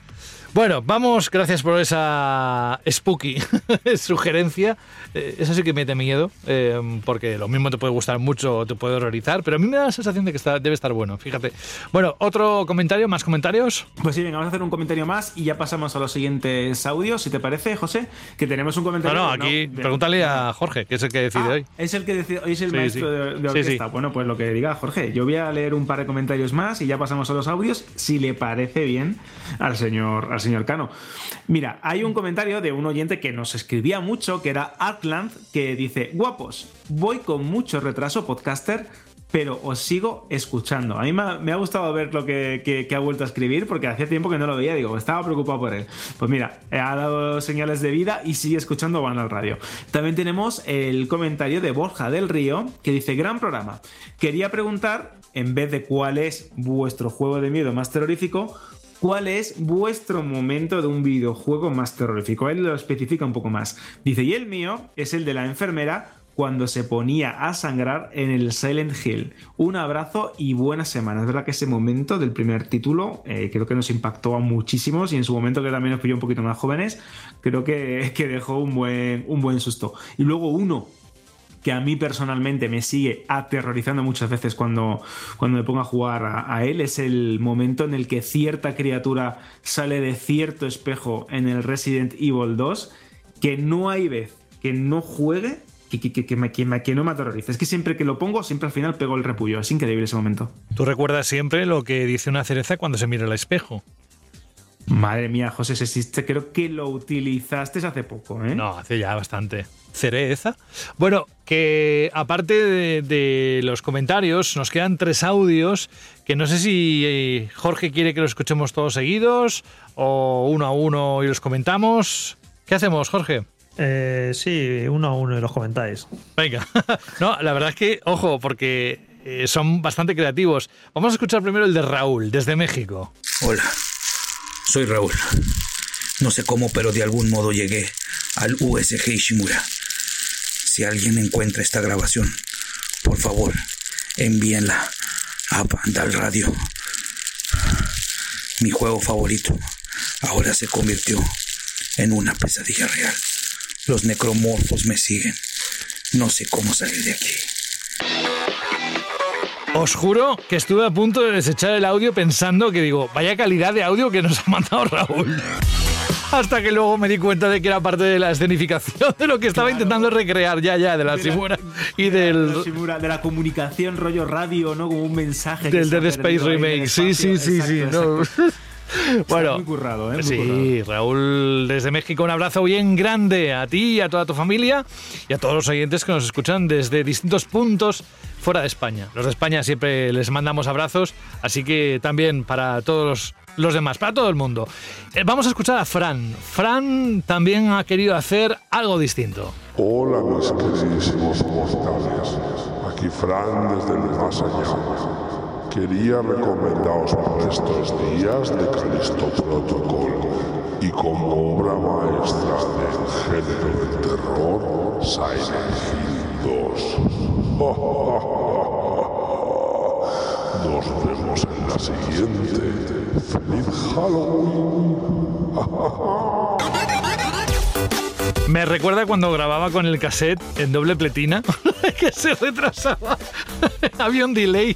Bueno, 0.53 0.82
vamos, 0.82 1.30
gracias 1.30 1.61
por 1.61 1.80
esa 1.80 2.80
spooky 2.90 3.38
sugerencia. 3.98 4.76
Eh, 5.14 5.36
Eso 5.40 5.53
sí 5.53 5.61
que 5.61 5.72
me 5.74 5.82
mete 5.82 5.94
miedo, 5.94 6.32
eh, 6.48 6.80
porque 7.06 7.38
lo 7.38 7.48
mismo 7.48 7.69
te 7.69 7.78
puede 7.78 7.94
gustar 7.94 8.18
mucho 8.18 8.60
o 8.60 8.65
te 8.65 8.74
puede 8.74 8.95
horrorizar, 8.95 9.44
pero 9.44 9.57
a 9.57 9.60
mí 9.60 9.68
me 9.68 9.78
da 9.78 9.86
la 9.86 9.91
sensación 9.91 10.26
de 10.26 10.32
que 10.32 10.38
está, 10.38 10.60
debe 10.60 10.74
estar 10.74 10.91
bueno, 10.94 11.18
fíjate. 11.18 11.52
Bueno, 11.91 12.15
otro 12.19 12.65
comentario, 12.65 13.07
más 13.07 13.24
comentarios. 13.24 13.86
Pues 14.02 14.15
sí, 14.15 14.24
venga, 14.24 14.38
vamos 14.38 14.48
a 14.48 14.49
hacer 14.56 14.64
un 14.64 14.69
comentario 14.72 15.06
más 15.06 15.34
y 15.36 15.44
ya 15.44 15.57
pasamos 15.57 15.95
a 15.95 15.99
los 15.99 16.11
siguientes 16.11 16.86
audios, 16.88 17.22
si 17.22 17.30
te 17.30 17.40
parece, 17.40 17.76
José, 17.76 18.07
que 18.38 18.48
tenemos 18.48 18.76
un 18.78 18.84
No, 18.84 18.90
comentario... 18.90 19.19
no, 19.19 19.30
aquí 19.30 19.68
de- 19.68 19.82
pregúntale 19.82 20.24
a 20.26 20.52
Jorge, 20.53 20.86
que 20.86 20.95
es 20.95 21.03
el 21.03 21.10
que 21.11 21.22
decide 21.22 21.44
Ah, 21.44 21.49
hoy. 21.49 21.65
Es 21.78 21.94
el 21.94 22.03
que 22.06 22.15
decide, 22.15 22.40
hoy 22.44 22.53
es 22.53 22.61
el 22.61 22.72
Sí, 22.72 22.76
maestro 22.76 23.07
sí. 23.36 23.41
de, 23.41 23.48
orquesta. 23.49 23.86
sí. 23.86 23.91
Bueno, 23.91 24.11
pues 24.11 24.26
lo 24.26 24.38
que 24.38 24.52
diga 24.53 24.74
Jorge. 24.74 25.14
Yo 25.14 25.24
voy 25.26 25.36
a 25.36 25.52
leer 25.52 25.76
un 25.76 25.86
par 25.86 25.99
de 25.99 26.06
comentarios 26.07 26.52
más 26.52 26.82
y 26.82 26.88
ya 26.88 26.98
pasamos 26.98 27.30
a 27.30 27.34
los 27.34 27.48
audios, 27.48 27.86
si 27.95 28.18
le 28.18 28.34
parece 28.34 28.86
bien 28.86 29.18
al 29.60 29.78
señor, 29.78 30.34
al 30.34 30.40
señor 30.40 30.47
Cano. 30.65 30.90
Mira, 31.48 31.80
hay 31.82 32.03
un 32.03 32.14
comentario 32.14 32.61
de 32.61 32.72
un 32.72 32.86
oyente 32.86 33.19
que 33.19 33.32
nos 33.32 33.56
escribía 33.56 33.99
mucho, 33.99 34.41
que 34.41 34.49
era 34.49 34.64
Artland, 34.80 35.32
que 35.52 35.76
dice: 35.76 36.11
Guapos, 36.14 36.69
voy 36.90 37.19
con 37.19 37.45
mucho 37.45 37.80
retraso, 37.80 38.26
podcaster. 38.26 38.88
Pero 39.30 39.60
os 39.61 39.80
sigo 39.80 40.26
escuchando. 40.30 40.98
A 40.98 41.03
mí 41.03 41.11
me 41.11 41.52
ha, 41.52 41.56
gustado 41.57 41.91
ver 41.91 42.14
lo 42.14 42.26
que, 42.26 42.61
que- 42.64 42.88
que 42.88 42.95
ha 42.95 42.99
vuelto 42.99 43.26
a 43.26 43.28
escribir 43.28 43.68
porque 43.68 43.88
hacía 43.88 44.07
tiempo 44.07 44.30
que 44.30 44.38
no 44.38 44.48
lo 44.48 44.56
veía. 44.56 44.74
Digo, 44.74 44.95
estaba 44.98 45.22
preocupado 45.22 45.60
por 45.60 45.74
él. 45.74 45.86
Pues 46.18 46.32
mira, 46.32 46.61
ha 46.72 46.95
dado 46.95 47.41
señales 47.41 47.82
de 47.82 47.91
vida 47.91 48.22
y 48.24 48.36
sigue 48.36 48.56
escuchando 48.56 49.02
Van 49.02 49.19
al 49.19 49.30
Radio. 49.30 49.57
También 49.91 50.15
tenemos 50.15 50.64
el 50.65 51.10
comentario 51.10 51.60
de 51.60 51.72
Borja 51.72 52.10
del 52.10 52.30
Río 52.30 52.68
que 52.84 52.91
dice: 52.91 53.15
Gran 53.15 53.41
programa. 53.41 53.82
Quería 54.18 54.49
preguntar, 54.49 55.15
en 55.34 55.53
vez 55.56 55.72
de 55.72 55.84
cuál 55.84 56.18
es 56.19 56.49
vuestro 56.56 57.10
juego 57.10 57.41
de 57.41 57.49
miedo 57.49 57.74
más 57.74 57.91
terrorífico, 57.91 58.57
¿Cuál 58.99 59.28
es 59.28 59.53
vuestro 59.60 60.24
momento 60.24 60.82
de 60.82 60.88
un 60.88 61.03
videojuego 61.03 61.69
más 61.69 61.95
terrorífico? 61.95 62.49
Él 62.49 62.64
lo 62.64 62.74
especifica 62.74 63.26
un 63.26 63.34
poco 63.34 63.52
más. 63.52 63.78
Dice, 64.03 64.24
y 64.24 64.34
el 64.34 64.48
mío 64.48 64.90
es 64.95 65.14
el 65.14 65.24
de 65.24 65.36
la 65.36 65.45
enfermera 65.45 66.18
cuando 66.34 66.68
se 66.68 66.84
ponía 66.84 67.32
a 67.32 67.53
sangrar 67.53 68.10
en 68.14 68.32
el 68.32 68.52
Silent 68.52 68.94
Hill. 69.06 69.34
Un 69.56 69.76
abrazo 69.76 70.34
y 70.40 70.53
buena 70.53 70.84
semana. 70.84 71.22
Es 71.22 71.28
verdad 71.28 71.45
que 71.45 71.52
ese 71.52 71.68
momento 71.68 72.18
del 72.18 72.32
primer 72.32 72.68
título 72.68 73.22
eh, 73.26 73.49
creo 73.52 73.68
que 73.68 73.76
nos 73.76 73.91
impactó 73.91 74.36
a 74.36 74.40
muchísimos 74.40 75.14
y 75.14 75.18
en 75.18 75.24
su 75.24 75.34
momento 75.34 75.61
que 75.61 75.69
también 75.69 75.91
nos 75.91 76.02
pilló 76.02 76.15
un 76.15 76.19
poquito 76.19 76.41
más 76.41 76.57
jóvenes, 76.57 76.99
creo 77.41 77.64
que, 77.64 78.14
que 78.15 78.28
dejó 78.28 78.57
un 78.57 78.74
buen, 78.74 79.26
un 79.28 79.41
buen 79.41 79.60
susto. 79.60 79.94
Y 80.18 80.24
luego 80.24 80.49
uno 80.49 80.88
que 81.68 81.73
a 81.73 81.81
mí 81.81 81.98
personalmente 81.98 82.69
me 82.69 82.81
sigue 82.81 83.26
aterrorizando 83.27 84.02
muchas 84.02 84.30
veces 84.30 84.56
cuando, 84.56 85.02
cuando 85.35 85.57
me 85.57 85.65
pongo 85.65 85.81
a 85.81 85.84
jugar 85.84 86.23
a, 86.48 86.64
él 86.64 86.80
es 86.80 86.98
el 86.98 87.41
momento 87.41 87.84
en 87.84 87.94
el 87.94 88.07
que 88.07 88.22
cierta 88.22 88.73
criatura 88.73 89.39
sale 89.64 89.99
de 89.99 90.15
cierto 90.15 90.65
espejo 90.65 91.27
en 91.30 91.49
el 91.49 91.64
Resident 91.64 92.14
Evil 92.14 92.56
2 92.56 92.94
que 93.41 93.57
no 93.57 93.89
hay 93.89 94.07
vez 94.07 94.34
que 94.61 94.72
no 94.72 95.02
juegue 95.02 95.57
que, 95.89 95.99
que, 95.99 96.14
que, 96.14 96.26
que 96.26 96.95
no 96.95 97.03
me 97.03 97.11
aterrorice. 97.11 97.52
Es 97.52 97.57
que 97.57 97.65
siempre 97.65 97.98
que 97.98 98.06
lo 98.06 98.18
pongo, 98.18 98.44
siempre 98.44 98.68
al 98.68 98.72
final 98.72 98.95
pego 98.95 99.18
el 99.18 99.26
repullo. 99.26 99.60
Es 99.60 99.69
increíble 99.69 100.06
ese 100.06 100.15
momento. 100.15 100.49
Tú 100.73 100.85
recuerdas 100.85 101.27
siempre 101.27 101.65
lo 101.65 101.84
que 101.84 102.06
dice 102.06 102.30
una 102.30 102.45
cereza 102.45 102.77
cuando 102.77 102.98
se 102.98 103.07
mira 103.07 103.26
al 103.26 103.34
espejo. 103.34 103.84
Madre 104.88 105.28
mía, 105.28 105.50
José, 105.50 105.74
ese 105.74 105.86
chiste 105.86 106.26
creo 106.26 106.54
que 106.54 106.70
lo 106.70 106.88
utilizaste 106.88 107.86
hace 107.86 108.04
poco, 108.04 108.44
¿eh? 108.44 108.56
No, 108.56 108.78
hace 108.78 108.98
ya 108.98 109.16
bastante. 109.16 109.66
¿Cereza? 109.92 110.56
Bueno, 110.98 111.26
que 111.44 112.10
aparte 112.14 112.54
de, 112.54 113.02
de 113.02 113.62
los 113.64 113.82
comentarios, 113.82 114.56
nos 114.56 114.70
quedan 114.70 114.98
tres 114.98 115.24
audios 115.24 115.90
que 116.26 116.36
no 116.36 116.48
sé 116.48 116.60
si 116.60 117.04
eh, 117.06 117.50
Jorge 117.56 117.92
quiere 117.92 118.14
que 118.14 118.22
los 118.22 118.32
escuchemos 118.32 118.74
todos 118.74 118.94
seguidos 118.94 119.64
o 119.96 120.48
uno 120.50 120.66
a 120.66 120.72
uno 120.72 121.24
y 121.24 121.28
los 121.28 121.42
comentamos. 121.42 122.38
¿Qué 122.66 122.76
hacemos, 122.76 123.10
Jorge? 123.10 123.44
Eh, 123.78 124.32
sí, 124.34 124.86
uno 124.90 125.08
a 125.08 125.14
uno 125.14 125.38
y 125.38 125.42
los 125.42 125.52
comentáis. 125.52 126.08
Venga. 126.36 126.66
No, 127.20 127.38
la 127.42 127.54
verdad 127.54 127.70
es 127.70 127.76
que, 127.76 128.00
ojo, 128.06 128.40
porque 128.40 129.00
eh, 129.26 129.48
son 129.48 129.82
bastante 129.82 130.16
creativos. 130.16 130.70
Vamos 130.94 131.12
a 131.12 131.16
escuchar 131.16 131.42
primero 131.42 131.66
el 131.66 131.74
de 131.74 131.82
Raúl, 131.82 132.32
desde 132.32 132.56
México. 132.56 133.14
Hola, 133.42 133.64
soy 134.78 134.86
Raúl. 134.86 135.14
No 136.20 136.30
sé 136.30 136.44
cómo, 136.44 136.70
pero 136.70 136.91
de 136.91 137.02
algún 137.02 137.32
modo 137.32 137.52
llegué 137.52 137.91
al 138.36 138.56
USG 138.60 139.08
Ishimura. 139.08 139.66
Si 140.66 140.84
alguien 140.84 141.18
encuentra 141.18 141.64
esta 141.64 141.82
grabación, 141.82 142.32
por 143.02 143.18
favor, 143.18 143.56
envíenla 144.18 144.91
a 145.49 145.64
Vandal 145.64 146.14
Radio. 146.14 146.56
Mi 148.60 148.70
juego 148.70 149.02
favorito 149.02 149.58
ahora 150.22 150.54
se 150.54 150.68
convirtió 150.68 151.20
en 151.95 152.12
una 152.12 152.36
pesadilla 152.36 152.86
real. 152.88 153.16
Los 153.88 154.04
necromorfos 154.04 154.86
me 154.86 154.95
siguen. 154.95 155.36
No 156.12 156.30
sé 156.30 156.45
cómo 156.45 156.72
salir 156.76 157.04
de 157.04 157.14
aquí. 157.14 157.34
Os 159.80 159.94
juro 159.94 160.36
que 160.49 160.56
estuve 160.56 160.84
a 160.84 160.90
punto 160.90 161.22
de 161.22 161.32
desechar 161.32 161.72
el 161.76 161.86
audio 161.86 162.12
pensando 162.12 162.72
que 162.72 162.82
digo, 162.82 163.12
vaya 163.14 163.38
calidad 163.38 163.76
de 163.76 163.84
audio 163.84 164.10
que 164.10 164.24
nos 164.24 164.40
ha 164.40 164.44
mandado 164.48 164.86
Raúl. 164.86 165.40
Hasta 166.32 166.64
que 166.64 166.72
luego 166.72 166.98
me 166.98 167.08
di 167.08 167.20
cuenta 167.20 167.48
de 167.48 167.62
que 167.62 167.68
era 167.68 167.80
parte 167.80 168.04
de 168.04 168.18
la 168.18 168.32
escenificación 168.32 169.14
de 169.18 169.28
lo 169.28 169.40
que 169.40 169.48
estaba 169.48 169.70
intentando 169.70 170.10
recrear 170.10 170.62
ya, 170.62 170.78
ya, 170.78 170.98
de 170.98 171.04
la 171.04 171.16
De 171.16 171.22
Simura 171.22 171.60
y 171.95 172.10
De 172.10 172.20
del, 172.20 172.58
la, 172.58 172.64
Shimura, 172.64 172.99
de 172.99 173.08
la 173.08 173.22
comunicación 173.22 173.98
rollo 173.98 174.26
radio, 174.26 174.74
¿no? 174.74 174.88
Como 174.88 175.04
un 175.04 175.14
mensaje. 175.14 175.70
del 175.70 175.90
Dead 175.91 176.06
Space 176.06 176.40
Remake. 176.40 176.88
Sí, 176.88 177.14
sí, 177.14 177.38
sí, 177.38 177.62
sí. 177.62 177.80
Exacto, 177.82 178.16
no. 178.16 178.24
exacto. 178.24 178.54
Bueno, 179.28 179.56
muy 179.56 179.64
currado, 179.66 180.12
¿eh? 180.14 180.16
Muy 180.16 180.24
sí, 180.24 180.84
Raúl 180.84 181.66
desde 181.68 181.92
México, 181.92 182.24
un 182.24 182.30
abrazo 182.30 182.64
bien 182.64 182.96
grande 182.96 183.54
a 183.54 183.68
ti 183.68 183.96
y 183.96 184.02
a 184.02 184.10
toda 184.10 184.26
tu 184.26 184.34
familia 184.34 184.86
y 185.28 185.34
a 185.34 185.38
todos 185.38 185.54
los 185.54 185.68
oyentes 185.68 186.06
que 186.06 186.12
nos 186.12 186.24
escuchan 186.26 186.68
desde 186.68 187.04
distintos 187.04 187.46
puntos 187.46 188.04
fuera 188.40 188.62
de 188.62 188.68
España. 188.68 189.08
Los 189.14 189.26
de 189.26 189.32
España 189.32 189.64
siempre 189.64 190.14
les 190.14 190.30
mandamos 190.32 190.68
abrazos, 190.68 191.14
así 191.42 191.64
que 191.64 192.00
también 192.02 192.44
para 192.44 192.82
todos 192.82 193.06
los, 193.06 193.36
los 193.58 193.74
demás, 193.74 193.98
para 193.98 194.14
todo 194.14 194.30
el 194.30 194.36
mundo. 194.36 194.68
Eh, 195.14 195.24
Vamos 195.26 195.46
a 195.48 195.50
escuchar 195.50 195.78
a 195.78 195.86
Fran. 195.86 196.34
Fran 196.40 197.24
también 197.26 197.72
ha 197.72 197.84
querido 197.84 198.16
hacer 198.16 198.58
algo 198.72 198.98
distinto. 199.00 199.54
Hola 199.78 200.22
mis 200.22 200.52
queridísimos 200.52 201.46
mortales, 201.46 202.38
aquí 202.90 203.10
Fran 203.10 203.78
desde 203.78 203.94
el 203.94 204.00
más 204.00 204.42
allá. 204.42 205.27
Quería 205.78 206.18
recomendaros 206.24 207.14
para 207.14 207.52
estos 207.52 207.94
días 208.10 208.49
de 208.49 208.66
Callisto 208.72 209.30
Protocol 209.30 210.28
y 210.82 210.90
como 210.90 211.56
obra 211.56 211.76
maestra 211.76 212.58
del 212.80 212.98
género 213.22 213.70
del 213.78 213.94
terror, 214.02 214.60
Silent 215.06 215.78
Hill 215.94 216.41
2. 216.44 216.98
Nos 220.66 220.86
vemos 221.06 221.45
en 221.45 221.62
la 221.70 221.78
siguiente. 221.78 222.74
¡Feliz 223.30 223.70
Halloween! 223.94 224.98
Me 228.48 228.66
recuerda 228.66 229.06
cuando 229.06 229.32
grababa 229.32 229.70
con 229.70 229.86
el 229.86 229.99
cassette 229.99 230.41
en 230.58 230.72
doble 230.72 230.95
pletina, 230.95 231.44
que 231.99 232.12
se 232.12 232.34
retrasaba. 232.34 233.20
Había 233.99 234.26
un 234.26 234.34
delay. 234.34 234.76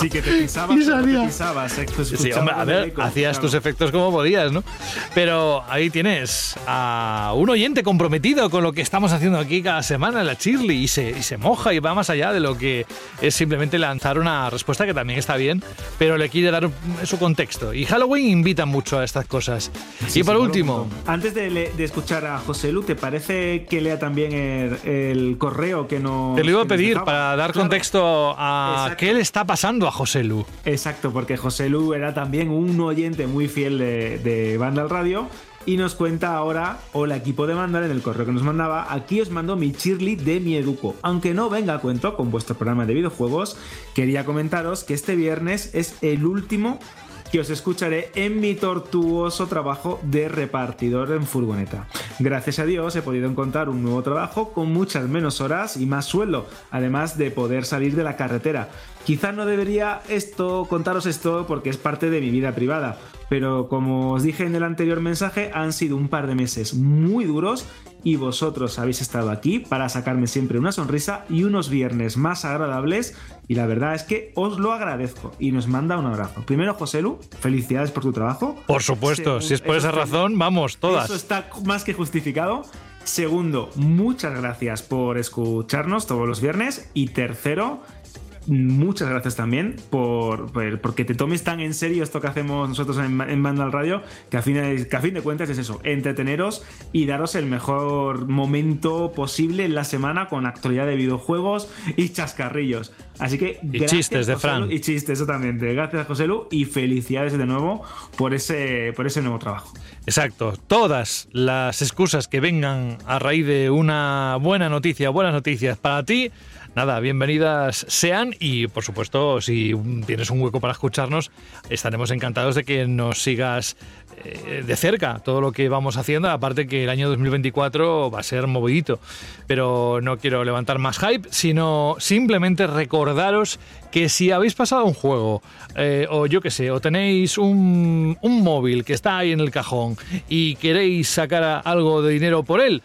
Sí, 0.00 0.08
que 0.10 0.22
te 0.22 0.30
pisabas, 0.32 0.76
te 0.78 1.24
pisabas. 1.26 1.78
eh, 1.78 1.86
Sí, 2.16 2.32
hombre, 2.32 2.54
a 2.56 2.64
ver, 2.64 2.88
eco, 2.88 3.02
hacías 3.02 3.32
claro. 3.38 3.48
tus 3.48 3.54
efectos 3.54 3.90
como 3.90 4.10
podías, 4.10 4.52
¿no? 4.52 4.62
Pero 5.14 5.64
ahí 5.68 5.90
tienes 5.90 6.54
a 6.66 7.32
un 7.34 7.50
oyente 7.50 7.82
comprometido 7.82 8.50
con 8.50 8.62
lo 8.62 8.72
que 8.72 8.80
estamos 8.82 9.12
haciendo 9.12 9.38
aquí 9.38 9.62
cada 9.62 9.82
semana, 9.82 10.22
la 10.22 10.34
Shirley, 10.34 10.84
y 10.84 10.88
se, 10.88 11.10
y 11.10 11.22
se 11.22 11.36
moja 11.36 11.72
y 11.74 11.78
va 11.80 11.94
más 11.94 12.10
allá 12.10 12.32
de 12.32 12.40
lo 12.40 12.56
que 12.56 12.86
es 13.20 13.34
simplemente 13.34 13.78
lanzar 13.78 14.18
una 14.18 14.48
respuesta 14.50 14.86
que 14.86 14.94
también 14.94 15.18
está 15.18 15.36
bien, 15.36 15.62
pero 15.98 16.16
le 16.16 16.28
quiere 16.28 16.50
dar 16.50 16.68
su 17.04 17.18
contexto. 17.18 17.74
Y 17.74 17.84
Halloween 17.86 18.28
invita 18.30 18.66
mucho 18.66 18.98
a 18.98 19.04
estas 19.04 19.26
cosas. 19.26 19.70
Sí, 20.06 20.20
y 20.20 20.22
por 20.22 20.36
sí, 20.36 20.42
último. 20.42 20.88
Antes 21.06 21.34
de, 21.34 21.50
de 21.50 21.84
escuchar 21.84 22.24
a 22.26 22.38
José 22.38 22.72
Lu, 22.72 22.82
¿te 22.82 22.94
parece 22.94 23.66
que 23.68 23.80
lea 23.80 23.98
también 23.98 24.32
el, 24.32 24.78
el 24.88 25.38
correo 25.38 25.88
que 25.88 25.98
nos. 26.00 26.36
te 26.36 26.44
lo 26.44 26.50
iba 26.50 26.62
a 26.62 26.66
pedir 26.66 27.00
para 27.02 27.36
dar 27.36 27.48
Claro. 27.52 27.60
contexto 27.68 28.34
a 28.38 28.74
Exacto. 28.82 28.96
qué 28.98 29.14
le 29.14 29.20
está 29.22 29.44
pasando 29.44 29.87
a 29.88 29.92
José 29.92 30.24
Lu. 30.24 30.44
Exacto, 30.64 31.12
porque 31.12 31.36
José 31.36 31.68
Lu 31.68 31.94
era 31.94 32.14
también 32.14 32.50
un 32.50 32.78
oyente 32.80 33.26
muy 33.26 33.48
fiel 33.48 33.78
de, 33.78 34.18
de 34.18 34.58
Vandal 34.58 34.90
Radio 34.90 35.28
y 35.66 35.76
nos 35.76 35.94
cuenta 35.94 36.34
ahora, 36.36 36.78
hola 36.92 37.16
equipo 37.16 37.46
de 37.46 37.54
Vandal, 37.54 37.84
en 37.84 37.90
el 37.90 38.00
correo 38.00 38.24
que 38.24 38.32
nos 38.32 38.42
mandaba, 38.42 38.92
aquí 38.92 39.20
os 39.20 39.30
mando 39.30 39.56
mi 39.56 39.72
Chirly 39.72 40.16
de 40.16 40.40
mi 40.40 40.56
Educo. 40.56 40.94
Aunque 41.02 41.34
no 41.34 41.50
venga 41.50 41.74
a 41.74 41.78
cuento 41.80 42.16
con 42.16 42.30
vuestro 42.30 42.56
programa 42.56 42.86
de 42.86 42.94
videojuegos, 42.94 43.58
quería 43.94 44.24
comentaros 44.24 44.84
que 44.84 44.94
este 44.94 45.14
viernes 45.14 45.74
es 45.74 45.96
el 46.00 46.24
último 46.24 46.78
que 47.30 47.40
os 47.40 47.50
escucharé 47.50 48.10
en 48.14 48.40
mi 48.40 48.54
tortuoso 48.54 49.46
trabajo 49.46 50.00
de 50.02 50.28
repartidor 50.28 51.12
en 51.12 51.26
furgoneta. 51.26 51.86
Gracias 52.18 52.58
a 52.58 52.64
Dios 52.64 52.96
he 52.96 53.02
podido 53.02 53.28
encontrar 53.28 53.68
un 53.68 53.82
nuevo 53.82 54.02
trabajo 54.02 54.52
con 54.52 54.72
muchas 54.72 55.06
menos 55.08 55.40
horas 55.40 55.76
y 55.76 55.84
más 55.84 56.06
sueldo, 56.06 56.46
además 56.70 57.18
de 57.18 57.30
poder 57.30 57.64
salir 57.64 57.94
de 57.94 58.04
la 58.04 58.16
carretera. 58.16 58.70
Quizás 59.08 59.34
no 59.34 59.46
debería 59.46 60.02
esto 60.10 60.66
contaros 60.68 61.06
esto 61.06 61.46
porque 61.48 61.70
es 61.70 61.78
parte 61.78 62.10
de 62.10 62.20
mi 62.20 62.28
vida 62.28 62.54
privada, 62.54 62.98
pero 63.30 63.66
como 63.66 64.12
os 64.12 64.22
dije 64.22 64.44
en 64.44 64.54
el 64.54 64.62
anterior 64.62 65.00
mensaje, 65.00 65.50
han 65.54 65.72
sido 65.72 65.96
un 65.96 66.08
par 66.08 66.26
de 66.26 66.34
meses 66.34 66.74
muy 66.74 67.24
duros 67.24 67.64
y 68.04 68.16
vosotros 68.16 68.78
habéis 68.78 69.00
estado 69.00 69.30
aquí 69.30 69.60
para 69.60 69.88
sacarme 69.88 70.26
siempre 70.26 70.58
una 70.58 70.72
sonrisa 70.72 71.24
y 71.30 71.44
unos 71.44 71.70
viernes 71.70 72.18
más 72.18 72.44
agradables 72.44 73.16
y 73.48 73.54
la 73.54 73.64
verdad 73.64 73.94
es 73.94 74.02
que 74.02 74.30
os 74.34 74.58
lo 74.58 74.74
agradezco 74.74 75.32
y 75.38 75.52
nos 75.52 75.68
manda 75.68 75.96
un 75.96 76.04
abrazo. 76.04 76.42
Primero, 76.44 76.74
José 76.74 77.00
Lu, 77.00 77.18
felicidades 77.40 77.90
por 77.90 78.02
tu 78.02 78.12
trabajo. 78.12 78.56
Por 78.66 78.82
supuesto, 78.82 79.40
si 79.40 79.54
es 79.54 79.62
por 79.62 79.74
esa 79.76 79.88
está- 79.88 80.00
razón, 80.02 80.38
vamos, 80.38 80.76
todas. 80.76 81.06
Eso 81.06 81.14
está 81.14 81.48
más 81.64 81.82
que 81.82 81.94
justificado. 81.94 82.62
Segundo, 83.04 83.70
muchas 83.74 84.38
gracias 84.38 84.82
por 84.82 85.16
escucharnos 85.16 86.06
todos 86.06 86.28
los 86.28 86.42
viernes. 86.42 86.90
Y 86.92 87.06
tercero, 87.08 87.82
muchas 88.48 89.08
gracias 89.08 89.36
también 89.36 89.76
por, 89.90 90.50
por- 90.52 90.80
porque 90.80 91.04
te 91.04 91.14
tomes 91.14 91.44
tan 91.44 91.60
en 91.60 91.74
serio 91.74 92.02
esto 92.02 92.20
que 92.20 92.26
hacemos 92.26 92.68
nosotros 92.68 92.98
en, 92.98 93.20
en 93.20 93.42
Vandal 93.42 93.70
Radio, 93.72 94.02
que 94.30 94.36
a, 94.36 94.42
fin 94.42 94.54
de, 94.54 94.88
que 94.88 94.96
a 94.96 95.00
fin 95.00 95.14
de 95.14 95.22
cuentas 95.22 95.48
es 95.50 95.58
eso, 95.58 95.80
entreteneros 95.84 96.64
y 96.92 97.06
daros 97.06 97.34
el 97.34 97.46
mejor 97.46 98.26
momento 98.26 99.12
posible 99.14 99.64
en 99.64 99.74
la 99.74 99.84
semana 99.84 100.28
con 100.28 100.46
actualidad 100.46 100.86
de 100.86 100.96
videojuegos 100.96 101.68
y 101.96 102.08
chascarrillos. 102.10 102.92
Así 103.18 103.36
que 103.36 103.58
Y 103.62 103.78
gracias, 103.78 103.90
chistes 103.90 104.26
de 104.26 104.34
José 104.34 104.46
Fran. 104.46 104.60
Lu, 104.62 104.70
y 104.72 104.80
chistes, 104.80 105.20
exactamente. 105.20 105.74
Gracias, 105.74 106.06
José 106.06 106.26
Lu, 106.26 106.46
y 106.50 106.64
felicidades 106.66 107.36
de 107.36 107.46
nuevo 107.46 107.82
por 108.16 108.32
ese, 108.32 108.92
por 108.94 109.06
ese 109.06 109.22
nuevo 109.22 109.38
trabajo. 109.38 109.72
Exacto. 110.06 110.54
Todas 110.68 111.28
las 111.32 111.82
excusas 111.82 112.28
que 112.28 112.40
vengan 112.40 112.98
a 113.06 113.18
raíz 113.18 113.44
de 113.46 113.70
una 113.70 114.36
buena 114.40 114.68
noticia, 114.68 115.10
buenas 115.10 115.32
noticias 115.34 115.76
para 115.78 116.04
ti, 116.04 116.30
nada, 116.78 117.00
bienvenidas 117.00 117.86
sean 117.88 118.36
y 118.38 118.68
por 118.68 118.84
supuesto 118.84 119.40
si 119.40 119.74
tienes 120.06 120.30
un 120.30 120.40
hueco 120.40 120.60
para 120.60 120.72
escucharnos, 120.72 121.32
estaremos 121.70 122.12
encantados 122.12 122.54
de 122.54 122.62
que 122.62 122.86
nos 122.86 123.20
sigas 123.20 123.76
eh, 124.24 124.62
de 124.64 124.76
cerca 124.76 125.18
todo 125.18 125.40
lo 125.40 125.50
que 125.50 125.68
vamos 125.68 125.96
haciendo, 125.96 126.30
aparte 126.30 126.68
que 126.68 126.84
el 126.84 126.90
año 126.90 127.08
2024 127.08 128.12
va 128.12 128.20
a 128.20 128.22
ser 128.22 128.46
movidito, 128.46 129.00
pero 129.48 129.98
no 130.00 130.18
quiero 130.18 130.44
levantar 130.44 130.78
más 130.78 131.00
hype, 131.00 131.28
sino 131.32 131.96
simplemente 131.98 132.68
recordaros 132.68 133.58
que 133.90 134.08
si 134.08 134.30
habéis 134.30 134.54
pasado 134.54 134.84
un 134.84 134.94
juego, 134.94 135.42
eh, 135.74 136.06
o 136.08 136.26
yo 136.26 136.40
que 136.40 136.52
sé, 136.52 136.70
o 136.70 136.78
tenéis 136.78 137.38
un, 137.38 138.16
un 138.20 138.42
móvil 138.44 138.84
que 138.84 138.92
está 138.92 139.18
ahí 139.18 139.32
en 139.32 139.40
el 139.40 139.50
cajón 139.50 139.96
y 140.28 140.54
queréis 140.54 141.08
sacar 141.08 141.60
algo 141.64 142.02
de 142.02 142.12
dinero 142.12 142.44
por 142.44 142.60
él, 142.60 142.84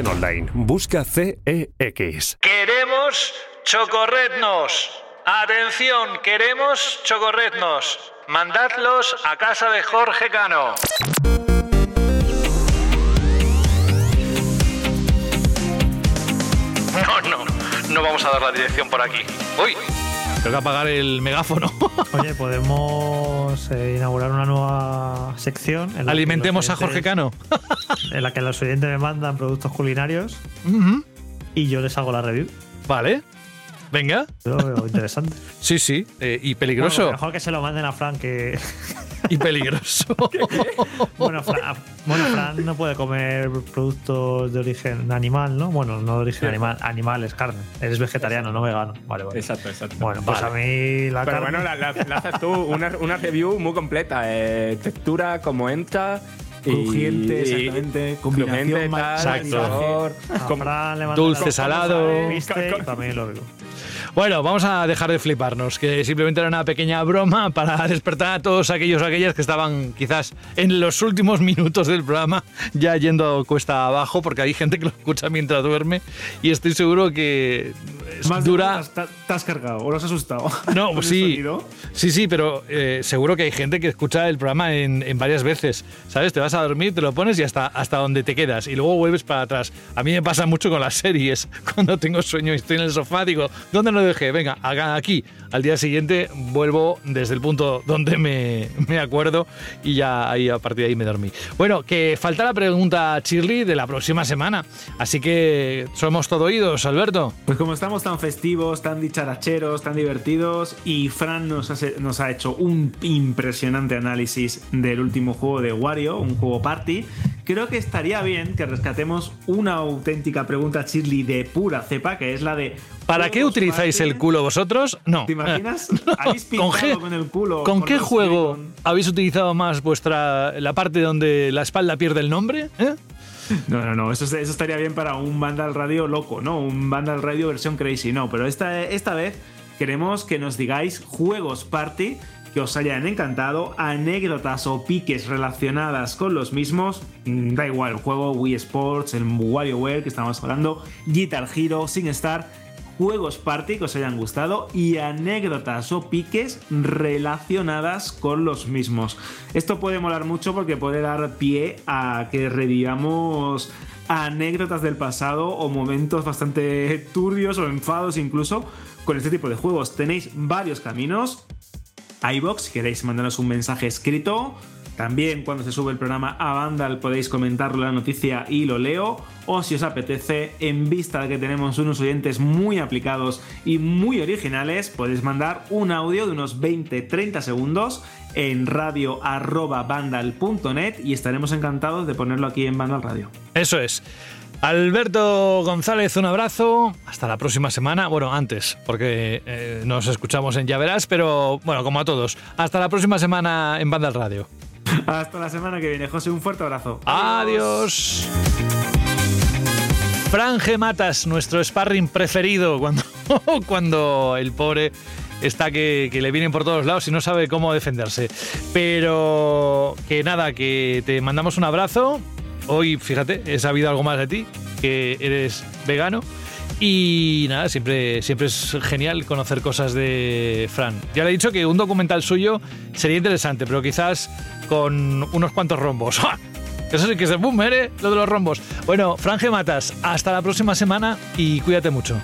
online. 0.00 0.50
Busca 0.54 1.04
CEX. 1.04 2.36
Queremos 2.40 3.34
chocorretnos. 3.64 5.02
Atención, 5.24 6.20
queremos 6.22 7.00
chocorretnos. 7.04 8.12
Mandadlos 8.28 9.16
a 9.24 9.36
casa 9.36 9.70
de 9.70 9.82
Jorge 9.82 10.28
Cano. 10.30 10.74
No, 17.06 17.20
no, 17.22 17.44
no 17.90 18.02
vamos 18.02 18.24
a 18.24 18.30
dar 18.30 18.42
la 18.42 18.52
dirección 18.52 18.88
por 18.88 19.00
aquí. 19.00 19.22
¡Uy! 19.62 19.76
Tengo 20.44 20.56
que 20.56 20.60
apagar 20.60 20.88
el 20.88 21.22
megáfono. 21.22 21.72
Oye, 22.12 22.34
podemos 22.34 23.70
eh, 23.70 23.94
inaugurar 23.96 24.30
una 24.30 24.44
nueva 24.44 25.32
sección. 25.38 25.90
En 25.98 26.06
Alimentemos 26.06 26.68
a 26.68 26.76
Jorge 26.76 27.00
Cano. 27.00 27.30
En 28.12 28.22
la 28.22 28.34
que 28.34 28.42
los 28.42 28.60
oyentes 28.60 28.90
me 28.90 28.98
mandan 28.98 29.38
productos 29.38 29.72
culinarios 29.72 30.36
y 31.54 31.68
yo 31.68 31.80
les 31.80 31.96
hago 31.96 32.12
la 32.12 32.20
review. 32.20 32.46
Vale. 32.86 33.22
Venga. 33.90 34.26
Yo 34.44 34.56
lo 34.56 34.66
veo 34.66 34.86
interesante. 34.86 35.34
Sí, 35.60 35.78
sí. 35.78 36.06
eh, 36.20 36.38
y 36.42 36.56
peligroso. 36.56 37.04
Bueno, 37.04 37.12
mejor 37.12 37.32
que 37.32 37.40
se 37.40 37.50
lo 37.50 37.62
manden 37.62 37.86
a 37.86 37.92
Fran 37.92 38.18
que. 38.18 38.58
Y 39.28 39.36
peligroso. 39.36 40.14
bueno, 41.18 41.42
Fran, 41.42 41.76
bueno, 42.06 42.24
Fran 42.26 42.64
no 42.64 42.74
puede 42.74 42.94
comer 42.94 43.50
productos 43.72 44.52
de 44.52 44.60
origen 44.60 45.10
animal, 45.12 45.56
¿no? 45.56 45.70
Bueno, 45.70 46.00
no 46.00 46.16
de 46.16 46.20
origen 46.22 46.48
animal, 46.48 46.76
animales, 46.80 47.34
carne. 47.34 47.60
Eres 47.80 47.98
vegetariano, 47.98 48.52
no 48.52 48.62
vegano. 48.62 48.94
Vale, 49.06 49.24
vale. 49.24 49.38
Exacto, 49.40 49.68
exacto. 49.68 49.96
Bueno, 49.98 50.22
pues 50.24 50.40
Vale. 50.40 50.52
a 50.52 50.64
mí 50.64 51.10
la 51.10 51.24
Pero 51.24 51.38
carne. 51.40 51.50
bueno, 51.58 51.64
la, 51.64 51.76
la- 51.76 52.04
la 52.08 52.16
haces 52.16 52.40
tú, 52.40 52.52
una, 52.52 52.92
una 53.00 53.16
review 53.16 53.58
muy 53.58 53.72
completa. 53.72 54.22
eh, 54.26 54.78
textura, 54.82 55.40
cómo 55.40 55.68
entra. 55.70 56.20
Y- 56.66 56.70
Crujiente, 56.70 57.34
y- 57.34 57.40
exactamente, 57.40 58.16
combinación, 58.20 58.90
ma- 58.90 59.16
tal, 59.16 59.36
Exacto. 59.46 60.12
Dulce, 61.16 61.46
la- 61.46 61.52
salado. 61.52 62.28
Viste, 62.28 62.74
y 62.80 62.84
también 62.84 63.16
lo 63.16 63.28
digo. 63.28 63.44
Bueno, 64.14 64.42
vamos 64.44 64.62
a 64.62 64.86
dejar 64.86 65.10
de 65.10 65.18
fliparnos, 65.18 65.78
que 65.80 66.04
simplemente 66.04 66.38
era 66.40 66.46
una 66.48 66.64
pequeña 66.64 67.02
broma 67.02 67.50
para 67.50 67.76
despertar 67.88 68.38
a 68.38 68.42
todos 68.42 68.70
aquellos 68.70 69.02
o 69.02 69.04
aquellas 69.06 69.34
que 69.34 69.40
estaban 69.40 69.92
quizás 69.92 70.32
en 70.56 70.78
los 70.78 71.02
últimos 71.02 71.40
minutos 71.40 71.88
del 71.88 72.04
programa 72.04 72.44
ya 72.74 72.96
yendo 72.96 73.44
cuesta 73.44 73.86
abajo, 73.86 74.22
porque 74.22 74.42
hay 74.42 74.54
gente 74.54 74.78
que 74.78 74.84
lo 74.84 74.90
escucha 74.96 75.30
mientras 75.30 75.62
duerme 75.64 76.00
y 76.42 76.50
estoy 76.50 76.74
seguro 76.74 77.10
que 77.10 77.72
Más 78.28 78.44
dura. 78.44 78.82
te, 78.94 79.32
has 79.32 79.44
cargado 79.44 79.78
o 79.78 79.90
lo 79.90 79.96
has 79.96 80.04
asustado. 80.04 80.50
No, 80.74 80.90
el 80.90 81.02
sí. 81.04 81.42
Sí, 81.92 82.10
sí, 82.10 82.26
pero 82.26 82.64
eh, 82.68 83.00
seguro 83.02 83.36
que 83.36 83.44
hay 83.44 83.52
gente 83.52 83.78
que 83.78 83.88
escucha 83.88 84.28
el 84.28 84.38
programa 84.38 84.74
en, 84.74 85.02
en 85.02 85.18
varias 85.18 85.42
veces. 85.42 85.84
¿Sabes? 86.08 86.32
Te 86.32 86.40
vas 86.40 86.54
a 86.54 86.62
dormir, 86.62 86.94
te 86.94 87.00
lo 87.00 87.12
pones 87.12 87.38
y 87.38 87.42
hasta, 87.42 87.66
hasta 87.66 87.98
donde 87.98 88.22
te 88.22 88.34
quedas. 88.34 88.66
Y 88.66 88.74
luego 88.74 88.96
vuelves 88.96 89.22
para 89.22 89.42
atrás. 89.42 89.72
A 89.94 90.02
mí 90.02 90.12
me 90.12 90.22
pasa 90.22 90.46
mucho 90.46 90.70
con 90.70 90.80
las 90.80 90.94
series. 90.94 91.48
Cuando 91.74 91.98
tengo 91.98 92.22
sueño 92.22 92.52
y 92.52 92.56
estoy 92.56 92.76
en 92.78 92.84
el 92.84 92.92
sofá, 92.92 93.24
digo, 93.24 93.50
¿dónde 93.72 93.92
lo 93.92 94.02
dejé? 94.02 94.32
Venga, 94.32 94.58
acá, 94.62 94.94
aquí. 94.94 95.24
Al 95.52 95.62
día 95.62 95.76
siguiente 95.76 96.28
vuelvo 96.34 96.98
desde 97.04 97.34
el 97.34 97.40
punto 97.40 97.82
donde 97.86 98.16
me, 98.18 98.68
me 98.88 98.98
acuerdo 98.98 99.46
y 99.84 99.94
ya 99.94 100.28
ahí 100.30 100.48
a 100.48 100.58
partir 100.58 100.84
de 100.84 100.88
ahí 100.88 100.96
me 100.96 101.04
dormí. 101.04 101.30
Bueno, 101.56 101.82
que 101.84 102.18
falta 102.20 102.44
la 102.44 102.52
pregunta, 102.52 103.20
Shirley, 103.24 103.64
de 103.64 103.76
la 103.76 103.86
próxima 103.86 104.24
semana. 104.24 104.64
Así 104.98 105.20
que 105.20 105.86
somos 105.94 106.28
todo 106.28 106.44
oídos, 106.44 106.84
Alberto. 106.86 107.32
Pues 107.44 107.56
como 107.56 107.72
estamos 107.74 108.02
tan 108.02 108.13
festivos, 108.18 108.82
tan 108.82 109.00
dicharacheros, 109.00 109.82
tan 109.82 109.94
divertidos, 109.96 110.76
y 110.84 111.08
Fran 111.08 111.48
nos 111.48 111.70
ha, 111.70 111.76
se- 111.76 111.96
nos 111.98 112.20
ha 112.20 112.30
hecho 112.30 112.54
un 112.56 112.92
impresionante 113.02 113.96
análisis 113.96 114.62
del 114.72 115.00
último 115.00 115.34
juego 115.34 115.60
de 115.60 115.72
Wario, 115.72 116.18
un 116.18 116.36
juego 116.36 116.62
party, 116.62 117.04
creo 117.44 117.68
que 117.68 117.76
estaría 117.78 118.22
bien 118.22 118.54
que 118.54 118.66
rescatemos 118.66 119.32
una 119.46 119.74
auténtica 119.74 120.46
pregunta 120.46 120.84
Shirley 120.86 121.22
de 121.22 121.44
pura 121.44 121.82
cepa, 121.82 122.18
que 122.18 122.34
es 122.34 122.42
la 122.42 122.56
de 122.56 122.76
¿Para 123.06 123.28
qué 123.30 123.44
utilizáis 123.44 124.00
el 124.00 124.16
culo 124.16 124.42
vosotros? 124.42 124.98
No. 125.04 125.26
¿Te 125.26 125.32
imaginas? 125.32 125.88
¿Habéis 126.18 126.44
¿Con 126.44 126.70
pintado 126.72 126.72
qué, 126.80 126.94
con 127.00 127.12
el 127.12 127.26
culo? 127.26 127.62
¿con 127.64 127.80
con 127.80 127.88
qué 127.88 127.98
juego 127.98 128.58
habéis 128.82 129.08
utilizado 129.08 129.52
más 129.52 129.82
vuestra 129.82 130.58
la 130.58 130.72
parte 130.72 131.00
donde 131.02 131.50
la 131.52 131.60
espalda 131.62 131.96
pierde 131.98 132.20
el 132.20 132.30
nombre? 132.30 132.70
¿Eh? 132.78 132.94
No, 133.68 133.84
no, 133.84 133.94
no, 133.94 134.12
eso, 134.12 134.24
eso 134.24 134.36
estaría 134.36 134.76
bien 134.76 134.94
para 134.94 135.16
un 135.16 135.38
Vandal 135.40 135.74
Radio 135.74 136.06
loco, 136.06 136.40
¿no? 136.40 136.58
Un 136.60 136.90
Vandal 136.90 137.22
Radio 137.22 137.48
versión 137.48 137.76
crazy, 137.76 138.12
no, 138.12 138.30
pero 138.30 138.46
esta, 138.46 138.82
esta 138.82 139.14
vez 139.14 139.38
queremos 139.78 140.24
que 140.24 140.38
nos 140.38 140.56
digáis 140.56 141.00
juegos 141.00 141.64
party 141.64 142.18
que 142.54 142.60
os 142.60 142.76
hayan 142.76 143.04
encantado, 143.08 143.74
anécdotas 143.78 144.68
o 144.68 144.84
piques 144.84 145.26
relacionadas 145.26 146.14
con 146.14 146.34
los 146.34 146.52
mismos, 146.52 147.02
mm, 147.24 147.54
da 147.54 147.66
igual, 147.66 147.92
el 147.92 147.98
juego 147.98 148.30
Wii 148.30 148.54
Sports, 148.54 149.14
el 149.14 149.24
WarioWare 149.24 150.04
que 150.04 150.08
estamos 150.08 150.40
hablando, 150.40 150.84
Guitar 151.06 151.48
Hero, 151.52 151.88
SingStar, 151.88 152.48
juegos 152.98 153.38
party 153.38 153.78
que 153.78 153.84
os 153.84 153.96
hayan 153.96 154.16
gustado 154.16 154.68
y 154.72 154.98
anécdotas 154.98 155.92
o 155.92 156.08
piques 156.10 156.60
relacionadas 156.70 158.12
con 158.12 158.44
los 158.44 158.66
mismos. 158.66 159.16
Esto 159.54 159.80
puede 159.80 159.98
molar 159.98 160.24
mucho 160.24 160.54
porque 160.54 160.76
puede 160.76 161.00
dar 161.00 161.36
pie 161.36 161.76
a 161.86 162.28
que 162.30 162.48
revivamos 162.48 163.72
anécdotas 164.08 164.82
del 164.82 164.96
pasado 164.96 165.48
o 165.48 165.68
momentos 165.68 166.24
bastante 166.24 167.06
turbios 167.12 167.58
o 167.58 167.66
enfados 167.66 168.16
incluso 168.16 168.64
con 169.04 169.16
este 169.16 169.30
tipo 169.30 169.48
de 169.48 169.56
juegos. 169.56 169.96
Tenéis 169.96 170.30
varios 170.34 170.80
caminos. 170.80 171.46
iBox, 172.22 172.62
si 172.62 172.72
queréis 172.72 173.04
mandarnos 173.04 173.38
un 173.38 173.48
mensaje 173.48 173.86
escrito. 173.86 174.54
También 174.96 175.42
cuando 175.42 175.64
se 175.64 175.72
sube 175.72 175.92
el 175.92 175.98
programa 175.98 176.36
a 176.38 176.52
Vandal 176.52 177.00
podéis 177.00 177.28
comentarlo 177.28 177.84
la 177.84 177.92
noticia 177.92 178.46
y 178.48 178.64
lo 178.64 178.78
leo. 178.78 179.16
O 179.46 179.62
si 179.62 179.74
os 179.74 179.82
apetece, 179.82 180.52
en 180.60 180.88
vista 180.88 181.20
de 181.22 181.28
que 181.28 181.36
tenemos 181.38 181.78
unos 181.78 182.00
oyentes 182.00 182.40
muy 182.40 182.78
aplicados 182.78 183.42
y 183.64 183.78
muy 183.78 184.20
originales, 184.20 184.90
podéis 184.90 185.22
mandar 185.22 185.64
un 185.70 185.92
audio 185.92 186.26
de 186.26 186.32
unos 186.32 186.60
20-30 186.60 187.40
segundos 187.40 188.04
en 188.34 188.66
radio.vandal.net 188.66 190.96
y 191.02 191.12
estaremos 191.12 191.52
encantados 191.52 192.06
de 192.06 192.14
ponerlo 192.14 192.46
aquí 192.46 192.66
en 192.66 192.78
Vandal 192.78 193.02
Radio. 193.02 193.30
Eso 193.54 193.80
es. 193.80 194.02
Alberto 194.60 195.62
González, 195.64 196.16
un 196.16 196.24
abrazo. 196.24 196.94
Hasta 197.06 197.28
la 197.28 197.36
próxima 197.36 197.70
semana. 197.70 198.08
Bueno, 198.08 198.32
antes, 198.32 198.78
porque 198.86 199.42
eh, 199.44 199.82
nos 199.84 200.06
escuchamos 200.06 200.56
en 200.56 200.66
Ya 200.66 200.78
Verás, 200.78 201.06
pero 201.06 201.60
bueno, 201.64 201.84
como 201.84 202.00
a 202.00 202.04
todos. 202.04 202.38
Hasta 202.56 202.80
la 202.80 202.88
próxima 202.88 203.18
semana 203.18 203.76
en 203.80 203.90
Banda 203.90 204.08
al 204.08 204.14
Radio. 204.14 204.48
Hasta 205.06 205.38
la 205.38 205.50
semana 205.50 205.80
que 205.80 205.88
viene, 205.88 206.08
José, 206.08 206.30
un 206.30 206.40
fuerte 206.40 206.62
abrazo. 206.62 207.00
Adiós. 207.04 208.28
Fran 210.30 210.58
G. 210.58 210.78
Matas, 210.78 211.26
nuestro 211.26 211.62
sparring 211.62 212.08
preferido 212.08 212.78
cuando, 212.78 213.02
cuando 213.66 214.36
el 214.36 214.52
pobre 214.52 214.92
está 215.42 215.70
que, 215.70 216.08
que 216.10 216.20
le 216.20 216.32
vienen 216.32 216.50
por 216.50 216.64
todos 216.64 216.86
lados 216.86 217.06
y 217.06 217.10
no 217.10 217.20
sabe 217.20 217.48
cómo 217.48 217.72
defenderse. 217.72 218.28
Pero 218.72 219.94
que 220.08 220.24
nada, 220.24 220.52
que 220.52 221.02
te 221.06 221.20
mandamos 221.20 221.56
un 221.56 221.64
abrazo. 221.64 222.20
Hoy, 222.66 222.96
fíjate, 222.96 223.42
he 223.46 223.58
sabido 223.58 223.90
algo 223.90 224.02
más 224.02 224.18
de 224.18 224.26
ti, 224.26 224.46
que 224.80 225.16
eres 225.20 225.64
vegano. 225.86 226.20
Y 226.80 227.46
nada, 227.48 227.68
siempre, 227.68 228.20
siempre 228.22 228.48
es 228.48 228.76
genial 228.82 229.24
conocer 229.26 229.60
cosas 229.60 229.94
de 229.94 230.68
Fran. 230.72 231.00
Ya 231.14 231.22
le 231.24 231.30
he 231.30 231.32
dicho 231.32 231.52
que 231.52 231.64
un 231.66 231.76
documental 231.76 232.22
suyo 232.22 232.60
sería 232.94 233.16
interesante, 233.16 233.64
pero 233.66 233.80
quizás 233.80 234.28
con 234.68 235.22
unos 235.32 235.52
cuantos 235.52 235.78
rombos. 235.78 236.18
¡Ja! 236.20 236.38
Eso 236.92 237.06
sí 237.08 237.16
que 237.16 237.24
es 237.24 237.30
de 237.30 237.36
boomer, 237.36 237.72
¿eh? 237.72 237.90
Lo 238.02 238.10
de 238.10 238.16
los 238.16 238.28
rombos. 238.28 238.60
Bueno, 238.86 239.16
Fran 239.16 239.38
G. 239.38 239.50
Matas, 239.50 239.92
hasta 240.02 240.30
la 240.32 240.42
próxima 240.42 240.74
semana 240.74 241.18
y 241.36 241.60
cuídate 241.60 241.90
mucho. 241.90 242.20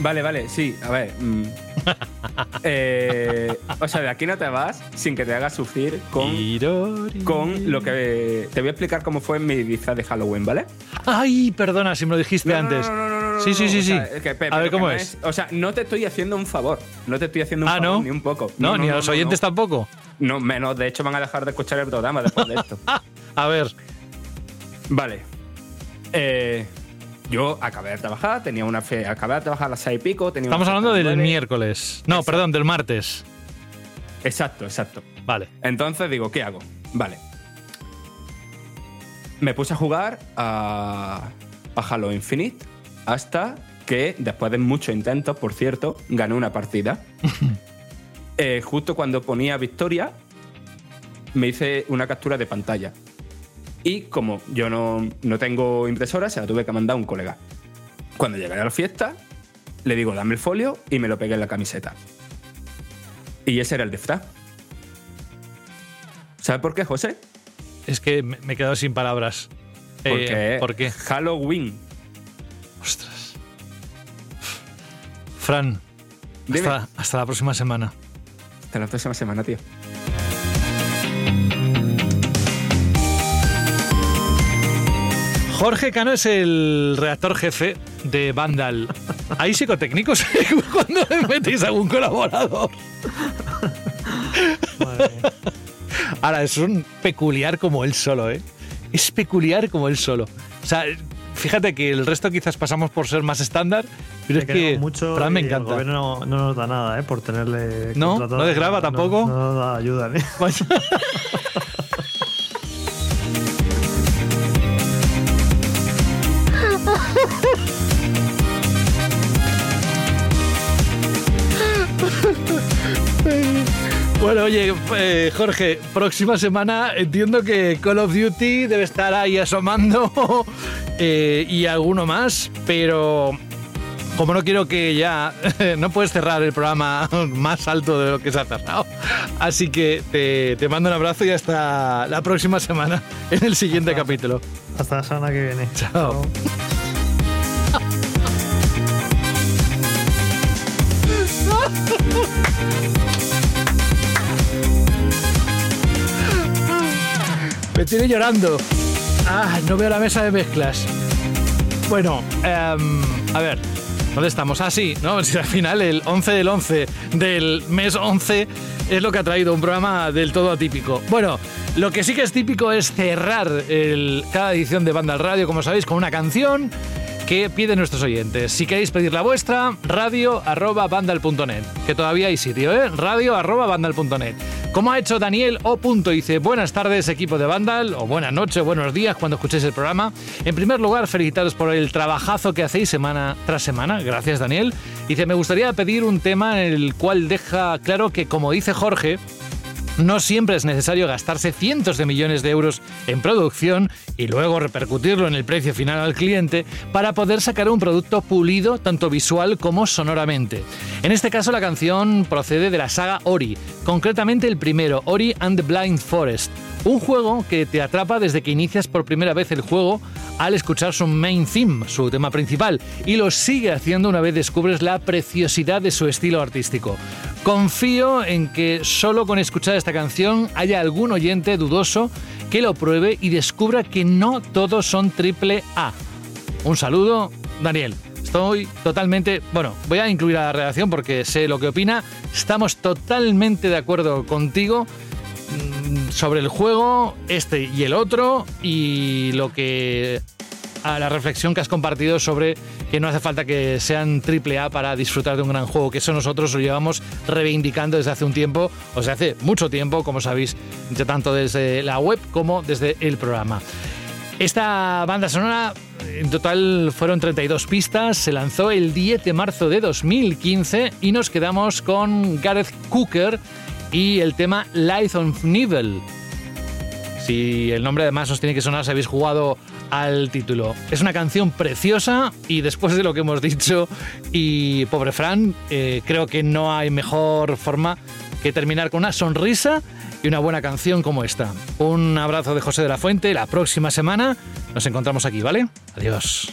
Vale, 0.00 0.22
vale, 0.22 0.48
sí, 0.48 0.76
a 0.82 0.90
ver. 0.90 1.12
mm. 1.18 1.42
Eh, 2.62 3.56
o 3.80 3.88
sea, 3.88 4.00
de 4.02 4.08
aquí 4.08 4.26
no 4.26 4.36
te 4.36 4.48
vas 4.48 4.82
sin 4.94 5.14
que 5.14 5.24
te 5.24 5.34
hagas 5.34 5.54
sufrir 5.54 6.00
con, 6.10 6.30
con 7.24 7.70
lo 7.70 7.80
que. 7.80 8.48
Te 8.52 8.60
voy 8.60 8.68
a 8.68 8.70
explicar 8.72 9.02
cómo 9.02 9.20
fue 9.20 9.38
mi 9.38 9.56
disfraz 9.62 9.96
de 9.96 10.04
Halloween, 10.04 10.44
¿vale? 10.44 10.66
Ay, 11.06 11.50
perdona 11.52 11.94
si 11.94 12.04
me 12.06 12.12
lo 12.12 12.18
dijiste 12.18 12.54
antes. 12.54 12.90
sí, 13.44 13.54
sí, 13.54 13.68
sí, 13.68 13.82
sí. 13.82 13.92
O 13.92 13.96
sea, 13.96 14.04
es 14.04 14.22
que, 14.22 14.34
pe- 14.34 14.46
a 14.46 14.50
pero 14.50 14.62
ver 14.62 14.70
cómo 14.70 14.86
no 14.88 14.92
es. 14.92 15.16
O 15.22 15.32
sea, 15.32 15.48
no 15.52 15.72
te 15.72 15.82
estoy 15.82 16.04
haciendo 16.04 16.36
un 16.36 16.46
favor. 16.46 16.78
No 17.06 17.18
te 17.18 17.26
estoy 17.26 17.42
haciendo 17.42 17.66
un 17.66 17.72
Ah, 17.72 17.76
favor 17.76 17.98
¿no? 17.98 18.02
ni 18.02 18.10
un 18.10 18.20
poco. 18.20 18.50
No, 18.58 18.76
ni 18.76 18.88
a 18.88 18.96
los 18.96 19.08
oyentes 19.08 19.40
tampoco. 19.40 19.88
No, 20.20 20.38
menos. 20.40 20.76
De 20.76 20.86
hecho, 20.86 21.02
van 21.02 21.14
a 21.16 21.20
dejar 21.20 21.44
de 21.44 21.50
escuchar 21.50 21.78
el 21.80 21.86
programa 21.88 22.22
después 22.22 22.46
de 22.46 22.54
esto. 22.54 22.78
a 23.34 23.46
ver. 23.48 23.68
Vale. 24.90 25.22
Eh, 26.12 26.66
yo 27.30 27.58
acabé 27.60 27.90
de 27.90 27.98
trabajar, 27.98 28.42
tenía 28.42 28.64
una 28.64 28.80
fe. 28.82 29.06
Acabé 29.06 29.34
de 29.36 29.40
trabajar 29.42 29.66
a 29.66 29.70
las 29.70 29.80
seis 29.80 29.98
y 30.00 30.02
pico. 30.02 30.32
Tenía 30.32 30.48
Estamos 30.48 30.68
hablando 30.68 30.92
del 30.92 31.04
nueve. 31.04 31.22
miércoles. 31.22 32.02
No, 32.06 32.22
perdón, 32.22 32.52
del 32.52 32.64
martes. 32.64 33.24
Exacto, 34.24 34.64
exacto. 34.64 35.02
Vale. 35.24 35.48
Entonces 35.62 36.10
digo, 36.10 36.30
¿qué 36.30 36.42
hago? 36.42 36.58
Vale. 36.92 37.16
Me 39.40 39.54
puse 39.54 39.72
a 39.72 39.76
jugar 39.76 40.18
a, 40.36 41.30
a 41.74 41.80
Halo 41.80 42.12
Infinite 42.12 42.58
hasta 43.06 43.54
que, 43.86 44.14
después 44.18 44.52
de 44.52 44.58
muchos 44.58 44.94
intentos, 44.94 45.38
por 45.38 45.54
cierto, 45.54 45.96
gané 46.10 46.34
una 46.34 46.52
partida. 46.52 47.02
Eh, 48.42 48.62
justo 48.62 48.94
cuando 48.94 49.20
ponía 49.20 49.58
victoria, 49.58 50.12
me 51.34 51.48
hice 51.48 51.84
una 51.88 52.06
captura 52.06 52.38
de 52.38 52.46
pantalla. 52.46 52.94
Y 53.84 54.02
como 54.04 54.40
yo 54.54 54.70
no, 54.70 55.06
no 55.20 55.38
tengo 55.38 55.86
impresora, 55.86 56.30
se 56.30 56.40
la 56.40 56.46
tuve 56.46 56.64
que 56.64 56.72
mandar 56.72 56.94
a 56.94 56.96
un 56.96 57.04
colega. 57.04 57.36
Cuando 58.16 58.38
llegué 58.38 58.54
a 58.54 58.64
la 58.64 58.70
fiesta, 58.70 59.14
le 59.84 59.94
digo, 59.94 60.14
dame 60.14 60.36
el 60.36 60.38
folio 60.38 60.78
y 60.88 60.98
me 60.98 61.06
lo 61.06 61.18
pegué 61.18 61.34
en 61.34 61.40
la 61.40 61.48
camiseta. 61.48 61.94
Y 63.44 63.60
ese 63.60 63.74
era 63.74 63.84
el 63.84 63.90
disfraz. 63.90 64.22
¿Sabes 66.40 66.62
por 66.62 66.74
qué, 66.74 66.86
José? 66.86 67.18
Es 67.86 68.00
que 68.00 68.22
me 68.22 68.38
he 68.48 68.56
quedado 68.56 68.74
sin 68.74 68.94
palabras. 68.94 69.50
Eh, 70.04 70.08
Porque 70.08 70.56
¿Por 70.60 70.76
qué? 70.76 70.90
Halloween. 70.90 71.78
Ostras. 72.80 73.34
Fran, 75.38 75.78
hasta 76.96 77.18
la 77.18 77.26
próxima 77.26 77.52
semana. 77.52 77.92
Hasta 78.70 78.78
la 78.78 78.86
próxima 78.86 79.14
semana, 79.14 79.42
tío. 79.42 79.56
Jorge 85.58 85.90
Cano 85.90 86.12
es 86.12 86.24
el 86.24 86.94
redactor 86.96 87.34
jefe 87.34 87.76
de 88.04 88.30
Vandal. 88.30 88.86
¿Hay 89.38 89.54
psicotécnicos 89.54 90.24
cuando 90.72 91.00
le 91.10 91.26
metéis 91.26 91.64
a 91.64 91.66
algún 91.66 91.88
colaborador? 91.88 92.70
Ahora, 96.22 96.44
es 96.44 96.56
un 96.56 96.84
peculiar 97.02 97.58
como 97.58 97.82
él 97.82 97.92
solo, 97.92 98.30
¿eh? 98.30 98.40
Es 98.92 99.10
peculiar 99.10 99.68
como 99.68 99.88
él 99.88 99.96
solo. 99.96 100.28
O 100.62 100.66
sea, 100.66 100.84
fíjate 101.40 101.74
que 101.74 101.90
el 101.90 102.06
resto 102.06 102.30
quizás 102.30 102.56
pasamos 102.56 102.90
por 102.90 103.08
ser 103.08 103.22
más 103.22 103.40
estándar, 103.40 103.84
pero 104.26 104.40
es 104.40 104.44
que 104.44 104.78
mucho 104.78 105.16
Fran 105.16 105.32
me 105.32 105.40
encanta. 105.40 105.70
El 105.70 105.84
gobierno 105.84 106.20
no, 106.20 106.26
no 106.26 106.36
nos 106.46 106.56
da 106.56 106.66
nada, 106.66 107.00
¿eh? 107.00 107.02
Por 107.02 107.22
tenerle. 107.22 107.94
¿No? 107.96 108.18
¿No 108.18 108.80
tampoco? 108.80 109.26
No, 109.26 109.26
no 109.26 109.52
nos 109.52 109.56
da 109.56 109.76
ayuda, 109.76 110.10
¿eh? 110.14 110.22
Bueno, 124.20 124.44
oye, 124.44 124.74
eh, 124.96 125.32
Jorge, 125.34 125.80
próxima 125.94 126.36
semana 126.36 126.92
entiendo 126.94 127.42
que 127.42 127.78
Call 127.80 127.98
of 127.98 128.12
Duty 128.12 128.66
debe 128.66 128.82
estar 128.82 129.14
ahí 129.14 129.38
asomando 129.38 130.44
eh, 131.00 131.46
y 131.48 131.64
alguno 131.64 132.04
más, 132.04 132.50
pero 132.66 133.30
como 134.18 134.34
no 134.34 134.44
quiero 134.44 134.68
que 134.68 134.94
ya 134.94 135.32
no 135.78 135.88
puedes 135.88 136.12
cerrar 136.12 136.42
el 136.42 136.52
programa 136.52 137.08
más 137.28 137.66
alto 137.68 137.98
de 137.98 138.10
lo 138.10 138.18
que 138.18 138.30
se 138.30 138.38
ha 138.38 138.44
cerrado, 138.44 138.86
así 139.38 139.70
que 139.70 140.02
te, 140.12 140.56
te 140.56 140.68
mando 140.68 140.90
un 140.90 140.94
abrazo 140.94 141.24
y 141.24 141.30
hasta 141.30 142.06
la 142.06 142.20
próxima 142.20 142.60
semana 142.60 143.02
en 143.30 143.42
el 143.42 143.56
siguiente 143.56 143.94
capítulo. 143.94 144.42
Hasta 144.78 144.96
la 144.96 145.02
semana 145.02 145.32
que 145.32 145.42
viene. 145.42 145.68
Chao. 145.74 146.22
Me 157.74 157.86
tiene 157.86 158.06
llorando. 158.06 158.58
Ah, 159.32 159.60
no 159.68 159.76
veo 159.76 159.88
la 159.88 160.00
mesa 160.00 160.24
de 160.24 160.32
mezclas. 160.32 160.84
Bueno, 161.88 162.20
em, 162.42 163.00
a 163.32 163.38
ver, 163.38 163.60
¿dónde 164.12 164.26
estamos? 164.26 164.60
Ah, 164.60 164.72
sí, 164.72 164.94
¿no? 165.02 165.22
Si 165.24 165.38
al 165.38 165.44
final 165.44 165.80
el 165.82 166.02
11 166.04 166.32
del 166.32 166.48
11 166.48 166.86
del 167.12 167.62
mes 167.68 167.94
11 167.94 168.48
es 168.90 169.00
lo 169.00 169.12
que 169.12 169.18
ha 169.20 169.22
traído 169.22 169.54
un 169.54 169.60
programa 169.60 170.10
del 170.10 170.32
todo 170.32 170.50
atípico. 170.50 171.00
Bueno, 171.08 171.38
lo 171.76 171.92
que 171.92 172.02
sí 172.02 172.12
que 172.12 172.22
es 172.22 172.32
típico 172.32 172.72
es 172.72 172.90
cerrar 172.90 173.48
cada 174.32 174.52
edición 174.52 174.84
de 174.84 174.90
Banda 174.90 175.12
al 175.12 175.20
Radio, 175.20 175.46
como 175.46 175.62
sabéis, 175.62 175.86
con 175.86 175.96
una 175.96 176.10
canción 176.10 176.68
que 177.30 177.48
piden 177.48 177.78
nuestros 177.78 178.02
oyentes. 178.02 178.50
Si 178.50 178.66
queréis 178.66 178.90
pedir 178.90 179.12
la 179.12 179.22
vuestra, 179.22 179.76
radio 179.84 180.42
arroba 180.44 180.88
vandal.net. 180.88 181.62
Que 181.86 181.94
todavía 181.94 182.26
hay 182.26 182.36
sitio, 182.36 182.72
¿eh? 182.72 182.88
Radio 182.88 183.36
arroba 183.36 183.68
vandal.net. 183.68 184.34
Como 184.72 184.90
ha 184.90 184.98
hecho 184.98 185.20
Daniel 185.20 185.60
O. 185.62 185.78
Dice, 185.78 186.40
buenas 186.40 186.72
tardes 186.72 187.08
equipo 187.08 187.38
de 187.38 187.46
Vandal, 187.46 187.94
o 187.94 188.04
buenas 188.04 188.32
noches, 188.32 188.64
buenos 188.64 188.92
días 188.92 189.16
cuando 189.16 189.36
escuchéis 189.36 189.62
el 189.62 189.72
programa. 189.72 190.12
En 190.44 190.56
primer 190.56 190.80
lugar, 190.80 191.06
felicitaros 191.06 191.54
por 191.54 191.72
el 191.72 191.92
trabajazo 191.92 192.52
que 192.52 192.64
hacéis 192.64 192.88
semana 192.88 193.36
tras 193.46 193.62
semana. 193.62 194.02
Gracias 194.02 194.40
Daniel. 194.40 194.74
Dice, 195.06 195.24
me 195.24 195.34
gustaría 195.34 195.72
pedir 195.72 196.02
un 196.02 196.18
tema 196.18 196.64
en 196.64 196.72
el 196.72 196.94
cual 196.94 197.28
deja 197.28 197.78
claro 197.78 198.10
que, 198.10 198.26
como 198.26 198.50
dice 198.50 198.72
Jorge, 198.72 199.20
no 200.00 200.20
siempre 200.20 200.56
es 200.56 200.64
necesario 200.64 201.06
gastarse 201.06 201.52
cientos 201.52 201.96
de 201.96 202.06
millones 202.06 202.42
de 202.42 202.50
euros 202.50 202.82
en 203.06 203.20
producción 203.20 203.90
y 204.16 204.26
luego 204.26 204.60
repercutirlo 204.60 205.28
en 205.28 205.34
el 205.34 205.44
precio 205.44 205.74
final 205.74 205.98
al 205.98 206.14
cliente 206.14 206.64
para 206.92 207.12
poder 207.12 207.40
sacar 207.40 207.68
un 207.68 207.78
producto 207.78 208.22
pulido 208.22 208.78
tanto 208.78 209.10
visual 209.10 209.58
como 209.58 209.86
sonoramente. 209.86 210.62
En 211.02 211.12
este 211.12 211.30
caso 211.30 211.52
la 211.52 211.60
canción 211.60 212.26
procede 212.28 212.70
de 212.70 212.78
la 212.78 212.88
saga 212.88 213.20
Ori, 213.24 213.56
concretamente 213.84 214.46
el 214.46 214.56
primero, 214.56 215.02
Ori 215.04 215.34
and 215.38 215.56
the 215.56 215.62
Blind 215.62 215.98
Forest, 215.98 216.50
un 216.84 217.00
juego 217.00 217.44
que 217.48 217.66
te 217.66 217.82
atrapa 217.82 218.18
desde 218.18 218.42
que 218.42 218.50
inicias 218.50 218.88
por 218.88 219.04
primera 219.04 219.34
vez 219.34 219.52
el 219.52 219.60
juego 219.60 220.00
al 220.38 220.54
escuchar 220.54 220.94
su 220.94 221.06
main 221.06 221.46
theme, 221.46 221.86
su 221.88 222.10
tema 222.10 222.30
principal, 222.30 222.80
y 223.04 223.16
lo 223.16 223.30
sigue 223.30 223.72
haciendo 223.72 224.08
una 224.08 224.20
vez 224.20 224.34
descubres 224.34 224.80
la 224.80 224.98
preciosidad 224.98 225.82
de 225.82 225.90
su 225.90 226.06
estilo 226.06 226.40
artístico. 226.40 226.96
Confío 227.42 228.24
en 228.24 228.48
que 228.52 228.80
solo 228.82 229.26
con 229.26 229.38
escuchar 229.38 229.76
esta 229.76 229.92
canción 229.92 230.48
haya 230.54 230.80
algún 230.80 231.12
oyente 231.12 231.56
dudoso 231.56 232.10
que 232.50 232.62
lo 232.62 232.74
pruebe 232.74 233.18
y 233.20 233.28
descubra 233.28 233.84
que 233.84 234.04
no 234.04 234.40
todos 234.40 234.86
son 234.86 235.10
triple 235.10 235.62
A. 235.76 235.92
Un 236.64 236.76
saludo, 236.76 237.30
Daniel. 237.62 237.94
Estoy 238.22 238.68
totalmente. 238.84 239.42
Bueno, 239.52 239.74
voy 239.88 239.98
a 239.98 240.08
incluir 240.08 240.36
a 240.36 240.46
la 240.46 240.52
redacción 240.52 240.88
porque 240.90 241.24
sé 241.24 241.48
lo 241.48 241.58
que 241.58 241.68
opina. 241.68 242.04
Estamos 242.32 242.76
totalmente 242.76 243.68
de 243.68 243.76
acuerdo 243.76 244.24
contigo 244.26 244.86
sobre 246.10 246.40
el 246.40 246.48
juego, 246.48 247.14
este 247.28 247.64
y 247.64 247.84
el 247.84 247.94
otro, 247.94 248.46
y 248.62 249.32
lo 249.34 249.52
que. 249.52 250.20
a 250.82 250.98
la 250.98 251.08
reflexión 251.08 251.54
que 251.54 251.60
has 251.60 251.68
compartido 251.68 252.18
sobre 252.18 252.54
que 252.90 253.00
no 253.00 253.08
hace 253.08 253.20
falta 253.20 253.44
que 253.44 253.78
sean 253.80 254.20
triple 254.20 254.58
A 254.58 254.70
para 254.70 254.96
disfrutar 254.96 255.36
de 255.36 255.42
un 255.42 255.50
gran 255.50 255.66
juego, 255.66 255.90
que 255.90 255.98
eso 255.98 256.12
nosotros 256.12 256.52
lo 256.54 256.60
llevamos 256.60 257.02
reivindicando 257.28 257.96
desde 257.96 258.10
hace 258.10 258.24
un 258.24 258.32
tiempo, 258.32 258.70
o 258.94 259.02
sea, 259.02 259.14
hace 259.14 259.36
mucho 259.42 259.70
tiempo, 259.70 260.02
como 260.02 260.20
sabéis, 260.20 260.56
tanto 261.06 261.32
desde 261.32 261.82
la 261.82 261.98
web 261.98 262.18
como 262.32 262.62
desde 262.62 262.96
el 263.00 263.16
programa. 263.16 263.60
Esta 264.40 265.04
banda 265.06 265.28
sonora, 265.28 265.74
en 266.18 266.30
total 266.30 266.92
fueron 266.96 267.20
32 267.20 267.66
pistas, 267.66 268.16
se 268.16 268.32
lanzó 268.32 268.70
el 268.70 268.94
10 268.94 269.22
de 269.22 269.32
marzo 269.34 269.68
de 269.68 269.80
2015 269.80 270.94
y 271.02 271.12
nos 271.12 271.28
quedamos 271.28 271.82
con 271.82 272.40
Gareth 272.40 272.72
Cooker 272.88 273.38
y 273.92 274.20
el 274.20 274.34
tema 274.34 274.66
Light 274.72 275.14
on 275.14 275.34
Nivel. 275.42 276.00
Si 277.26 277.70
el 277.70 277.82
nombre 277.82 278.04
además 278.04 278.30
os 278.30 278.40
tiene 278.40 278.54
que 278.54 278.60
sonar 278.60 278.84
si 278.84 278.90
habéis 278.90 279.06
jugado 279.06 279.58
al 279.90 280.30
título. 280.30 280.74
Es 280.90 281.00
una 281.00 281.12
canción 281.12 281.50
preciosa 281.50 282.32
y 282.48 282.60
después 282.60 282.94
de 282.96 283.02
lo 283.02 283.14
que 283.14 283.20
hemos 283.20 283.40
dicho 283.42 283.88
y 284.32 284.86
pobre 284.86 285.12
Fran, 285.12 285.54
eh, 285.68 286.02
creo 286.04 286.26
que 286.26 286.42
no 286.42 286.76
hay 286.76 286.90
mejor 286.90 287.56
forma 287.56 287.98
que 288.42 288.52
terminar 288.52 288.90
con 288.90 288.98
una 288.98 289.12
sonrisa 289.12 289.82
y 290.22 290.28
una 290.28 290.38
buena 290.38 290.62
canción 290.62 291.02
como 291.02 291.24
esta. 291.24 291.52
Un 291.78 292.16
abrazo 292.18 292.54
de 292.54 292.60
José 292.60 292.82
de 292.82 292.88
la 292.88 292.98
Fuente. 292.98 293.32
La 293.34 293.46
próxima 293.46 293.90
semana 293.90 294.36
nos 294.74 294.86
encontramos 294.86 295.24
aquí, 295.26 295.42
¿vale? 295.42 295.68
Adiós. 295.96 296.52